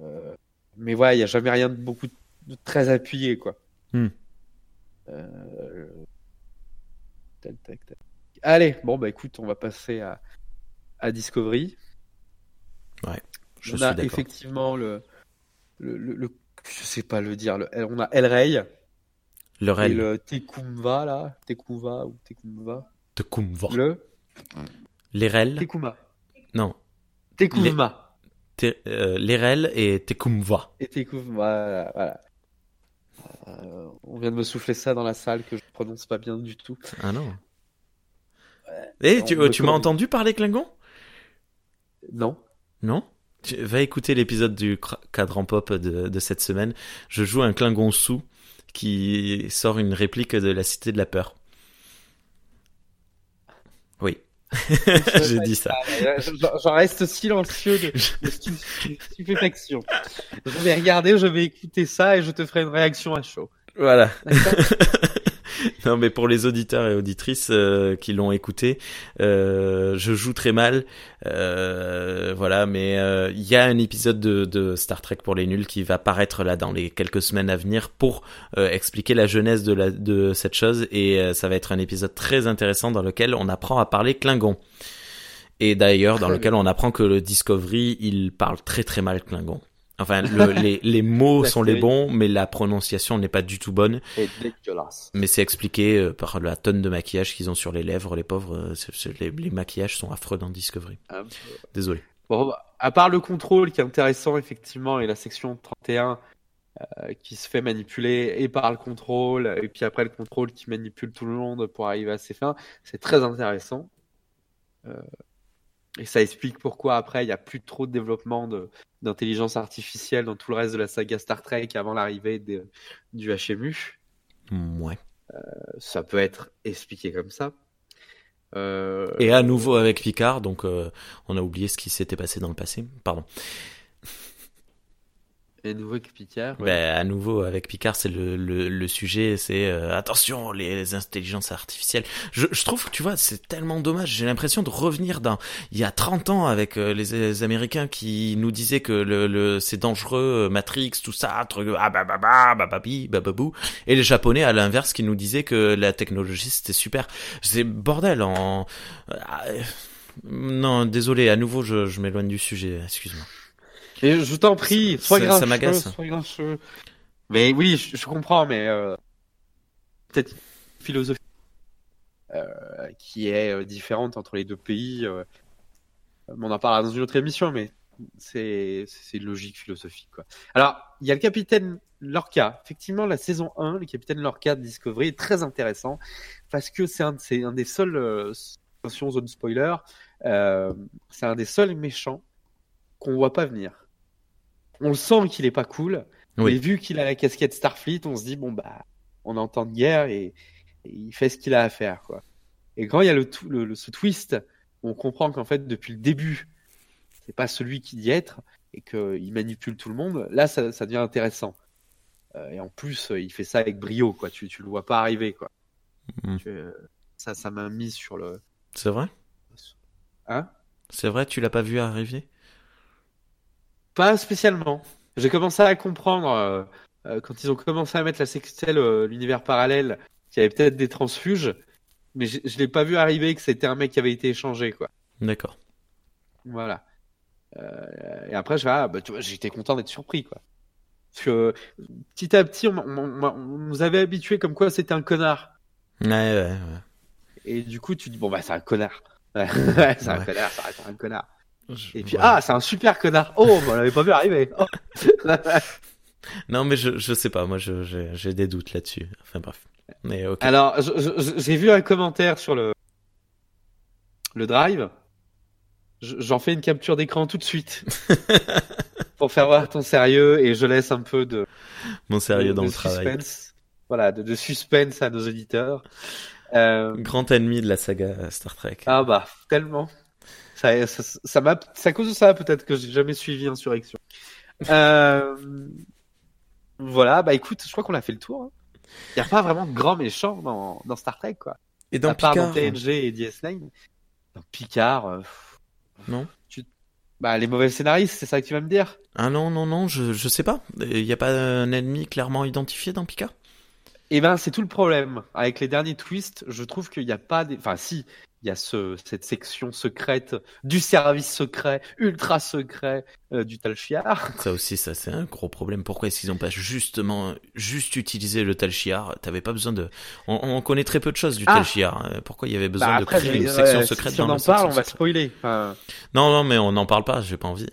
Euh, 0.00 0.34
mais 0.76 0.94
voilà, 0.94 1.14
il 1.14 1.18
n'y 1.18 1.22
a 1.22 1.26
jamais 1.26 1.50
rien 1.50 1.68
de 1.68 1.76
beaucoup 1.76 2.08
de 2.08 2.56
très 2.64 2.88
appuyé, 2.88 3.38
quoi. 3.38 3.54
Hmm. 3.92 4.08
Euh, 5.08 5.86
Allez, 8.42 8.76
bon 8.84 8.98
bah 8.98 9.08
écoute, 9.08 9.38
on 9.38 9.46
va 9.46 9.54
passer 9.54 10.00
à, 10.00 10.20
à 10.98 11.12
Discovery. 11.12 11.76
Ouais, 13.06 13.22
je 13.60 13.74
on 13.74 13.76
suis 13.76 13.84
a 13.84 13.98
effectivement 14.02 14.76
le, 14.76 15.02
le, 15.78 15.96
le, 15.96 16.28
je 16.68 16.82
sais 16.84 17.02
pas 17.02 17.20
le 17.20 17.36
dire, 17.36 17.58
le, 17.58 17.68
on 17.74 17.98
a 18.00 18.08
El 18.12 18.26
Rey. 18.26 18.66
Le 19.60 19.72
Rey. 19.72 19.88
le 19.88 20.18
Tekumva 20.18 21.04
là, 21.04 21.38
Tekumva 21.46 22.06
ou 22.06 22.16
Tekumva. 22.24 22.90
Tekumva. 23.14 23.68
Le. 23.74 24.06
L'Erel. 25.12 25.56
Tekuma. 25.58 25.96
Non. 26.54 26.74
Tekuma. 27.36 28.14
Euh, 28.62 29.18
L'Erel 29.18 29.70
et 29.74 30.04
Tekumva. 30.04 30.72
Et 30.80 30.88
Tekumva, 30.88 31.90
voilà. 31.94 32.20
Euh, 33.48 33.90
on 33.97 33.97
vient 34.28 34.34
de 34.34 34.36
me 34.36 34.42
souffler 34.42 34.74
ça 34.74 34.94
dans 34.94 35.02
la 35.02 35.14
salle 35.14 35.42
que 35.42 35.56
je 35.56 35.62
prononce 35.72 36.06
pas 36.06 36.18
bien 36.18 36.36
du 36.36 36.56
tout. 36.56 36.76
Ah 37.02 37.12
non. 37.12 37.32
Eh, 39.00 39.24
tu, 39.24 39.38
tu 39.50 39.62
m'as 39.62 39.72
entendu 39.72 40.08
parler 40.08 40.34
Klingon? 40.34 40.66
Non. 42.12 42.36
Non? 42.82 43.04
Tu, 43.42 43.56
Va 43.56 43.80
écouter 43.80 44.14
l'épisode 44.14 44.54
du 44.54 44.78
cadran 45.12 45.44
pop 45.44 45.72
de, 45.72 46.08
de, 46.08 46.20
cette 46.20 46.40
semaine. 46.40 46.74
Je 47.08 47.24
joue 47.24 47.42
un 47.42 47.52
Klingon 47.52 47.90
sous 47.90 48.22
qui 48.74 49.46
sort 49.48 49.78
une 49.78 49.94
réplique 49.94 50.36
de 50.36 50.50
la 50.50 50.62
Cité 50.62 50.92
de 50.92 50.98
la 50.98 51.06
Peur. 51.06 51.34
Oui. 54.00 54.18
J'ai 55.22 55.40
dit 55.40 55.56
ça. 55.56 55.74
J'en 56.62 56.74
reste 56.74 57.06
silencieux 57.06 57.78
de, 57.78 57.92
de 58.22 58.30
stupéfaction. 59.00 59.80
Je 60.44 60.58
vais 60.58 60.74
regarder, 60.74 61.16
je 61.18 61.26
vais 61.26 61.44
écouter 61.44 61.86
ça 61.86 62.18
et 62.18 62.22
je 62.22 62.30
te 62.30 62.44
ferai 62.44 62.62
une 62.62 62.68
réaction 62.68 63.14
à 63.14 63.22
chaud. 63.22 63.50
Voilà. 63.78 64.10
non, 65.86 65.96
mais 65.96 66.10
pour 66.10 66.28
les 66.28 66.46
auditeurs 66.46 66.88
et 66.88 66.94
auditrices 66.94 67.48
euh, 67.50 67.96
qui 67.96 68.12
l'ont 68.12 68.32
écouté, 68.32 68.78
euh, 69.20 69.96
je 69.96 70.14
joue 70.14 70.32
très 70.32 70.52
mal, 70.52 70.84
euh, 71.26 72.34
voilà. 72.36 72.66
Mais 72.66 72.98
euh, 72.98 73.30
il 73.30 73.42
y 73.42 73.56
a 73.56 73.64
un 73.64 73.78
épisode 73.78 74.20
de, 74.20 74.44
de, 74.44 74.76
Star 74.76 75.00
Trek 75.00 75.18
pour 75.22 75.34
les 75.34 75.46
nuls 75.46 75.66
qui 75.66 75.82
va 75.82 75.98
paraître 75.98 76.44
là 76.44 76.56
dans 76.56 76.72
les 76.72 76.90
quelques 76.90 77.22
semaines 77.22 77.50
à 77.50 77.56
venir 77.56 77.88
pour 77.88 78.22
euh, 78.56 78.68
expliquer 78.70 79.14
la 79.14 79.26
jeunesse 79.26 79.62
de, 79.62 79.72
la, 79.72 79.90
de 79.90 80.32
cette 80.32 80.54
chose 80.54 80.86
et 80.90 81.32
ça 81.34 81.48
va 81.48 81.54
être 81.54 81.72
un 81.72 81.78
épisode 81.78 82.14
très 82.14 82.46
intéressant 82.46 82.90
dans 82.90 83.02
lequel 83.02 83.34
on 83.34 83.48
apprend 83.48 83.78
à 83.78 83.86
parler 83.86 84.14
Klingon. 84.14 84.56
Et 85.60 85.74
d'ailleurs, 85.74 86.20
dans 86.20 86.28
lequel 86.28 86.54
on 86.54 86.66
apprend 86.66 86.92
que 86.92 87.02
le 87.02 87.20
Discovery, 87.20 87.96
il 88.00 88.30
parle 88.32 88.58
très 88.62 88.84
très 88.84 89.02
mal 89.02 89.22
Klingon. 89.22 89.60
Enfin, 89.98 90.22
le, 90.22 90.52
les, 90.62 90.80
les 90.82 91.02
mots 91.02 91.44
sont 91.44 91.62
les 91.62 91.76
bons, 91.76 92.10
mais 92.10 92.28
la 92.28 92.46
prononciation 92.46 93.18
n'est 93.18 93.28
pas 93.28 93.42
du 93.42 93.58
tout 93.58 93.72
bonne. 93.72 94.00
Et 94.16 94.28
dégueulasse. 94.40 95.10
Mais 95.14 95.26
c'est 95.26 95.42
expliqué 95.42 95.98
euh, 95.98 96.12
par 96.12 96.40
la 96.40 96.56
tonne 96.56 96.82
de 96.82 96.88
maquillage 96.88 97.34
qu'ils 97.34 97.50
ont 97.50 97.54
sur 97.54 97.72
les 97.72 97.82
lèvres, 97.82 98.16
les 98.16 98.22
pauvres. 98.22 98.56
Euh, 98.56 99.12
les, 99.20 99.30
les, 99.30 99.50
maquillages 99.50 99.96
sont 99.96 100.10
affreux 100.10 100.38
dans 100.38 100.50
Discovery. 100.50 100.98
Désolé. 101.74 102.02
Bon, 102.28 102.46
bah, 102.46 102.74
à 102.78 102.90
part 102.90 103.08
le 103.08 103.20
contrôle 103.20 103.72
qui 103.72 103.80
est 103.80 103.84
intéressant 103.84 104.36
effectivement 104.36 105.00
et 105.00 105.06
la 105.06 105.16
section 105.16 105.56
31 105.56 106.18
euh, 106.80 107.12
qui 107.22 107.34
se 107.34 107.48
fait 107.48 107.62
manipuler 107.62 108.36
et 108.38 108.48
par 108.48 108.70
le 108.70 108.76
contrôle 108.76 109.58
et 109.60 109.68
puis 109.68 109.84
après 109.84 110.04
le 110.04 110.10
contrôle 110.10 110.52
qui 110.52 110.70
manipule 110.70 111.10
tout 111.10 111.24
le 111.24 111.32
monde 111.32 111.66
pour 111.66 111.88
arriver 111.88 112.12
à 112.12 112.18
ses 112.18 112.34
fins, 112.34 112.54
c'est 112.84 112.98
très 112.98 113.24
intéressant. 113.24 113.88
Euh, 114.86 114.94
et 115.98 116.04
ça 116.04 116.20
explique 116.20 116.58
pourquoi 116.58 116.96
après 116.96 117.24
il 117.24 117.26
n'y 117.26 117.32
a 117.32 117.38
plus 117.38 117.60
trop 117.60 117.86
de 117.86 117.92
développement 117.92 118.48
d'intelligence 119.02 119.56
artificielle 119.56 120.24
dans 120.24 120.36
tout 120.36 120.50
le 120.50 120.56
reste 120.56 120.72
de 120.72 120.78
la 120.78 120.86
saga 120.88 121.18
Star 121.18 121.42
Trek 121.42 121.68
avant 121.74 121.94
l'arrivée 121.94 122.38
du 122.38 123.32
HMU. 123.34 123.98
Ouais. 124.50 124.98
Euh, 125.34 125.38
ça 125.78 126.02
peut 126.02 126.18
être 126.18 126.50
expliqué 126.64 127.12
comme 127.12 127.30
ça. 127.30 127.52
Euh... 128.56 129.08
Et 129.18 129.32
à 129.32 129.42
nouveau 129.42 129.74
avec 129.74 130.00
Picard, 130.00 130.40
donc 130.40 130.64
euh, 130.64 130.90
on 131.28 131.36
a 131.36 131.42
oublié 131.42 131.68
ce 131.68 131.76
qui 131.76 131.90
s'était 131.90 132.16
passé 132.16 132.40
dans 132.40 132.48
le 132.48 132.54
passé. 132.54 132.86
Pardon. 133.04 133.24
À 135.70 135.74
nouveau 135.74 135.92
avec 135.94 136.12
Picard. 136.12 136.60
ouais. 136.60 136.66
Ben, 136.66 136.96
à 136.96 137.04
nouveau, 137.04 137.42
avec 137.42 137.68
Picard, 137.68 137.96
c'est 137.96 138.08
le, 138.08 138.36
le, 138.36 138.68
le 138.68 138.88
sujet, 138.88 139.36
c'est 139.36 139.66
euh, 139.70 139.96
attention, 139.96 140.52
les 140.52 140.94
intelligences 140.94 141.52
artificielles. 141.52 142.04
Je, 142.32 142.46
je 142.50 142.64
trouve, 142.64 142.88
tu 142.90 143.02
vois, 143.02 143.16
c'est 143.16 143.46
tellement 143.48 143.80
dommage. 143.80 144.10
J'ai 144.10 144.26
l'impression 144.26 144.62
de 144.62 144.70
revenir 144.70 145.20
dans 145.20 145.38
il 145.72 145.78
y 145.78 145.84
a 145.84 145.90
30 145.90 146.30
ans 146.30 146.46
avec 146.46 146.76
euh, 146.76 146.92
les, 146.94 147.04
les 147.12 147.42
Américains 147.42 147.88
qui 147.88 148.36
nous 148.36 148.50
disaient 148.52 148.80
que 148.80 148.92
le, 148.92 149.26
le 149.26 149.60
c'est 149.60 149.76
dangereux, 149.78 150.46
euh, 150.46 150.48
Matrix, 150.48 150.92
tout 151.02 151.12
ça, 151.12 151.44
truc, 151.48 151.68
ah 151.78 151.90
bah 151.90 152.04
bah 152.04 152.18
bah 152.18 152.54
bah 152.56 152.66
babi, 152.66 153.08
bah 153.08 153.20
babou. 153.20 153.52
Et 153.86 153.94
les 153.96 154.02
Japonais, 154.02 154.44
à 154.44 154.52
l'inverse, 154.52 154.92
qui 154.92 155.02
nous 155.02 155.14
disaient 155.14 155.44
que 155.44 155.74
la 155.78 155.92
technologie 155.92 156.50
c'était 156.50 156.72
super. 156.72 157.06
C'est 157.42 157.64
bordel 157.64 158.22
en. 158.22 158.66
Euh, 159.10 159.16
Non, 160.24 160.84
désolé, 160.84 161.28
à 161.28 161.36
nouveau, 161.36 161.62
je, 161.62 161.86
je 161.86 162.00
m'éloigne 162.00 162.28
du 162.28 162.38
sujet. 162.38 162.80
Excuse-moi. 162.84 163.24
Et 164.02 164.20
je 164.20 164.36
t'en 164.36 164.56
prie, 164.56 164.98
sois 164.98 165.18
Ça- 165.18 165.24
ça 165.24 165.30
grincheux, 165.30 165.46
m'agace. 165.46 165.92
sois 165.94 166.06
grincheux. 166.06 166.58
Mais 167.30 167.52
oui, 167.52 167.76
je, 167.76 167.96
je 167.96 168.06
comprends, 168.06 168.46
mais 168.46 168.66
euh, 168.68 168.96
peut-être 170.08 170.34
philosophie 170.80 171.18
euh, 172.34 172.44
qui 172.98 173.28
est 173.28 173.52
euh, 173.52 173.64
différente 173.64 174.16
entre 174.16 174.36
les 174.36 174.44
deux 174.44 174.56
pays. 174.56 175.04
euh, 175.06 175.24
on 176.28 176.50
en 176.50 176.58
parlera 176.58 176.82
dans 176.82 176.90
une 176.94 177.00
autre 177.02 177.16
émission, 177.16 177.50
mais 177.52 177.72
c'est 178.18 178.84
c'est 178.86 179.16
une 179.18 179.24
logique 179.24 179.58
philosophique. 179.58 180.08
Quoi. 180.14 180.24
Alors, 180.54 180.76
il 181.00 181.06
y 181.08 181.10
a 181.10 181.14
le 181.14 181.20
capitaine 181.20 181.80
Lorca. 182.00 182.60
Effectivement, 182.64 183.06
la 183.06 183.16
saison 183.16 183.50
1, 183.56 183.78
le 183.78 183.86
capitaine 183.86 184.20
Lorca 184.20 184.54
de 184.54 184.60
Discovery 184.62 185.08
est 185.08 185.18
très 185.18 185.42
intéressant 185.42 185.98
parce 186.50 186.70
que 186.70 186.86
c'est 186.86 187.02
un, 187.02 187.16
c'est 187.18 187.42
un 187.42 187.52
des 187.52 187.64
seuls, 187.64 187.96
euh, 187.96 188.32
attention 188.84 189.10
zone 189.10 189.26
spoiler, 189.26 189.74
euh, 190.26 190.72
c'est 191.10 191.26
un 191.26 191.34
des 191.34 191.44
seuls 191.46 191.74
méchants 191.74 192.22
qu'on 193.00 193.14
voit 193.14 193.32
pas 193.32 193.46
venir. 193.46 193.72
On 194.80 194.88
le 194.90 194.94
sent 194.94 195.28
qu'il 195.30 195.44
est 195.44 195.50
pas 195.50 195.64
cool, 195.64 196.06
Oui. 196.36 196.54
mais 196.54 196.58
vu 196.58 196.78
qu'il 196.78 196.98
a 197.00 197.04
la 197.04 197.14
casquette 197.14 197.54
Starfleet, 197.54 198.06
on 198.06 198.16
se 198.16 198.24
dit 198.24 198.36
bon 198.36 198.52
bah 198.52 198.84
on 199.24 199.36
est 199.36 199.40
en 199.40 199.48
temps 199.48 199.66
de 199.66 199.72
guerre 199.72 200.06
et, 200.06 200.26
et 200.84 200.90
il 200.90 201.12
fait 201.12 201.28
ce 201.28 201.38
qu'il 201.38 201.54
a 201.54 201.62
à 201.62 201.68
faire 201.68 202.02
quoi. 202.02 202.22
Et 202.76 202.86
quand 202.86 203.00
il 203.00 203.06
y 203.06 203.10
a 203.10 203.14
le, 203.14 203.28
tout- 203.28 203.48
le, 203.48 203.64
le- 203.64 203.74
ce 203.74 203.90
twist, 203.90 204.36
on 204.82 204.94
comprend 204.94 205.32
qu'en 205.32 205.44
fait 205.44 205.66
depuis 205.66 205.92
le 205.92 205.98
début, 205.98 206.46
c'est 207.26 207.34
pas 207.34 207.48
celui 207.48 207.80
qui 207.80 207.96
dit 207.96 208.10
être 208.10 208.40
et 208.74 208.80
qu'il 208.82 209.32
manipule 209.32 209.76
tout 209.76 209.88
le 209.88 209.94
monde. 209.96 210.28
Là, 210.30 210.46
ça, 210.46 210.72
ça 210.72 210.86
devient 210.86 210.98
intéressant. 210.98 211.56
Euh, 212.36 212.50
et 212.50 212.60
en 212.60 212.68
plus, 212.68 213.10
euh, 213.10 213.20
il 213.20 213.32
fait 213.32 213.44
ça 213.44 213.58
avec 213.58 213.78
brio 213.78 214.12
quoi. 214.12 214.30
Tu 214.30 214.48
tu 214.48 214.62
le 214.62 214.68
vois 214.68 214.86
pas 214.86 215.00
arriver 215.00 215.32
quoi. 215.34 215.50
Mm. 216.24 216.36
Tu- 216.38 216.48
euh, 216.48 216.72
ça 217.16 217.34
ça 217.34 217.50
m'a 217.50 217.68
mis 217.68 217.90
sur 217.90 218.16
le 218.16 218.40
C'est 218.74 218.90
vrai? 218.90 219.08
Hein? 220.26 220.48
C'est 220.90 221.08
vrai, 221.08 221.26
tu 221.26 221.40
l'as 221.40 221.50
pas 221.50 221.62
vu 221.62 221.78
arriver? 221.78 222.28
Pas 223.98 224.16
spécialement. 224.16 224.80
J'ai 225.16 225.28
commencé 225.28 225.60
à 225.60 225.74
comprendre 225.74 226.30
euh, 226.30 226.62
euh, 227.06 227.20
quand 227.20 227.42
ils 227.42 227.50
ont 227.50 227.56
commencé 227.56 227.98
à 227.98 228.04
mettre 228.04 228.20
la 228.20 228.26
sextelle, 228.26 228.78
euh, 228.78 229.08
l'univers 229.08 229.42
parallèle, 229.42 229.98
qu'il 230.30 230.40
y 230.40 230.46
avait 230.46 230.54
peut-être 230.54 230.76
des 230.76 230.86
transfuges, 230.86 231.52
mais 232.14 232.26
je 232.26 232.38
je 232.44 232.58
l'ai 232.58 232.68
pas 232.68 232.84
vu 232.84 232.96
arriver 232.96 233.34
que 233.34 233.40
c'était 233.40 233.66
un 233.66 233.74
mec 233.74 233.90
qui 233.90 233.98
avait 233.98 234.12
été 234.12 234.28
échangé, 234.28 234.70
quoi. 234.70 234.88
D'accord. 235.20 235.58
Voilà. 236.44 236.84
Euh, 237.56 238.28
et 238.30 238.34
après, 238.36 238.56
je 238.56 238.66
vais, 238.66 238.70
ah, 238.70 238.86
bah, 238.86 239.00
tu 239.00 239.10
vois, 239.10 239.20
j'étais 239.20 239.50
content 239.50 239.74
d'être 239.74 239.88
surpris, 239.88 240.22
quoi. 240.22 240.40
Parce 241.12 241.24
que 241.24 241.52
petit 242.14 242.36
à 242.36 242.44
petit, 242.44 242.68
on, 242.68 242.78
on- 242.78 242.98
on- 242.98 243.24
on 243.24 243.58
nous 243.58 243.82
avait 243.82 243.98
habitués 243.98 244.38
comme 244.38 244.54
quoi 244.54 244.70
c'était 244.70 244.94
un 244.94 245.02
connard. 245.02 245.50
Ouais, 246.02 246.08
ouais, 246.10 246.52
ouais. 246.52 246.80
Et 247.44 247.62
du 247.62 247.80
coup, 247.80 247.96
tu 247.96 248.10
dis, 248.10 248.18
bon, 248.18 248.30
bah, 248.30 248.42
c'est 248.42 248.52
un 248.52 248.60
connard. 248.60 249.02
Ouais, 249.34 249.96
c'est 249.98 250.08
un 250.08 250.20
Ouais. 250.20 250.24
connard, 250.24 250.50
ça 250.52 250.62
reste 250.62 250.82
un 250.88 250.94
connard. 250.94 251.26
Je- 251.68 251.98
Et 251.98 252.02
puis, 252.02 252.16
voilà. 252.16 252.36
ah, 252.36 252.40
c'est 252.40 252.52
un 252.52 252.60
super 252.60 252.98
connard. 252.98 253.32
Oh, 253.36 253.60
on 253.68 253.74
l'avait 253.74 253.90
pas 253.90 254.02
vu 254.02 254.10
arriver. 254.12 254.50
Oh. 254.58 254.66
Non, 256.48 256.64
mais 256.64 256.76
je, 256.76 256.98
je 256.98 257.14
sais 257.14 257.30
pas, 257.30 257.46
moi 257.46 257.56
je- 257.58 257.82
j'ai 258.12 258.34
des 258.34 258.46
doutes 258.48 258.72
là-dessus. 258.74 259.08
Enfin 259.22 259.40
bref. 259.40 259.60
Mais 260.02 260.26
ok. 260.26 260.38
Alors, 260.44 260.76
j'ai 261.36 261.56
vu 261.56 261.70
un 261.70 261.80
commentaire 261.80 262.38
sur 262.38 262.54
le 262.54 262.72
le 264.34 264.46
drive. 264.46 264.90
Je- 266.02 266.16
J'en 266.20 266.38
fais 266.38 266.52
une 266.52 266.60
capture 266.60 266.96
d'écran 266.96 267.26
tout 267.26 267.38
de 267.38 267.44
suite 267.44 267.84
pour 269.16 269.32
faire 269.32 269.46
voir 269.46 269.68
ton 269.68 269.80
sérieux 269.82 270.40
et 270.44 270.54
je 270.54 270.66
laisse 270.66 270.92
un 270.92 271.00
peu 271.00 271.24
de, 271.26 271.46
Mon 272.08 272.20
sérieux 272.20 272.48
de- 272.48 272.52
dans 272.52 272.62
de 272.62 272.66
le 272.68 272.72
travail. 272.72 273.04
suspense. 273.06 273.54
Voilà, 273.88 274.12
de, 274.12 274.22
de 274.22 274.34
suspense 274.34 275.00
à 275.00 275.08
nos 275.10 275.26
auditeurs. 275.26 275.82
Euh, 276.54 276.94
Grand 276.98 277.30
ennemi 277.30 277.60
de 277.62 277.68
la 277.68 277.76
saga 277.78 278.30
Star 278.30 278.54
Trek. 278.54 278.78
ah 278.86 279.02
bah 279.02 279.26
tellement. 279.48 279.88
Ça, 280.58 280.88
ça, 280.88 281.04
ça 281.22 281.40
m'a, 281.40 281.58
c'est 281.74 281.90
à 281.90 281.92
cause 281.92 282.08
de 282.08 282.14
ça 282.14 282.34
peut-être 282.34 282.64
que 282.64 282.74
j'ai 282.74 282.90
jamais 282.90 283.14
suivi 283.14 283.46
Insurrection. 283.46 283.98
Euh, 284.70 285.36
voilà, 286.80 287.22
bah 287.22 287.32
écoute, 287.32 287.62
je 287.64 287.70
crois 287.70 287.84
qu'on 287.84 287.94
a 287.94 288.00
fait 288.00 288.10
le 288.10 288.18
tour. 288.18 288.50
Il 289.14 289.20
n'y 289.20 289.24
a 289.24 289.28
pas 289.28 289.40
vraiment 289.40 289.66
de 289.66 289.72
grand 289.72 289.94
méchant 289.94 290.42
dans, 290.42 290.82
dans 290.84 290.96
Star 290.96 291.16
Trek 291.16 291.36
quoi. 291.36 291.58
Et 291.92 292.00
dans 292.00 292.08
à 292.08 292.14
part 292.14 292.32
Picard, 292.32 292.48
dans 292.48 292.54
TNG 292.54 292.88
et 292.88 293.12
DS9, 293.12 293.60
dans 294.34 294.42
Picard, 294.50 295.06
euh, 295.06 295.20
non 296.08 296.26
bah 297.20 297.36
les 297.36 297.46
mauvais 297.46 297.68
scénaristes, 297.68 298.16
c'est 298.18 298.26
ça 298.26 298.40
que 298.40 298.46
tu 298.46 298.54
vas 298.54 298.60
me 298.60 298.68
dire 298.68 298.98
Ah 299.16 299.30
non, 299.30 299.50
non, 299.50 299.66
non, 299.66 299.88
je, 299.88 300.12
je 300.12 300.28
sais 300.28 300.42
pas. 300.42 300.60
Il 300.80 301.04
y 301.04 301.12
a 301.12 301.16
pas 301.16 301.30
un 301.30 301.72
ennemi 301.72 302.06
clairement 302.06 302.44
identifié 302.44 302.92
dans 302.92 303.04
Picard? 303.04 303.34
Eh 304.10 304.20
ben, 304.20 304.36
c'est 304.36 304.50
tout 304.50 304.62
le 304.62 304.68
problème. 304.68 305.22
Avec 305.34 305.60
les 305.60 305.68
derniers 305.68 305.96
twists, 305.96 306.44
je 306.46 306.64
trouve 306.64 306.88
qu'il 306.88 307.04
n'y 307.04 307.12
a 307.12 307.18
pas 307.18 307.44
des... 307.44 307.56
Enfin, 307.56 307.76
si, 307.76 308.06
il 308.42 308.48
y 308.48 308.50
a 308.50 308.54
ce, 308.54 308.96
cette 309.04 309.24
section 309.24 309.72
secrète 309.72 310.36
du 310.64 310.78
service 310.80 311.28
secret, 311.32 311.80
ultra 311.98 312.38
secret 312.38 313.04
euh, 313.32 313.42
du 313.44 313.58
Tal 313.58 313.74
Shiar. 313.74 314.30
Ça 314.38 314.52
aussi, 314.52 314.76
ça 314.76 314.94
c'est 314.94 315.10
un 315.10 315.24
gros 315.24 315.48
problème. 315.48 315.82
Pourquoi 315.82 316.08
est-ce 316.08 316.20
qu'ils 316.20 316.30
ont 316.30 316.36
pas 316.36 316.50
justement 316.50 317.34
juste 317.54 317.96
utilisé 317.96 318.44
le 318.44 318.54
Tal 318.54 318.70
Shiar 318.70 319.16
T'avais 319.20 319.40
pas 319.40 319.52
besoin 319.52 319.72
de. 319.72 319.88
On, 320.28 320.38
on 320.42 320.60
connaît 320.62 320.84
très 320.84 321.00
peu 321.00 321.10
de 321.12 321.16
choses 321.16 321.36
du 321.36 321.44
Ah. 321.46 321.54
Tal 321.56 321.64
Shiar. 321.64 322.06
Euh, 322.12 322.20
Pourquoi 322.24 322.48
il 322.48 322.54
y 322.54 322.56
avait 322.56 322.68
besoin 322.68 322.94
Bah, 322.94 323.00
de 323.00 323.04
créer 323.06 323.32
je- 323.32 323.36
une 323.38 323.48
section 323.48 323.82
secrète 323.82 324.12
si, 324.12 324.18
dans 324.18 324.28
on 324.28 324.36
en 324.36 324.38
parle, 324.38 324.66
on 324.68 324.70
va 324.74 324.84
spoiler. 324.84 325.32
Enfin, 325.38 325.74
Non, 326.14 326.30
non, 326.30 326.44
mais 326.44 326.58
on 326.58 326.72
n'en 326.72 326.86
parle 326.86 327.04
pas. 327.04 327.20
J'ai 327.20 327.36
pas 327.36 327.48
envie. 327.48 327.66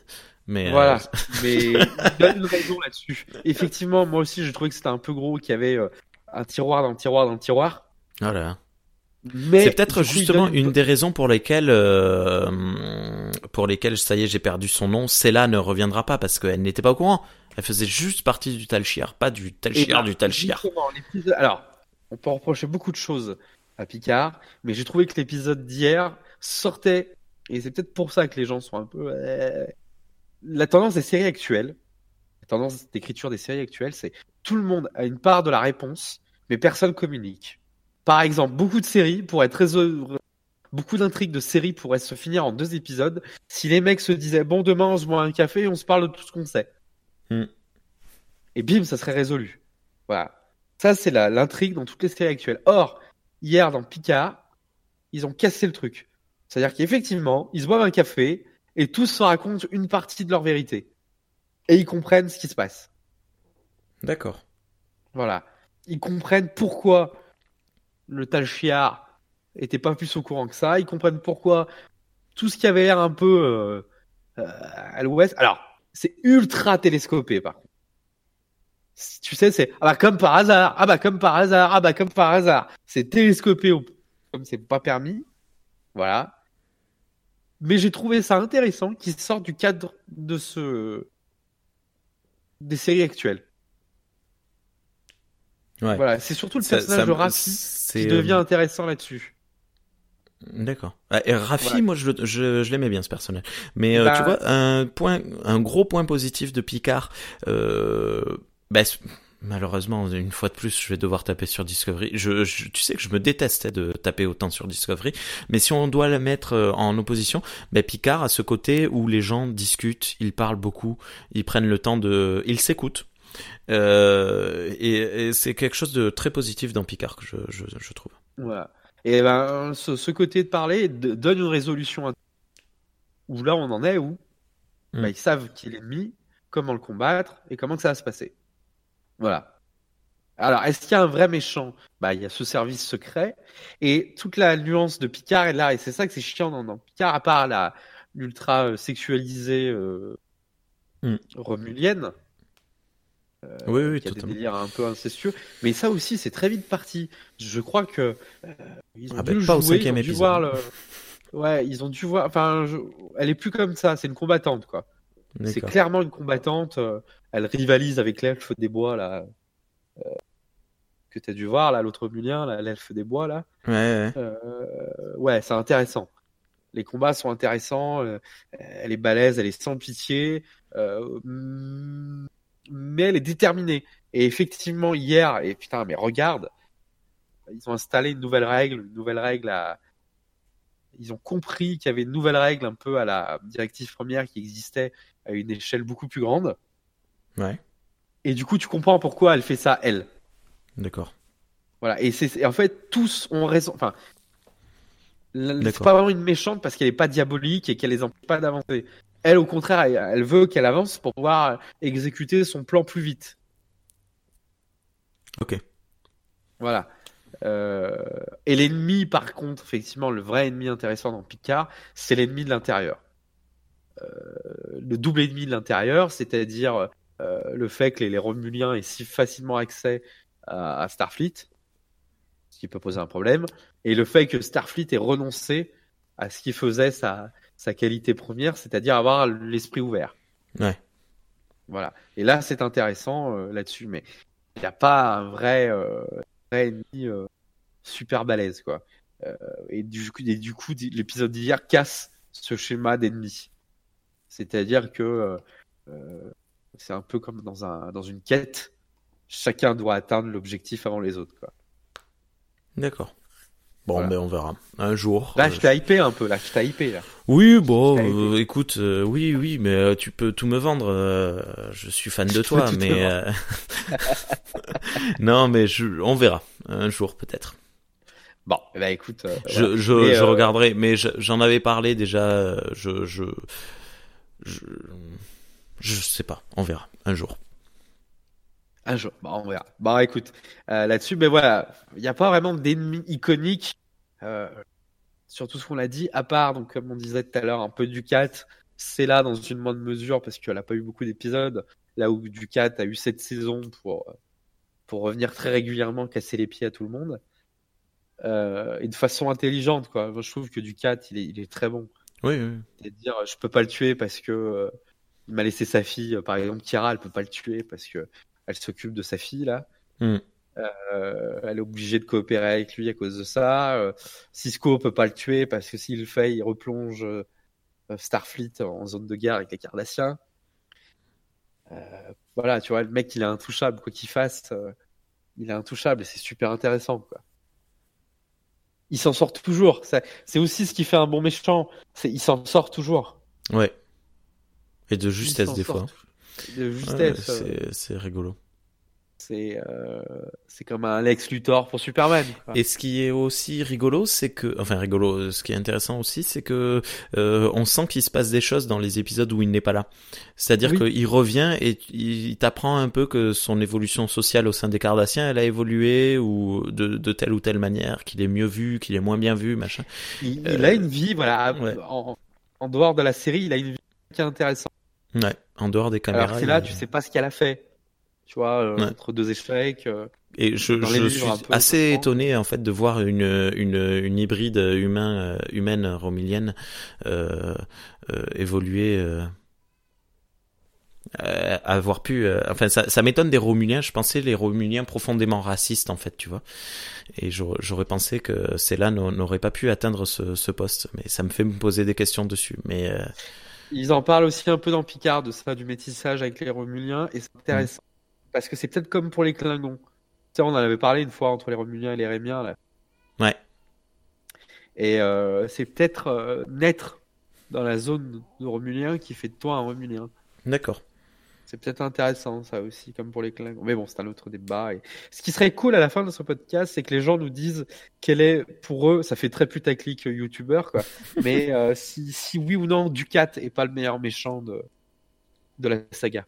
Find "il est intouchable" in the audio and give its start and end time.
333.15-333.79, 335.37-336.03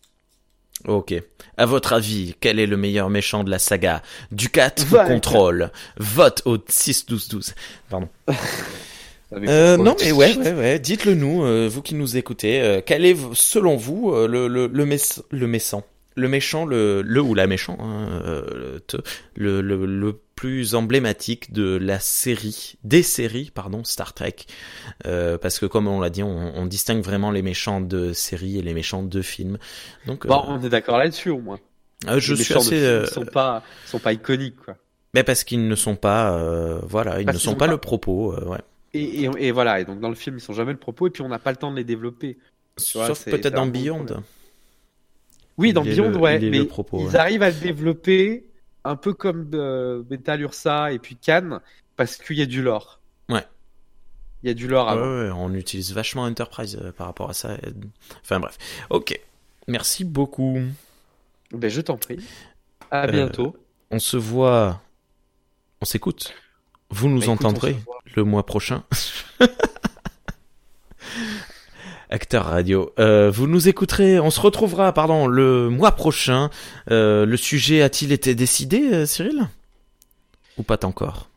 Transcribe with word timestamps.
Ok. 0.85 1.13
À 1.57 1.65
votre 1.65 1.91
avis, 1.91 2.33
quel 2.39 2.57
est 2.57 2.67
le 2.67 2.77
meilleur 2.77 3.09
méchant 3.09 3.43
de 3.43 3.49
la 3.49 3.59
saga? 3.59 4.01
Ducat 4.31 4.75
ou. 4.93 4.95
Contrôle 4.95 5.73
Vote 5.97 6.41
au 6.45 6.55
6-12-12. 6.55 7.53
Pardon. 7.89 8.07
Mais 9.31 9.49
Euh, 9.49 9.77
non, 9.77 9.95
mais 9.99 10.11
ouais, 10.11 10.35
ouais, 10.37 10.53
ouais. 10.53 10.79
Dites-le 10.79 11.13
nous, 11.15 11.43
euh, 11.43 11.67
vous 11.69 11.81
qui 11.81 11.95
nous 11.95 12.15
écoutez. 12.17 12.61
euh, 12.61 12.81
quel 12.85 13.05
est, 13.05 13.15
selon 13.33 13.75
vous, 13.75 14.11
euh, 14.13 14.27
le, 14.27 14.47
le, 14.47 14.67
le, 14.67 14.85
le 15.31 15.47
méchant 15.47 15.83
Le 16.15 16.27
méchant, 16.29 16.65
le, 16.65 17.01
le 17.01 17.21
ou 17.21 17.33
la 17.35 17.45
méchant, 17.47 17.77
hein, 17.81 18.21
euh, 18.25 18.73
le, 18.73 18.79
te- 18.79 18.97
le, 19.35 19.61
le, 19.61 19.85
le 19.85 20.13
plus 20.35 20.75
emblématique 20.75 21.51
de 21.51 21.77
la 21.77 21.99
série, 21.99 22.75
des 22.83 23.03
séries, 23.03 23.51
pardon, 23.53 23.83
Star 23.83 24.13
Trek. 24.13 24.35
Euh, 25.05 25.37
parce 25.37 25.59
que 25.59 25.65
comme 25.65 25.87
on 25.87 25.99
l'a 25.99 26.09
dit, 26.09 26.23
on, 26.23 26.53
on 26.55 26.65
distingue 26.65 27.01
vraiment 27.03 27.31
les 27.31 27.41
méchants 27.41 27.81
de 27.81 28.13
séries 28.13 28.57
et 28.59 28.61
les 28.61 28.73
méchants 28.73 29.03
de 29.03 29.21
films. 29.21 29.57
Donc, 30.05 30.25
euh, 30.25 30.29
Bon, 30.29 30.43
on 30.47 30.61
est 30.63 30.69
d'accord 30.69 30.99
là-dessus, 30.99 31.31
au 31.31 31.39
moins. 31.39 31.59
euh, 32.07 32.19
je 32.19 32.33
les 32.33 32.43
suis 32.43 32.53
méchants 32.53 32.69
de 32.69 32.75
assez... 32.75 32.79
films 32.79 33.05
sont 33.25 33.25
pas, 33.31 33.63
sont 33.85 33.99
pas 33.99 34.13
iconiques, 34.13 34.57
quoi. 34.63 34.77
Mais 35.13 35.23
parce 35.23 35.43
qu'ils 35.43 35.67
ne 35.67 35.75
sont 35.75 35.95
pas, 35.95 36.37
euh, 36.37 36.79
voilà, 36.83 37.19
ils 37.19 37.25
Parce 37.25 37.37
ne 37.37 37.41
sont 37.41 37.51
ont 37.51 37.55
pas, 37.55 37.65
pas- 37.65 37.71
le 37.71 37.77
propos, 37.77 38.33
euh, 38.33 38.45
ouais. 38.45 38.59
Et, 38.97 39.23
et, 39.23 39.29
et 39.47 39.51
voilà. 39.51 39.79
Et 39.79 39.85
donc, 39.85 39.99
dans 39.99 40.09
le 40.09 40.15
film, 40.15 40.37
ils 40.37 40.41
sont 40.41 40.53
jamais 40.53 40.71
le 40.73 40.79
propos, 40.79 41.07
et 41.07 41.09
puis 41.09 41.21
on 41.21 41.27
n'a 41.29 41.39
pas 41.39 41.51
le 41.51 41.57
temps 41.57 41.71
de 41.71 41.77
les 41.77 41.83
développer. 41.83 42.37
vois, 42.93 43.07
Sauf 43.07 43.25
peut-être 43.25 43.53
dans 43.55 43.65
Beyond. 43.65 43.97
problème. 44.05 44.23
Oui, 45.57 45.73
dans 45.73 45.83
Il 45.83 45.91
Beyond, 45.95 46.09
le- 46.11 46.17
ouais, 46.17 46.39
il 46.41 46.51
mais 46.51 46.63
propos, 46.65 46.99
ils 47.01 47.07
ouais. 47.07 47.15
arrivent 47.15 47.41
à 47.43 47.49
le 47.49 47.59
développer 47.59 48.45
un 48.83 48.95
peu 48.95 49.13
comme 49.13 49.49
euh, 49.53 50.03
Metal 50.09 50.39
Ursa 50.41 50.91
et 50.91 50.99
puis 50.99 51.15
Khan, 51.17 51.59
parce 51.95 52.17
qu'il 52.17 52.37
y 52.37 52.41
a 52.41 52.45
du 52.45 52.61
lore. 52.61 52.99
Ouais. 53.29 53.43
Il 54.43 54.47
y 54.47 54.51
a 54.51 54.53
du 54.53 54.67
lore 54.67 54.87
avant. 54.87 55.01
ouais, 55.01 55.31
on 55.31 55.53
utilise 55.55 55.93
vachement 55.93 56.23
Enterprise 56.23 56.77
euh, 56.81 56.91
par 56.91 57.07
rapport 57.07 57.29
à 57.29 57.33
ça. 57.33 57.57
Enfin 58.21 58.39
bref. 58.39 58.57
Ok. 58.91 59.19
Merci 59.67 60.05
beaucoup. 60.05 60.59
Ben, 61.51 61.69
je 61.69 61.81
t'en 61.81 61.97
prie. 61.97 62.19
À 62.91 63.07
Euh, 63.07 63.11
bientôt. 63.11 63.55
On 63.89 63.99
se 63.99 64.15
voit. 64.15 64.79
On 65.81 65.85
s'écoute. 65.85 66.33
Vous 66.89 67.09
nous 67.09 67.21
Bah, 67.21 67.29
entendrez 67.29 67.75
le 68.15 68.23
mois 68.23 68.45
prochain. 68.45 68.83
Acteur 72.09 72.45
radio. 72.45 72.93
Euh, 72.99 73.29
vous 73.29 73.47
nous 73.47 73.67
écouterez. 73.67 74.19
On 74.19 74.29
se 74.29 74.39
retrouvera, 74.39 74.93
pardon, 74.93 75.27
le 75.27 75.69
mois 75.69 75.91
prochain. 75.91 76.49
Euh, 76.89 77.25
le 77.25 77.35
sujet 77.37 77.81
a-t-il 77.81 78.13
été 78.13 78.33
décidé, 78.33 78.93
euh, 78.93 79.05
Cyril? 79.05 79.47
Ou 80.57 80.63
pas 80.63 80.85
encore? 80.85 81.29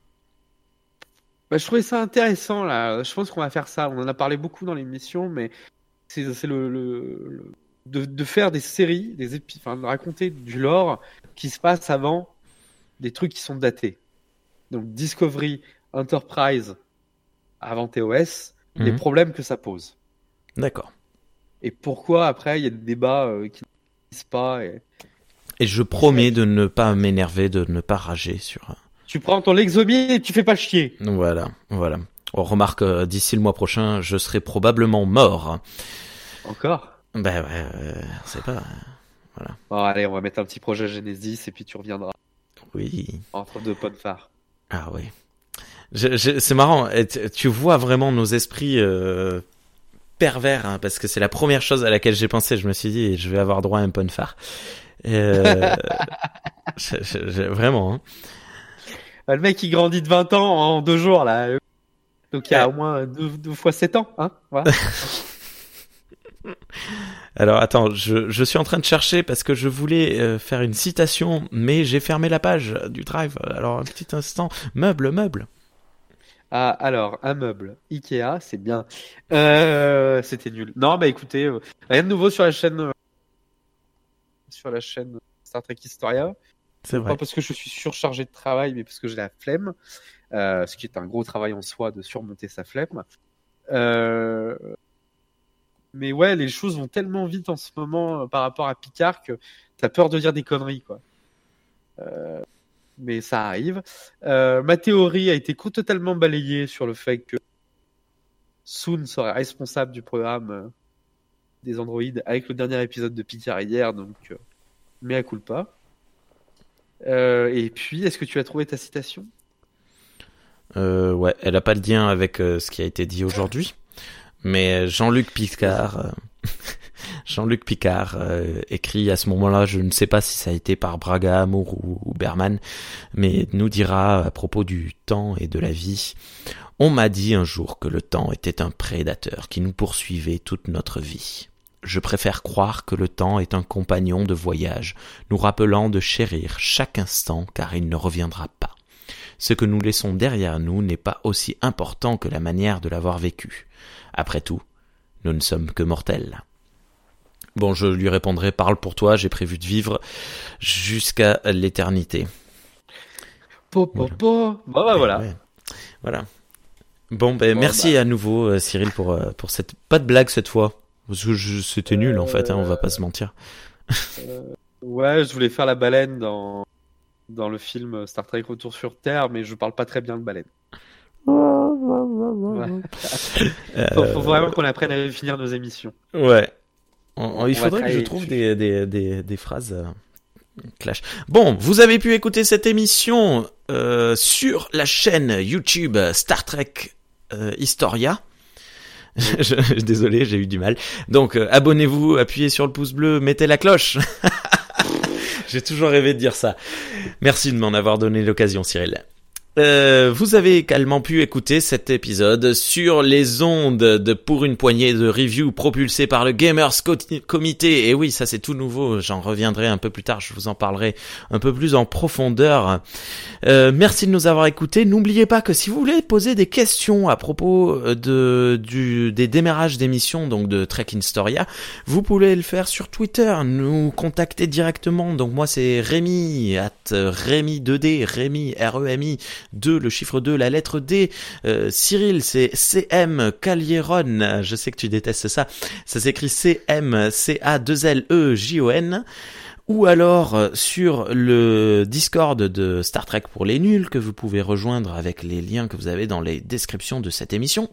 Bah, 1.51 1.59
je 1.59 1.67
trouvais 1.67 1.83
ça 1.83 2.01
intéressant 2.01 2.63
là. 2.63 3.03
Je 3.03 3.13
pense 3.13 3.31
qu'on 3.33 3.41
va 3.41 3.51
faire 3.51 3.67
ça. 3.67 3.91
On 3.91 3.99
en 4.01 4.07
a 4.07 4.15
parlé 4.15 4.37
beaucoup 4.37 4.65
dans 4.65 4.75
l'émission, 4.75 5.29
mais 5.29 5.51
c'est 6.07 6.23
le, 6.45 6.69
le- 6.69 7.27
le- 7.29 7.53
de, 7.87 8.05
de 8.05 8.25
faire 8.25 8.51
des 8.53 8.61
séries, 8.61 9.15
des 9.17 9.35
épi... 9.35 9.59
enfin 9.59 9.77
de 9.77 9.85
raconter 9.87 10.31
du 10.31 10.61
lore 10.61 11.01
qui 11.35 11.49
se 11.51 11.59
passe 11.59 11.91
avant 11.91 12.29
des 13.01 13.11
trucs 13.11 13.33
qui 13.33 13.41
sont 13.41 13.57
datés. 13.57 13.99
Donc 14.71 14.93
Discovery, 14.93 15.63
Enterprise, 15.93 16.77
avant 17.61 17.89
TOS, 17.89 18.55
les 18.77 18.93
Mhm. 18.93 18.97
problèmes 18.99 19.33
que 19.33 19.43
ça 19.43 19.57
pose. 19.57 19.97
D'accord. 20.57 20.93
Et 21.63 21.71
pourquoi 21.71 22.27
après 22.29 22.61
il 22.61 22.65
y 22.65 22.67
a 22.67 22.71
des 22.71 22.77
débats 22.77 23.27
euh, 23.27 23.49
qui 23.49 23.63
ne 24.13 24.17
se 24.17 24.25
pas. 24.25 24.65
Et... 24.65 24.81
Et 25.59 25.67
je 25.67 25.83
promets 25.83 26.31
de 26.31 26.45
ne 26.45 26.67
pas 26.67 26.95
m'énerver, 26.95 27.49
de 27.49 27.65
ne 27.71 27.81
pas 27.81 27.97
rager 27.97 28.39
sur. 28.39 28.77
Tu 29.07 29.21
prends 29.21 29.43
ton 29.43 29.53
Lexomie 29.53 30.13
et 30.13 30.21
tu 30.21 30.33
fais 30.33 30.45
pas 30.45 30.55
chier. 30.57 30.97
Voilà, 31.01 31.49
voilà. 31.69 31.99
On 32.33 32.45
remarque 32.45 32.83
euh, 32.83 33.07
d'ici 33.07 33.35
le 33.37 33.43
mois 33.43 33.55
prochain, 33.55 34.01
je 34.01 34.17
serai 34.17 34.41
probablement 34.41 35.05
mort. 35.05 35.59
Encore? 36.45 36.89
Ben 37.15 37.43
ouais, 37.45 37.65
euh, 37.75 37.93
on 38.25 38.27
sait 38.29 38.41
pas. 38.43 38.63
Bon 39.69 39.83
allez, 39.83 40.07
on 40.07 40.13
va 40.13 40.21
mettre 40.21 40.39
un 40.39 40.45
petit 40.45 40.61
projet 40.61 40.87
Genesis 40.87 41.41
et 41.49 41.51
puis 41.51 41.65
tu 41.65 41.77
reviendras 41.77 42.13
Oui. 42.75 43.21
entre 43.33 43.59
deux 43.61 43.75
potes 43.75 43.97
phares. 43.97 44.31
Ah 44.71 44.89
oui. 44.93 45.03
C'est 45.95 46.55
marrant. 46.55 46.89
tu- 47.33 47.49
vois 47.49 47.77
vraiment 47.77 48.13
nos 48.13 48.25
esprits 48.25 48.79
euh, 48.79 49.41
pervers, 50.19 50.65
hein, 50.67 50.79
parce 50.79 50.99
que 50.99 51.09
c'est 51.09 51.19
la 51.21 51.29
première 51.29 51.63
chose 51.63 51.85
à 51.85 51.91
laquelle 51.91 52.15
j'ai 52.15 52.29
pensé. 52.29 52.57
Je 52.57 52.69
me 52.69 52.73
suis 52.73 52.91
dit, 52.91 53.17
je 53.17 53.29
vais 53.29 53.39
avoir 53.39 53.61
droit 53.63 53.81
à 53.81 53.83
un 53.83 53.91
phare. 54.09 54.37
Euh, 55.07 55.75
je- 56.77 56.97
je- 57.03 57.29
je- 57.31 57.43
vraiment. 57.43 57.95
hein. 57.95 58.01
Ah, 59.27 59.35
Le 59.37 59.41
mec 59.43 59.63
il 59.63 59.71
grandit 59.71 60.03
de 60.03 60.09
20 60.09 60.33
ans 60.33 60.57
en 60.77 60.83
deux 60.83 60.97
jours 60.99 61.25
là. 61.25 61.49
Donc 62.33 62.49
il 62.51 62.55
y 62.55 62.57
a 62.57 62.67
Ouais. 62.69 62.73
au 62.73 62.77
moins 62.77 63.07
deux, 63.07 63.29
deux 63.31 63.55
fois 63.55 63.73
7 63.73 63.97
ans, 63.97 64.09
hein 64.19 64.31
voilà. 64.51 64.71
Alors 67.37 67.59
attends, 67.59 67.91
je, 67.91 68.29
je 68.29 68.45
suis 68.45 68.59
en 68.59 68.65
train 68.65 68.79
de 68.79 68.85
chercher 68.85 69.23
parce 69.23 69.43
que 69.43 69.55
je 69.55 69.69
voulais 69.69 70.21
euh, 70.21 70.39
faire 70.39 70.63
une 70.63 70.75
citation, 70.75 71.49
mais 71.53 71.85
j'ai 71.85 72.01
fermé 72.01 72.29
la 72.29 72.41
page 72.41 72.75
du 72.89 73.03
drive. 73.03 73.37
Alors 73.45 73.79
un 73.79 73.85
petit 73.85 74.15
instant. 74.15 74.49
Meuble, 74.75 75.11
meuble. 75.11 75.47
Ah, 76.51 76.71
alors, 76.71 77.21
un 77.23 77.35
meuble 77.35 77.77
Ikea, 77.93 78.41
c'est 78.41 78.57
bien. 78.57 78.85
Euh, 79.33 80.21
c'était 80.23 80.51
nul. 80.51 80.73
Non, 80.75 80.99
bah 80.99 81.07
écoutez, 81.07 81.45
euh, 81.45 81.61
rien 81.89 82.03
de 82.03 82.09
nouveau 82.09 82.29
sur 82.29 82.43
la 82.43 82.51
chaîne, 82.51 82.81
euh, 82.81 82.93
sur 84.49 84.71
la 84.71 84.81
chaîne 84.81 85.19
Star 85.45 85.63
Trek 85.63 85.77
Historia. 85.85 86.35
C'est 86.83 86.99
vrai. 86.99 87.13
Pas 87.13 87.17
parce 87.17 87.33
que 87.33 87.41
je 87.41 87.53
suis 87.53 87.71
surchargé 87.71 88.25
de 88.25 88.31
travail, 88.31 88.75
mais 88.75 88.83
parce 88.83 88.99
que 88.99 89.07
j'ai 89.07 89.17
la 89.17 89.31
flemme. 89.39 89.75
Ce 90.33 90.77
qui 90.77 90.87
est 90.87 90.97
un 90.97 91.07
gros 91.07 91.23
travail 91.23 91.53
en 91.53 91.63
soi 91.63 91.93
de 91.93 92.03
surmonter 92.03 92.49
sa 92.49 92.65
flemme. 92.65 93.05
Mais 95.93 96.13
ouais, 96.13 96.37
les 96.37 96.49
choses 96.49 96.79
vont 96.79 96.89
tellement 96.89 97.27
vite 97.27 97.49
en 97.49 97.57
ce 97.57 97.71
moment 97.77 98.23
euh, 98.23 98.27
par 98.27 98.43
rapport 98.43 98.69
à 98.69 98.75
Picard 98.75 99.23
que 99.23 99.39
t'as 99.77 99.89
peur 99.89 100.09
de 100.09 100.19
dire 100.19 100.33
des 100.33 100.43
conneries, 100.43 100.83
quoi. 100.83 101.01
Euh, 102.01 102.43
mais 103.01 103.21
ça 103.21 103.49
arrive. 103.49 103.83
Euh, 104.25 104.63
ma 104.63 104.77
théorie 104.77 105.31
a 105.31 105.35
été 105.35 105.55
totalement 105.55 106.15
balayée 106.15 106.67
sur 106.67 106.87
le 106.87 106.95
fait 106.95 107.19
que 107.19 107.37
Soon 108.65 109.07
serait 109.07 109.33
responsable 109.33 109.93
du 109.93 110.03
programme 110.03 110.71
des 111.65 111.81
androïdes 111.81 112.23
avec 112.27 112.49
le 112.49 112.55
dernier 112.55 112.81
épisode 112.83 113.15
de 113.15 113.23
Picard 113.23 113.61
hier, 113.61 113.93
donc 113.93 114.15
euh, 114.31 114.37
mea 115.03 115.23
culpa. 115.23 115.75
Euh, 117.07 117.53
et 117.53 117.71
puis, 117.71 118.05
est-ce 118.05 118.19
que 118.19 118.25
tu 118.25 118.39
as 118.39 118.45
trouvé 118.45 118.67
ta 118.67 118.77
citation? 118.77 119.27
Ouais, 120.77 121.35
elle 121.41 121.57
a 121.57 121.61
pas 121.61 121.75
de 121.75 121.87
lien 121.87 122.07
avec 122.07 122.37
ce 122.37 122.71
qui 122.71 122.81
a 122.81 122.85
été 122.85 123.05
dit 123.05 123.25
aujourd'hui, 123.25 123.75
mais 124.43 124.89
Jean-Luc 124.89 125.33
Picard, 125.33 125.99
euh, 125.99 126.11
Jean-Luc 127.27 127.65
Picard 127.65 128.17
euh, 128.19 128.61
écrit 128.69 129.11
à 129.11 129.17
ce 129.17 129.29
moment-là, 129.31 129.67
je 129.67 129.81
ne 129.81 129.91
sais 129.91 130.07
pas 130.07 130.21
si 130.21 130.37
ça 130.37 130.51
a 130.51 130.55
été 130.55 130.77
par 130.77 130.99
Braga, 130.99 131.43
Amour 131.43 131.75
ou, 131.85 131.99
ou 132.05 132.15
Berman, 132.15 132.59
mais 133.15 133.47
nous 133.53 133.69
dira 133.69 134.25
à 134.25 134.31
propos 134.31 134.65
du 134.65 134.95
temps 135.07 135.37
et 135.37 135.49
de 135.49 135.59
la 135.59 135.73
vie. 135.73 136.15
On 136.79 136.91
m'a 136.91 137.09
dit 137.09 137.35
un 137.35 137.45
jour 137.45 137.79
que 137.79 137.89
le 137.89 138.01
temps 138.01 138.33
était 138.33 138.63
un 138.63 138.71
prédateur 138.71 139.49
qui 139.49 139.61
nous 139.61 139.73
poursuivait 139.73 140.39
toute 140.39 140.69
notre 140.69 141.01
vie. 141.01 141.49
Je 141.83 142.01
préfère 142.01 142.43
croire 142.43 142.85
que 142.85 142.95
le 142.95 143.09
temps 143.09 143.39
est 143.39 143.55
un 143.55 143.63
compagnon 143.63 144.25
de 144.25 144.35
voyage, 144.35 144.95
nous 145.31 145.39
rappelant 145.39 145.89
de 145.89 146.01
chérir 146.01 146.59
chaque 146.59 146.99
instant 146.99 147.47
car 147.55 147.75
il 147.75 147.89
ne 147.89 147.97
reviendra 147.97 148.49
pas. 148.61 148.75
Ce 149.41 149.55
que 149.55 149.65
nous 149.65 149.81
laissons 149.81 150.13
derrière 150.15 150.61
nous 150.61 150.83
n'est 150.83 150.97
pas 150.99 151.21
aussi 151.25 151.57
important 151.63 152.17
que 152.19 152.29
la 152.29 152.39
manière 152.41 152.81
de 152.81 152.89
l'avoir 152.91 153.19
vécu. 153.19 153.67
Après 154.13 154.41
tout, 154.43 154.61
nous 155.25 155.33
ne 155.33 155.41
sommes 155.41 155.73
que 155.73 155.83
mortels. 155.83 156.43
Bon, 157.57 157.73
je 157.75 157.87
lui 157.87 158.09
répondrai, 158.09 158.53
parle 158.53 158.77
pour 158.77 158.95
toi, 158.95 159.17
j'ai 159.17 159.29
prévu 159.31 159.57
de 159.59 159.65
vivre 159.65 159.99
jusqu'à 160.61 161.41
l'éternité. 161.47 162.29
Po, 163.71 163.87
po, 163.87 164.09
po. 164.19 164.61
Bon, 164.67 164.85
bah 164.85 164.97
voilà. 164.97 165.19
Ouais. 165.21 165.35
Voilà. 166.03 166.25
Bon, 167.11 167.35
ben, 167.35 167.55
Bon, 167.55 167.61
merci 167.61 167.97
à 167.97 168.05
nouveau, 168.05 168.45
euh, 168.47 168.59
Cyril, 168.59 168.91
pour, 168.91 169.11
euh, 169.13 169.31
pour 169.37 169.51
cette, 169.51 169.75
pas 169.89 169.99
de 169.99 170.05
blague 170.05 170.29
cette 170.29 170.49
fois. 170.49 170.81
Parce 171.09 171.25
que 171.25 171.33
je- 171.35 171.61
c'était 171.61 171.97
nul 171.97 172.19
en 172.21 172.27
fait, 172.27 172.51
hein, 172.51 172.57
on 172.57 172.63
va 172.63 172.77
pas 172.77 172.91
se 172.91 173.01
mentir. 173.01 173.35
Euh, 174.21 174.43
ouais, 174.83 175.25
je 175.25 175.33
voulais 175.33 175.49
faire 175.49 175.67
la 175.67 175.75
baleine 175.75 176.19
dans, 176.21 176.65
dans 177.31 177.49
le 177.49 177.59
film 177.59 178.07
Star 178.07 178.27
Trek 178.27 178.43
Retour 178.49 178.75
sur 178.75 178.97
Terre, 178.97 179.29
mais 179.31 179.45
je 179.45 179.55
parle 179.55 179.73
pas 179.73 179.85
très 179.85 180.01
bien 180.01 180.17
de 180.17 180.23
baleine. 180.23 180.45
Ouais. 181.27 182.67
Faut, 183.95 184.05
faut 184.05 184.21
vraiment 184.21 184.51
qu'on 184.51 184.65
apprenne 184.65 184.93
à 184.93 185.09
finir 185.11 185.39
nos 185.39 185.47
émissions. 185.47 185.93
Ouais. 186.15 186.49
On- 187.17 187.43
on- 187.43 187.47
il 187.47 187.57
On 187.57 187.61
faudrait 187.65 187.83
que 187.83 187.91
je 187.93 188.01
trouve 188.01 188.27
des, 188.27 188.55
des, 188.55 188.87
des, 188.87 189.23
des 189.23 189.37
phrases 189.37 189.73
euh, 189.73 189.85
clash. 190.79 191.03
Bon, 191.29 191.55
vous 191.59 191.81
avez 191.81 191.99
pu 191.99 192.15
écouter 192.15 192.45
cette 192.45 192.67
émission 192.67 193.49
euh, 193.71 194.17
sur 194.17 194.69
la 194.73 194.85
chaîne 194.85 195.37
YouTube 195.41 195.97
Star 196.13 196.45
Trek 196.45 196.73
euh, 197.33 197.53
Historia. 197.59 198.21
Je- 199.17 199.81
désolé, 199.81 200.25
j'ai 200.25 200.37
eu 200.39 200.47
du 200.47 200.59
mal. 200.59 200.77
Donc, 201.09 201.37
euh, 201.37 201.49
abonnez-vous, 201.51 202.17
appuyez 202.17 202.49
sur 202.49 202.67
le 202.67 202.73
pouce 202.73 202.93
bleu, 202.93 203.19
mettez 203.21 203.47
la 203.47 203.59
cloche. 203.59 203.99
j'ai 205.51 205.63
toujours 205.63 205.91
rêvé 205.91 206.15
de 206.15 206.19
dire 206.19 206.35
ça. 206.35 206.57
Merci 207.21 207.53
de 207.53 207.59
m'en 207.59 207.75
avoir 207.75 207.99
donné 207.99 208.23
l'occasion, 208.23 208.63
Cyril. 208.63 209.03
Euh, 209.61 210.11
vous 210.15 210.35
avez 210.37 210.57
également 210.57 211.03
pu 211.03 211.21
écouter 211.21 211.61
cet 211.61 211.91
épisode 211.91 212.55
sur 212.55 213.03
les 213.03 213.43
ondes 213.43 213.77
de 213.77 214.15
Pour 214.15 214.47
une 214.47 214.57
poignée 214.57 214.95
de 214.95 215.07
reviews 215.07 215.53
propulsées 215.53 216.07
par 216.07 216.25
le 216.25 216.33
Gamers 216.33 216.83
Co- 216.83 216.97
Comité. 217.27 217.89
Et 217.89 217.95
oui, 217.95 218.11
ça 218.11 218.25
c'est 218.25 218.39
tout 218.39 218.55
nouveau, 218.55 219.01
j'en 219.01 219.21
reviendrai 219.21 219.67
un 219.67 219.77
peu 219.77 219.91
plus 219.91 220.03
tard, 220.03 220.19
je 220.21 220.33
vous 220.33 220.49
en 220.49 220.55
parlerai 220.55 220.95
un 221.31 221.39
peu 221.39 221.53
plus 221.53 221.75
en 221.75 221.85
profondeur. 221.85 222.81
Euh, 223.47 223.71
merci 223.75 224.07
de 224.07 224.13
nous 224.13 224.27
avoir 224.27 224.47
écoutés. 224.47 224.87
N'oubliez 224.87 225.27
pas 225.27 225.43
que 225.43 225.53
si 225.53 225.69
vous 225.69 225.79
voulez 225.79 226.01
poser 226.01 226.35
des 226.35 226.47
questions 226.47 227.11
à 227.11 227.17
propos 227.17 227.75
euh, 227.85 228.57
des 228.57 229.29
démarrages 229.29 229.77
d'émissions, 229.77 230.27
donc 230.27 230.49
de 230.49 230.65
Trek 230.65 230.87
Storia, 231.01 231.47
vous 231.85 232.01
pouvez 232.01 232.35
le 232.35 232.43
faire 232.43 232.67
sur 232.67 232.89
Twitter, 232.89 233.37
nous 233.45 233.91
contacter 233.91 234.47
directement. 234.47 235.13
Donc 235.13 235.35
moi 235.35 235.47
c'est 235.47 235.83
Rémi, 235.83 236.57
at 236.57 236.71
Rémi 236.93 237.61
2D, 237.61 238.07
Rémi, 238.07 238.55
R-E-M-I, 238.59 239.19
2, 239.53 239.79
le 239.79 239.91
chiffre 239.91 240.21
2, 240.21 240.37
la 240.37 240.51
lettre 240.51 240.81
D. 240.81 241.11
Euh, 241.45 241.71
Cyril, 241.71 242.23
c'est 242.23 242.51
CM 242.55 243.33
Calieron, 243.41 244.43
je 244.43 244.57
sais 244.57 244.71
que 244.71 244.77
tu 244.77 244.89
détestes 244.89 245.29
ça. 245.29 245.47
Ça 245.87 246.01
s'écrit 246.01 246.29
C-M-C-A-2-L-E-J-O-N. 246.29 249.05
Ou 249.69 249.87
alors 249.87 250.35
euh, 250.35 250.49
sur 250.53 251.15
le 251.15 251.85
Discord 251.87 252.43
de 252.43 252.83
Star 252.83 253.07
Trek 253.07 253.23
pour 253.33 253.45
les 253.45 253.61
nuls 253.61 253.89
que 253.89 253.99
vous 253.99 254.13
pouvez 254.13 254.43
rejoindre 254.43 254.95
avec 254.95 255.23
les 255.23 255.41
liens 255.41 255.69
que 255.69 255.77
vous 255.77 255.87
avez 255.87 256.09
dans 256.09 256.21
les 256.21 256.41
descriptions 256.41 257.01
de 257.01 257.09
cette 257.09 257.33
émission. 257.33 257.69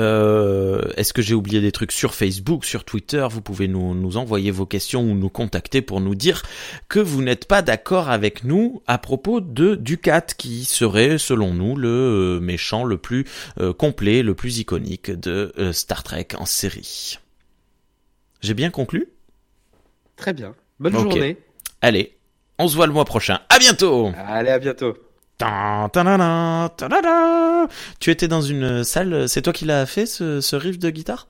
Euh, 0.00 0.82
Est-ce 0.96 1.12
que 1.12 1.22
j'ai 1.22 1.34
oublié 1.34 1.60
des 1.60 1.72
trucs 1.72 1.92
sur 1.92 2.14
Facebook, 2.14 2.64
sur 2.64 2.84
Twitter? 2.84 3.26
Vous 3.30 3.40
pouvez 3.40 3.68
nous, 3.68 3.94
nous 3.94 4.16
envoyer 4.16 4.50
vos 4.50 4.66
questions 4.66 5.02
ou 5.02 5.14
nous 5.14 5.28
contacter 5.28 5.82
pour 5.82 6.00
nous 6.00 6.14
dire 6.14 6.42
que 6.88 6.98
vous 6.98 7.22
n'êtes 7.22 7.46
pas 7.46 7.62
d'accord 7.62 8.10
avec 8.10 8.44
nous 8.44 8.82
à 8.86 8.98
propos 8.98 9.40
de 9.40 9.76
Ducat, 9.76 10.22
qui 10.22 10.64
serait, 10.64 11.18
selon 11.18 11.54
nous, 11.54 11.76
le 11.76 11.88
euh, 11.88 12.40
méchant 12.40 12.84
le 12.84 12.98
plus 12.98 13.24
euh, 13.60 13.72
complet, 13.72 14.22
le 14.22 14.34
plus 14.34 14.58
iconique 14.58 15.10
de 15.10 15.52
euh, 15.58 15.72
Star 15.72 16.02
Trek 16.02 16.28
en 16.36 16.46
série. 16.46 17.18
J'ai 18.40 18.54
bien 18.54 18.70
conclu? 18.70 19.08
Très 20.16 20.32
bien. 20.32 20.54
Bonne 20.80 20.92
journée. 20.92 21.38
Allez, 21.80 22.16
on 22.58 22.68
se 22.68 22.74
voit 22.74 22.86
le 22.86 22.92
mois 22.92 23.04
prochain. 23.04 23.40
À 23.48 23.58
bientôt 23.58 24.10
Allez, 24.26 24.50
à 24.50 24.58
bientôt. 24.58 24.96
Tu 28.00 28.10
étais 28.10 28.28
dans 28.28 28.40
une 28.40 28.84
salle, 28.84 29.28
c'est 29.28 29.42
toi 29.42 29.52
qui 29.52 29.64
l'as 29.64 29.86
fait 29.86 30.06
ce, 30.06 30.40
ce 30.40 30.56
riff 30.56 30.78
de 30.78 30.90
guitare? 30.90 31.26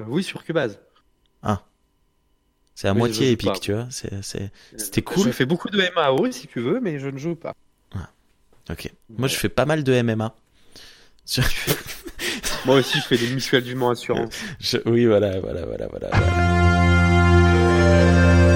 Euh, 0.00 0.04
oui, 0.08 0.22
sur 0.22 0.44
Cubase. 0.44 0.78
C'est 2.78 2.88
à 2.88 2.92
moitié 2.92 3.30
épique, 3.30 3.52
pas. 3.54 3.58
tu 3.58 3.72
vois. 3.72 3.86
C'est... 3.90 4.12
C'était 4.76 5.00
cool. 5.00 5.24
Je 5.24 5.30
fais 5.30 5.46
beaucoup 5.46 5.70
de 5.70 5.82
MAO 5.94 6.30
si 6.30 6.46
tu 6.46 6.60
veux, 6.60 6.78
mais 6.78 6.98
je 6.98 7.08
ne 7.08 7.16
joue 7.16 7.34
pas. 7.34 7.54
Ok. 8.68 8.92
Moi, 9.08 9.28
je 9.28 9.36
fais 9.36 9.48
pas 9.48 9.64
mal 9.64 9.82
de 9.82 10.02
MMA. 10.02 10.34
Je- 11.26 11.40
Moi 12.66 12.76
aussi, 12.76 12.98
je 12.98 13.04
fais 13.04 13.16
des 13.16 13.28
mutuelles 13.28 13.64
du 13.64 13.74
Mans 13.76 13.88
Assurance. 13.90 14.28
je- 14.60 14.76
Oui, 14.84 15.06
voilà, 15.06 15.40
voilà, 15.40 15.64
voilà, 15.64 15.86
voilà. 15.86 16.08
voilà. 16.10 18.55